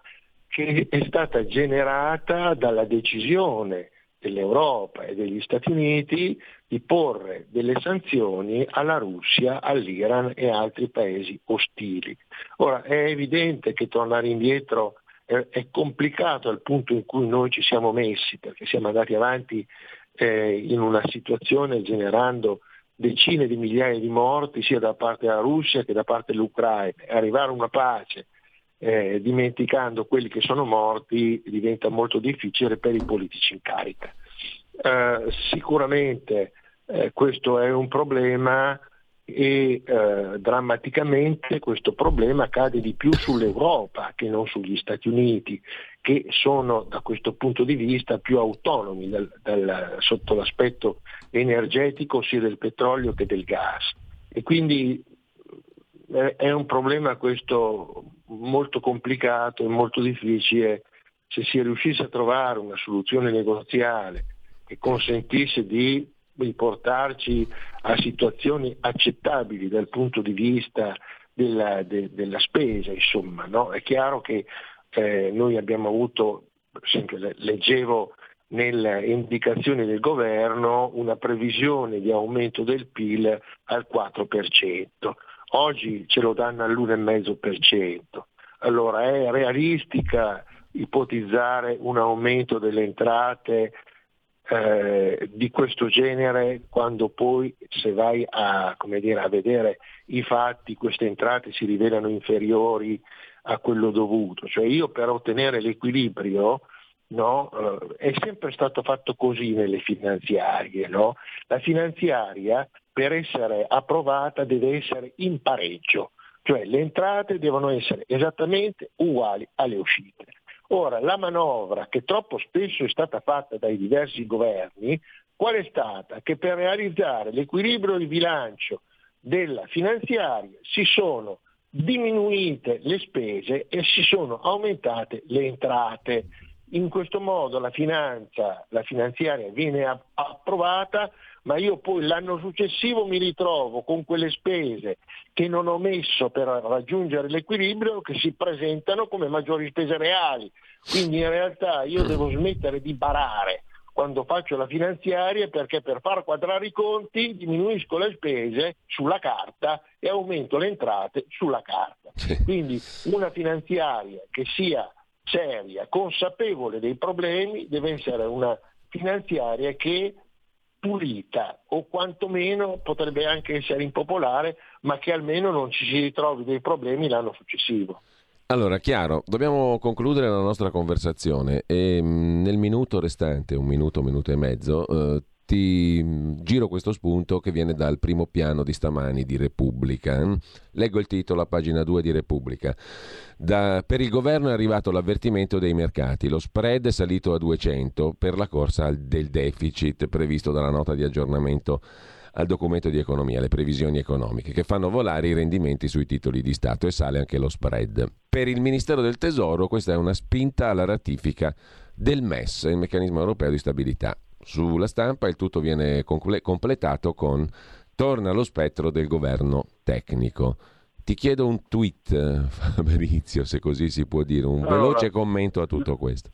che 0.53 0.85
è 0.87 1.03
stata 1.07 1.43
generata 1.45 2.53
dalla 2.53 2.85
decisione 2.85 3.89
dell'Europa 4.19 5.01
e 5.01 5.15
degli 5.15 5.41
Stati 5.41 5.71
Uniti 5.71 6.39
di 6.67 6.79
porre 6.79 7.47
delle 7.49 7.73
sanzioni 7.79 8.63
alla 8.69 8.99
Russia, 8.99 9.61
all'Iran 9.61 10.31
e 10.35 10.49
altri 10.49 10.89
paesi 10.89 11.39
ostili. 11.45 12.15
Ora 12.57 12.83
è 12.83 13.05
evidente 13.05 13.73
che 13.73 13.87
tornare 13.87 14.27
indietro 14.27 14.99
è 15.25 15.67
complicato 15.71 16.49
al 16.49 16.61
punto 16.61 16.93
in 16.93 17.03
cui 17.05 17.27
noi 17.27 17.49
ci 17.49 17.63
siamo 17.63 17.91
messi, 17.91 18.37
perché 18.37 18.67
siamo 18.67 18.89
andati 18.89 19.15
avanti 19.15 19.65
eh, 20.13 20.55
in 20.55 20.79
una 20.79 21.01
situazione 21.07 21.81
generando 21.81 22.59
decine 22.93 23.47
di 23.47 23.57
migliaia 23.57 23.97
di 23.97 24.09
morti 24.09 24.61
sia 24.61 24.77
da 24.77 24.93
parte 24.93 25.25
della 25.25 25.39
Russia 25.39 25.83
che 25.83 25.93
da 25.93 26.03
parte 26.03 26.31
dell'Ucraina. 26.31 26.93
Arrivare 27.07 27.49
a 27.49 27.53
una 27.53 27.69
pace 27.69 28.27
eh, 28.83 29.21
dimenticando 29.21 30.03
quelli 30.05 30.27
che 30.27 30.41
sono 30.41 30.65
morti 30.65 31.41
diventa 31.45 31.87
molto 31.87 32.19
difficile 32.19 32.75
per 32.77 32.93
i 32.93 33.01
politici 33.01 33.53
in 33.53 33.61
carica. 33.61 34.13
Eh, 34.75 35.31
sicuramente 35.51 36.51
eh, 36.87 37.11
questo 37.13 37.59
è 37.59 37.71
un 37.71 37.87
problema 37.87 38.77
e 39.25 39.81
eh, 39.85 40.37
drammaticamente 40.37 41.59
questo 41.59 41.93
problema 41.93 42.49
cade 42.49 42.81
di 42.81 42.93
più 42.93 43.15
sull'Europa 43.15 44.11
che 44.15 44.27
non 44.27 44.47
sugli 44.47 44.75
Stati 44.75 45.07
Uniti, 45.07 45.61
che 46.01 46.25
sono 46.27 46.83
da 46.83 46.99
questo 46.99 47.35
punto 47.35 47.63
di 47.63 47.75
vista 47.75 48.17
più 48.17 48.37
autonomi 48.37 49.07
dal, 49.07 49.31
dal, 49.41 49.95
sotto 49.99 50.33
l'aspetto 50.33 51.03
energetico 51.29 52.21
sia 52.21 52.41
del 52.41 52.57
petrolio 52.57 53.13
che 53.13 53.25
del 53.25 53.45
gas. 53.45 53.93
E 54.27 54.43
quindi 54.43 55.01
è 56.35 56.51
un 56.51 56.65
problema 56.65 57.15
questo 57.15 58.03
molto 58.39 58.79
complicato 58.79 59.63
e 59.63 59.67
molto 59.67 60.01
difficile. 60.01 60.83
Se 61.27 61.43
si 61.43 61.61
riuscisse 61.61 62.03
a 62.03 62.09
trovare 62.09 62.59
una 62.59 62.77
soluzione 62.77 63.31
negoziale 63.31 64.25
che 64.65 64.77
consentisse 64.77 65.65
di 65.65 66.07
riportarci 66.35 67.47
a 67.81 67.95
situazioni 67.97 68.75
accettabili 68.79 69.67
dal 69.67 69.89
punto 69.89 70.21
di 70.21 70.33
vista 70.33 70.95
della, 71.33 71.83
de, 71.83 72.13
della 72.13 72.39
spesa, 72.39 72.91
insomma, 72.91 73.45
no? 73.45 73.71
è 73.71 73.81
chiaro 73.81 74.21
che 74.21 74.45
eh, 74.89 75.31
noi 75.31 75.57
abbiamo 75.57 75.89
avuto, 75.89 76.49
sempre 76.83 77.33
leggevo 77.37 78.15
nelle 78.49 79.05
indicazioni 79.05 79.85
del 79.85 79.99
governo, 79.99 80.91
una 80.93 81.15
previsione 81.15 81.99
di 81.99 82.11
aumento 82.11 82.63
del 82.63 82.87
PIL 82.87 83.39
al 83.65 83.87
4%. 83.91 84.87
Oggi 85.55 86.05
ce 86.07 86.19
lo 86.19 86.33
danno 86.33 86.63
all'1,5%. 86.63 87.99
Allora 88.59 89.03
è 89.03 89.29
realistica 89.29 90.43
ipotizzare 90.71 91.77
un 91.79 91.97
aumento 91.97 92.57
delle 92.57 92.83
entrate 92.83 93.73
eh, 94.49 95.29
di 95.31 95.49
questo 95.51 95.87
genere 95.87 96.63
quando 96.69 97.09
poi 97.09 97.55
se 97.69 97.93
vai 97.93 98.25
a, 98.27 98.75
dire, 98.99 99.19
a, 99.19 99.29
vedere 99.29 99.77
i 100.07 100.23
fatti 100.23 100.73
queste 100.73 101.05
entrate 101.05 101.51
si 101.51 101.65
rivelano 101.65 102.09
inferiori 102.09 102.99
a 103.43 103.59
quello 103.59 103.91
dovuto. 103.91 104.47
Cioè 104.47 104.65
io 104.65 104.89
per 104.89 105.09
ottenere 105.09 105.61
l'equilibrio 105.61 106.61
no, 107.09 107.51
eh, 107.51 108.09
è 108.09 108.13
sempre 108.23 108.51
stato 108.53 108.81
fatto 108.81 109.13
così 109.13 109.51
nelle 109.51 109.79
finanziarie. 109.81 110.87
No? 110.87 111.15
La 111.45 111.59
finanziaria 111.59 112.67
per 112.93 113.11
essere 113.11 113.65
approvata 113.67 114.43
deve 114.43 114.77
essere 114.77 115.13
in 115.17 115.41
pareggio, 115.41 116.11
cioè 116.43 116.63
le 116.63 116.79
entrate 116.79 117.39
devono 117.39 117.69
essere 117.69 118.03
esattamente 118.07 118.91
uguali 118.97 119.47
alle 119.55 119.77
uscite. 119.77 120.25
Ora, 120.67 120.99
la 120.99 121.17
manovra 121.17 121.87
che 121.87 122.03
troppo 122.03 122.37
spesso 122.37 122.83
è 122.83 122.89
stata 122.89 123.19
fatta 123.19 123.57
dai 123.57 123.77
diversi 123.77 124.25
governi, 124.25 124.99
qual 125.35 125.55
è 125.55 125.65
stata? 125.69 126.21
Che 126.21 126.37
per 126.37 126.55
realizzare 126.55 127.31
l'equilibrio 127.31 127.97
di 127.97 128.05
bilancio 128.05 128.81
della 129.19 129.65
finanziaria 129.67 130.57
si 130.61 130.83
sono 130.85 131.39
diminuite 131.69 132.79
le 132.83 132.99
spese 132.99 133.67
e 133.67 133.83
si 133.83 134.03
sono 134.03 134.39
aumentate 134.39 135.23
le 135.27 135.45
entrate. 135.47 136.27
In 136.71 136.89
questo 136.89 137.19
modo 137.19 137.59
la, 137.59 137.71
finanza, 137.71 138.65
la 138.69 138.83
finanziaria 138.83 139.49
viene 139.49 139.85
approvata 140.13 141.11
ma 141.43 141.57
io 141.57 141.77
poi 141.77 142.05
l'anno 142.05 142.37
successivo 142.39 143.05
mi 143.05 143.17
ritrovo 143.17 143.83
con 143.83 144.05
quelle 144.05 144.29
spese 144.29 144.97
che 145.33 145.47
non 145.47 145.67
ho 145.67 145.77
messo 145.77 146.29
per 146.29 146.47
raggiungere 146.47 147.29
l'equilibrio 147.29 148.01
che 148.01 148.15
si 148.15 148.33
presentano 148.33 149.07
come 149.07 149.27
maggiori 149.27 149.67
spese 149.69 149.97
reali. 149.97 150.51
Quindi 150.89 151.17
in 151.19 151.29
realtà 151.29 151.83
io 151.83 152.03
devo 152.03 152.29
smettere 152.29 152.81
di 152.81 152.93
barare 152.93 153.63
quando 153.93 154.23
faccio 154.23 154.57
la 154.57 154.65
finanziaria 154.67 155.47
perché 155.49 155.81
per 155.81 155.99
far 156.01 156.23
quadrare 156.23 156.65
i 156.65 156.71
conti 156.71 157.35
diminuisco 157.35 157.97
le 157.97 158.13
spese 158.15 158.77
sulla 158.87 159.19
carta 159.19 159.81
e 159.99 160.09
aumento 160.09 160.57
le 160.57 160.67
entrate 160.67 161.25
sulla 161.29 161.61
carta. 161.61 162.11
Quindi 162.43 162.81
una 163.05 163.29
finanziaria 163.29 164.21
che 164.31 164.43
sia 164.55 164.91
seria, 165.23 165.87
consapevole 165.87 166.79
dei 166.79 166.95
problemi, 166.95 167.67
deve 167.67 167.93
essere 167.93 168.23
una 168.25 168.57
finanziaria 168.89 169.73
che 169.73 170.15
pulita 170.83 171.61
o 171.69 171.85
quantomeno 171.87 172.81
potrebbe 172.83 173.25
anche 173.25 173.55
essere 173.55 173.83
impopolare, 173.83 174.57
ma 174.81 174.97
che 174.99 175.13
almeno 175.13 175.49
non 175.49 175.71
ci 175.71 175.85
si 175.85 176.01
ritrovi 176.01 176.43
dei 176.43 176.59
problemi 176.59 177.07
l'anno 177.07 177.31
successivo. 177.31 178.01
Allora, 178.47 178.79
chiaro, 178.79 179.23
dobbiamo 179.25 179.79
concludere 179.79 180.27
la 180.27 180.41
nostra 180.41 180.71
conversazione 180.71 181.63
e 181.65 182.01
mm, 182.01 182.43
nel 182.43 182.57
minuto 182.57 182.99
restante, 182.99 183.55
un 183.55 183.65
minuto, 183.65 184.03
minuto 184.03 184.33
e 184.33 184.35
mezzo, 184.35 184.85
eh, 184.85 185.23
ti 185.45 186.01
mm, 186.03 186.39
giro 186.41 186.67
questo 186.67 186.91
spunto 186.91 187.39
che 187.39 187.51
viene 187.51 187.73
dal 187.73 187.99
primo 187.99 188.27
piano 188.27 188.63
di 188.63 188.73
stamani 188.73 189.23
di 189.23 189.37
Repubblica. 189.37 190.37
Leggo 190.71 190.99
il 190.99 191.07
titolo 191.07 191.41
a 191.41 191.45
pagina 191.45 191.83
2 191.83 192.01
di 192.01 192.11
Repubblica. 192.11 192.75
Da, 193.37 193.83
per 193.85 194.01
il 194.01 194.09
governo 194.09 194.49
è 194.49 194.53
arrivato 194.53 194.91
l'avvertimento 194.91 195.59
dei 195.59 195.73
mercati. 195.73 196.29
Lo 196.29 196.39
spread 196.39 196.87
è 196.87 196.91
salito 196.91 197.33
a 197.33 197.37
200 197.37 198.15
per 198.17 198.37
la 198.37 198.47
corsa 198.47 198.91
del 198.91 199.27
deficit 199.27 200.07
previsto 200.07 200.51
dalla 200.51 200.69
nota 200.69 200.95
di 200.95 201.03
aggiornamento 201.03 201.81
al 202.35 202.47
documento 202.47 202.89
di 202.89 202.97
economia, 202.97 203.39
le 203.39 203.47
previsioni 203.47 203.99
economiche, 203.99 204.53
che 204.53 204.63
fanno 204.63 204.89
volare 204.89 205.27
i 205.27 205.33
rendimenti 205.33 205.87
sui 205.87 206.05
titoli 206.05 206.41
di 206.41 206.53
Stato 206.53 206.87
e 206.87 206.91
sale 206.91 207.19
anche 207.19 207.37
lo 207.37 207.49
spread. 207.49 208.11
Per 208.27 208.47
il 208.47 208.59
Ministero 208.59 209.01
del 209.01 209.17
Tesoro 209.17 209.67
questa 209.67 209.93
è 209.93 209.95
una 209.95 210.13
spinta 210.13 210.69
alla 210.69 210.85
ratifica 210.85 211.53
del 211.93 212.23
MES, 212.23 212.63
il 212.63 212.77
meccanismo 212.77 213.19
europeo 213.19 213.51
di 213.51 213.59
stabilità. 213.59 214.17
Sulla 214.43 214.87
stampa 214.87 215.27
il 215.27 215.35
tutto 215.35 215.59
viene 215.59 216.03
completato 216.03 217.13
con 217.13 217.47
torna 217.95 218.31
lo 218.31 218.43
spettro 218.43 218.89
del 218.89 219.07
governo 219.07 219.65
tecnico. 219.83 220.57
Ti 221.03 221.15
chiedo 221.15 221.47
un 221.47 221.67
tweet, 221.67 222.47
Fabrizio, 222.47 223.43
se 223.43 223.59
così 223.59 223.89
si 223.89 224.05
può 224.07 224.23
dire, 224.23 224.45
un 224.45 224.59
Allora, 224.61 224.75
veloce 224.75 225.09
commento 225.09 225.61
a 225.61 225.67
tutto 225.67 225.97
questo. 225.97 226.31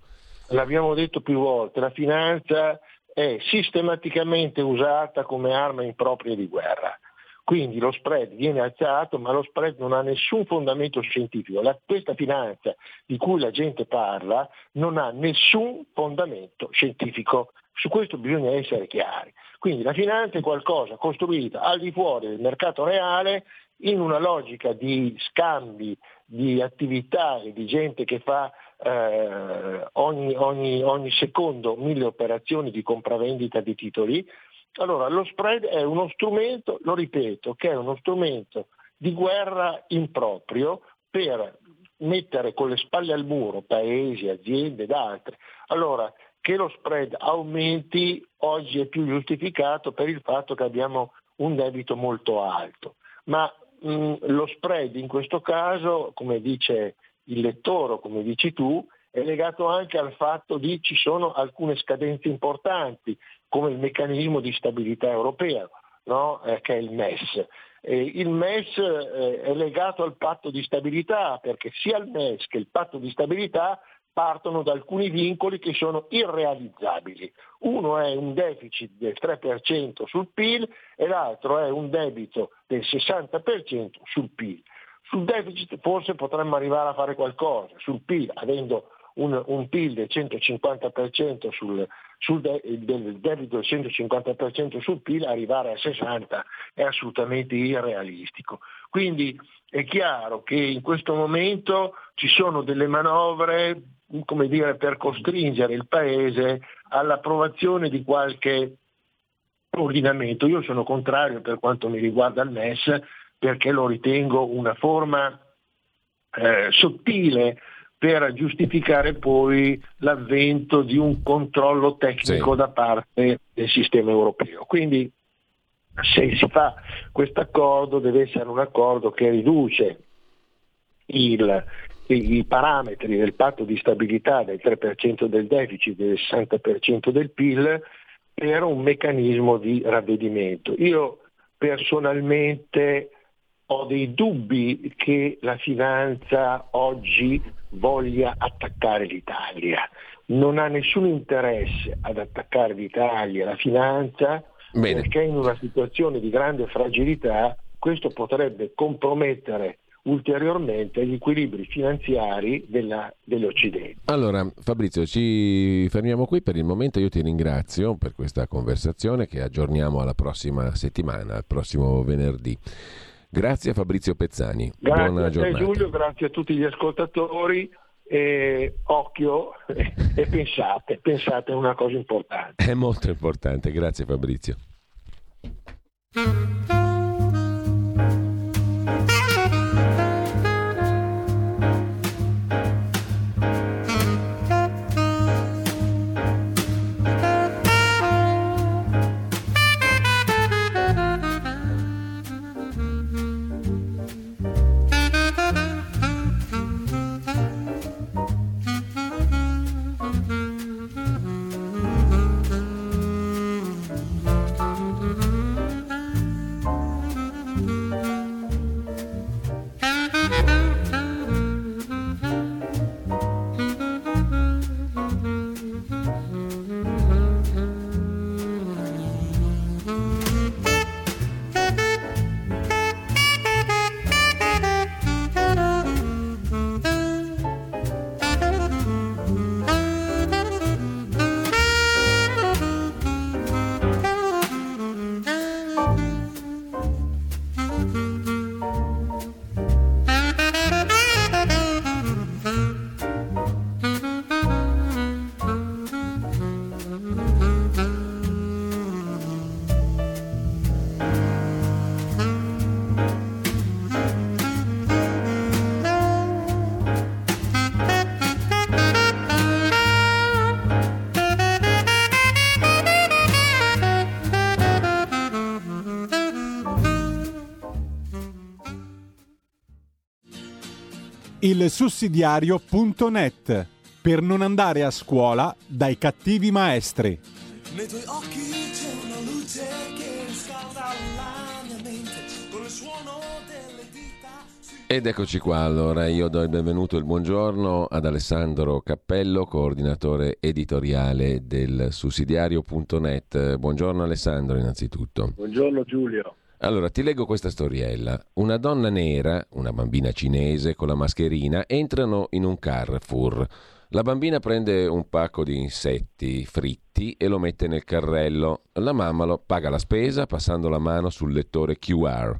L'abbiamo 0.49 0.93
detto 0.93 1.21
più 1.21 1.39
volte, 1.39 1.79
la 1.79 1.91
finanza 1.91 2.79
è 3.13 3.37
sistematicamente 3.49 4.61
usata 4.61 5.23
come 5.23 5.53
arma 5.53 5.83
impropria 5.83 6.35
di 6.35 6.47
guerra. 6.47 6.97
Quindi 7.43 7.79
lo 7.79 7.91
spread 7.91 8.35
viene 8.35 8.59
alzato, 8.59 9.17
ma 9.17 9.31
lo 9.31 9.41
spread 9.41 9.79
non 9.79 9.91
ha 9.91 10.03
nessun 10.03 10.45
fondamento 10.45 11.01
scientifico. 11.01 11.61
La- 11.61 11.77
questa 11.83 12.13
finanza 12.13 12.75
di 13.07 13.17
cui 13.17 13.39
la 13.39 13.49
gente 13.49 13.85
parla 13.85 14.47
non 14.73 14.99
ha 14.99 15.09
nessun 15.09 15.83
fondamento 15.93 16.69
scientifico. 16.71 17.53
Su 17.79 17.87
questo 17.87 18.17
bisogna 18.17 18.51
essere 18.51 18.87
chiari. 18.87 19.33
Quindi 19.57 19.83
la 19.83 19.93
finanza 19.93 20.37
è 20.37 20.41
qualcosa 20.41 20.97
costruita 20.97 21.61
al 21.61 21.79
di 21.79 21.93
fuori 21.93 22.27
del 22.27 22.41
mercato 22.41 22.83
reale 22.83 23.45
in 23.83 24.01
una 24.01 24.19
logica 24.19 24.73
di 24.73 25.15
scambi, 25.17 25.97
di 26.25 26.61
attività 26.61 27.41
e 27.41 27.53
di 27.53 27.65
gente 27.65 28.03
che 28.03 28.19
fa 28.19 28.51
eh, 28.81 29.87
ogni, 29.93 30.35
ogni- 30.35 30.83
ogni 30.83 31.11
secondo 31.11 31.75
mille 31.77 32.03
operazioni 32.03 32.69
di 32.69 32.81
compravendita 32.83 33.61
di 33.61 33.75
titoli. 33.75 34.29
Allora 34.73 35.07
lo 35.07 35.23
spread 35.23 35.63
è 35.63 35.81
uno 35.81 36.09
strumento, 36.09 36.79
lo 36.83 36.95
ripeto, 36.95 37.53
che 37.53 37.69
è 37.69 37.75
uno 37.75 37.95
strumento 37.95 38.67
di 38.97 39.13
guerra 39.13 39.85
improprio 39.87 40.81
per 41.09 41.57
mettere 41.99 42.53
con 42.53 42.69
le 42.69 42.77
spalle 42.77 43.13
al 43.13 43.25
muro 43.25 43.61
paesi, 43.61 44.27
aziende 44.27 44.83
ed 44.83 44.91
altri. 44.91 45.35
Allora, 45.67 46.11
che 46.49 46.55
lo 46.55 46.69
spread 46.69 47.15
aumenti 47.15 48.27
oggi 48.37 48.79
è 48.79 48.87
più 48.87 49.05
giustificato 49.05 49.91
per 49.91 50.09
il 50.09 50.19
fatto 50.21 50.55
che 50.55 50.63
abbiamo 50.63 51.13
un 51.35 51.55
debito 51.55 51.95
molto 51.95 52.41
alto, 52.41 52.95
ma 53.25 53.53
mh, 53.81 54.15
lo 54.21 54.47
spread 54.47 54.95
in 54.95 55.07
questo 55.07 55.41
caso, 55.41 56.11
come 56.15 56.41
dice 56.41 56.95
il 57.25 57.41
lettore, 57.41 57.99
come 57.99 58.23
dici 58.23 58.51
tu, 58.51 58.83
è 59.11 59.21
legato 59.21 59.67
anche 59.67 59.99
al 59.99 60.11
fatto 60.13 60.57
di 60.57 60.81
ci 60.81 60.95
sono 60.95 61.33
alcune 61.33 61.75
scadenze 61.75 62.27
importanti, 62.27 63.15
come 63.47 63.69
il 63.69 63.77
meccanismo 63.77 64.39
di 64.39 64.51
stabilità 64.53 65.07
europeo, 65.07 65.69
no? 66.05 66.41
Eh, 66.41 66.61
che 66.61 66.73
è 66.73 66.77
il 66.77 66.91
MES. 66.91 67.45
Eh, 67.81 68.01
il 68.01 68.29
MES 68.29 68.75
eh, 68.75 69.41
è 69.41 69.53
legato 69.53 70.01
al 70.01 70.17
patto 70.17 70.49
di 70.49 70.63
stabilità 70.63 71.37
perché 71.37 71.69
sia 71.75 71.97
il 71.97 72.09
MES 72.09 72.47
che 72.47 72.57
il 72.57 72.69
patto 72.71 72.97
di 72.97 73.11
stabilità 73.11 73.79
partono 74.11 74.63
da 74.63 74.71
alcuni 74.71 75.09
vincoli 75.09 75.59
che 75.59 75.73
sono 75.73 76.05
irrealizzabili. 76.09 77.31
Uno 77.59 77.97
è 77.97 78.15
un 78.15 78.33
deficit 78.33 78.91
del 78.97 79.15
3% 79.19 80.05
sul 80.05 80.29
PIL 80.33 80.67
e 80.95 81.07
l'altro 81.07 81.57
è 81.59 81.69
un 81.69 81.89
debito 81.89 82.51
del 82.67 82.81
60% 82.81 83.89
sul 84.03 84.29
PIL. 84.29 84.61
Sul 85.03 85.23
deficit 85.25 85.79
forse 85.79 86.15
potremmo 86.15 86.55
arrivare 86.55 86.89
a 86.89 86.93
fare 86.93 87.15
qualcosa, 87.15 87.73
sul 87.77 88.01
PIL 88.01 88.29
avendo 88.33 88.91
un, 89.15 89.41
un 89.45 89.69
PIL 89.69 89.93
del 89.93 90.07
150% 90.09 91.49
sul, 91.51 91.87
sul 92.17 92.41
de- 92.41 92.61
del 92.63 93.19
debito 93.19 93.57
del 93.57 93.65
150% 93.67 94.79
sul 94.79 95.01
PIL, 95.01 95.25
arrivare 95.25 95.73
a 95.73 95.77
60 95.77 96.45
è 96.73 96.83
assolutamente 96.83 97.55
irrealistico. 97.55 98.59
Quindi 98.89 99.39
è 99.69 99.83
chiaro 99.83 100.43
che 100.43 100.55
in 100.55 100.81
questo 100.81 101.13
momento 101.15 101.95
ci 102.15 102.27
sono 102.27 102.61
delle 102.61 102.87
manovre 102.87 103.81
come 104.25 104.47
dire, 104.47 104.75
per 104.75 104.97
costringere 104.97 105.73
il 105.73 105.87
Paese 105.87 106.61
all'approvazione 106.89 107.89
di 107.89 108.03
qualche 108.03 108.77
ordinamento. 109.71 110.47
Io 110.47 110.61
sono 110.63 110.83
contrario 110.83 111.41
per 111.41 111.59
quanto 111.59 111.89
mi 111.89 111.99
riguarda 111.99 112.41
il 112.41 112.49
MES 112.49 113.01
perché 113.37 113.71
lo 113.71 113.87
ritengo 113.87 114.45
una 114.45 114.73
forma 114.73 115.39
eh, 116.31 116.67
sottile 116.71 117.61
per 117.99 118.31
giustificare 118.31 119.13
poi 119.15 119.79
l'avvento 119.97 120.83
di 120.83 120.97
un 120.97 121.21
controllo 121.21 121.97
tecnico 121.97 122.51
Sì. 122.51 122.57
da 122.57 122.69
parte 122.69 123.39
del 123.53 123.67
sistema 123.67 124.09
europeo. 124.09 124.63
Quindi 124.63 125.11
se 126.01 126.33
si 126.37 126.47
fa 126.47 126.75
questo 127.11 127.41
accordo 127.41 127.99
deve 127.99 128.21
essere 128.21 128.47
un 128.47 128.59
accordo 128.59 129.11
che 129.11 129.29
riduce 129.29 129.99
il- 131.07 131.63
i 132.07 132.45
parametri 132.45 133.17
del 133.17 133.33
patto 133.33 133.65
di 133.65 133.77
stabilità 133.77 134.43
del 134.43 134.61
3% 134.61 135.27
del 135.27 135.47
deficit 135.47 135.99
e 135.99 136.05
del 136.05 136.17
60% 136.17 137.11
del 137.11 137.31
PIL 137.31 137.83
per 138.33 138.63
un 138.63 138.81
meccanismo 138.81 139.57
di 139.57 139.81
ravvedimento. 139.83 140.73
Io 140.77 141.19
personalmente 141.57 143.09
ho 143.71 143.85
dei 143.85 144.13
dubbi 144.13 144.93
che 144.95 145.37
la 145.41 145.57
finanza 145.57 146.67
oggi 146.71 147.41
voglia 147.69 148.35
attaccare 148.37 149.05
l'Italia. 149.05 149.87
Non 150.27 150.57
ha 150.57 150.67
nessun 150.67 151.05
interesse 151.05 151.97
ad 152.01 152.17
attaccare 152.17 152.73
l'Italia, 152.73 153.45
la 153.45 153.55
finanza, 153.55 154.43
Bene. 154.73 155.01
perché 155.01 155.21
in 155.21 155.35
una 155.35 155.55
situazione 155.59 156.19
di 156.19 156.29
grande 156.29 156.67
fragilità 156.67 157.55
questo 157.77 158.09
potrebbe 158.09 158.71
compromettere 158.75 159.79
ulteriormente 160.03 161.05
gli 161.05 161.13
equilibri 161.13 161.65
finanziari 161.65 162.65
della- 162.67 163.13
dell'Occidente. 163.23 163.97
Allora, 164.05 164.51
Fabrizio, 164.61 165.05
ci 165.05 165.87
fermiamo 165.89 166.25
qui 166.25 166.41
per 166.41 166.55
il 166.55 166.63
momento. 166.63 166.99
Io 166.99 167.09
ti 167.09 167.21
ringrazio 167.21 167.95
per 167.97 168.15
questa 168.15 168.47
conversazione 168.47 169.27
che 169.27 169.41
aggiorniamo 169.41 169.99
alla 169.99 170.13
prossima 170.13 170.73
settimana, 170.73 171.35
al 171.35 171.45
prossimo 171.45 172.01
venerdì. 172.03 172.57
Grazie 173.29 173.71
a 173.71 173.73
Fabrizio 173.73 174.15
Pezzani. 174.15 174.71
Grazie 174.79 175.03
Buona 175.05 175.21
a 175.21 175.29
te 175.29 175.31
giornata. 175.31 175.63
Giulio, 175.63 175.89
grazie 175.89 176.25
a 176.25 176.29
tutti 176.29 176.55
gli 176.55 176.63
ascoltatori 176.63 177.69
e 178.03 178.79
occhio 178.85 179.51
e 179.67 180.25
pensate, 180.27 180.97
pensate 180.99 181.51
è 181.51 181.55
una 181.55 181.75
cosa 181.75 181.95
importante. 181.95 182.65
È 182.65 182.73
molto 182.73 183.09
importante. 183.09 183.71
Grazie 183.71 184.05
Fabrizio. 184.05 184.55
Il 281.49 281.67
sussidiario.net 281.71 283.67
per 284.03 284.21
non 284.21 284.43
andare 284.43 284.83
a 284.83 284.91
scuola 284.91 285.55
dai 285.65 285.97
cattivi 285.97 286.51
maestri. 286.51 287.19
Nei 287.75 287.87
tuoi 287.87 288.03
occhi 288.05 288.51
c'è 288.71 288.91
una 289.03 289.19
luce 289.21 289.65
che 289.97 290.31
scalda 290.31 290.93
la 291.15 291.63
mia 291.65 291.81
mente 291.81 292.11
con 292.51 292.61
il 292.61 292.69
suono 292.69 293.19
delle 293.47 293.81
dita 293.91 294.45
Ed 294.85 295.07
eccoci 295.07 295.39
qua, 295.39 295.61
allora 295.61 296.05
io 296.05 296.27
do 296.27 296.43
il 296.43 296.49
benvenuto 296.49 296.97
e 296.97 296.99
il 296.99 297.05
buongiorno 297.05 297.85
ad 297.85 298.05
Alessandro 298.05 298.81
Cappello, 298.81 299.45
coordinatore 299.45 300.37
editoriale 300.39 301.47
del 301.47 301.87
sussidiario.net. 301.89 303.55
Buongiorno 303.55 304.03
Alessandro 304.03 304.55
innanzitutto. 304.55 305.31
Buongiorno 305.35 305.83
Giulio. 305.83 306.35
Allora, 306.61 306.89
ti 306.89 307.03
leggo 307.03 307.25
questa 307.25 307.49
storiella. 307.49 308.21
Una 308.33 308.57
donna 308.57 308.89
nera, 308.89 309.45
una 309.51 309.71
bambina 309.71 310.11
cinese 310.11 310.75
con 310.75 310.89
la 310.89 310.95
mascherina, 310.95 311.65
entrano 311.65 312.27
in 312.31 312.43
un 312.43 312.59
Carrefour. 312.59 313.47
La 313.91 314.01
bambina 314.01 314.39
prende 314.39 314.85
un 314.85 315.07
pacco 315.07 315.45
di 315.45 315.57
insetti 315.57 316.45
fritti 316.45 317.13
e 317.13 317.29
lo 317.29 317.39
mette 317.39 317.67
nel 317.67 317.85
carrello. 317.85 318.63
La 318.73 318.91
mamma 318.91 319.23
lo 319.23 319.41
paga 319.43 319.69
la 319.69 319.79
spesa 319.79 320.25
passando 320.25 320.67
la 320.67 320.79
mano 320.79 321.09
sul 321.09 321.31
lettore 321.31 321.79
QR. 321.79 322.35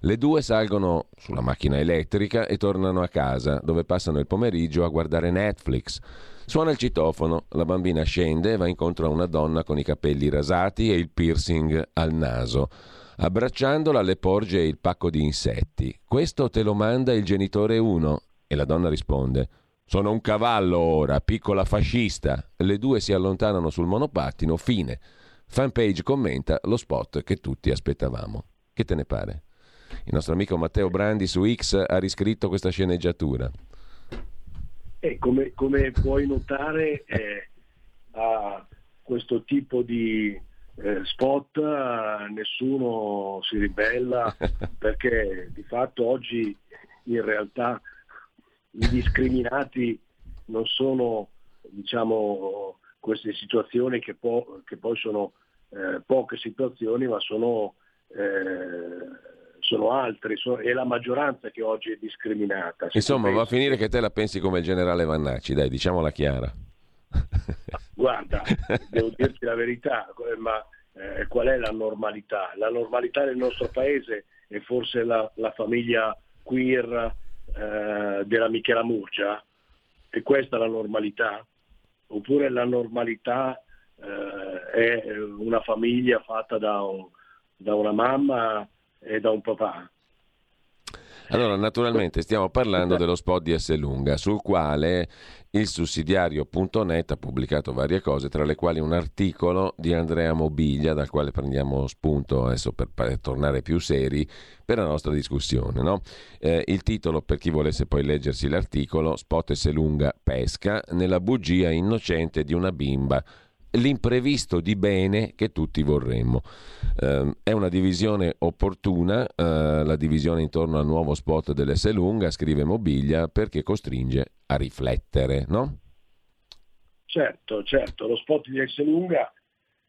Le 0.00 0.16
due 0.16 0.40
salgono 0.40 1.08
sulla 1.16 1.42
macchina 1.42 1.78
elettrica 1.78 2.46
e 2.46 2.56
tornano 2.56 3.02
a 3.02 3.08
casa, 3.08 3.60
dove 3.62 3.84
passano 3.84 4.18
il 4.18 4.26
pomeriggio 4.26 4.84
a 4.84 4.88
guardare 4.88 5.30
Netflix. 5.30 6.00
Suona 6.46 6.70
il 6.70 6.78
citofono, 6.78 7.44
la 7.50 7.66
bambina 7.66 8.02
scende 8.02 8.54
e 8.54 8.56
va 8.56 8.66
incontro 8.66 9.06
a 9.06 9.10
una 9.10 9.26
donna 9.26 9.62
con 9.62 9.78
i 9.78 9.84
capelli 9.84 10.30
rasati 10.30 10.90
e 10.90 10.96
il 10.96 11.10
piercing 11.10 11.90
al 11.92 12.14
naso. 12.14 12.70
Abbracciandola 13.20 14.00
le 14.00 14.14
porge 14.14 14.60
il 14.60 14.78
pacco 14.78 15.10
di 15.10 15.20
insetti. 15.20 15.92
Questo 16.04 16.48
te 16.50 16.62
lo 16.62 16.72
manda 16.72 17.12
il 17.12 17.24
genitore 17.24 17.76
1. 17.76 18.22
E 18.46 18.54
la 18.54 18.64
donna 18.64 18.88
risponde: 18.88 19.48
Sono 19.84 20.12
un 20.12 20.20
cavallo 20.20 20.78
ora, 20.78 21.20
piccola 21.20 21.64
fascista. 21.64 22.48
Le 22.56 22.78
due 22.78 23.00
si 23.00 23.12
allontanano 23.12 23.70
sul 23.70 23.86
monopattino, 23.86 24.56
fine. 24.56 25.00
Fanpage 25.46 26.04
commenta 26.04 26.60
lo 26.62 26.76
spot 26.76 27.24
che 27.24 27.38
tutti 27.38 27.70
aspettavamo. 27.70 28.44
Che 28.72 28.84
te 28.84 28.94
ne 28.94 29.04
pare? 29.04 29.42
Il 30.04 30.14
nostro 30.14 30.34
amico 30.34 30.56
Matteo 30.56 30.88
Brandi 30.88 31.26
su 31.26 31.44
X 31.44 31.84
ha 31.84 31.98
riscritto 31.98 32.46
questa 32.46 32.70
sceneggiatura. 32.70 33.50
E 35.00 35.18
come, 35.18 35.52
come 35.54 35.90
puoi 35.90 36.24
notare, 36.24 37.04
eh, 37.04 37.48
a 38.12 38.64
questo 39.02 39.42
tipo 39.42 39.82
di 39.82 40.40
eh, 40.82 41.00
spot 41.04 41.56
eh, 41.56 42.30
nessuno 42.32 43.40
si 43.42 43.58
ribella 43.58 44.34
perché 44.78 45.50
di 45.52 45.62
fatto 45.64 46.06
oggi 46.06 46.56
in 47.04 47.24
realtà 47.24 47.80
i 48.72 48.88
discriminati 48.88 49.98
non 50.46 50.64
sono 50.66 51.28
diciamo, 51.62 52.78
queste 53.00 53.32
situazioni 53.34 53.98
che, 54.00 54.14
po- 54.14 54.62
che 54.64 54.76
poi 54.76 54.96
sono 54.96 55.32
eh, 55.70 56.00
poche 56.04 56.36
situazioni 56.36 57.06
ma 57.06 57.18
sono 57.20 57.74
eh, 58.08 59.36
sono 59.60 59.90
altri, 59.90 60.36
sono, 60.36 60.58
è 60.58 60.72
la 60.72 60.84
maggioranza 60.84 61.50
che 61.50 61.62
oggi 61.62 61.90
è 61.90 61.98
discriminata. 62.00 62.88
Insomma, 62.92 63.30
va 63.30 63.42
a 63.42 63.46
finire 63.46 63.76
che 63.76 63.88
te 63.88 64.00
la 64.00 64.08
pensi 64.08 64.40
come 64.40 64.60
il 64.60 64.64
generale 64.64 65.04
Vannacci, 65.04 65.52
dai, 65.52 65.68
diciamola 65.68 66.10
chiara. 66.10 66.50
Guarda, 67.94 68.42
devo 68.90 69.12
dirti 69.16 69.44
la 69.44 69.54
verità, 69.54 70.06
ma 70.38 70.64
eh, 70.92 71.26
qual 71.26 71.48
è 71.48 71.56
la 71.56 71.70
normalità? 71.70 72.52
La 72.56 72.70
normalità 72.70 73.24
nel 73.24 73.36
nostro 73.36 73.68
paese 73.68 74.26
è 74.46 74.58
forse 74.60 75.04
la, 75.04 75.30
la 75.34 75.50
famiglia 75.52 76.16
queer 76.42 77.14
eh, 77.54 78.22
della 78.24 78.48
Michela 78.48 78.84
Murgia? 78.84 79.42
È 80.08 80.22
questa 80.22 80.58
la 80.58 80.66
normalità? 80.66 81.44
Oppure 82.08 82.48
la 82.48 82.64
normalità 82.64 83.62
eh, 84.00 84.70
è 84.70 85.18
una 85.18 85.60
famiglia 85.60 86.20
fatta 86.20 86.56
da, 86.58 86.82
un, 86.82 87.06
da 87.56 87.74
una 87.74 87.92
mamma 87.92 88.66
e 89.00 89.20
da 89.20 89.30
un 89.30 89.40
papà. 89.40 89.90
Allora, 91.30 91.56
naturalmente 91.56 92.22
stiamo 92.22 92.48
parlando 92.48 92.96
dello 92.96 93.14
spot 93.14 93.42
di 93.42 93.58
S. 93.58 93.76
Lunga, 93.76 94.16
sul 94.16 94.40
quale 94.40 95.08
il 95.50 95.66
sussidiario.net 95.66 97.10
ha 97.10 97.16
pubblicato 97.16 97.74
varie 97.74 98.00
cose, 98.00 98.30
tra 98.30 98.44
le 98.44 98.54
quali 98.54 98.80
un 98.80 98.94
articolo 98.94 99.74
di 99.76 99.92
Andrea 99.92 100.32
Mobiglia, 100.32 100.94
dal 100.94 101.10
quale 101.10 101.30
prendiamo 101.30 101.86
spunto 101.86 102.46
adesso 102.46 102.72
per, 102.72 102.88
per 102.94 103.18
tornare 103.20 103.60
più 103.60 103.78
seri 103.78 104.26
per 104.64 104.78
la 104.78 104.86
nostra 104.86 105.12
discussione. 105.12 105.82
No? 105.82 106.00
Eh, 106.38 106.64
il 106.66 106.82
titolo, 106.82 107.20
per 107.20 107.36
chi 107.36 107.50
volesse 107.50 107.84
poi 107.84 108.04
leggersi 108.04 108.48
l'articolo, 108.48 109.14
Spot 109.16 109.52
S. 109.52 109.70
Lunga 109.70 110.14
pesca 110.22 110.82
nella 110.92 111.20
bugia 111.20 111.68
innocente 111.68 112.42
di 112.42 112.54
una 112.54 112.72
bimba 112.72 113.22
l'imprevisto 113.72 114.60
di 114.60 114.76
bene 114.76 115.34
che 115.34 115.52
tutti 115.52 115.82
vorremmo. 115.82 116.42
Eh, 116.98 117.32
è 117.42 117.52
una 117.52 117.68
divisione 117.68 118.34
opportuna, 118.38 119.26
eh, 119.26 119.32
la 119.84 119.96
divisione 119.96 120.42
intorno 120.42 120.78
al 120.78 120.86
nuovo 120.86 121.14
spot 121.14 121.52
dell'S 121.52 121.92
lunga, 121.92 122.30
scrive 122.30 122.64
Mobilia, 122.64 123.28
perché 123.28 123.62
costringe 123.62 124.32
a 124.46 124.56
riflettere, 124.56 125.44
no? 125.48 125.78
Certo, 127.04 127.62
certo, 127.62 128.06
lo 128.06 128.16
spot 128.16 128.48
di 128.48 128.66
S 128.66 128.84
lunga 128.84 129.32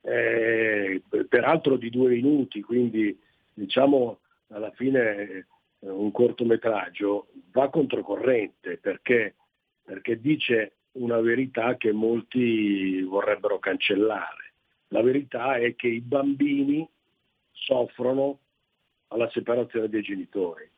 è 0.01 1.01
peraltro 1.27 1.75
di 1.75 1.89
due 1.89 2.11
minuti, 2.11 2.61
quindi 2.61 3.17
diciamo 3.53 4.19
alla 4.47 4.71
fine 4.71 5.47
un 5.79 6.11
cortometraggio 6.11 7.27
va 7.51 7.69
controcorrente 7.69 8.77
perché, 8.77 9.35
perché 9.83 10.19
dice 10.19 10.77
una 10.93 11.19
verità 11.19 11.75
che 11.77 11.91
molti 11.91 13.01
vorrebbero 13.01 13.59
cancellare. 13.59 14.53
La 14.87 15.01
verità 15.01 15.57
è 15.57 15.75
che 15.75 15.87
i 15.87 16.01
bambini 16.01 16.87
soffrono 17.51 18.39
alla 19.09 19.29
separazione 19.29 19.89
dei 19.89 20.01
genitori. 20.01 20.69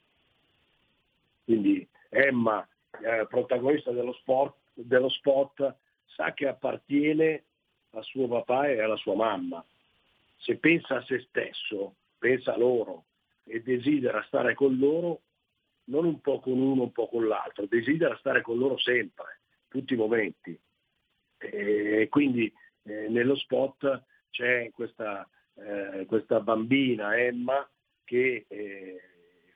Quindi 1.46 1.88
Emma, 2.10 2.68
eh, 3.02 3.26
protagonista 3.28 3.92
dello, 3.92 4.14
sport, 4.14 4.56
dello 4.74 5.10
spot, 5.10 5.76
sa 6.06 6.34
che 6.34 6.48
appartiene 6.48 7.44
a 7.92 8.02
suo 8.02 8.28
papà 8.28 8.68
e 8.68 8.82
alla 8.82 8.98
sua 8.98 9.16
mamma. 9.16 9.64
Se 10.38 10.58
pensa 10.58 10.98
a 10.98 11.04
se 11.04 11.26
stesso, 11.30 11.96
pensa 12.18 12.54
a 12.54 12.58
loro 12.58 13.06
e 13.46 13.62
desidera 13.62 14.24
stare 14.28 14.54
con 14.56 14.78
loro, 14.78 15.22
non 15.86 16.06
un 16.06 16.20
po' 16.20 16.40
con 16.40 16.60
uno, 16.60 16.84
un 16.84 16.92
po' 16.92 17.08
con 17.08 17.28
l'altro, 17.28 17.66
desidera 17.66 18.16
stare 18.18 18.42
con 18.42 18.58
loro 18.58 18.78
sempre 18.78 19.41
tutti 19.72 19.94
i 19.94 19.98
momenti. 19.98 20.60
E 21.38 22.08
quindi 22.10 22.52
eh, 22.84 23.08
nello 23.10 23.36
spot 23.36 24.04
c'è 24.30 24.70
questa, 24.72 25.28
eh, 25.56 26.06
questa 26.06 26.42
bambina, 26.42 27.18
Emma, 27.18 27.68
che 28.04 28.46
eh, 28.48 29.02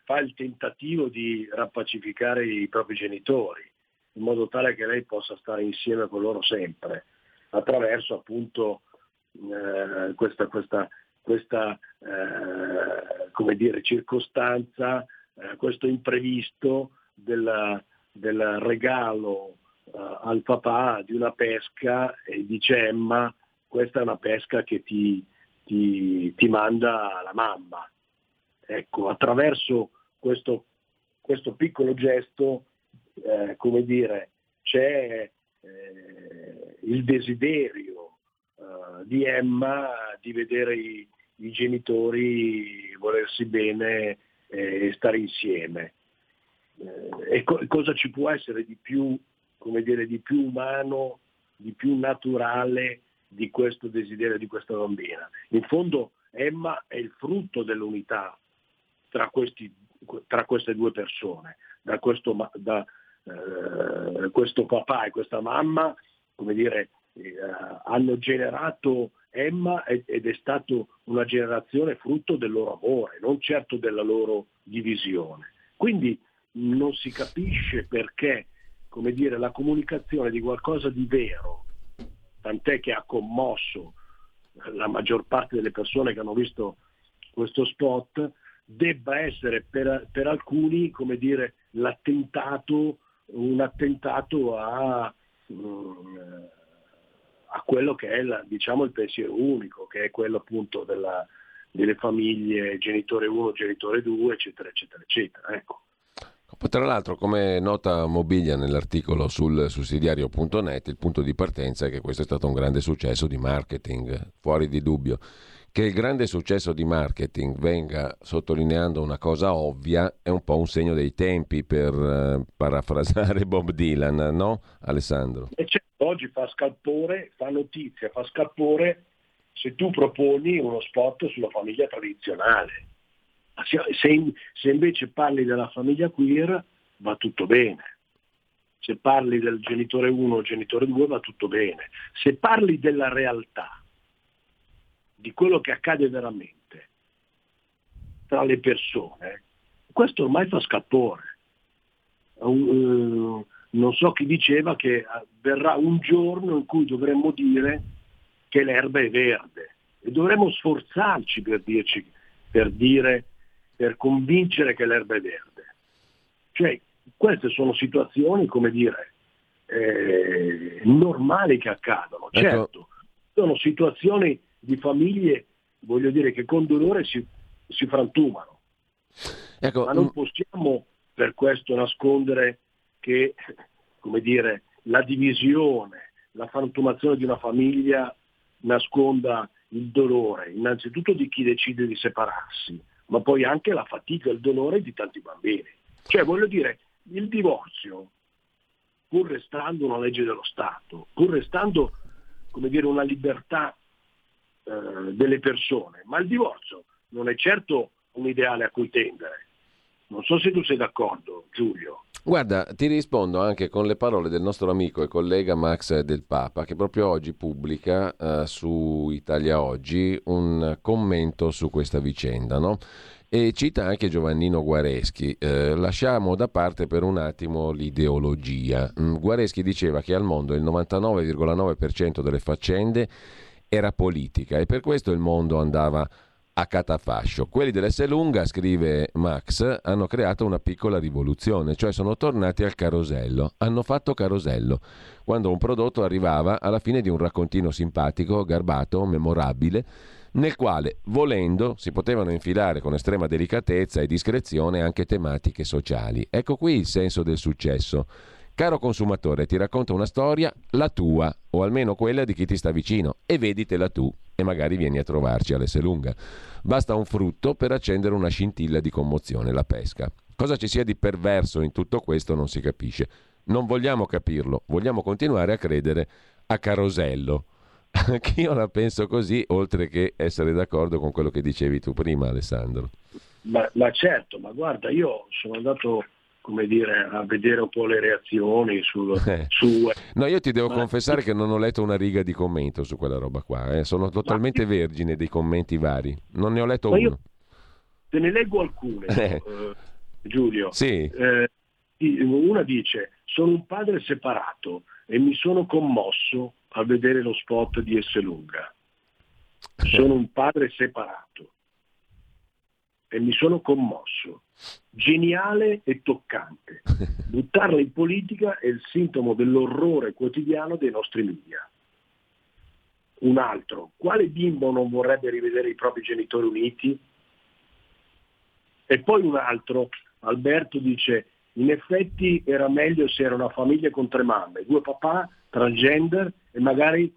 fa 0.05 0.19
il 0.19 0.33
tentativo 0.33 1.09
di 1.09 1.47
rappacificare 1.51 2.45
i 2.45 2.67
propri 2.69 2.95
genitori, 2.95 3.69
in 4.13 4.23
modo 4.23 4.47
tale 4.47 4.73
che 4.73 4.85
lei 4.85 5.03
possa 5.03 5.35
stare 5.37 5.63
insieme 5.63 6.07
con 6.07 6.21
loro 6.21 6.41
sempre, 6.41 7.05
attraverso 7.49 8.15
appunto 8.15 8.81
eh, 9.33 10.13
questa, 10.15 10.47
questa, 10.47 10.87
questa 11.21 11.77
eh, 11.99 13.55
dire, 13.55 13.81
circostanza, 13.81 15.05
eh, 15.35 15.55
questo 15.57 15.87
imprevisto 15.87 16.91
del, 17.13 17.83
del 18.11 18.59
regalo 18.59 19.57
uh, 19.85 20.17
al 20.21 20.41
papà 20.41 21.01
di 21.03 21.13
una 21.13 21.31
pesca 21.31 22.13
e 22.23 22.45
dice 22.45 22.87
Emma, 22.87 23.33
questa 23.67 23.99
è 23.99 24.03
una 24.03 24.17
pesca 24.17 24.63
che 24.63 24.83
ti, 24.83 25.25
ti, 25.63 26.33
ti 26.35 26.47
manda 26.47 27.21
la 27.23 27.33
mamma. 27.33 27.89
Ecco, 28.65 29.09
attraverso 29.09 29.91
questo, 30.17 30.65
questo 31.21 31.53
piccolo 31.53 31.93
gesto, 31.93 32.65
eh, 33.23 33.55
come 33.57 33.83
dire, 33.83 34.31
c'è 34.61 35.29
eh, 35.59 36.77
il 36.81 37.03
desiderio 37.03 38.17
eh, 38.55 39.05
di 39.05 39.23
Emma 39.23 39.89
di 40.19 40.31
vedere 40.31 40.75
i, 40.75 41.07
i 41.37 41.51
genitori 41.51 42.95
volersi 42.97 43.45
bene 43.45 44.17
e 44.47 44.93
stare 44.95 45.17
insieme. 45.17 45.93
Eh, 46.77 47.37
e 47.37 47.43
co- 47.43 47.63
cosa 47.67 47.93
ci 47.93 48.09
può 48.09 48.29
essere 48.29 48.65
di 48.65 48.77
più 48.81 49.17
come 49.65 49.81
dire, 49.81 50.05
di 50.05 50.19
più 50.19 50.45
umano, 50.45 51.21
di 51.55 51.71
più 51.71 51.97
naturale 51.97 53.01
di 53.27 53.49
questo 53.49 53.87
desiderio 53.87 54.37
di 54.37 54.45
questa 54.45 54.75
bambina. 54.75 55.27
In 55.49 55.63
fondo 55.63 56.11
Emma 56.29 56.83
è 56.87 56.97
il 56.97 57.09
frutto 57.17 57.63
dell'unità 57.63 58.37
tra, 59.09 59.27
questi, 59.29 59.73
tra 60.27 60.45
queste 60.45 60.75
due 60.75 60.91
persone, 60.91 61.57
da 61.81 61.97
questo, 61.97 62.37
da, 62.53 62.85
eh, 63.23 64.29
questo, 64.29 64.67
papà 64.67 65.05
e 65.05 65.09
questa 65.09 65.41
mamma, 65.41 65.95
come 66.35 66.53
dire, 66.53 66.89
eh, 67.13 67.33
hanno 67.85 68.19
generato 68.19 69.13
Emma 69.31 69.83
ed 69.83 70.27
è 70.27 70.33
stata 70.33 70.75
una 71.05 71.25
generazione 71.25 71.95
frutto 71.95 72.35
del 72.35 72.51
loro 72.51 72.79
amore, 72.79 73.17
non 73.19 73.41
certo 73.41 73.77
della 73.77 74.03
loro 74.03 74.45
divisione. 74.61 75.53
Quindi 75.75 76.21
non 76.51 76.93
si 76.93 77.09
capisce 77.09 77.87
perché 77.87 78.45
come 78.95 79.11
dire, 79.11 79.37
la 79.37 79.51
comunicazione 79.51 80.29
di 80.29 80.39
qualcosa 80.39 80.89
di 80.89 81.05
vero, 81.05 81.65
tant'è 82.39 82.79
che 82.79 82.93
ha 82.93 83.03
commosso 83.05 83.91
la 84.71 84.87
maggior 84.87 85.25
parte 85.25 85.57
delle 85.57 85.71
persone 85.71 86.13
che 86.13 86.21
hanno 86.21 86.33
visto 86.33 86.77
questo 87.33 87.65
spot, 87.65 88.31
debba 88.63 89.19
essere 89.19 89.65
per, 89.69 90.07
per 90.09 90.27
alcuni, 90.27 90.91
come 90.91 91.17
dire, 91.17 91.55
l'attentato, 91.71 92.99
un 93.33 93.59
attentato 93.59 94.55
a, 94.55 95.13
mm, 95.51 96.43
a 97.47 97.61
quello 97.65 97.95
che 97.95 98.07
è 98.07 98.21
la, 98.21 98.45
diciamo, 98.47 98.85
il 98.85 98.93
pensiero 98.93 99.37
unico, 99.37 99.87
che 99.87 100.05
è 100.05 100.09
quello 100.09 100.37
appunto 100.37 100.85
della, 100.85 101.27
delle 101.69 101.95
famiglie 101.95 102.77
genitore 102.77 103.27
1, 103.27 103.51
genitore 103.51 104.01
2, 104.01 104.33
eccetera, 104.35 104.69
eccetera, 104.69 105.03
eccetera. 105.03 105.49
Ecco. 105.49 105.81
Tra 106.67 106.83
l'altro, 106.83 107.15
come 107.15 107.59
nota 107.59 108.05
Mobilia 108.07 108.55
nell'articolo 108.55 109.27
sul 109.27 109.69
sussidiario.net, 109.69 110.87
il 110.87 110.97
punto 110.97 111.21
di 111.21 111.35
partenza 111.35 111.85
è 111.85 111.89
che 111.89 112.01
questo 112.01 112.23
è 112.23 112.25
stato 112.25 112.47
un 112.47 112.53
grande 112.53 112.81
successo 112.81 113.27
di 113.27 113.37
marketing, 113.37 114.31
fuori 114.39 114.67
di 114.67 114.81
dubbio. 114.81 115.19
Che 115.71 115.83
il 115.83 115.93
grande 115.93 116.25
successo 116.25 116.73
di 116.73 116.83
marketing 116.83 117.57
venga 117.59 118.17
sottolineando 118.19 119.01
una 119.01 119.17
cosa 119.17 119.53
ovvia 119.53 120.11
è 120.21 120.29
un 120.29 120.43
po' 120.43 120.57
un 120.57 120.65
segno 120.65 120.93
dei 120.93 121.13
tempi, 121.13 121.63
per 121.63 121.93
uh, 121.93 122.45
parafrasare 122.55 123.43
Bob 123.45 123.71
Dylan, 123.71 124.35
no 124.35 124.61
Alessandro? 124.81 125.49
E 125.55 125.65
certo, 125.65 126.05
oggi 126.05 126.27
fa 126.27 126.47
scalpore, 126.47 127.31
fa 127.35 127.49
notizia, 127.49 128.09
fa 128.09 128.23
scalpore 128.23 129.03
se 129.53 129.75
tu 129.75 129.91
proponi 129.91 130.57
uno 130.57 130.79
spot 130.81 131.27
sulla 131.27 131.49
famiglia 131.49 131.87
tradizionale 131.87 132.94
se, 133.63 134.33
se 134.53 134.69
invece 134.69 135.07
parli 135.07 135.45
della 135.45 135.69
famiglia 135.69 136.09
queer 136.09 136.63
va 136.97 137.15
tutto 137.15 137.45
bene. 137.45 137.97
Se 138.79 138.97
parli 138.97 139.39
del 139.39 139.59
genitore 139.59 140.09
1 140.09 140.35
o 140.35 140.41
genitore 140.41 140.85
2 140.85 141.07
va 141.07 141.19
tutto 141.19 141.47
bene. 141.47 141.89
Se 142.13 142.35
parli 142.35 142.77
della 142.79 143.09
realtà, 143.09 143.81
di 145.15 145.31
quello 145.33 145.59
che 145.59 145.71
accade 145.71 146.07
veramente 146.09 146.89
tra 148.27 148.43
le 148.43 148.59
persone, 148.59 149.43
questo 149.91 150.23
ormai 150.23 150.47
fa 150.47 150.59
scalpore. 150.59 151.37
Uh, 152.35 153.45
non 153.71 153.93
so 153.93 154.11
chi 154.11 154.25
diceva 154.25 154.75
che 154.75 155.05
verrà 155.41 155.75
un 155.75 155.99
giorno 155.99 156.57
in 156.57 156.65
cui 156.65 156.85
dovremmo 156.85 157.31
dire 157.31 157.81
che 158.49 158.63
l'erba 158.63 158.99
è 158.99 159.09
verde 159.09 159.75
e 160.01 160.11
dovremmo 160.11 160.51
sforzarci 160.51 161.41
per, 161.41 161.61
dirci, 161.61 162.05
per 162.51 162.71
dire 162.71 163.23
per 163.75 163.97
convincere 163.97 164.73
che 164.73 164.85
l'erba 164.85 165.15
è 165.15 165.21
verde. 165.21 165.75
Cioè, 166.51 166.79
queste 167.17 167.49
sono 167.49 167.73
situazioni, 167.73 168.45
come 168.45 168.71
dire, 168.71 169.13
eh, 169.65 170.81
normali 170.83 171.57
che 171.57 171.69
accadono. 171.69 172.29
Ecco. 172.31 172.49
Certo, 172.49 172.87
sono 173.33 173.57
situazioni 173.57 174.39
di 174.59 174.77
famiglie, 174.77 175.45
voglio 175.79 176.11
dire, 176.11 176.31
che 176.31 176.45
con 176.45 176.65
dolore 176.65 177.03
si, 177.03 177.25
si 177.67 177.85
frantumano. 177.85 178.59
Ecco, 179.59 179.85
Ma 179.85 179.93
non 179.93 180.05
mm. 180.05 180.09
possiamo 180.09 180.85
per 181.13 181.33
questo 181.33 181.75
nascondere 181.75 182.59
che, 182.99 183.35
come 183.99 184.21
dire, 184.21 184.63
la 184.83 185.01
divisione, 185.01 186.11
la 186.31 186.47
frantumazione 186.47 187.17
di 187.17 187.23
una 187.23 187.37
famiglia 187.37 188.13
nasconda 188.59 189.49
il 189.69 189.89
dolore, 189.89 190.51
innanzitutto 190.51 191.13
di 191.13 191.27
chi 191.29 191.43
decide 191.43 191.87
di 191.87 191.95
separarsi, 191.95 192.81
ma 193.07 193.21
poi 193.21 193.43
anche 193.43 193.71
la 193.71 193.85
fatica 193.85 194.29
e 194.29 194.33
il 194.33 194.39
dolore 194.39 194.81
di 194.81 194.93
tanti 194.93 195.19
bambini. 195.21 195.63
Cioè, 196.07 196.23
voglio 196.23 196.47
dire, 196.47 196.79
il 197.11 197.27
divorzio, 197.27 198.09
pur 199.07 199.27
restando 199.29 199.85
una 199.85 199.99
legge 199.99 200.23
dello 200.23 200.43
Stato, 200.43 201.07
pur 201.13 201.29
restando, 201.29 201.91
come 202.51 202.69
dire, 202.69 202.85
una 202.85 203.03
libertà 203.03 203.75
eh, 204.63 205.13
delle 205.13 205.39
persone, 205.39 206.01
ma 206.05 206.19
il 206.19 206.27
divorzio 206.27 206.83
non 207.09 207.29
è 207.29 207.35
certo 207.35 207.91
un 208.13 208.27
ideale 208.27 208.63
a 208.63 208.69
cui 208.69 208.89
tendere. 208.89 209.47
Non 210.07 210.23
so 210.23 210.39
se 210.39 210.51
tu 210.51 210.63
sei 210.63 210.77
d'accordo, 210.77 211.47
Giulio. 211.51 212.05
Guarda, 212.27 212.63
ti 212.75 212.87
rispondo 212.87 213.39
anche 213.39 213.69
con 213.69 213.85
le 213.85 213.95
parole 213.95 214.29
del 214.29 214.41
nostro 214.41 214.71
amico 214.71 215.03
e 215.03 215.07
collega 215.07 215.53
Max 215.53 215.99
Del 215.99 216.23
Papa, 216.23 216.65
che 216.65 216.75
proprio 216.75 217.07
oggi 217.07 217.35
pubblica 217.35 218.15
uh, 218.17 218.45
su 218.45 219.11
Italia 219.11 219.61
Oggi 219.61 220.19
un 220.23 220.79
commento 220.81 221.51
su 221.51 221.69
questa 221.69 221.99
vicenda, 221.99 222.57
no? 222.57 222.79
E 223.29 223.51
cita 223.53 223.85
anche 223.85 224.09
Giovannino 224.09 224.63
Guareschi. 224.63 225.35
Eh, 225.37 225.75
lasciamo 225.75 226.33
da 226.35 226.47
parte 226.47 226.87
per 226.87 227.03
un 227.03 227.19
attimo 227.19 227.69
l'ideologia. 227.69 228.91
Mm, 228.99 229.17
Guareschi 229.17 229.61
diceva 229.61 230.01
che 230.01 230.15
al 230.15 230.23
mondo 230.23 230.55
il 230.55 230.63
99,9% 230.63 232.21
delle 232.21 232.39
faccende 232.39 233.07
era 233.69 233.91
politica 233.91 234.57
e 234.57 234.65
per 234.65 234.79
questo 234.79 235.11
il 235.11 235.19
mondo 235.19 235.59
andava 235.59 236.09
a 236.57 236.67
catafascio. 236.67 237.47
Quelli 237.47 237.71
dell'Esselunga, 237.71 238.45
scrive 238.45 239.09
Max, 239.13 239.79
hanno 239.81 240.07
creato 240.07 240.45
una 240.45 240.59
piccola 240.59 240.99
rivoluzione, 240.99 241.75
cioè 241.75 241.91
sono 241.91 242.15
tornati 242.15 242.63
al 242.63 242.75
carosello, 242.75 243.51
hanno 243.57 243.83
fatto 243.83 244.13
carosello, 244.13 244.79
quando 245.25 245.51
un 245.51 245.57
prodotto 245.57 246.03
arrivava 246.03 246.61
alla 246.61 246.79
fine 246.79 247.01
di 247.01 247.09
un 247.09 247.17
raccontino 247.17 247.71
simpatico, 247.71 248.45
garbato, 248.45 249.05
memorabile, 249.05 249.85
nel 250.33 250.55
quale, 250.55 250.99
volendo, 251.05 251.75
si 251.77 251.91
potevano 251.91 252.31
infilare 252.31 252.79
con 252.79 252.93
estrema 252.93 253.27
delicatezza 253.27 253.99
e 253.99 254.07
discrezione 254.07 254.81
anche 254.81 255.05
tematiche 255.05 255.65
sociali. 255.65 256.25
Ecco 256.29 256.55
qui 256.55 256.77
il 256.77 256.85
senso 256.85 257.21
del 257.21 257.37
successo. 257.37 258.07
Caro 258.53 258.79
consumatore, 258.79 259.45
ti 259.45 259.57
racconto 259.57 259.93
una 259.93 260.05
storia, 260.05 260.53
la 260.71 260.87
tua, 260.87 261.35
o 261.49 261.63
almeno 261.63 261.95
quella 261.95 262.23
di 262.23 262.33
chi 262.33 262.45
ti 262.45 262.55
sta 262.55 262.71
vicino, 262.71 263.17
e 263.25 263.37
veditela 263.37 263.89
tu 263.89 264.09
e 264.35 264.43
magari 264.43 264.75
vieni 264.77 264.99
a 264.99 265.03
trovarci 265.03 265.53
all'Esselunga. 265.53 266.13
Basta 266.63 266.95
un 266.95 267.05
frutto 267.05 267.55
per 267.55 267.71
accendere 267.71 268.13
una 268.13 268.29
scintilla 268.29 268.79
di 268.79 268.89
commozione, 268.89 269.51
la 269.51 269.63
pesca. 269.63 270.11
Cosa 270.35 270.57
ci 270.57 270.67
sia 270.67 270.83
di 270.83 270.95
perverso 270.95 271.61
in 271.61 271.71
tutto 271.71 271.99
questo 272.01 272.35
non 272.35 272.47
si 272.47 272.59
capisce. 272.59 273.07
Non 273.45 273.65
vogliamo 273.65 274.05
capirlo, 274.05 274.63
vogliamo 274.67 275.01
continuare 275.01 275.53
a 275.53 275.57
credere 275.57 276.07
a 276.47 276.57
Carosello. 276.57 277.45
Anch'io 278.07 278.53
la 278.53 278.67
penso 278.67 279.07
così, 279.07 279.43
oltre 279.47 279.87
che 279.87 280.13
essere 280.17 280.51
d'accordo 280.51 280.99
con 280.99 281.11
quello 281.11 281.29
che 281.29 281.41
dicevi 281.41 281.79
tu 281.79 281.93
prima, 281.93 282.27
Alessandro. 282.27 282.89
Ma, 283.41 283.69
ma 283.73 283.91
certo, 283.91 284.39
ma 284.39 284.51
guarda, 284.51 284.89
io 284.89 285.27
sono 285.29 285.55
andato 285.55 286.03
come 286.45 286.67
dire, 286.67 287.09
a 287.11 287.25
vedere 287.25 287.61
un 287.61 287.69
po' 287.69 287.87
le 287.87 287.99
reazioni 287.99 288.79
sul, 288.83 289.19
eh. 289.25 289.47
su... 289.49 289.89
No, 290.13 290.27
io 290.27 290.39
ti 290.39 290.51
devo 290.51 290.67
Ma... 290.67 290.75
confessare 290.75 291.23
che 291.23 291.33
non 291.33 291.49
ho 291.49 291.57
letto 291.57 291.81
una 291.81 291.97
riga 291.97 292.21
di 292.21 292.33
commento 292.33 292.83
su 292.83 292.97
quella 292.97 293.17
roba 293.17 293.41
qua, 293.41 293.75
eh. 293.75 293.83
sono 293.83 294.09
totalmente 294.09 294.61
Ma... 294.61 294.69
vergine 294.69 295.15
dei 295.15 295.27
commenti 295.27 295.75
vari, 295.77 296.15
non 296.33 296.53
ne 296.53 296.61
ho 296.61 296.67
letto 296.67 296.91
Ma 296.91 296.97
uno. 296.97 297.07
Io 297.07 297.19
te 298.09 298.19
ne 298.19 298.31
leggo 298.31 298.61
alcune, 298.61 299.07
eh. 299.07 299.41
uh, 299.43 299.73
Giulio. 300.21 300.71
Sì. 300.71 301.09
Eh, 301.11 301.49
una 301.97 302.61
dice, 302.61 303.13
sono 303.23 303.49
un 303.49 303.65
padre 303.65 303.99
separato 304.01 304.83
e 305.07 305.17
mi 305.17 305.33
sono 305.33 305.65
commosso 305.65 306.53
a 306.73 306.83
vedere 306.83 307.23
lo 307.23 307.33
spot 307.33 307.79
di 307.79 307.97
Esselunga. 307.97 308.71
Sono 309.77 310.13
un 310.13 310.31
padre 310.31 310.69
separato 310.69 311.53
e 313.07 313.19
mi 313.19 313.31
sono 313.31 313.61
commosso. 313.61 314.43
Geniale 314.89 315.81
e 315.83 316.01
toccante. 316.01 316.81
Buttarla 317.29 317.79
in 317.79 317.91
politica 317.91 318.57
è 318.59 318.67
il 318.67 318.81
sintomo 318.91 319.33
dell'orrore 319.33 320.13
quotidiano 320.13 320.77
dei 320.77 320.91
nostri 320.91 321.23
media. 321.23 321.69
Un 323.17 323.37
altro, 323.37 323.91
quale 323.97 324.27
bimbo 324.27 324.71
non 324.71 324.89
vorrebbe 324.89 325.29
rivedere 325.29 325.69
i 325.69 325.75
propri 325.75 326.01
genitori 326.01 326.47
uniti? 326.47 326.97
E 328.85 328.99
poi 328.99 329.21
un 329.23 329.35
altro, 329.35 329.89
Alberto 330.19 330.77
dice, 330.79 331.27
in 331.53 331.71
effetti 331.71 332.43
era 332.45 332.69
meglio 332.69 333.07
se 333.07 333.23
era 333.23 333.35
una 333.35 333.49
famiglia 333.49 333.89
con 333.89 334.07
tre 334.07 334.23
mamme, 334.23 334.63
due 334.65 334.81
papà, 334.81 335.27
transgender 335.49 336.31
e 336.51 336.59
magari 336.59 337.13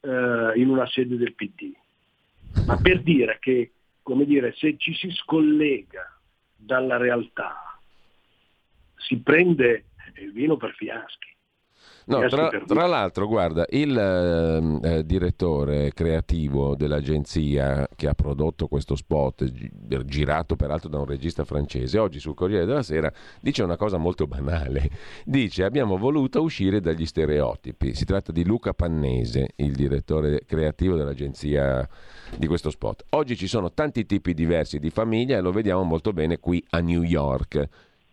eh, 0.00 0.52
in 0.56 0.68
una 0.68 0.86
sede 0.86 1.16
del 1.16 1.34
PD. 1.34 1.72
Ma 2.66 2.76
per 2.76 3.02
dire 3.02 3.38
che 3.40 3.72
come 4.08 4.24
dire, 4.24 4.54
se 4.56 4.78
ci 4.78 4.94
si 4.94 5.10
scollega 5.10 6.17
dalla 6.58 6.96
realtà, 6.96 7.78
si 8.96 9.18
prende 9.18 9.86
il 10.16 10.32
vino 10.32 10.56
per 10.56 10.74
fiaschi. 10.74 11.34
No, 12.08 12.26
tra, 12.26 12.48
tra, 12.66 12.86
l'altro, 12.86 13.26
guarda, 13.26 13.66
il 13.68 13.96
ehm, 13.96 14.80
eh, 14.82 15.04
direttore 15.04 15.92
creativo 15.92 16.74
dell'agenzia 16.74 17.86
che 17.94 18.08
ha 18.08 18.14
prodotto 18.14 18.66
questo 18.66 18.96
spot, 18.96 19.44
girato 20.06 20.56
peraltro 20.56 20.88
da 20.88 20.98
un 20.98 21.04
regista 21.04 21.44
francese, 21.44 21.98
oggi 21.98 22.18
sul 22.18 22.32
Corriere 22.32 22.64
della 22.64 22.82
Sera 22.82 23.12
dice 23.42 23.62
una 23.62 23.76
cosa 23.76 23.98
molto 23.98 24.26
banale. 24.26 24.88
Dice 25.24 25.64
abbiamo 25.64 25.98
voluto 25.98 26.40
uscire 26.40 26.80
dagli 26.80 27.04
stereotipi. 27.04 27.94
Si 27.94 28.06
tratta 28.06 28.32
di 28.32 28.42
Luca 28.42 28.72
Pannese, 28.72 29.50
il 29.56 29.74
direttore 29.74 30.44
creativo 30.46 30.96
dell'agenzia 30.96 31.86
di 32.36 32.46
questo 32.46 32.70
spot. 32.70 33.04
Oggi 33.10 33.36
ci 33.36 33.46
sono 33.46 33.70
tanti 33.72 34.06
tipi 34.06 34.32
diversi 34.32 34.78
di 34.78 34.88
famiglia 34.88 35.36
e 35.36 35.40
lo 35.42 35.52
vediamo 35.52 35.82
molto 35.82 36.14
bene 36.14 36.38
qui 36.38 36.64
a 36.70 36.80
New 36.80 37.02
York. 37.02 37.68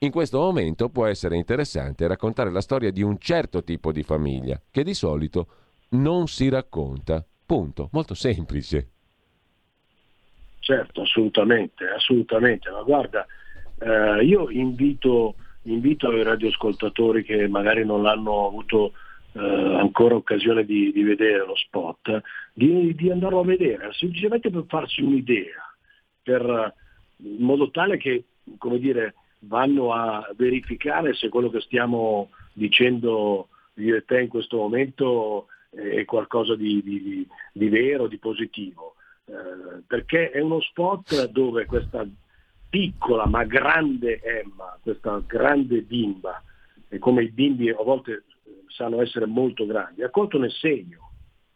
In 0.05 0.11
questo 0.11 0.37
momento 0.37 0.89
può 0.89 1.07
essere 1.07 1.35
interessante 1.35 2.05
raccontare 2.05 2.51
la 2.51 2.61
storia 2.61 2.91
di 2.91 3.01
un 3.01 3.17
certo 3.17 3.63
tipo 3.63 3.91
di 3.91 4.03
famiglia 4.03 4.61
che 4.69 4.83
di 4.83 4.93
solito 4.93 5.47
non 5.89 6.27
si 6.27 6.47
racconta. 6.47 7.25
Punto. 7.43 7.89
Molto 7.91 8.13
semplice. 8.13 8.89
certo, 10.59 11.01
assolutamente, 11.01 11.87
assolutamente. 11.87 12.69
Ma 12.69 12.83
guarda, 12.83 13.25
eh, 13.79 14.23
io 14.23 14.51
invito, 14.51 15.33
invito 15.63 16.11
i 16.11 16.21
radioascoltatori 16.21 17.23
che 17.23 17.47
magari 17.47 17.83
non 17.83 18.03
l'hanno 18.03 18.45
avuto 18.45 18.93
eh, 19.31 19.39
ancora 19.39 20.13
occasione 20.13 20.65
di, 20.65 20.91
di, 20.91 21.01
vedere 21.01 21.47
lo 21.47 21.55
spot, 21.55 22.21
di, 22.53 22.93
di, 22.93 23.09
andarlo 23.09 23.39
a 23.39 23.43
vedere, 23.45 23.91
semplicemente 23.93 24.51
per 24.51 24.65
farsi 24.67 25.01
un'idea, 25.01 25.75
per, 26.21 26.73
in 27.17 27.43
modo 27.43 27.71
tale 27.71 27.97
che, 27.97 28.25
come 28.59 28.77
dire, 28.77 29.15
vanno 29.47 29.93
a 29.93 30.27
verificare 30.35 31.13
se 31.13 31.29
quello 31.29 31.49
che 31.49 31.61
stiamo 31.61 32.29
dicendo 32.53 33.49
io 33.75 33.95
e 33.95 34.05
te 34.05 34.21
in 34.21 34.27
questo 34.27 34.57
momento 34.57 35.47
è 35.69 36.05
qualcosa 36.05 36.55
di, 36.55 36.81
di, 36.81 37.27
di 37.51 37.69
vero, 37.69 38.07
di 38.07 38.17
positivo, 38.17 38.95
eh, 39.25 39.33
perché 39.85 40.31
è 40.31 40.39
uno 40.39 40.61
spot 40.61 41.29
dove 41.29 41.65
questa 41.65 42.07
piccola 42.69 43.25
ma 43.25 43.43
grande 43.43 44.21
Emma, 44.21 44.77
questa 44.81 45.21
grande 45.25 45.81
bimba, 45.81 46.41
e 46.87 46.99
come 46.99 47.23
i 47.23 47.31
bimbi 47.31 47.69
a 47.69 47.83
volte 47.83 48.23
sanno 48.67 49.01
essere 49.01 49.25
molto 49.25 49.65
grandi, 49.65 50.03
ha 50.03 50.09
colto 50.09 50.37
nel 50.37 50.51
segno, 50.51 51.11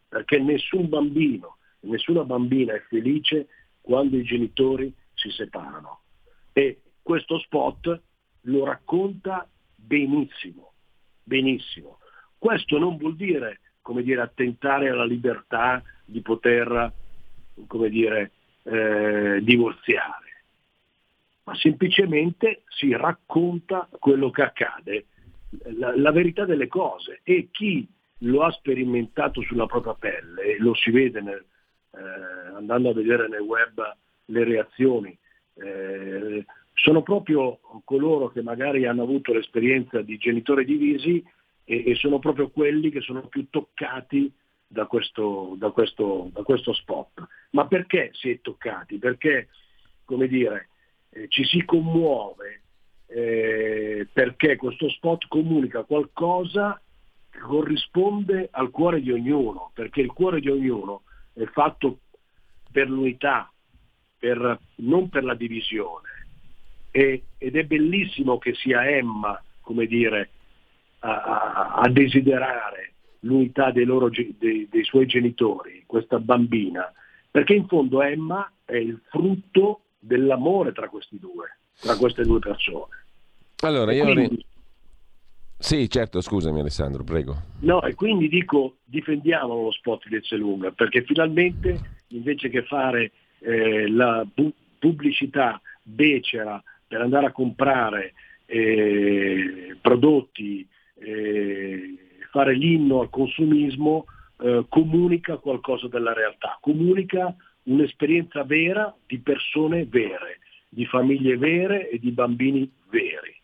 perché 0.08 0.38
nessun 0.38 0.88
bambino, 0.88 1.56
nessuna 1.80 2.24
bambina 2.24 2.74
è 2.74 2.82
felice 2.88 3.48
quando 3.80 4.16
i 4.16 4.22
genitori 4.22 4.92
si 5.14 5.30
separano. 5.30 6.00
E 6.52 6.80
questo 7.10 7.40
spot 7.40 8.00
lo 8.42 8.64
racconta 8.64 9.44
benissimo, 9.74 10.74
benissimo. 11.24 11.98
Questo 12.38 12.78
non 12.78 12.96
vuol 12.98 13.16
dire, 13.16 13.58
come 13.82 14.04
dire, 14.04 14.20
attentare 14.20 14.90
alla 14.90 15.04
libertà 15.04 15.82
di 16.04 16.20
poter, 16.20 16.92
come 17.66 17.88
dire, 17.88 18.30
eh, 18.62 19.40
divorziare, 19.42 20.44
ma 21.42 21.56
semplicemente 21.56 22.62
si 22.68 22.94
racconta 22.94 23.88
quello 23.98 24.30
che 24.30 24.42
accade, 24.42 25.06
la, 25.78 25.96
la 25.96 26.12
verità 26.12 26.44
delle 26.44 26.68
cose 26.68 27.22
e 27.24 27.48
chi 27.50 27.88
lo 28.18 28.44
ha 28.44 28.52
sperimentato 28.52 29.42
sulla 29.42 29.66
propria 29.66 29.94
pelle, 29.94 30.60
lo 30.60 30.74
si 30.74 30.92
vede 30.92 31.20
nel, 31.20 31.44
eh, 31.90 32.54
andando 32.54 32.90
a 32.90 32.94
vedere 32.94 33.26
nel 33.26 33.40
web 33.40 33.96
le 34.26 34.44
reazioni, 34.44 35.18
eh, 35.54 36.44
sono 36.74 37.02
proprio 37.02 37.60
coloro 37.84 38.28
che 38.28 38.42
magari 38.42 38.86
hanno 38.86 39.02
avuto 39.02 39.32
l'esperienza 39.32 40.00
di 40.00 40.16
genitori 40.16 40.64
divisi 40.64 41.22
e, 41.64 41.84
e 41.86 41.94
sono 41.94 42.18
proprio 42.18 42.50
quelli 42.50 42.90
che 42.90 43.00
sono 43.00 43.22
più 43.28 43.48
toccati 43.50 44.32
da 44.66 44.86
questo, 44.86 45.54
da, 45.56 45.70
questo, 45.70 46.30
da 46.32 46.42
questo, 46.42 46.72
spot. 46.72 47.26
Ma 47.50 47.66
perché 47.66 48.10
si 48.14 48.30
è 48.30 48.40
toccati? 48.40 48.98
Perché, 48.98 49.48
come 50.04 50.28
dire, 50.28 50.68
eh, 51.10 51.26
ci 51.28 51.44
si 51.44 51.64
commuove 51.64 52.62
eh, 53.06 54.06
perché 54.12 54.56
questo 54.56 54.88
spot 54.88 55.26
comunica 55.26 55.82
qualcosa 55.82 56.80
che 57.28 57.38
corrisponde 57.40 58.48
al 58.52 58.70
cuore 58.70 59.00
di 59.00 59.10
ognuno, 59.10 59.72
perché 59.74 60.00
il 60.00 60.12
cuore 60.12 60.40
di 60.40 60.48
ognuno 60.48 61.02
è 61.32 61.44
fatto 61.44 62.00
per 62.70 62.88
l'unità, 62.88 63.52
per, 64.16 64.58
non 64.76 65.08
per 65.08 65.24
la 65.24 65.34
divisione 65.34 66.09
e, 66.90 67.22
ed 67.38 67.56
è 67.56 67.64
bellissimo 67.64 68.38
che 68.38 68.54
sia 68.54 68.88
Emma, 68.88 69.42
come 69.60 69.86
dire, 69.86 70.30
a, 71.00 71.74
a, 71.76 71.88
desiderare 71.88 72.94
l'unità 73.20 73.70
dei, 73.70 73.84
loro, 73.84 74.08
dei, 74.08 74.66
dei 74.70 74.84
suoi 74.84 75.06
genitori, 75.06 75.84
questa 75.86 76.18
bambina, 76.18 76.92
perché 77.30 77.54
in 77.54 77.66
fondo 77.66 78.02
Emma 78.02 78.50
è 78.64 78.76
il 78.76 79.00
frutto 79.08 79.82
dell'amore 79.98 80.72
tra 80.72 80.88
questi 80.88 81.18
due, 81.18 81.58
tra 81.80 81.96
queste 81.96 82.22
due 82.24 82.38
persone. 82.38 83.04
Allora, 83.60 83.92
io... 83.92 84.04
Quindi, 84.04 84.44
sì, 85.58 85.90
certo, 85.90 86.22
scusami 86.22 86.60
Alessandro, 86.60 87.04
prego. 87.04 87.36
No, 87.60 87.82
e 87.82 87.94
quindi 87.94 88.28
dico 88.28 88.76
difendiamo 88.84 89.62
lo 89.64 89.70
spot 89.70 90.08
di 90.08 90.16
Ezzelunga, 90.16 90.70
perché 90.70 91.02
finalmente 91.02 91.98
invece 92.08 92.48
che 92.48 92.62
fare 92.62 93.12
eh, 93.40 93.86
la 93.88 94.24
bu- 94.24 94.52
pubblicità 94.78 95.60
becera 95.82 96.62
per 96.90 97.02
andare 97.02 97.26
a 97.26 97.32
comprare 97.32 98.14
eh, 98.46 99.76
prodotti, 99.80 100.66
eh, 100.98 101.94
fare 102.32 102.56
l'inno 102.56 102.98
al 102.98 103.10
consumismo, 103.10 104.06
eh, 104.40 104.66
comunica 104.68 105.36
qualcosa 105.36 105.86
della 105.86 106.12
realtà, 106.12 106.58
comunica 106.60 107.32
un'esperienza 107.64 108.42
vera 108.42 108.92
di 109.06 109.20
persone 109.20 109.84
vere, 109.84 110.40
di 110.68 110.84
famiglie 110.84 111.36
vere 111.36 111.88
e 111.88 112.00
di 112.00 112.10
bambini 112.10 112.68
veri. 112.90 113.38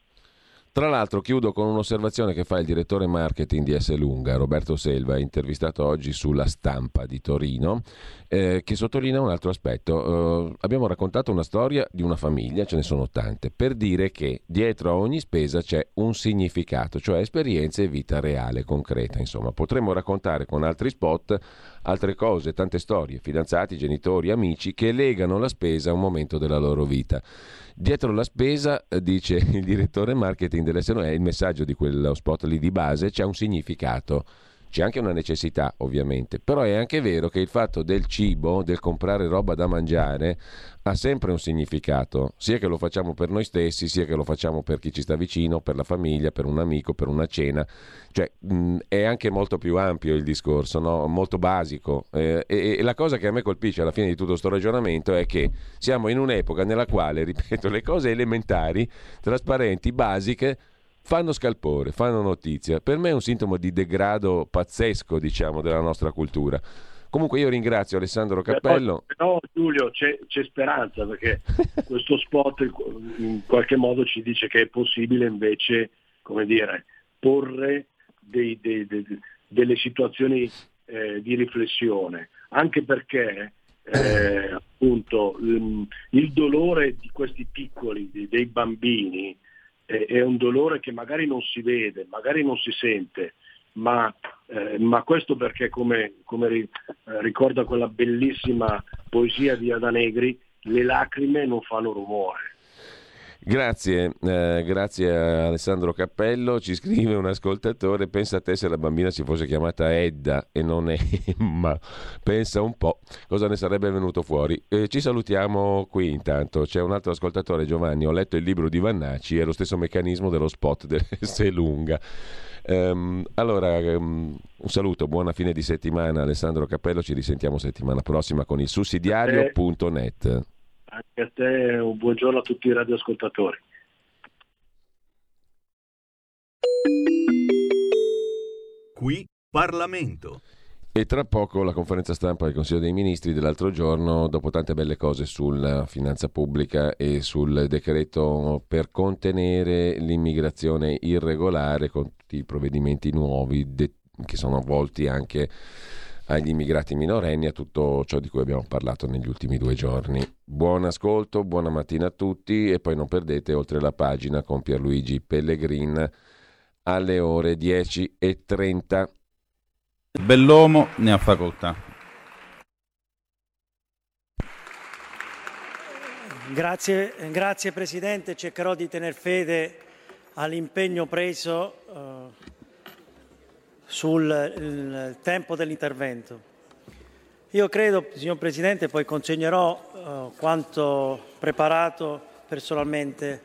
Tra 0.77 0.91
l'altro 0.91 1.23
chiudo 1.23 1.53
con 1.53 1.69
un'osservazione 1.69 2.35
che 2.35 2.45
fa 2.45 2.59
il 2.59 2.67
direttore 2.67 3.07
marketing 3.07 3.65
di 3.65 3.81
S. 3.81 3.97
Lunga, 3.97 4.37
Roberto 4.37 4.77
Selva, 4.77 5.19
intervistato 5.19 5.83
oggi 5.83 6.13
sulla 6.13 6.45
stampa 6.45 7.07
di 7.07 7.23
Torino, 7.23 7.81
eh, 8.29 8.63
che 8.65 8.75
sottolinea 8.77 9.21
un 9.21 9.31
altro 9.31 9.51
aspetto. 9.51 10.49
Eh, 10.49 10.55
abbiamo 10.61 10.87
raccontato 10.87 11.33
una 11.33 11.43
storia 11.43 11.87
di 11.91 12.03
una 12.03 12.17
famiglia, 12.17 12.65
ce 12.65 12.77
ne 12.77 12.83
sono 12.83 13.09
tante, 13.09 13.51
per 13.51 13.75
dire 13.75 14.11
che 14.11 14.43
dietro 14.47 14.91
a 14.91 14.97
ogni 14.97 15.21
spesa 15.21 15.61
c'è 15.63 15.87
un 15.95 16.15
significato, 16.15 17.01
cioè 17.01 17.21
esperienze 17.21 17.85
e 17.85 17.89
vita 17.89 18.21
reale, 18.21 18.65
concreta. 18.65 19.19
Insomma, 19.19 19.53
potremmo 19.53 19.93
raccontare 19.93 20.47
con 20.47 20.63
altri 20.63 20.91
spot 20.91 21.39
altre 21.83 22.15
cose, 22.15 22.53
tante 22.53 22.79
storie, 22.79 23.19
fidanzati, 23.19 23.77
genitori, 23.77 24.31
amici 24.31 24.75
che 24.75 24.93
legano 24.93 25.39
la 25.39 25.49
spesa 25.49 25.91
a 25.91 25.93
un 25.93 26.01
momento 26.01 26.39
della 26.39 26.59
loro 26.59 26.85
vita. 26.85 27.23
Dietro 27.75 28.13
la 28.13 28.25
spesa, 28.25 28.85
eh, 28.89 29.03
dice 29.03 29.37
il 29.37 29.65
direttore 29.65 30.15
marketing 30.15 30.65
dell'SNOE, 30.65 31.13
il 31.13 31.21
messaggio 31.21 31.65
di 31.65 31.75
quello 31.75 32.15
spot 32.15 32.45
lì 32.45 32.59
di 32.59 32.71
base, 32.71 33.11
c'è 33.11 33.25
un 33.25 33.35
significato. 33.35 34.25
C'è 34.71 34.83
anche 34.83 34.99
una 34.99 35.13
necessità, 35.13 35.73
ovviamente, 35.79 36.39
però 36.39 36.63
è 36.63 36.75
anche 36.75 37.01
vero 37.01 37.29
che 37.29 37.41
il 37.41 37.49
fatto 37.49 37.83
del 37.83 38.07
cibo, 38.07 38.63
del 38.63 38.81
comprare 38.81 39.27
roba 39.27 39.55
da 39.55 39.67
mangiare, 39.67 40.39
ha 40.83 40.95
sempre 40.95 41.33
un 41.33 41.39
significato, 41.39 42.35
sia 42.37 42.59
che 42.59 42.67
lo 42.67 42.77
facciamo 42.77 43.15
per 43.15 43.31
noi 43.31 43.45
stessi, 43.45 43.89
sia 43.89 44.05
che 44.05 44.15
lo 44.15 44.23
facciamo 44.23 44.63
per 44.63 44.79
chi 44.79 44.93
ci 44.93 45.03
sta 45.03 45.17
vicino, 45.17 45.61
per 45.61 45.77
la 45.77 45.83
famiglia, 45.83 46.31
per 46.31 46.45
un 46.45 46.59
amico, 46.59 46.95
per 46.95 47.09
una 47.09 47.27
cena. 47.27 47.67
Cioè, 48.13 48.31
mh, 48.39 48.77
è 48.89 49.03
anche 49.05 49.31
molto 49.31 49.59
più 49.59 49.77
ampio 49.79 50.15
il 50.15 50.23
discorso, 50.23 50.79
no? 50.79 51.07
molto 51.07 51.39
basico. 51.39 52.05
Eh, 52.13 52.45
e, 52.47 52.77
e, 52.79 52.83
la 52.83 52.95
cosa 52.95 53.17
che 53.17 53.27
a 53.27 53.33
me 53.33 53.43
colpisce 53.43 53.83
alla 53.83 53.93
fine 53.93 54.07
di 54.07 54.15
tutto 54.15 54.31
questo 54.31 54.49
ragionamento 54.49 55.15
è 55.15 55.27
che 55.27 55.51
siamo 55.79 56.09
in 56.09 56.19
un'epoca 56.19 56.65
nella 56.65 56.87
quale, 56.87 57.25
ripeto, 57.25 57.69
le 57.69 57.83
cose 57.83 58.11
elementari, 58.11 58.89
trasparenti, 59.21 59.91
basiche, 59.93 60.59
fanno 61.07 61.31
scalpore, 61.31 61.93
fanno 61.93 62.21
notizia. 62.21 62.81
Per 62.81 62.99
me 62.99 63.11
è 63.11 63.13
un 63.13 63.21
sintomo 63.21 63.57
di 63.59 63.73
degrado 63.73 64.45
pazzesco, 64.51 65.21
diciamo, 65.21 65.61
della 65.61 65.81
nostra 65.81 66.11
cultura. 66.11 66.61
Comunque 67.09 67.39
io 67.39 67.49
ringrazio 67.49 67.99
Alessandro 67.99 68.43
Cappello. 68.43 69.05
No, 69.19 69.39
Giulio, 69.55 69.91
c'è, 69.91 70.19
c'è, 70.27 70.43
speranza 70.43 71.07
perché 71.07 71.43
questo 71.87 72.19
spot 72.19 72.69
in 73.19 73.43
qualche 73.47 73.77
modo 73.77 74.05
ci 74.05 74.21
dice 74.21 74.49
che 74.49 74.63
è 74.63 74.67
possibile 74.67 75.27
invece, 75.27 75.91
come 76.23 76.45
dire, 76.45 76.87
porre 77.21 77.87
dei, 78.19 78.59
dei, 78.61 78.85
dei, 78.87 79.07
delle 79.47 79.77
situazioni 79.77 80.51
eh, 80.87 81.23
di 81.23 81.37
riflessione, 81.37 82.31
anche 82.49 82.83
perché 82.83 83.53
eh, 83.85 84.51
appunto 84.51 85.37
il 85.39 86.33
dolore 86.33 86.97
di 86.97 87.11
questi 87.13 87.47
piccoli, 87.49 88.11
dei 88.29 88.47
bambini, 88.47 89.39
è 89.87 90.21
un 90.21 90.37
dolore 90.37 90.81
che 90.81 90.93
magari 90.93 91.27
non 91.27 91.41
si 91.41 91.63
vede, 91.63 92.07
magari 92.11 92.45
non 92.45 92.57
si 92.59 92.73
sente, 92.73 93.35
ma, 93.75 94.13
eh, 94.47 94.79
ma 94.79 95.03
questo 95.03 95.37
perché 95.37 95.69
come, 95.69 96.15
come 96.25 96.49
eh, 96.49 96.69
ricorda 97.21 97.65
quella 97.65 97.89
bellissima 97.89 98.83
poesia 99.09 99.57
di 99.57 99.71
Ada 99.71 99.91
Negri, 99.91 100.39
le 100.63 100.83
lacrime 100.83 101.47
non 101.47 101.61
fanno 101.63 101.93
rumore. 101.93 102.56
Grazie, 103.49 104.11
eh, 104.23 104.65
grazie 104.67 105.17
a 105.17 105.47
Alessandro 105.47 105.93
Cappello. 105.93 106.59
Ci 106.59 106.75
scrive 106.75 107.15
un 107.15 107.27
ascoltatore: 107.27 108.09
Pensa 108.09 108.39
a 108.39 108.41
te 108.41 108.57
se 108.57 108.67
la 108.67 108.77
bambina 108.77 109.13
si 109.13 109.23
fosse 109.23 109.47
chiamata 109.47 109.97
Edda 109.97 110.49
e 110.51 110.63
non 110.63 110.91
Emma. 111.39 111.79
Pensa 112.25 112.61
un 112.61 112.77
po' 112.77 112.99
cosa 113.29 113.47
ne 113.47 113.55
sarebbe 113.55 113.89
venuto 113.89 114.23
fuori. 114.23 114.61
Eh, 114.67 114.89
ci 114.89 115.01
salutiamo 115.01 115.87
qui 115.89 116.11
intanto. 116.11 116.63
C'è 116.63 116.81
un 116.81 116.91
altro 116.91 117.13
ascoltatore, 117.13 117.67
Giovanni. 117.67 118.05
Ho 118.05 118.11
letto 118.11 118.37
il 118.37 118.43
libro 118.43 118.69
di 118.69 118.81
Vannacci, 118.81 119.39
è 119.39 119.45
lo 119.45 119.53
stesso 119.53 119.77
meccanismo 119.77 120.29
dello 120.29 120.49
spot 120.49 120.87
del 120.87 121.07
lunga. 121.55 122.01
Um, 122.67 123.23
allora, 123.35 123.79
um, 123.97 124.37
un 124.57 124.69
saluto, 124.69 125.07
buona 125.07 125.31
fine 125.31 125.53
di 125.53 125.63
settimana 125.63 126.23
Alessandro 126.23 126.67
Cappello, 126.67 127.01
ci 127.01 127.15
risentiamo 127.15 127.59
settimana 127.59 128.03
prossima 128.03 128.45
con 128.45 128.59
il 128.59 128.67
sussidiario.net. 128.67 130.55
Anche 130.97 131.21
a 131.21 131.31
te 131.35 131.77
un 131.77 131.99
buongiorno 131.99 132.39
a 132.39 132.43
tutti 132.43 132.69
i 132.69 132.73
radioascoltatori. 132.73 133.59
Qui 138.95 139.27
Parlamento. 139.51 140.41
E 140.93 141.05
tra 141.05 141.25
poco 141.25 141.63
la 141.63 141.75
conferenza 141.75 142.15
stampa 142.15 142.47
del 142.47 142.55
Consiglio 142.55 142.81
dei 142.81 142.95
Ministri 142.95 143.35
dell'altro 143.35 143.71
giorno, 143.71 144.27
dopo 144.29 144.49
tante 144.49 144.73
belle 144.73 144.97
cose 144.97 145.27
sulla 145.27 145.85
finanza 145.85 146.31
pubblica 146.31 146.97
e 146.97 147.21
sul 147.21 147.67
decreto 147.69 148.65
per 148.67 148.91
contenere 148.91 149.99
l'immigrazione 149.99 150.97
irregolare 150.99 151.91
con 151.91 152.05
tutti 152.17 152.39
i 152.39 152.45
provvedimenti 152.45 153.13
nuovi 153.13 153.75
de- 153.75 153.97
che 154.25 154.39
sono 154.39 154.61
volti 154.61 155.07
anche 155.07 155.51
agli 156.27 156.49
immigrati 156.49 156.95
minorenni, 156.95 157.47
a 157.47 157.53
tutto 157.53 158.05
ciò 158.05 158.19
di 158.19 158.29
cui 158.29 158.41
abbiamo 158.41 158.65
parlato 158.67 159.07
negli 159.07 159.29
ultimi 159.29 159.59
due 159.59 159.75
giorni. 159.75 160.21
Buon 160.43 160.85
ascolto, 160.85 161.45
buona 161.45 161.71
mattina 161.71 162.07
a 162.07 162.11
tutti 162.11 162.71
e 162.71 162.81
poi 162.81 162.97
non 162.97 163.07
perdete 163.07 163.53
oltre 163.53 163.81
la 163.81 163.93
pagina 163.93 164.43
con 164.43 164.63
Pierluigi 164.63 165.21
Pellegrin 165.21 166.11
alle 166.83 167.21
ore 167.21 167.55
10.30. 167.55 169.05
Bellomo 170.21 170.89
ne 170.97 171.13
ha 171.13 171.19
facoltà. 171.19 171.95
Grazie, 176.53 177.13
grazie, 177.33 177.73
Presidente, 177.73 178.37
cercherò 178.37 178.75
di 178.75 178.89
tener 178.89 179.15
fede 179.15 179.79
all'impegno 180.35 181.07
preso 181.07 181.75
eh, 181.93 182.55
sul 183.87 185.17
tempo 185.23 185.57
dell'intervento. 185.57 186.55
Io 187.51 187.69
credo, 187.69 188.07
signor 188.15 188.37
Presidente, 188.37 188.89
poi 188.89 189.05
consegnerò 189.05 189.81
eh, 189.95 190.37
quanto 190.37 191.19
preparato 191.39 192.21
personalmente, 192.47 193.41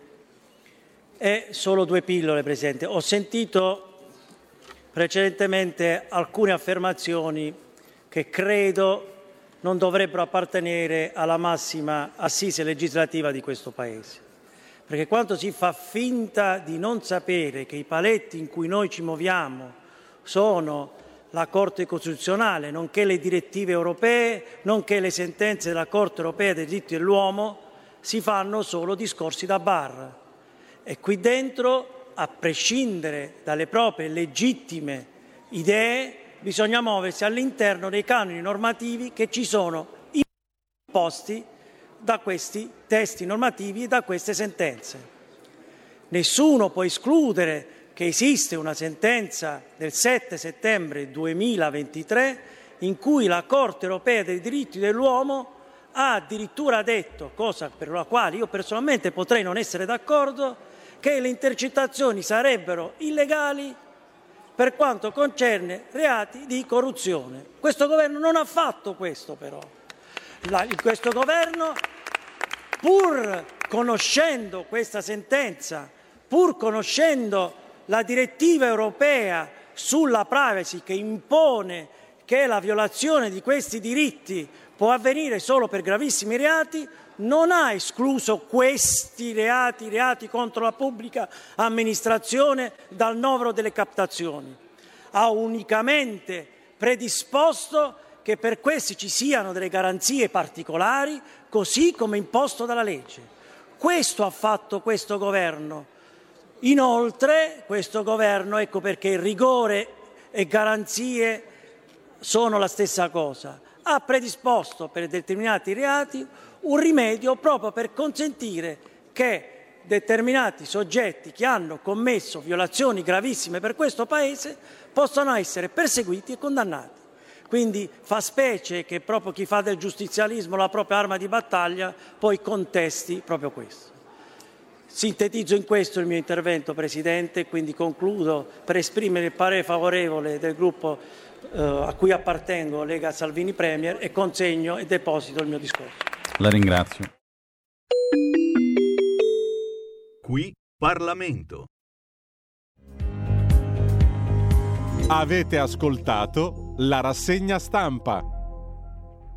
è 1.17 1.47
solo 1.51 1.85
due 1.85 2.01
pillole, 2.01 2.43
Presidente. 2.43 2.85
Ho 2.85 2.99
sentito 2.99 4.09
precedentemente 4.91 6.07
alcune 6.09 6.51
affermazioni 6.51 7.53
che 8.09 8.29
credo 8.29 9.07
non 9.61 9.77
dovrebbero 9.77 10.23
appartenere 10.23 11.11
alla 11.13 11.37
massima 11.37 12.13
assise 12.15 12.63
legislativa 12.63 13.31
di 13.31 13.39
questo 13.39 13.71
Paese. 13.71 14.19
Perché 14.85 15.07
quando 15.07 15.37
si 15.37 15.51
fa 15.51 15.71
finta 15.71 16.57
di 16.57 16.77
non 16.77 17.03
sapere 17.03 17.65
che 17.65 17.75
i 17.75 17.83
paletti 17.83 18.39
in 18.39 18.49
cui 18.49 18.67
noi 18.67 18.89
ci 18.89 19.03
muoviamo 19.03 19.79
sono 20.23 20.99
la 21.31 21.47
Corte 21.47 21.85
Costituzionale, 21.85 22.71
nonché 22.71 23.05
le 23.05 23.17
direttive 23.17 23.71
europee, 23.71 24.43
nonché 24.63 24.99
le 24.99 25.09
sentenze 25.09 25.69
della 25.69 25.85
Corte 25.85 26.21
Europea 26.21 26.53
dei 26.53 26.65
diritti 26.65 26.95
dell'uomo, 26.95 27.69
si 28.01 28.19
fanno 28.19 28.61
solo 28.63 28.95
discorsi 28.95 29.45
da 29.45 29.59
bar. 29.59 30.19
E 30.83 30.99
qui 30.99 31.19
dentro 31.19 32.11
a 32.15 32.27
prescindere 32.27 33.35
dalle 33.43 33.67
proprie 33.67 34.09
legittime 34.09 35.07
idee, 35.49 36.15
bisogna 36.39 36.81
muoversi 36.81 37.23
all'interno 37.23 37.89
dei 37.89 38.03
canoni 38.03 38.41
normativi 38.41 39.13
che 39.13 39.29
ci 39.29 39.45
sono 39.45 39.87
imposti 40.11 41.43
da 41.97 42.19
questi 42.19 42.69
testi 42.87 43.25
normativi 43.25 43.83
e 43.83 43.87
da 43.87 44.01
queste 44.01 44.33
sentenze. 44.33 45.19
Nessuno 46.09 46.69
può 46.71 46.83
escludere 46.83 47.80
che 48.01 48.07
esiste 48.07 48.55
una 48.55 48.73
sentenza 48.73 49.61
del 49.77 49.93
7 49.93 50.35
settembre 50.35 51.11
2023 51.11 52.41
in 52.79 52.97
cui 52.97 53.27
la 53.27 53.43
Corte 53.43 53.85
europea 53.85 54.23
dei 54.23 54.41
diritti 54.41 54.79
dell'uomo 54.79 55.53
ha 55.91 56.15
addirittura 56.15 56.81
detto, 56.81 57.29
cosa 57.35 57.69
per 57.69 57.89
la 57.89 58.05
quale 58.05 58.37
io 58.37 58.47
personalmente 58.47 59.11
potrei 59.11 59.43
non 59.43 59.55
essere 59.55 59.85
d'accordo, 59.85 60.57
che 60.99 61.19
le 61.19 61.27
intercettazioni 61.27 62.23
sarebbero 62.23 62.93
illegali 62.97 63.71
per 64.55 64.75
quanto 64.75 65.11
concerne 65.11 65.83
reati 65.91 66.47
di 66.47 66.65
corruzione. 66.65 67.45
Questo 67.59 67.85
governo 67.85 68.17
non 68.17 68.35
ha 68.35 68.45
fatto 68.45 68.95
questo 68.95 69.35
però. 69.35 69.61
La, 70.49 70.65
questo 70.81 71.11
governo, 71.11 71.73
pur 72.79 73.45
conoscendo 73.69 74.63
questa 74.63 75.01
sentenza, 75.01 75.87
pur 76.27 76.57
conoscendo 76.57 77.60
la 77.85 78.03
direttiva 78.03 78.65
europea 78.65 79.49
sulla 79.73 80.25
privacy 80.25 80.81
che 80.83 80.93
impone 80.93 81.87
che 82.25 82.45
la 82.45 82.59
violazione 82.59 83.29
di 83.29 83.41
questi 83.41 83.79
diritti 83.79 84.47
può 84.75 84.91
avvenire 84.91 85.39
solo 85.39 85.67
per 85.67 85.81
gravissimi 85.81 86.37
reati, 86.37 86.87
non 87.17 87.51
ha 87.51 87.73
escluso 87.73 88.39
questi 88.39 89.33
reati, 89.33 89.89
reati 89.89 90.29
contro 90.29 90.63
la 90.63 90.71
pubblica 90.71 91.29
amministrazione, 91.55 92.71
dal 92.87 93.17
novero 93.17 93.51
delle 93.51 93.71
captazioni. 93.71 94.55
Ha 95.11 95.29
unicamente 95.29 96.47
predisposto 96.77 97.95
che 98.23 98.37
per 98.37 98.59
questi 98.59 98.95
ci 98.95 99.09
siano 99.09 99.51
delle 99.51 99.69
garanzie 99.69 100.29
particolari, 100.29 101.21
così 101.49 101.91
come 101.91 102.17
imposto 102.17 102.65
dalla 102.65 102.81
legge. 102.81 103.21
Questo 103.77 104.25
ha 104.25 104.29
fatto 104.29 104.81
questo 104.81 105.17
governo. 105.17 105.90
Inoltre, 106.61 107.63
questo 107.65 108.03
governo, 108.03 108.57
ecco 108.57 108.79
perché 108.81 109.19
rigore 109.19 109.87
e 110.29 110.45
garanzie 110.45 111.43
sono 112.19 112.59
la 112.59 112.67
stessa 112.67 113.09
cosa, 113.09 113.59
ha 113.81 113.99
predisposto 113.99 114.87
per 114.87 115.07
determinati 115.07 115.73
reati 115.73 116.25
un 116.61 116.77
rimedio 116.77 117.35
proprio 117.35 117.71
per 117.71 117.93
consentire 117.93 118.77
che 119.11 119.61
determinati 119.83 120.65
soggetti 120.65 121.31
che 121.31 121.45
hanno 121.45 121.79
commesso 121.79 122.39
violazioni 122.39 123.01
gravissime 123.01 123.59
per 123.59 123.75
questo 123.75 124.05
Paese 124.05 124.55
possano 124.93 125.33
essere 125.33 125.69
perseguiti 125.69 126.33
e 126.33 126.37
condannati. 126.37 126.99
Quindi 127.47 127.89
fa 128.01 128.21
specie 128.21 128.85
che 128.85 129.01
proprio 129.01 129.31
chi 129.31 129.45
fa 129.45 129.61
del 129.61 129.77
giustizialismo 129.77 130.55
la 130.55 130.69
propria 130.69 130.99
arma 130.99 131.17
di 131.17 131.27
battaglia 131.27 131.93
poi 132.19 132.39
contesti 132.39 133.21
proprio 133.25 133.51
questo. 133.51 133.90
Sintetizzo 134.93 135.55
in 135.55 135.63
questo 135.63 135.99
il 135.99 136.05
mio 136.05 136.17
intervento, 136.17 136.73
Presidente, 136.73 137.45
quindi 137.47 137.73
concludo 137.73 138.45
per 138.63 138.75
esprimere 138.75 139.27
il 139.27 139.31
parere 139.31 139.63
favorevole 139.63 140.37
del 140.37 140.53
gruppo 140.53 140.99
eh, 141.53 141.59
a 141.59 141.93
cui 141.93 142.11
appartengo, 142.11 142.83
Lega 142.83 143.11
Salvini 143.11 143.53
Premier, 143.53 143.97
e 143.99 144.11
consegno 144.11 144.77
e 144.77 144.85
deposito 144.85 145.41
il 145.41 145.47
mio 145.47 145.57
discorso. 145.57 145.95
La 146.37 146.49
ringrazio. 146.49 147.05
Qui 150.21 150.53
Parlamento. 150.77 151.65
Avete 155.07 155.57
ascoltato 155.57 156.75
la 156.77 156.99
rassegna 156.99 157.59
stampa. 157.59 158.40